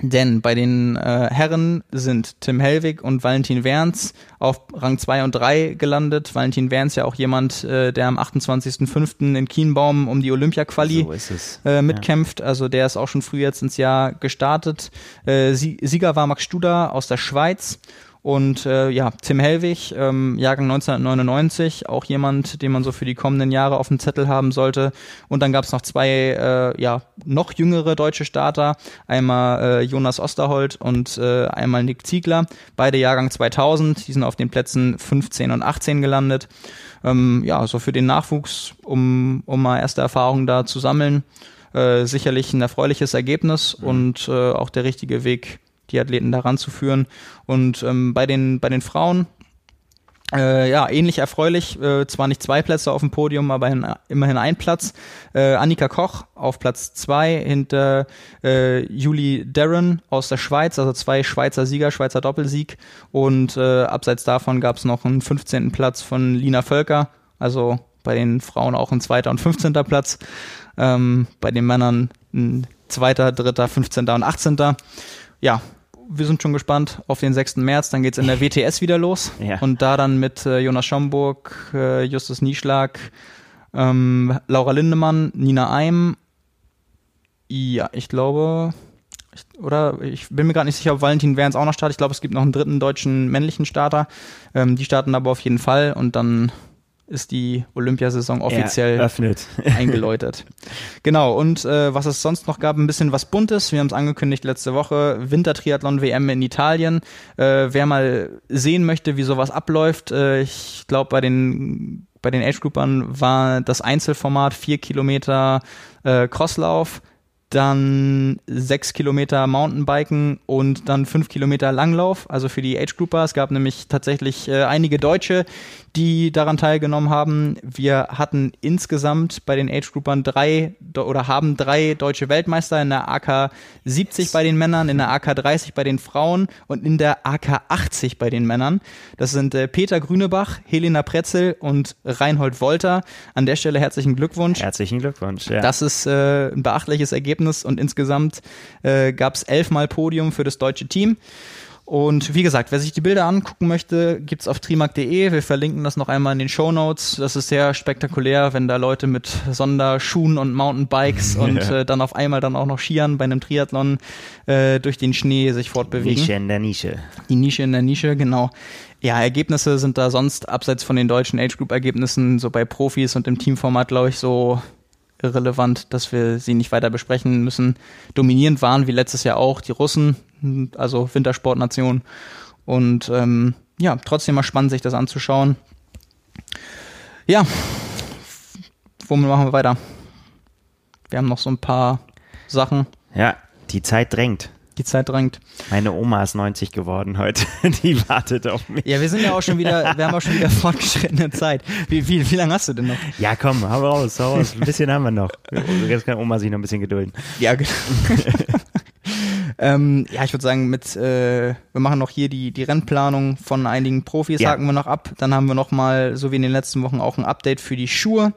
denn 0.00 0.40
bei 0.40 0.54
den 0.54 0.96
äh, 0.96 1.28
Herren 1.30 1.84
sind 1.92 2.40
Tim 2.40 2.60
Hellwig 2.60 3.02
und 3.02 3.22
Valentin 3.22 3.62
Werns 3.62 4.14
auf 4.38 4.62
Rang 4.72 4.98
2 4.98 5.24
und 5.24 5.34
3 5.34 5.74
gelandet. 5.74 6.34
Valentin 6.34 6.70
Werns 6.70 6.94
ja 6.94 7.04
auch 7.04 7.14
jemand, 7.14 7.64
äh, 7.64 7.92
der 7.92 8.08
am 8.08 8.18
28.05. 8.18 9.36
in 9.36 9.46
Kienbaum 9.46 10.08
um 10.08 10.22
die 10.22 10.32
Olympia-Quali 10.32 11.06
so 11.18 11.34
äh, 11.68 11.82
mitkämpft. 11.82 12.40
Ja. 12.40 12.46
Also 12.46 12.68
der 12.68 12.86
ist 12.86 12.96
auch 12.96 13.08
schon 13.08 13.22
früh 13.22 13.40
jetzt 13.40 13.62
ins 13.62 13.76
Jahr 13.76 14.12
gestartet. 14.12 14.90
Äh, 15.26 15.52
Sieger 15.52 16.16
war 16.16 16.26
Max 16.26 16.42
Studer 16.42 16.92
aus 16.92 17.06
der 17.06 17.18
Schweiz 17.18 17.78
und 18.22 18.66
äh, 18.66 18.88
ja, 18.90 19.10
Tim 19.20 19.40
Hellwig, 19.40 19.92
ähm, 19.98 20.38
Jahrgang 20.38 20.70
1999, 20.70 21.88
auch 21.88 22.04
jemand, 22.04 22.62
den 22.62 22.70
man 22.70 22.84
so 22.84 22.92
für 22.92 23.04
die 23.04 23.16
kommenden 23.16 23.50
Jahre 23.50 23.78
auf 23.78 23.88
dem 23.88 23.98
Zettel 23.98 24.28
haben 24.28 24.52
sollte. 24.52 24.92
Und 25.28 25.40
dann 25.40 25.52
gab 25.52 25.64
es 25.64 25.72
noch 25.72 25.80
zwei 25.80 26.08
äh, 26.08 26.80
ja, 26.80 27.02
noch 27.24 27.52
jüngere 27.52 27.96
deutsche 27.96 28.24
Starter, 28.24 28.76
einmal 29.08 29.62
äh, 29.62 29.80
Jonas 29.80 30.20
Osterholt 30.20 30.76
und 30.76 31.18
äh, 31.18 31.46
einmal 31.46 31.82
Nick 31.82 32.06
Ziegler, 32.06 32.46
beide 32.76 32.96
Jahrgang 32.96 33.28
2000, 33.28 34.06
die 34.06 34.12
sind 34.12 34.22
auf 34.22 34.36
den 34.36 34.50
Plätzen 34.50 35.00
15 35.00 35.50
und 35.50 35.62
18 35.62 36.00
gelandet. 36.00 36.48
Ähm, 37.02 37.42
ja, 37.44 37.66
so 37.66 37.80
für 37.80 37.92
den 37.92 38.06
Nachwuchs, 38.06 38.74
um, 38.84 39.42
um 39.46 39.60
mal 39.60 39.80
erste 39.80 40.00
Erfahrungen 40.00 40.46
da 40.46 40.64
zu 40.64 40.78
sammeln. 40.78 41.24
Äh, 41.74 42.04
sicherlich 42.04 42.52
ein 42.52 42.60
erfreuliches 42.60 43.14
Ergebnis 43.14 43.78
mhm. 43.80 43.88
und 43.88 44.28
äh, 44.28 44.52
auch 44.52 44.70
der 44.70 44.84
richtige 44.84 45.24
Weg 45.24 45.58
die 45.92 46.00
Athleten 46.00 46.32
daran 46.32 46.58
zu 46.58 46.70
führen. 46.70 47.06
Und 47.46 47.82
ähm, 47.82 48.14
bei, 48.14 48.26
den, 48.26 48.60
bei 48.60 48.68
den 48.68 48.80
Frauen 48.80 49.26
äh, 50.34 50.70
ja, 50.70 50.88
ähnlich 50.88 51.18
erfreulich, 51.18 51.80
äh, 51.80 52.06
zwar 52.06 52.26
nicht 52.26 52.42
zwei 52.42 52.62
Plätze 52.62 52.90
auf 52.90 53.00
dem 53.00 53.10
Podium, 53.10 53.50
aber 53.50 53.68
in, 53.68 53.86
immerhin 54.08 54.38
ein 54.38 54.56
Platz. 54.56 54.94
Äh, 55.34 55.54
Annika 55.54 55.88
Koch 55.88 56.24
auf 56.34 56.58
Platz 56.58 56.94
zwei 56.94 57.38
hinter 57.38 58.06
äh, 58.42 58.80
Julie 58.90 59.44
Darren 59.44 60.00
aus 60.08 60.28
der 60.28 60.38
Schweiz, 60.38 60.78
also 60.78 60.92
zwei 60.94 61.22
Schweizer 61.22 61.66
Sieger, 61.66 61.90
Schweizer 61.90 62.22
Doppelsieg. 62.22 62.78
Und 63.10 63.58
äh, 63.58 63.82
abseits 63.82 64.24
davon 64.24 64.60
gab 64.62 64.76
es 64.76 64.86
noch 64.86 65.04
einen 65.04 65.20
15. 65.20 65.70
Platz 65.70 66.00
von 66.00 66.34
Lina 66.34 66.62
Völker, 66.62 67.10
also 67.38 67.78
bei 68.02 68.14
den 68.14 68.40
Frauen 68.40 68.74
auch 68.74 68.90
ein 68.90 69.02
zweiter 69.02 69.30
und 69.30 69.40
15. 69.40 69.74
Platz. 69.84 70.18
Ähm, 70.78 71.26
bei 71.42 71.50
den 71.50 71.66
Männern 71.66 72.08
ein 72.32 72.66
zweiter, 72.88 73.32
dritter, 73.32 73.68
15. 73.68 74.08
und 74.08 74.22
18. 74.22 74.56
Ja, 75.42 75.60
wir 76.14 76.26
sind 76.26 76.42
schon 76.42 76.52
gespannt 76.52 77.02
auf 77.06 77.20
den 77.20 77.34
6. 77.34 77.56
März. 77.56 77.90
Dann 77.90 78.02
geht 78.02 78.14
es 78.14 78.18
in 78.18 78.26
der 78.26 78.40
WTS 78.40 78.80
wieder 78.80 78.98
los. 78.98 79.32
Ja. 79.40 79.58
Und 79.60 79.82
da 79.82 79.96
dann 79.96 80.18
mit 80.18 80.46
äh, 80.46 80.58
Jonas 80.58 80.84
Schomburg, 80.84 81.70
äh, 81.74 82.02
Justus 82.04 82.42
Nieschlag, 82.42 82.98
ähm, 83.74 84.38
Laura 84.48 84.72
Lindemann, 84.72 85.32
Nina 85.34 85.72
Eim. 85.72 86.16
Ja, 87.48 87.90
ich 87.92 88.08
glaube, 88.08 88.72
ich, 89.34 89.60
oder 89.60 90.00
ich 90.02 90.28
bin 90.30 90.46
mir 90.46 90.52
gerade 90.52 90.66
nicht 90.66 90.76
sicher, 90.76 90.94
ob 90.94 91.00
Valentin 91.00 91.36
Werns 91.36 91.56
auch 91.56 91.64
noch 91.64 91.74
startet. 91.74 91.94
Ich 91.94 91.98
glaube, 91.98 92.12
es 92.12 92.20
gibt 92.20 92.34
noch 92.34 92.42
einen 92.42 92.52
dritten 92.52 92.80
deutschen 92.80 93.28
männlichen 93.28 93.66
Starter. 93.66 94.08
Ähm, 94.54 94.76
die 94.76 94.84
starten 94.84 95.14
aber 95.14 95.30
auf 95.30 95.40
jeden 95.40 95.58
Fall 95.58 95.92
und 95.92 96.16
dann 96.16 96.52
ist 97.06 97.30
die 97.30 97.64
Olympiasaison 97.74 98.40
offiziell 98.40 99.00
eingeläutet. 99.64 100.44
Genau, 101.02 101.34
und 101.38 101.64
äh, 101.64 101.92
was 101.92 102.06
es 102.06 102.22
sonst 102.22 102.46
noch 102.46 102.58
gab, 102.58 102.76
ein 102.76 102.86
bisschen 102.86 103.12
was 103.12 103.26
Buntes. 103.26 103.72
Wir 103.72 103.80
haben 103.80 103.88
es 103.88 103.92
angekündigt 103.92 104.44
letzte 104.44 104.74
Woche, 104.74 105.18
Wintertriathlon-WM 105.20 106.28
in 106.30 106.42
Italien. 106.42 107.00
Äh, 107.36 107.68
wer 107.70 107.86
mal 107.86 108.40
sehen 108.48 108.84
möchte, 108.84 109.16
wie 109.16 109.22
sowas 109.24 109.50
abläuft, 109.50 110.10
äh, 110.10 110.40
ich 110.40 110.84
glaube, 110.86 111.08
bei 111.10 111.20
den 111.20 112.06
bei 112.22 112.30
den 112.30 112.42
Age-Groupern 112.42 113.20
war 113.20 113.60
das 113.60 113.80
Einzelformat 113.80 114.54
vier 114.54 114.78
Kilometer 114.78 115.60
äh, 116.04 116.28
Crosslauf, 116.28 117.02
dann 117.50 118.38
sechs 118.46 118.92
Kilometer 118.92 119.46
Mountainbiken 119.46 120.40
und 120.46 120.88
dann 120.88 121.04
fünf 121.04 121.28
Kilometer 121.28 121.70
Langlauf, 121.72 122.30
also 122.30 122.48
für 122.48 122.62
die 122.62 122.78
Age 122.78 122.96
Grouper. 122.96 123.24
Es 123.24 123.34
gab 123.34 123.50
nämlich 123.50 123.88
tatsächlich 123.88 124.48
äh, 124.48 124.62
einige 124.62 124.98
Deutsche, 124.98 125.44
die 125.96 126.32
daran 126.32 126.56
teilgenommen 126.56 127.10
haben. 127.10 127.56
Wir 127.62 128.08
hatten 128.10 128.52
insgesamt 128.60 129.44
bei 129.44 129.56
den 129.56 129.70
Age 129.70 129.92
Groupern 129.92 130.22
drei 130.22 130.74
oder 130.96 131.28
haben 131.28 131.56
drei 131.56 131.94
deutsche 131.94 132.28
Weltmeister 132.28 132.80
in 132.80 132.90
der 132.90 133.08
AK 133.08 133.50
70 133.84 134.32
bei 134.32 134.42
den 134.42 134.56
Männern, 134.56 134.88
in 134.88 134.98
der 134.98 135.10
AK 135.10 135.36
30 135.36 135.74
bei 135.74 135.84
den 135.84 135.98
Frauen 135.98 136.48
und 136.66 136.84
in 136.84 136.96
der 136.96 137.26
AK 137.26 137.62
80 137.68 138.18
bei 138.18 138.30
den 138.30 138.46
Männern. 138.46 138.80
Das 139.18 139.32
sind 139.32 139.54
äh, 139.54 139.68
Peter 139.68 140.00
Grünebach, 140.00 140.60
Helena 140.64 141.02
Pretzel 141.02 141.56
und 141.60 141.96
Reinhold 142.04 142.60
Wolter. 142.60 143.02
An 143.34 143.44
der 143.44 143.56
Stelle 143.56 143.78
herzlichen 143.78 144.16
Glückwunsch. 144.16 144.60
Herzlichen 144.62 144.98
Glückwunsch. 144.98 145.48
Ja. 145.48 145.60
Das 145.60 145.82
ist 145.82 146.06
äh, 146.06 146.48
ein 146.48 146.62
beachtliches 146.62 147.12
Ergebnis 147.12 147.64
und 147.64 147.78
insgesamt 147.78 148.40
äh, 148.82 149.12
gab 149.12 149.34
es 149.34 149.42
elfmal 149.42 149.88
Podium 149.88 150.32
für 150.32 150.44
das 150.44 150.56
deutsche 150.56 150.86
Team. 150.86 151.18
Und 151.92 152.34
wie 152.34 152.42
gesagt, 152.42 152.72
wer 152.72 152.80
sich 152.80 152.92
die 152.92 153.02
Bilder 153.02 153.26
angucken 153.26 153.68
möchte, 153.68 154.18
gibt's 154.22 154.48
auf 154.48 154.60
trimark.de. 154.60 155.30
Wir 155.30 155.42
verlinken 155.42 155.84
das 155.84 155.98
noch 155.98 156.08
einmal 156.08 156.32
in 156.32 156.38
den 156.38 156.48
Show 156.48 156.72
Notes. 156.72 157.16
Das 157.18 157.36
ist 157.36 157.48
sehr 157.48 157.74
spektakulär, 157.74 158.54
wenn 158.54 158.66
da 158.66 158.76
Leute 158.76 159.06
mit 159.06 159.28
Sonderschuhen 159.50 160.38
und 160.38 160.54
Mountainbikes 160.54 161.36
und 161.36 161.58
äh, 161.58 161.84
dann 161.84 162.00
auf 162.00 162.16
einmal 162.16 162.40
dann 162.40 162.56
auch 162.56 162.64
noch 162.64 162.78
Skiern 162.78 163.18
bei 163.18 163.24
einem 163.24 163.40
Triathlon 163.40 163.98
äh, 164.46 164.80
durch 164.80 164.96
den 164.96 165.12
Schnee 165.12 165.52
sich 165.52 165.68
fortbewegen. 165.68 166.18
Nische 166.18 166.32
in 166.32 166.48
der 166.48 166.60
Nische. 166.60 166.98
Die 167.28 167.36
Nische 167.36 167.62
in 167.62 167.72
der 167.72 167.82
Nische, 167.82 168.16
genau. 168.16 168.48
Ja, 169.02 169.20
Ergebnisse 169.20 169.78
sind 169.78 169.98
da 169.98 170.10
sonst 170.10 170.48
abseits 170.48 170.84
von 170.84 170.96
den 170.96 171.08
deutschen 171.08 171.38
Age 171.38 171.58
Group 171.58 171.72
Ergebnissen 171.72 172.38
so 172.38 172.48
bei 172.48 172.64
Profis 172.64 173.16
und 173.16 173.28
im 173.28 173.36
Teamformat, 173.36 173.88
glaube 173.88 174.08
ich, 174.08 174.18
so 174.18 174.62
irrelevant, 175.22 175.92
dass 175.92 176.10
wir 176.10 176.38
sie 176.38 176.54
nicht 176.54 176.72
weiter 176.72 176.88
besprechen 176.88 177.44
müssen. 177.44 177.76
Dominierend 178.14 178.62
waren 178.62 178.86
wie 178.86 178.92
letztes 178.92 179.24
Jahr 179.24 179.36
auch 179.36 179.60
die 179.60 179.72
Russen 179.72 180.16
also 180.76 181.08
Wintersportnation. 181.12 182.02
Und 182.64 183.10
ähm, 183.12 183.54
ja, 183.78 183.96
trotzdem 183.96 184.34
mal 184.34 184.42
spannend, 184.42 184.70
sich 184.70 184.80
das 184.80 184.94
anzuschauen. 184.94 185.56
Ja, 187.26 187.44
womit 189.08 189.28
machen 189.28 189.46
wir 189.46 189.52
weiter? 189.52 189.76
Wir 191.10 191.18
haben 191.18 191.28
noch 191.28 191.38
so 191.38 191.50
ein 191.50 191.58
paar 191.58 192.00
Sachen. 192.46 192.86
Ja, 193.14 193.36
die 193.70 193.82
Zeit 193.82 194.12
drängt. 194.12 194.50
Die 194.78 194.84
Zeit 194.84 195.10
drängt. 195.10 195.38
Meine 195.70 195.92
Oma 195.92 196.22
ist 196.22 196.34
90 196.34 196.72
geworden 196.72 197.18
heute. 197.18 197.44
Die 197.82 198.08
wartet 198.08 198.46
auf 198.46 198.70
mich. 198.70 198.86
Ja, 198.86 199.02
wir 199.02 199.08
sind 199.10 199.22
ja 199.22 199.32
auch 199.32 199.42
schon 199.42 199.58
wieder, 199.58 199.96
wir 199.96 200.06
haben 200.06 200.14
auch 200.14 200.22
schon 200.22 200.34
wieder 200.34 200.48
fortgeschrittene 200.62 201.28
Zeit. 201.30 201.62
Wie, 201.88 202.08
wie, 202.08 202.30
wie 202.30 202.36
lange 202.36 202.54
hast 202.54 202.68
du 202.68 202.72
denn 202.72 202.86
noch? 202.86 202.96
Ja, 203.18 203.36
komm, 203.36 203.68
hau 203.68 203.80
raus, 203.80 204.18
hau 204.18 204.36
raus. 204.36 204.54
Ein 204.54 204.60
bisschen 204.60 204.90
haben 204.90 205.02
wir 205.02 205.10
noch. 205.10 205.30
Jetzt 205.86 206.06
kann 206.06 206.16
Oma 206.16 206.38
sich 206.38 206.50
noch 206.50 206.58
ein 206.58 206.62
bisschen 206.62 206.80
gedulden. 206.80 207.12
Ja, 207.38 207.54
genau. 207.54 207.70
Ähm, 209.62 210.06
ja, 210.10 210.24
ich 210.24 210.32
würde 210.32 210.42
sagen, 210.42 210.66
mit 210.66 210.96
äh, 210.96 211.54
wir 211.72 211.80
machen 211.80 212.00
noch 212.00 212.10
hier 212.10 212.28
die 212.28 212.50
die 212.50 212.64
Rennplanung 212.64 213.36
von 213.36 213.68
einigen 213.68 214.02
Profis, 214.02 214.40
ja. 214.40 214.50
haken 214.50 214.66
wir 214.66 214.72
noch 214.72 214.88
ab. 214.88 215.10
Dann 215.18 215.32
haben 215.32 215.46
wir 215.46 215.54
noch 215.54 215.70
mal, 215.70 216.16
so 216.16 216.32
wie 216.32 216.36
in 216.36 216.42
den 216.42 216.50
letzten 216.50 216.82
Wochen, 216.82 217.00
auch 217.00 217.16
ein 217.16 217.24
Update 217.24 217.60
für 217.60 217.76
die 217.76 217.86
Schuhe 217.86 218.32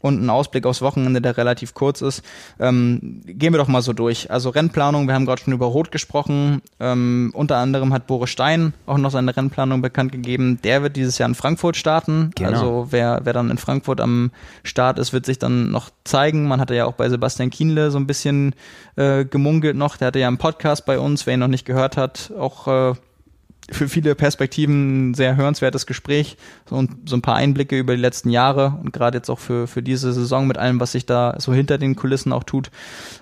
und 0.00 0.18
einen 0.18 0.30
Ausblick 0.30 0.66
aufs 0.66 0.82
Wochenende, 0.82 1.20
der 1.20 1.36
relativ 1.36 1.74
kurz 1.74 2.02
ist. 2.02 2.22
Ähm, 2.60 3.22
gehen 3.24 3.52
wir 3.52 3.58
doch 3.58 3.68
mal 3.68 3.82
so 3.82 3.92
durch. 3.92 4.30
Also 4.30 4.50
Rennplanung, 4.50 5.06
wir 5.06 5.14
haben 5.14 5.26
gerade 5.26 5.42
schon 5.42 5.52
über 5.52 5.66
Rot 5.66 5.90
gesprochen. 5.90 6.62
Ähm, 6.78 7.30
unter 7.34 7.56
anderem 7.56 7.92
hat 7.92 8.06
Boris 8.06 8.30
Stein 8.30 8.74
auch 8.86 8.98
noch 8.98 9.10
seine 9.10 9.36
Rennplanung 9.36 9.82
bekannt 9.82 10.12
gegeben. 10.12 10.60
Der 10.62 10.82
wird 10.82 10.96
dieses 10.96 11.18
Jahr 11.18 11.28
in 11.28 11.34
Frankfurt 11.34 11.76
starten. 11.76 12.30
Genau. 12.34 12.50
Also 12.50 12.86
wer, 12.90 13.20
wer 13.24 13.32
dann 13.32 13.50
in 13.50 13.58
Frankfurt 13.58 14.00
am 14.00 14.30
Start 14.62 14.98
ist, 14.98 15.12
wird 15.12 15.26
sich 15.26 15.38
dann 15.38 15.70
noch 15.70 15.90
zeigen. 16.04 16.46
Man 16.46 16.60
hatte 16.60 16.74
ja 16.74 16.86
auch 16.86 16.94
bei 16.94 17.08
Sebastian 17.08 17.50
Kienle 17.50 17.90
so 17.90 17.98
ein 17.98 18.06
bisschen 18.06 18.54
äh, 18.96 19.24
gemunkelt 19.24 19.76
noch. 19.76 19.96
Der 19.96 20.08
hatte 20.08 20.18
ja 20.18 20.28
einen 20.28 20.38
Podcast 20.38 20.86
bei 20.86 20.98
uns, 20.98 21.26
wer 21.26 21.34
ihn 21.34 21.40
noch 21.40 21.48
nicht 21.48 21.64
gehört 21.64 21.96
hat, 21.96 22.32
auch 22.38 22.68
äh, 22.68 22.94
für 23.70 23.88
viele 23.88 24.14
Perspektiven 24.14 25.10
ein 25.10 25.14
sehr 25.14 25.36
hörenswertes 25.36 25.86
Gespräch 25.86 26.36
so, 26.68 26.84
so 27.04 27.16
ein 27.16 27.22
paar 27.22 27.34
Einblicke 27.34 27.78
über 27.78 27.96
die 27.96 28.00
letzten 28.00 28.30
Jahre 28.30 28.78
und 28.80 28.92
gerade 28.92 29.18
jetzt 29.18 29.28
auch 29.28 29.40
für, 29.40 29.66
für 29.66 29.82
diese 29.82 30.12
Saison 30.12 30.46
mit 30.46 30.58
allem, 30.58 30.78
was 30.78 30.92
sich 30.92 31.06
da 31.06 31.34
so 31.38 31.52
hinter 31.52 31.78
den 31.78 31.96
Kulissen 31.96 32.32
auch 32.32 32.44
tut. 32.44 32.70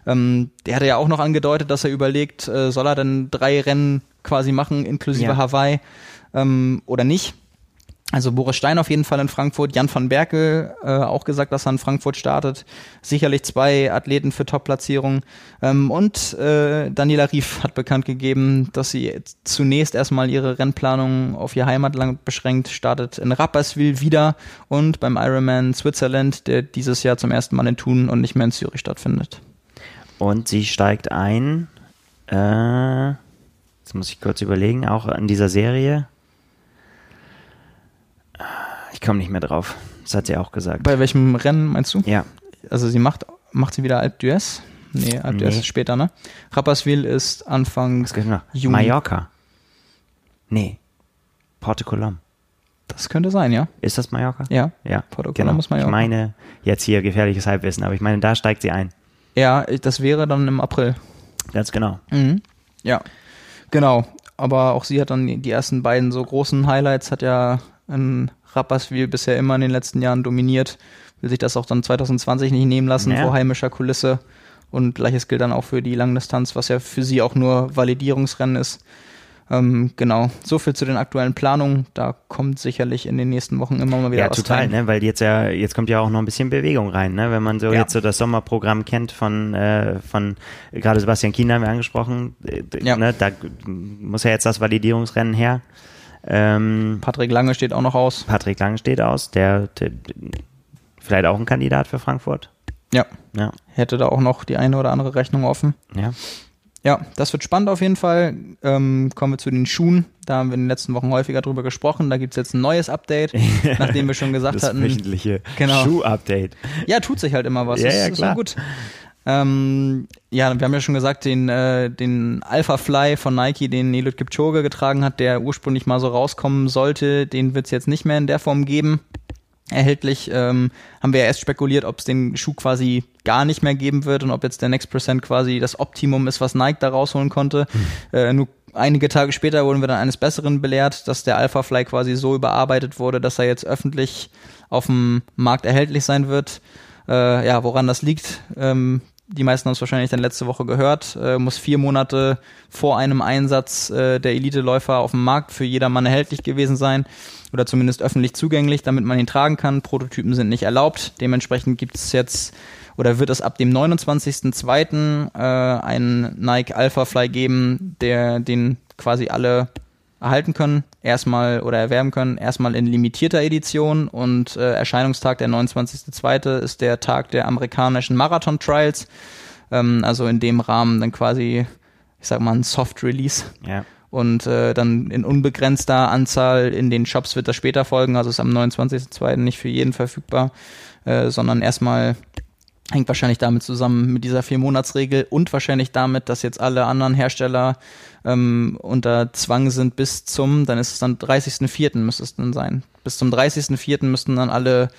Ähm, 0.06 0.50
der 0.66 0.76
hatte 0.76 0.86
ja 0.86 0.96
auch 0.96 1.08
noch 1.08 1.20
angedeutet, 1.20 1.70
dass 1.70 1.84
er 1.84 1.90
überlegt, 1.90 2.46
äh, 2.48 2.70
soll 2.72 2.86
er 2.86 2.94
denn 2.94 3.30
drei 3.30 3.60
Rennen 3.60 4.02
quasi 4.22 4.52
machen, 4.52 4.84
inklusive 4.84 5.32
ja. 5.32 5.36
Hawaii 5.36 5.80
ähm, 6.34 6.82
oder 6.86 7.04
nicht. 7.04 7.34
Also 8.14 8.30
Boris 8.30 8.54
Stein 8.54 8.78
auf 8.78 8.90
jeden 8.90 9.02
Fall 9.02 9.18
in 9.18 9.26
Frankfurt, 9.26 9.74
Jan 9.74 9.92
van 9.92 10.08
Berkel 10.08 10.72
äh, 10.84 10.88
auch 10.88 11.24
gesagt, 11.24 11.50
dass 11.50 11.66
er 11.66 11.72
in 11.72 11.78
Frankfurt 11.78 12.16
startet. 12.16 12.64
Sicherlich 13.02 13.42
zwei 13.42 13.92
Athleten 13.92 14.30
für 14.30 14.46
Top-Platzierungen. 14.46 15.22
Ähm, 15.60 15.90
und 15.90 16.32
äh, 16.34 16.92
Daniela 16.92 17.24
Rief 17.32 17.64
hat 17.64 17.74
bekannt 17.74 18.04
gegeben, 18.04 18.70
dass 18.72 18.92
sie 18.92 19.20
zunächst 19.42 19.96
erstmal 19.96 20.30
ihre 20.30 20.60
Rennplanung 20.60 21.34
auf 21.34 21.56
ihr 21.56 21.66
Heimatland 21.66 22.24
beschränkt, 22.24 22.68
startet 22.68 23.18
in 23.18 23.32
Rapperswil 23.32 24.00
wieder 24.00 24.36
und 24.68 25.00
beim 25.00 25.16
Ironman 25.16 25.74
Switzerland, 25.74 26.46
der 26.46 26.62
dieses 26.62 27.02
Jahr 27.02 27.16
zum 27.16 27.32
ersten 27.32 27.56
Mal 27.56 27.66
in 27.66 27.76
Thun 27.76 28.08
und 28.08 28.20
nicht 28.20 28.36
mehr 28.36 28.44
in 28.44 28.52
Zürich 28.52 28.78
stattfindet. 28.78 29.40
Und 30.20 30.46
sie 30.46 30.66
steigt 30.66 31.10
ein, 31.10 31.66
äh, 32.28 33.08
jetzt 33.08 33.94
muss 33.94 34.08
ich 34.10 34.20
kurz 34.20 34.40
überlegen, 34.40 34.86
auch 34.86 35.08
in 35.08 35.26
dieser 35.26 35.48
Serie 35.48 36.06
ich 38.94 39.00
komme 39.00 39.18
nicht 39.18 39.30
mehr 39.30 39.40
drauf. 39.40 39.74
Das 40.02 40.14
hat 40.14 40.26
sie 40.26 40.36
auch 40.36 40.52
gesagt. 40.52 40.82
Bei 40.82 40.98
welchem 40.98 41.34
Rennen 41.34 41.66
meinst 41.66 41.92
du? 41.94 42.00
Ja. 42.06 42.24
Also 42.70 42.88
sie 42.88 42.98
macht, 42.98 43.26
macht 43.52 43.74
sie 43.74 43.82
wieder 43.82 43.98
Alpe 43.98 44.26
d'Huez? 44.26 44.60
Nee, 44.92 45.18
Alpe 45.18 45.38
d'Huez 45.38 45.50
nee. 45.50 45.58
ist 45.58 45.66
später, 45.66 45.96
ne? 45.96 46.10
Rapperswil 46.52 47.04
ist 47.04 47.46
Anfang 47.46 48.06
Juni. 48.52 48.72
Mallorca. 48.72 49.28
Nee. 50.48 50.78
Porto 51.60 51.84
Colom. 51.84 52.18
Das 52.86 53.08
könnte 53.08 53.30
sein, 53.30 53.50
ja. 53.50 53.66
Ist 53.80 53.98
das 53.98 54.12
Mallorca? 54.12 54.44
Ja. 54.50 54.70
Ja. 54.84 55.02
Porto 55.10 55.32
genau. 55.32 55.58
Ist 55.58 55.70
Mallorca. 55.70 55.88
Ich 55.88 55.90
meine, 55.90 56.34
jetzt 56.62 56.84
hier 56.84 57.02
gefährliches 57.02 57.46
Halbwissen, 57.46 57.82
aber 57.82 57.94
ich 57.94 58.00
meine, 58.00 58.20
da 58.20 58.34
steigt 58.34 58.62
sie 58.62 58.70
ein. 58.70 58.90
Ja, 59.34 59.62
das 59.64 60.00
wäre 60.00 60.28
dann 60.28 60.46
im 60.46 60.60
April. 60.60 60.94
Ganz 61.52 61.72
genau. 61.72 61.98
Mhm. 62.10 62.42
Ja. 62.82 63.00
Genau. 63.70 64.06
Aber 64.36 64.72
auch 64.72 64.84
sie 64.84 65.00
hat 65.00 65.10
dann 65.10 65.26
die 65.26 65.50
ersten 65.50 65.82
beiden 65.82 66.12
so 66.12 66.22
großen 66.22 66.66
Highlights, 66.66 67.10
hat 67.10 67.22
ja 67.22 67.58
in 67.88 68.30
Rapperswil 68.56 69.09
bisher 69.09 69.36
immer 69.36 69.55
in 69.55 69.60
den 69.60 69.70
letzten 69.70 70.02
Jahren 70.02 70.22
dominiert, 70.22 70.78
will 71.20 71.31
sich 71.31 71.39
das 71.39 71.56
auch 71.56 71.66
dann 71.66 71.82
2020 71.82 72.52
nicht 72.52 72.66
nehmen 72.66 72.89
lassen 72.89 73.12
ja. 73.12 73.22
vor 73.22 73.32
heimischer 73.32 73.70
Kulisse. 73.70 74.20
Und 74.70 74.94
gleiches 74.94 75.28
gilt 75.28 75.40
dann 75.40 75.52
auch 75.52 75.64
für 75.64 75.82
die 75.82 75.94
Langdistanz, 75.94 76.56
was 76.56 76.68
ja 76.68 76.81
für 76.81 77.05
sie 77.05 77.22
auch 77.22 77.35
nur 77.35 77.74
Validierungsrennen 77.76 78.56
ist. 78.56 78.85
Ähm, 79.51 79.90
genau, 79.97 80.31
so 80.43 80.59
viel 80.59 80.72
zu 80.74 80.86
den 80.86 80.97
aktuellen 80.97 81.35
Planungen. 81.35 81.86
Da 81.93 82.14
kommt 82.28 82.59
sicherlich 82.59 83.06
in 83.06 83.18
den 83.18 83.28
nächsten 83.28 83.59
Wochen 83.59 83.78
immer 83.78 83.98
mal 83.98 84.10
wieder 84.10 84.24
ja, 84.24 84.31
was 84.31 84.39
total, 84.39 84.59
rein. 84.60 84.70
ne? 84.70 84.86
Weil 84.86 85.05
jetzt 85.05 85.20
ja, 85.20 85.48
jetzt 85.48 85.74
kommt 85.74 85.90
ja 85.90 86.01
auch 86.01 86.09
noch 86.09 86.18
ein 86.18 86.24
bisschen 86.24 86.48
Bewegung 86.48 86.89
rein, 86.89 87.14
ne? 87.14 87.31
Wenn 87.31 87.43
man 87.43 87.60
so 87.60 87.66
ja. 87.66 87.81
jetzt 87.81 87.93
so 87.93 88.01
das 88.01 88.16
Sommerprogramm 88.16 88.86
kennt 88.86 89.12
von, 89.12 89.52
äh, 89.55 89.98
von 90.01 90.36
gerade 90.72 90.98
Sebastian 90.98 91.32
Kien 91.32 91.52
haben 91.52 91.60
wir 91.60 91.68
angesprochen, 91.68 92.36
äh, 92.47 92.62
ja. 92.82 92.97
ne? 92.97 93.14
Da 93.16 93.32
muss 93.66 94.24
ja 94.24 94.31
jetzt 94.31 94.47
das 94.47 94.60
Validierungsrennen 94.60 95.35
her. 95.35 95.60
Ähm, 96.26 96.98
Patrick 97.01 97.30
Lange 97.30 97.55
steht 97.55 97.72
auch 97.72 97.82
noch 97.82 97.94
aus. 97.94 98.24
Patrick 98.24 98.59
Lange 98.59 98.78
steht 98.78 99.01
aus, 99.01 99.30
der, 99.30 99.68
der 99.68 99.90
vielleicht 101.01 101.26
auch 101.26 101.38
ein 101.38 101.46
Kandidat 101.46 101.86
für 101.86 101.98
Frankfurt. 101.98 102.51
Ja. 102.92 103.06
ja. 103.36 103.52
Hätte 103.66 103.98
da 103.98 104.06
auch 104.06 104.20
noch 104.20 104.44
die 104.44 104.56
eine 104.56 104.78
oder 104.78 104.92
andere 104.92 105.14
Rechnung 105.14 105.44
offen. 105.44 105.74
Ja. 105.94 106.12
Ja, 106.84 107.01
das 107.16 107.32
wird 107.32 107.42
spannend 107.42 107.70
auf 107.70 107.80
jeden 107.80 107.96
Fall. 107.96 108.36
Ähm, 108.62 109.10
kommen 109.14 109.32
wir 109.32 109.38
zu 109.38 109.51
den 109.51 109.64
Schuhen. 109.64 110.05
Da 110.26 110.36
haben 110.36 110.51
wir 110.51 110.55
in 110.55 110.64
den 110.64 110.68
letzten 110.68 110.92
Wochen 110.92 111.10
häufiger 111.10 111.40
drüber 111.40 111.62
gesprochen. 111.62 112.10
Da 112.10 112.18
gibt 112.18 112.34
es 112.34 112.36
jetzt 112.36 112.52
ein 112.52 112.60
neues 112.60 112.90
Update, 112.90 113.32
nachdem 113.78 114.06
wir 114.06 114.14
schon 114.14 114.34
gesagt 114.34 114.56
das 114.56 114.64
hatten. 114.64 114.82
Das 114.82 114.90
wöchentliche 114.90 115.40
genau. 115.56 115.82
Schuh-Update. 115.82 116.56
Ja, 116.86 117.01
tut 117.01 117.20
sich 117.20 117.32
halt 117.32 117.46
immer 117.46 117.66
was. 117.66 117.80
Ja, 117.80 117.90
ja, 117.90 118.10
klar. 118.10 118.34
gut. 118.34 118.56
Ähm, 119.26 120.06
ja, 120.30 120.59
wir 120.59 120.64
haben 120.64 120.74
ja 120.74 120.80
schon 120.80 120.94
gesagt, 120.94 121.24
den, 121.24 121.48
äh, 121.48 121.90
den 121.90 122.42
Alpha 122.42 122.76
Fly 122.76 123.16
von 123.16 123.34
Nike, 123.34 123.68
den 123.68 123.94
Eliud 123.94 124.16
Kipchoge 124.16 124.62
getragen 124.62 125.05
hat, 125.05 125.18
der 125.18 125.40
ursprünglich 125.40 125.86
mal 125.86 126.01
so 126.01 126.09
rauskommen 126.09 126.68
sollte, 126.68 127.26
den 127.26 127.55
wird 127.55 127.66
es 127.66 127.70
jetzt 127.70 127.88
nicht 127.88 128.05
mehr 128.05 128.18
in 128.18 128.26
der 128.26 128.38
Form 128.38 128.64
geben. 128.64 129.01
Erhältlich 129.70 130.30
ähm, 130.30 130.70
haben 131.02 131.14
wir 131.14 131.20
ja 131.20 131.26
erst 131.26 131.40
spekuliert, 131.40 131.86
ob 131.86 131.98
es 131.98 132.05
den 132.05 132.36
Schuh 132.36 132.52
quasi 132.52 133.05
gar 133.24 133.46
nicht 133.46 133.62
mehr 133.62 133.74
geben 133.74 134.05
wird 134.05 134.22
und 134.22 134.30
ob 134.30 134.42
jetzt 134.44 134.60
der 134.60 134.68
Next 134.68 134.90
Percent 134.90 135.22
quasi 135.22 135.59
das 135.59 135.80
Optimum 135.80 136.28
ist, 136.28 136.42
was 136.42 136.55
Nike 136.55 136.80
da 136.80 136.90
rausholen 136.90 137.30
konnte. 137.30 137.66
Hm. 137.70 137.86
Äh, 138.12 138.32
nur 138.34 138.48
einige 138.74 139.09
Tage 139.09 139.32
später 139.32 139.64
wurden 139.64 139.80
wir 139.80 139.88
dann 139.88 140.01
eines 140.01 140.18
Besseren 140.18 140.60
belehrt, 140.60 141.09
dass 141.09 141.24
der 141.24 141.38
Alpha 141.38 141.62
Fly 141.62 141.86
quasi 141.86 142.14
so 142.14 142.34
überarbeitet 142.34 142.98
wurde, 142.98 143.22
dass 143.22 143.38
er 143.38 143.46
jetzt 143.46 143.64
öffentlich 143.64 144.28
auf 144.68 144.86
dem 144.86 145.22
Markt 145.34 145.64
erhältlich 145.64 146.05
sein 146.05 146.28
wird. 146.28 146.60
Äh, 147.09 147.46
ja, 147.46 147.64
woran 147.64 147.86
das 147.86 148.02
liegt, 148.02 148.42
ähm, 148.56 149.01
die 149.26 149.44
meisten 149.44 149.66
haben 149.66 149.72
es 149.72 149.80
wahrscheinlich 149.80 150.10
dann 150.10 150.20
letzte 150.20 150.46
Woche 150.46 150.66
gehört, 150.66 151.16
äh, 151.20 151.38
muss 151.38 151.56
vier 151.56 151.78
Monate 151.78 152.38
vor 152.68 152.98
einem 152.98 153.22
Einsatz 153.22 153.88
äh, 153.90 154.18
der 154.20 154.32
Elite-Läufer 154.32 154.98
auf 154.98 155.12
dem 155.12 155.24
Markt 155.24 155.51
für 155.51 155.64
jedermann 155.64 156.05
erhältlich 156.05 156.42
gewesen 156.42 156.76
sein 156.76 157.06
oder 157.52 157.64
zumindest 157.64 158.02
öffentlich 158.02 158.34
zugänglich, 158.34 158.82
damit 158.82 159.05
man 159.05 159.18
ihn 159.18 159.26
tragen 159.26 159.56
kann. 159.56 159.80
Prototypen 159.80 160.34
sind 160.34 160.48
nicht 160.51 160.64
erlaubt. 160.64 161.14
Dementsprechend 161.20 161.78
gibt 161.78 161.94
es 161.94 162.12
jetzt 162.12 162.55
oder 162.96 163.18
wird 163.18 163.30
es 163.30 163.40
ab 163.40 163.56
dem 163.56 163.72
29.02. 163.72 165.34
Äh, 165.34 165.82
einen 165.82 166.38
Nike 166.38 166.74
Alpha 166.74 167.05
Fly 167.06 167.28
geben, 167.28 167.96
der 168.01 168.40
den 168.40 168.76
quasi 168.98 169.28
alle 169.28 169.68
erhalten 170.24 170.55
können, 170.55 170.84
erstmal 171.02 171.60
oder 171.60 171.78
erwerben 171.78 172.10
können, 172.10 172.38
erstmal 172.38 172.74
in 172.74 172.86
limitierter 172.86 173.42
Edition 173.42 174.09
und 174.09 174.56
äh, 174.56 174.72
Erscheinungstag 174.72 175.38
der 175.38 175.48
29.02. 175.48 176.59
ist 176.60 176.80
der 176.80 176.98
Tag 176.98 177.30
der 177.30 177.46
amerikanischen 177.46 178.16
Marathon 178.16 178.59
Trials. 178.59 179.06
Ähm, 179.70 180.02
also 180.02 180.26
in 180.26 180.40
dem 180.40 180.60
Rahmen 180.60 181.01
dann 181.01 181.12
quasi, 181.12 181.66
ich 182.20 182.26
sag 182.26 182.40
mal, 182.40 182.55
ein 182.55 182.62
Soft 182.62 183.02
Release. 183.02 183.44
Ja. 183.66 183.84
Und 184.10 184.46
äh, 184.46 184.74
dann 184.74 185.10
in 185.10 185.24
unbegrenzter 185.24 186.09
Anzahl 186.09 186.68
in 186.68 186.88
den 186.88 187.05
Shops 187.05 187.36
wird 187.36 187.48
das 187.48 187.56
später 187.56 187.84
folgen. 187.84 188.16
Also 188.16 188.30
ist 188.30 188.40
am 188.40 188.51
29.02. 188.51 189.36
nicht 189.36 189.59
für 189.59 189.68
jeden 189.68 189.92
verfügbar, 189.92 190.52
äh, 191.05 191.30
sondern 191.30 191.60
erstmal 191.62 192.16
hängt 192.90 193.09
wahrscheinlich 193.09 193.39
damit 193.39 193.62
zusammen 193.62 194.12
mit 194.12 194.24
dieser 194.24 194.43
Vier-Monats-Regel 194.43 195.27
und 195.31 195.52
wahrscheinlich 195.52 195.93
damit, 195.93 196.28
dass 196.28 196.43
jetzt 196.43 196.61
alle 196.61 196.85
anderen 196.85 197.15
Hersteller 197.15 197.78
ähm, 198.24 198.78
unter 198.81 199.32
Zwang 199.32 199.70
sind 199.70 199.97
bis 199.97 200.24
zum, 200.24 200.66
dann 200.66 200.78
ist 200.78 200.93
es 200.93 200.98
dann 200.98 201.16
30.04. 201.16 201.98
müsste 201.98 202.23
es 202.23 202.35
dann 202.35 202.52
sein. 202.52 202.82
Bis 203.02 203.16
zum 203.16 203.31
30.04. 203.31 204.05
müssten 204.05 204.36
dann 204.36 204.51
alle 204.51 204.90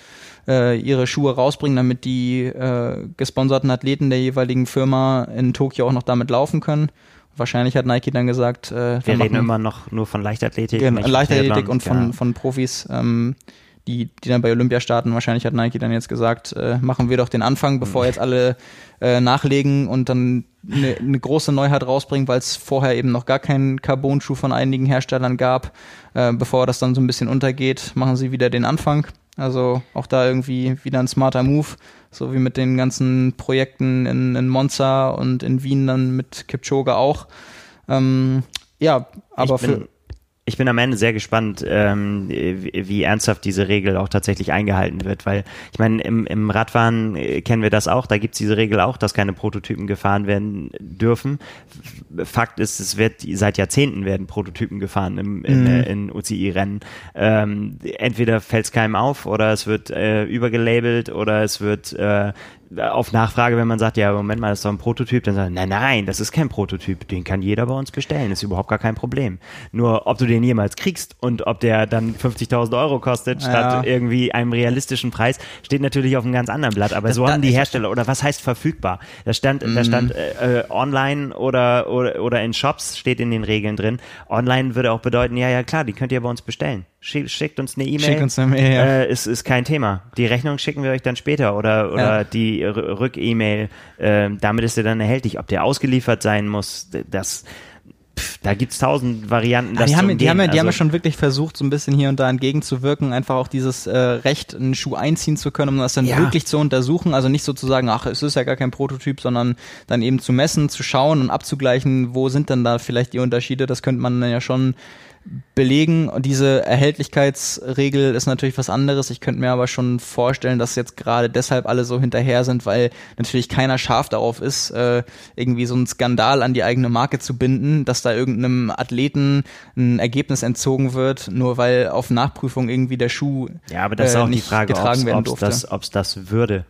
äh, 0.48 0.78
ihre 0.78 1.06
Schuhe 1.06 1.34
rausbringen, 1.34 1.76
damit 1.76 2.04
die 2.04 2.44
äh, 2.44 3.06
gesponserten 3.16 3.70
Athleten 3.70 4.10
der 4.10 4.20
jeweiligen 4.20 4.66
Firma 4.66 5.24
in 5.24 5.52
Tokio 5.52 5.86
auch 5.86 5.92
noch 5.92 6.02
damit 6.02 6.30
laufen 6.30 6.60
können. 6.60 6.90
Wahrscheinlich 7.36 7.76
hat 7.76 7.86
Nike 7.86 8.10
dann 8.10 8.26
gesagt, 8.26 8.72
äh, 8.72 9.04
wir 9.04 9.20
reden 9.20 9.36
immer 9.36 9.58
noch 9.58 9.90
nur 9.92 10.06
von 10.06 10.22
Leichtathletik. 10.22 10.80
Genau, 10.80 11.06
Leichtathletik 11.06 11.68
und 11.68 11.82
von, 11.82 11.98
genau. 11.98 12.12
von 12.12 12.34
Profis. 12.34 12.88
Ähm, 12.90 13.36
die, 13.86 14.10
die 14.24 14.28
dann 14.28 14.42
bei 14.42 14.50
Olympia 14.50 14.80
starten. 14.80 15.14
Wahrscheinlich 15.14 15.46
hat 15.46 15.54
Nike 15.54 15.78
dann 15.78 15.92
jetzt 15.92 16.08
gesagt, 16.08 16.52
äh, 16.54 16.78
machen 16.78 17.08
wir 17.08 17.16
doch 17.16 17.28
den 17.28 17.42
Anfang, 17.42 17.78
bevor 17.78 18.06
jetzt 18.06 18.18
alle 18.18 18.56
äh, 19.00 19.20
nachlegen 19.20 19.86
und 19.86 20.08
dann 20.08 20.44
eine, 20.70 20.96
eine 20.96 21.20
große 21.20 21.52
Neuheit 21.52 21.86
rausbringen, 21.86 22.26
weil 22.26 22.38
es 22.38 22.56
vorher 22.56 22.96
eben 22.96 23.12
noch 23.12 23.26
gar 23.26 23.38
keinen 23.38 23.80
Carbon-Schuh 23.80 24.34
von 24.34 24.52
einigen 24.52 24.86
Herstellern 24.86 25.36
gab. 25.36 25.72
Äh, 26.14 26.32
bevor 26.32 26.66
das 26.66 26.78
dann 26.78 26.94
so 26.94 27.00
ein 27.00 27.06
bisschen 27.06 27.28
untergeht, 27.28 27.92
machen 27.94 28.16
sie 28.16 28.32
wieder 28.32 28.50
den 28.50 28.64
Anfang. 28.64 29.06
Also 29.36 29.82
auch 29.94 30.06
da 30.06 30.26
irgendwie 30.26 30.78
wieder 30.82 30.98
ein 30.98 31.08
smarter 31.08 31.42
Move, 31.42 31.68
so 32.10 32.32
wie 32.32 32.38
mit 32.38 32.56
den 32.56 32.76
ganzen 32.76 33.34
Projekten 33.36 34.06
in, 34.06 34.34
in 34.34 34.48
Monza 34.48 35.10
und 35.10 35.42
in 35.42 35.62
Wien 35.62 35.86
dann 35.86 36.16
mit 36.16 36.48
Kipchoge 36.48 36.96
auch. 36.96 37.28
Ähm, 37.86 38.42
ja, 38.78 39.06
aber 39.34 39.58
für 39.58 39.88
ich 40.48 40.56
bin 40.56 40.68
am 40.68 40.78
Ende 40.78 40.96
sehr 40.96 41.12
gespannt, 41.12 41.64
ähm, 41.68 42.28
wie, 42.28 43.02
ernsthaft 43.02 43.44
diese 43.44 43.66
Regel 43.66 43.96
auch 43.96 44.08
tatsächlich 44.08 44.52
eingehalten 44.52 45.04
wird, 45.04 45.26
weil 45.26 45.42
ich 45.72 45.80
meine, 45.80 46.00
im, 46.02 46.24
im 46.24 46.50
Radfahren 46.50 47.16
äh, 47.16 47.42
kennen 47.42 47.62
wir 47.62 47.70
das 47.70 47.88
auch, 47.88 48.06
da 48.06 48.16
gibt's 48.16 48.38
diese 48.38 48.56
Regel 48.56 48.78
auch, 48.78 48.96
dass 48.96 49.12
keine 49.12 49.32
Prototypen 49.32 49.88
gefahren 49.88 50.28
werden 50.28 50.70
dürfen. 50.78 51.40
Fakt 52.22 52.60
ist, 52.60 52.78
es 52.78 52.96
wird 52.96 53.24
seit 53.32 53.58
Jahrzehnten 53.58 54.04
werden 54.04 54.28
Prototypen 54.28 54.78
gefahren 54.78 55.18
im, 55.18 55.44
in, 55.44 55.64
mhm. 55.64 55.82
in 55.82 56.12
UCI-Rennen. 56.12 56.78
Ähm, 57.16 57.78
entweder 57.98 58.40
fällt's 58.40 58.70
keinem 58.70 58.94
auf 58.94 59.26
oder 59.26 59.52
es 59.52 59.66
wird 59.66 59.90
äh, 59.90 60.24
übergelabelt 60.24 61.10
oder 61.10 61.42
es 61.42 61.60
wird 61.60 61.92
äh, 61.94 62.32
auf 62.76 63.12
Nachfrage, 63.12 63.56
wenn 63.56 63.68
man 63.68 63.78
sagt, 63.78 63.96
ja, 63.96 64.12
Moment 64.12 64.40
mal, 64.40 64.50
das 64.50 64.58
ist 64.58 64.64
doch 64.64 64.70
ein 64.70 64.78
Prototyp, 64.78 65.24
dann 65.24 65.34
sagt 65.34 65.52
nein, 65.52 65.68
nein, 65.68 66.06
das 66.06 66.20
ist 66.20 66.32
kein 66.32 66.48
Prototyp, 66.48 67.06
den 67.08 67.22
kann 67.22 67.42
jeder 67.42 67.66
bei 67.66 67.74
uns 67.74 67.90
bestellen, 67.90 68.32
ist 68.32 68.42
überhaupt 68.42 68.68
gar 68.68 68.78
kein 68.78 68.94
Problem. 68.94 69.38
Nur, 69.72 70.06
ob 70.06 70.18
du 70.18 70.26
den 70.26 70.42
jemals 70.42 70.76
kriegst 70.76 71.16
und 71.20 71.46
ob 71.46 71.60
der 71.60 71.86
dann 71.86 72.14
50.000 72.14 72.76
Euro 72.76 72.98
kostet, 72.98 73.42
statt 73.42 73.84
ja. 73.84 73.90
irgendwie 73.90 74.32
einem 74.32 74.52
realistischen 74.52 75.10
Preis, 75.10 75.38
steht 75.62 75.80
natürlich 75.80 76.16
auf 76.16 76.24
einem 76.24 76.32
ganz 76.32 76.48
anderen 76.48 76.74
Blatt, 76.74 76.92
aber 76.92 77.08
das, 77.08 77.16
so 77.16 77.28
haben 77.28 77.42
die 77.42 77.52
Hersteller, 77.52 77.90
oder 77.90 78.06
was 78.06 78.22
heißt 78.22 78.42
verfügbar? 78.42 78.98
Da 79.24 79.32
stand, 79.32 79.62
mm. 79.62 79.74
da 79.74 79.80
mhm. 79.80 79.84
stand 79.84 80.12
äh, 80.12 80.64
online 80.68 81.36
oder, 81.36 81.88
oder, 81.88 82.20
oder 82.20 82.42
in 82.42 82.52
Shops, 82.52 82.98
steht 82.98 83.20
in 83.20 83.30
den 83.30 83.44
Regeln 83.44 83.76
drin. 83.76 84.00
Online 84.28 84.74
würde 84.74 84.92
auch 84.92 85.00
bedeuten, 85.00 85.36
ja, 85.36 85.48
ja, 85.48 85.62
klar, 85.62 85.84
die 85.84 85.92
könnt 85.92 86.12
ihr 86.12 86.20
bei 86.20 86.28
uns 86.28 86.42
bestellen. 86.42 86.84
Schickt 87.06 87.60
uns 87.60 87.76
eine 87.76 87.86
E-Mail. 87.86 88.00
Schickt 88.00 88.20
uns 88.20 88.36
eine 88.36 88.58
E-Mail, 88.58 88.74
ja. 88.74 88.84
Äh, 88.84 89.12
ist, 89.12 89.26
ist 89.26 89.44
kein 89.44 89.64
Thema. 89.64 90.02
Die 90.16 90.26
Rechnung 90.26 90.58
schicken 90.58 90.82
wir 90.82 90.90
euch 90.90 91.02
dann 91.02 91.14
später 91.14 91.56
oder, 91.56 91.92
oder 91.92 92.18
ja. 92.18 92.24
die 92.24 92.64
Rück-E-Mail. 92.64 93.68
Äh, 93.98 94.30
damit 94.40 94.64
ist 94.64 94.76
er 94.76 94.82
dann 94.82 94.98
erhältlich. 94.98 95.38
Ob 95.38 95.46
der 95.46 95.62
ausgeliefert 95.62 96.20
sein 96.20 96.48
muss, 96.48 96.88
das, 97.08 97.44
pff, 98.18 98.38
da 98.42 98.54
gibt's 98.54 98.78
tausend 98.78 99.30
Varianten. 99.30 99.78
Ah, 99.78 99.84
die, 99.84 99.94
haben, 99.94 100.18
die, 100.18 100.28
haben, 100.28 100.40
ja, 100.40 100.46
die 100.46 100.50
also, 100.50 100.58
haben 100.58 100.66
ja 100.66 100.72
schon 100.72 100.92
wirklich 100.92 101.16
versucht, 101.16 101.56
so 101.56 101.64
ein 101.64 101.70
bisschen 101.70 101.94
hier 101.94 102.08
und 102.08 102.18
da 102.18 102.28
entgegenzuwirken, 102.28 103.12
einfach 103.12 103.36
auch 103.36 103.46
dieses 103.46 103.86
äh, 103.86 103.96
Recht, 103.96 104.56
einen 104.56 104.74
Schuh 104.74 104.96
einziehen 104.96 105.36
zu 105.36 105.52
können, 105.52 105.68
um 105.68 105.78
das 105.78 105.94
dann 105.94 106.06
ja. 106.06 106.18
wirklich 106.18 106.46
zu 106.46 106.58
untersuchen. 106.58 107.14
Also 107.14 107.28
nicht 107.28 107.44
sozusagen, 107.44 107.88
ach, 107.88 108.06
es 108.06 108.24
ist 108.24 108.34
ja 108.34 108.42
gar 108.42 108.56
kein 108.56 108.72
Prototyp, 108.72 109.20
sondern 109.20 109.54
dann 109.86 110.02
eben 110.02 110.18
zu 110.18 110.32
messen, 110.32 110.68
zu 110.68 110.82
schauen 110.82 111.20
und 111.20 111.30
abzugleichen, 111.30 112.16
wo 112.16 112.28
sind 112.30 112.50
denn 112.50 112.64
da 112.64 112.80
vielleicht 112.80 113.12
die 113.12 113.20
Unterschiede. 113.20 113.66
Das 113.66 113.84
könnte 113.84 114.02
man 114.02 114.20
dann 114.20 114.30
ja 114.32 114.40
schon 114.40 114.74
belegen. 115.54 116.08
Und 116.08 116.26
diese 116.26 116.64
Erhältlichkeitsregel 116.64 118.14
ist 118.14 118.26
natürlich 118.26 118.56
was 118.58 118.70
anderes. 118.70 119.10
Ich 119.10 119.20
könnte 119.20 119.40
mir 119.40 119.50
aber 119.50 119.66
schon 119.66 120.00
vorstellen, 120.00 120.58
dass 120.58 120.74
jetzt 120.74 120.96
gerade 120.96 121.30
deshalb 121.30 121.66
alle 121.66 121.84
so 121.84 122.00
hinterher 122.00 122.44
sind, 122.44 122.66
weil 122.66 122.90
natürlich 123.16 123.48
keiner 123.48 123.78
scharf 123.78 124.08
darauf 124.08 124.40
ist, 124.40 124.70
äh, 124.70 125.02
irgendwie 125.34 125.66
so 125.66 125.74
einen 125.74 125.86
Skandal 125.86 126.42
an 126.42 126.54
die 126.54 126.62
eigene 126.62 126.88
Marke 126.88 127.18
zu 127.18 127.36
binden, 127.36 127.84
dass 127.84 128.02
da 128.02 128.12
irgendeinem 128.12 128.70
Athleten 128.70 129.44
ein 129.76 129.98
Ergebnis 129.98 130.42
entzogen 130.42 130.92
wird, 130.92 131.28
nur 131.30 131.56
weil 131.56 131.88
auf 131.88 132.10
Nachprüfung 132.10 132.68
irgendwie 132.68 132.96
der 132.96 133.08
Schuh 133.08 133.48
ja, 133.70 133.84
aber 133.84 133.96
das 133.96 134.10
ist 134.10 134.16
äh, 134.16 134.18
auch 134.18 134.30
die 134.30 134.40
Frage, 134.40 134.72
getragen 134.72 135.06
werden 135.06 135.24
durfte. 135.24 135.46
Das, 135.46 135.70
ob's 135.70 135.90
das 135.90 136.30
würde. 136.30 136.64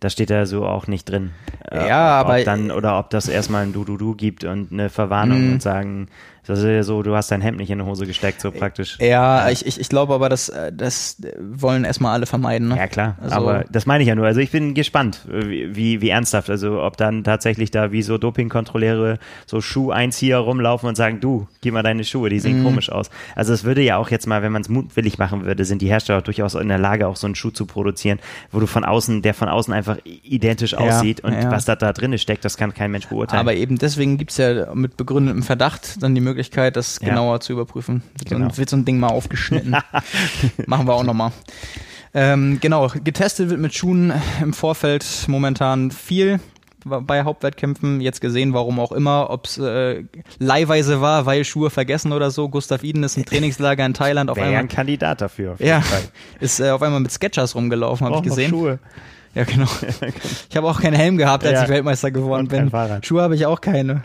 Da 0.00 0.10
steht 0.10 0.30
ja 0.30 0.46
so 0.46 0.66
auch 0.66 0.88
nicht 0.88 1.08
drin. 1.08 1.30
Äh, 1.70 1.88
ja, 1.88 2.20
ob, 2.20 2.26
aber 2.26 2.42
dann 2.42 2.72
oder 2.72 2.98
ob 2.98 3.10
das 3.10 3.28
erstmal 3.28 3.62
ein 3.62 3.72
Du-Du-Du 3.72 4.16
gibt 4.16 4.42
und 4.42 4.72
eine 4.72 4.90
Verwarnung 4.90 5.46
mhm. 5.46 5.52
und 5.54 5.62
sagen, 5.62 6.08
das 6.46 6.58
ist 6.58 6.64
ja 6.64 6.82
so, 6.82 7.02
du 7.02 7.14
hast 7.14 7.30
dein 7.30 7.40
Hemd 7.40 7.58
nicht 7.58 7.70
in 7.70 7.78
die 7.78 7.84
Hose 7.84 8.04
gesteckt, 8.04 8.40
so 8.40 8.50
praktisch. 8.50 8.98
Ja, 9.00 9.48
ich, 9.48 9.64
ich, 9.64 9.78
ich 9.78 9.88
glaube 9.88 10.12
aber, 10.12 10.28
das, 10.28 10.52
das 10.72 11.16
wollen 11.38 11.84
erstmal 11.84 12.14
alle 12.14 12.26
vermeiden. 12.26 12.68
Ne? 12.68 12.76
Ja, 12.76 12.88
klar. 12.88 13.16
Also, 13.20 13.36
aber 13.36 13.64
das 13.70 13.86
meine 13.86 14.02
ich 14.02 14.08
ja 14.08 14.16
nur. 14.16 14.26
Also 14.26 14.40
ich 14.40 14.50
bin 14.50 14.74
gespannt, 14.74 15.20
wie, 15.28 16.00
wie 16.00 16.08
ernsthaft. 16.08 16.50
Also 16.50 16.82
ob 16.82 16.96
dann 16.96 17.22
tatsächlich 17.22 17.70
da 17.70 17.92
wie 17.92 18.02
so 18.02 18.18
Dopingkontrolleure 18.18 19.18
so 19.46 19.60
Schuheinzieher 19.60 20.38
rumlaufen 20.38 20.88
und 20.88 20.96
sagen, 20.96 21.20
du, 21.20 21.46
gib 21.60 21.74
mal 21.74 21.84
deine 21.84 22.02
Schuhe, 22.02 22.28
die 22.28 22.40
sehen 22.40 22.60
mhm. 22.60 22.64
komisch 22.64 22.90
aus. 22.90 23.10
Also 23.36 23.52
es 23.52 23.62
würde 23.62 23.82
ja 23.82 23.96
auch 23.96 24.10
jetzt 24.10 24.26
mal, 24.26 24.42
wenn 24.42 24.52
man 24.52 24.62
es 24.62 24.68
mutwillig 24.68 25.18
machen 25.18 25.44
würde, 25.44 25.64
sind 25.64 25.80
die 25.80 25.88
Hersteller 25.88 26.22
durchaus 26.22 26.56
in 26.56 26.68
der 26.68 26.78
Lage, 26.78 27.06
auch 27.06 27.16
so 27.16 27.28
einen 27.28 27.36
Schuh 27.36 27.50
zu 27.50 27.66
produzieren, 27.66 28.18
wo 28.50 28.58
du 28.58 28.66
von 28.66 28.84
außen, 28.84 29.22
der 29.22 29.34
von 29.34 29.48
außen 29.48 29.72
einfach 29.72 29.98
identisch 30.04 30.74
aussieht 30.74 31.20
und 31.20 31.34
ja. 31.34 31.52
was 31.52 31.66
da, 31.66 31.76
da 31.76 31.92
drin 31.92 32.18
steckt, 32.18 32.44
das 32.44 32.56
kann 32.56 32.74
kein 32.74 32.90
Mensch 32.90 33.06
beurteilen. 33.06 33.40
Aber 33.40 33.54
eben 33.54 33.78
deswegen 33.78 34.18
gibt's 34.18 34.38
ja 34.38 34.74
mit 34.74 34.96
begründetem 34.96 35.44
Verdacht 35.44 36.02
dann 36.02 36.14
die 36.14 36.20
Möglichkeit, 36.20 36.31
Möglichkeit, 36.32 36.76
das 36.76 36.98
ja. 37.00 37.10
genauer 37.10 37.40
zu 37.40 37.52
überprüfen. 37.52 38.02
Wird, 38.16 38.30
genau. 38.30 38.48
so, 38.50 38.58
wird 38.58 38.70
so 38.70 38.76
ein 38.76 38.84
Ding 38.84 38.98
mal 38.98 39.08
aufgeschnitten. 39.08 39.76
Machen 40.66 40.86
wir 40.86 40.94
auch 40.94 41.04
nochmal. 41.04 41.32
Ähm, 42.14 42.58
genau, 42.60 42.88
getestet 42.88 43.50
wird 43.50 43.60
mit 43.60 43.74
Schuhen 43.74 44.12
im 44.42 44.52
Vorfeld 44.52 45.04
momentan 45.28 45.90
viel 45.90 46.40
bei 46.84 47.22
Hauptwettkämpfen. 47.22 48.00
Jetzt 48.00 48.20
gesehen, 48.20 48.54
warum 48.54 48.80
auch 48.80 48.92
immer, 48.92 49.30
ob 49.30 49.46
es 49.46 49.58
äh, 49.58 50.04
leihweise 50.38 51.00
war, 51.00 51.26
weil 51.26 51.44
Schuhe 51.44 51.70
vergessen 51.70 52.12
oder 52.12 52.30
so. 52.30 52.48
Gustav 52.48 52.82
Iden 52.82 53.04
ist 53.04 53.16
im 53.16 53.24
Trainingslager 53.24 53.84
in 53.86 53.94
Thailand 53.94 54.30
auf 54.30 54.36
Wäre 54.36 54.48
einmal. 54.48 54.62
ein 54.62 54.68
Kandidat 54.68 55.20
dafür. 55.20 55.56
ja, 55.58 55.82
ist 56.40 56.60
äh, 56.60 56.70
auf 56.70 56.82
einmal 56.82 57.00
mit 57.00 57.12
Sketchers 57.12 57.54
rumgelaufen, 57.54 58.06
habe 58.06 58.16
ich 58.16 58.22
gesehen. 58.22 58.50
Schuhe. 58.50 58.78
Ja, 59.34 59.44
genau. 59.44 59.66
Ich 60.50 60.56
habe 60.56 60.68
auch 60.68 60.80
keinen 60.80 60.94
Helm 60.94 61.16
gehabt, 61.16 61.44
als 61.44 61.54
ja. 61.54 61.62
ich 61.62 61.68
Weltmeister 61.70 62.10
geworden 62.10 62.48
bin. 62.48 62.70
Schuhe 63.02 63.22
habe 63.22 63.34
ich 63.34 63.46
auch 63.46 63.62
keine. 63.62 64.02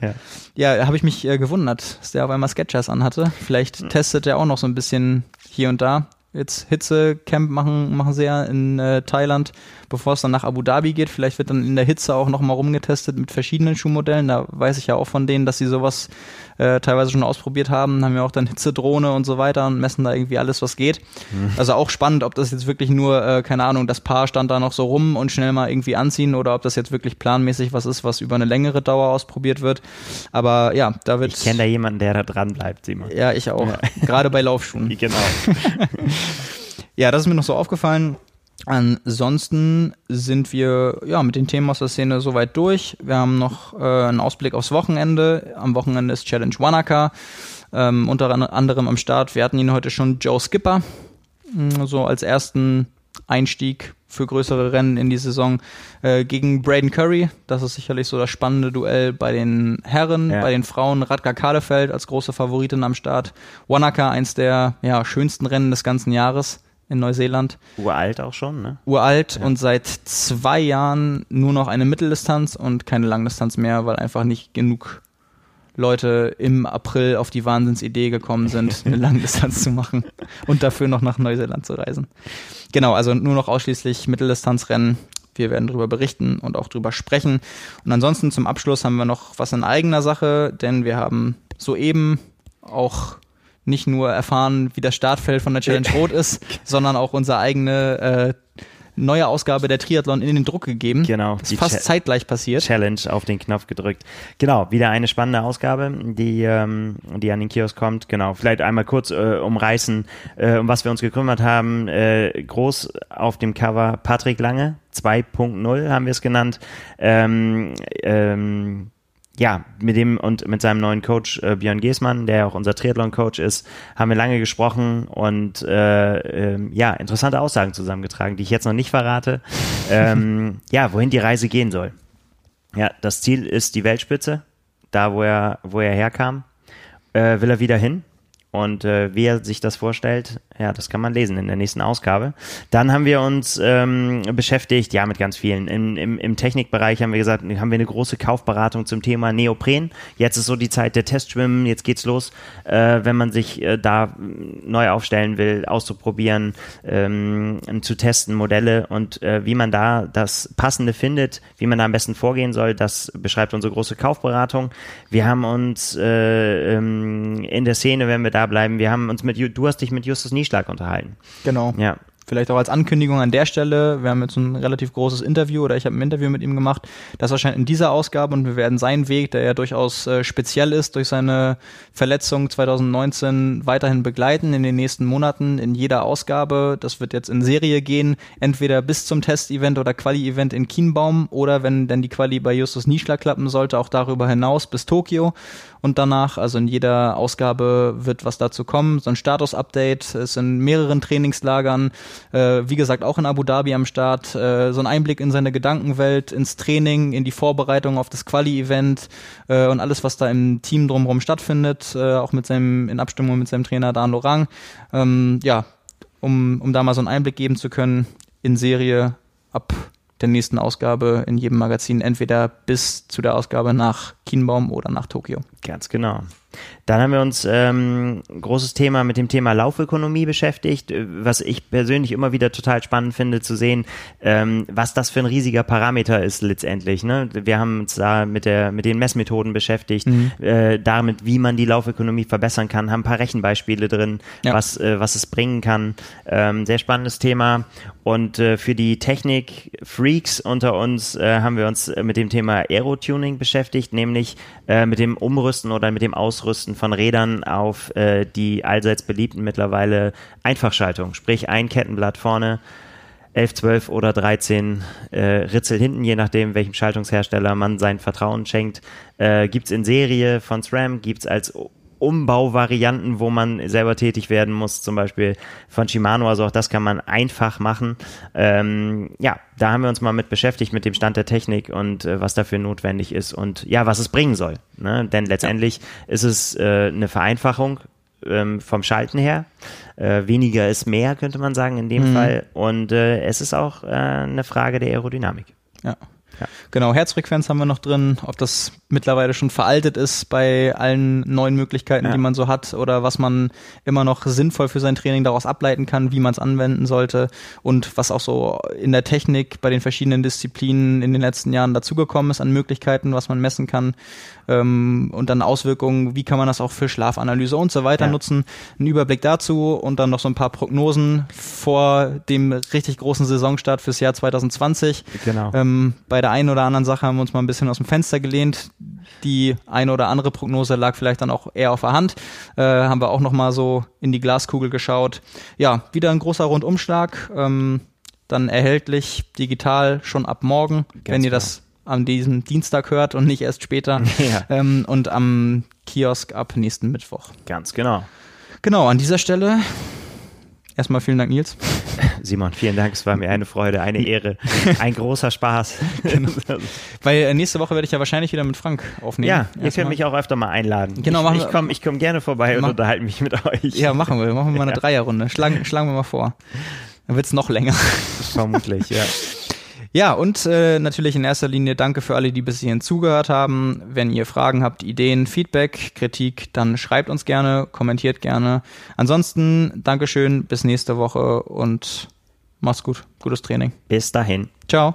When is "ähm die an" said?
106.44-107.40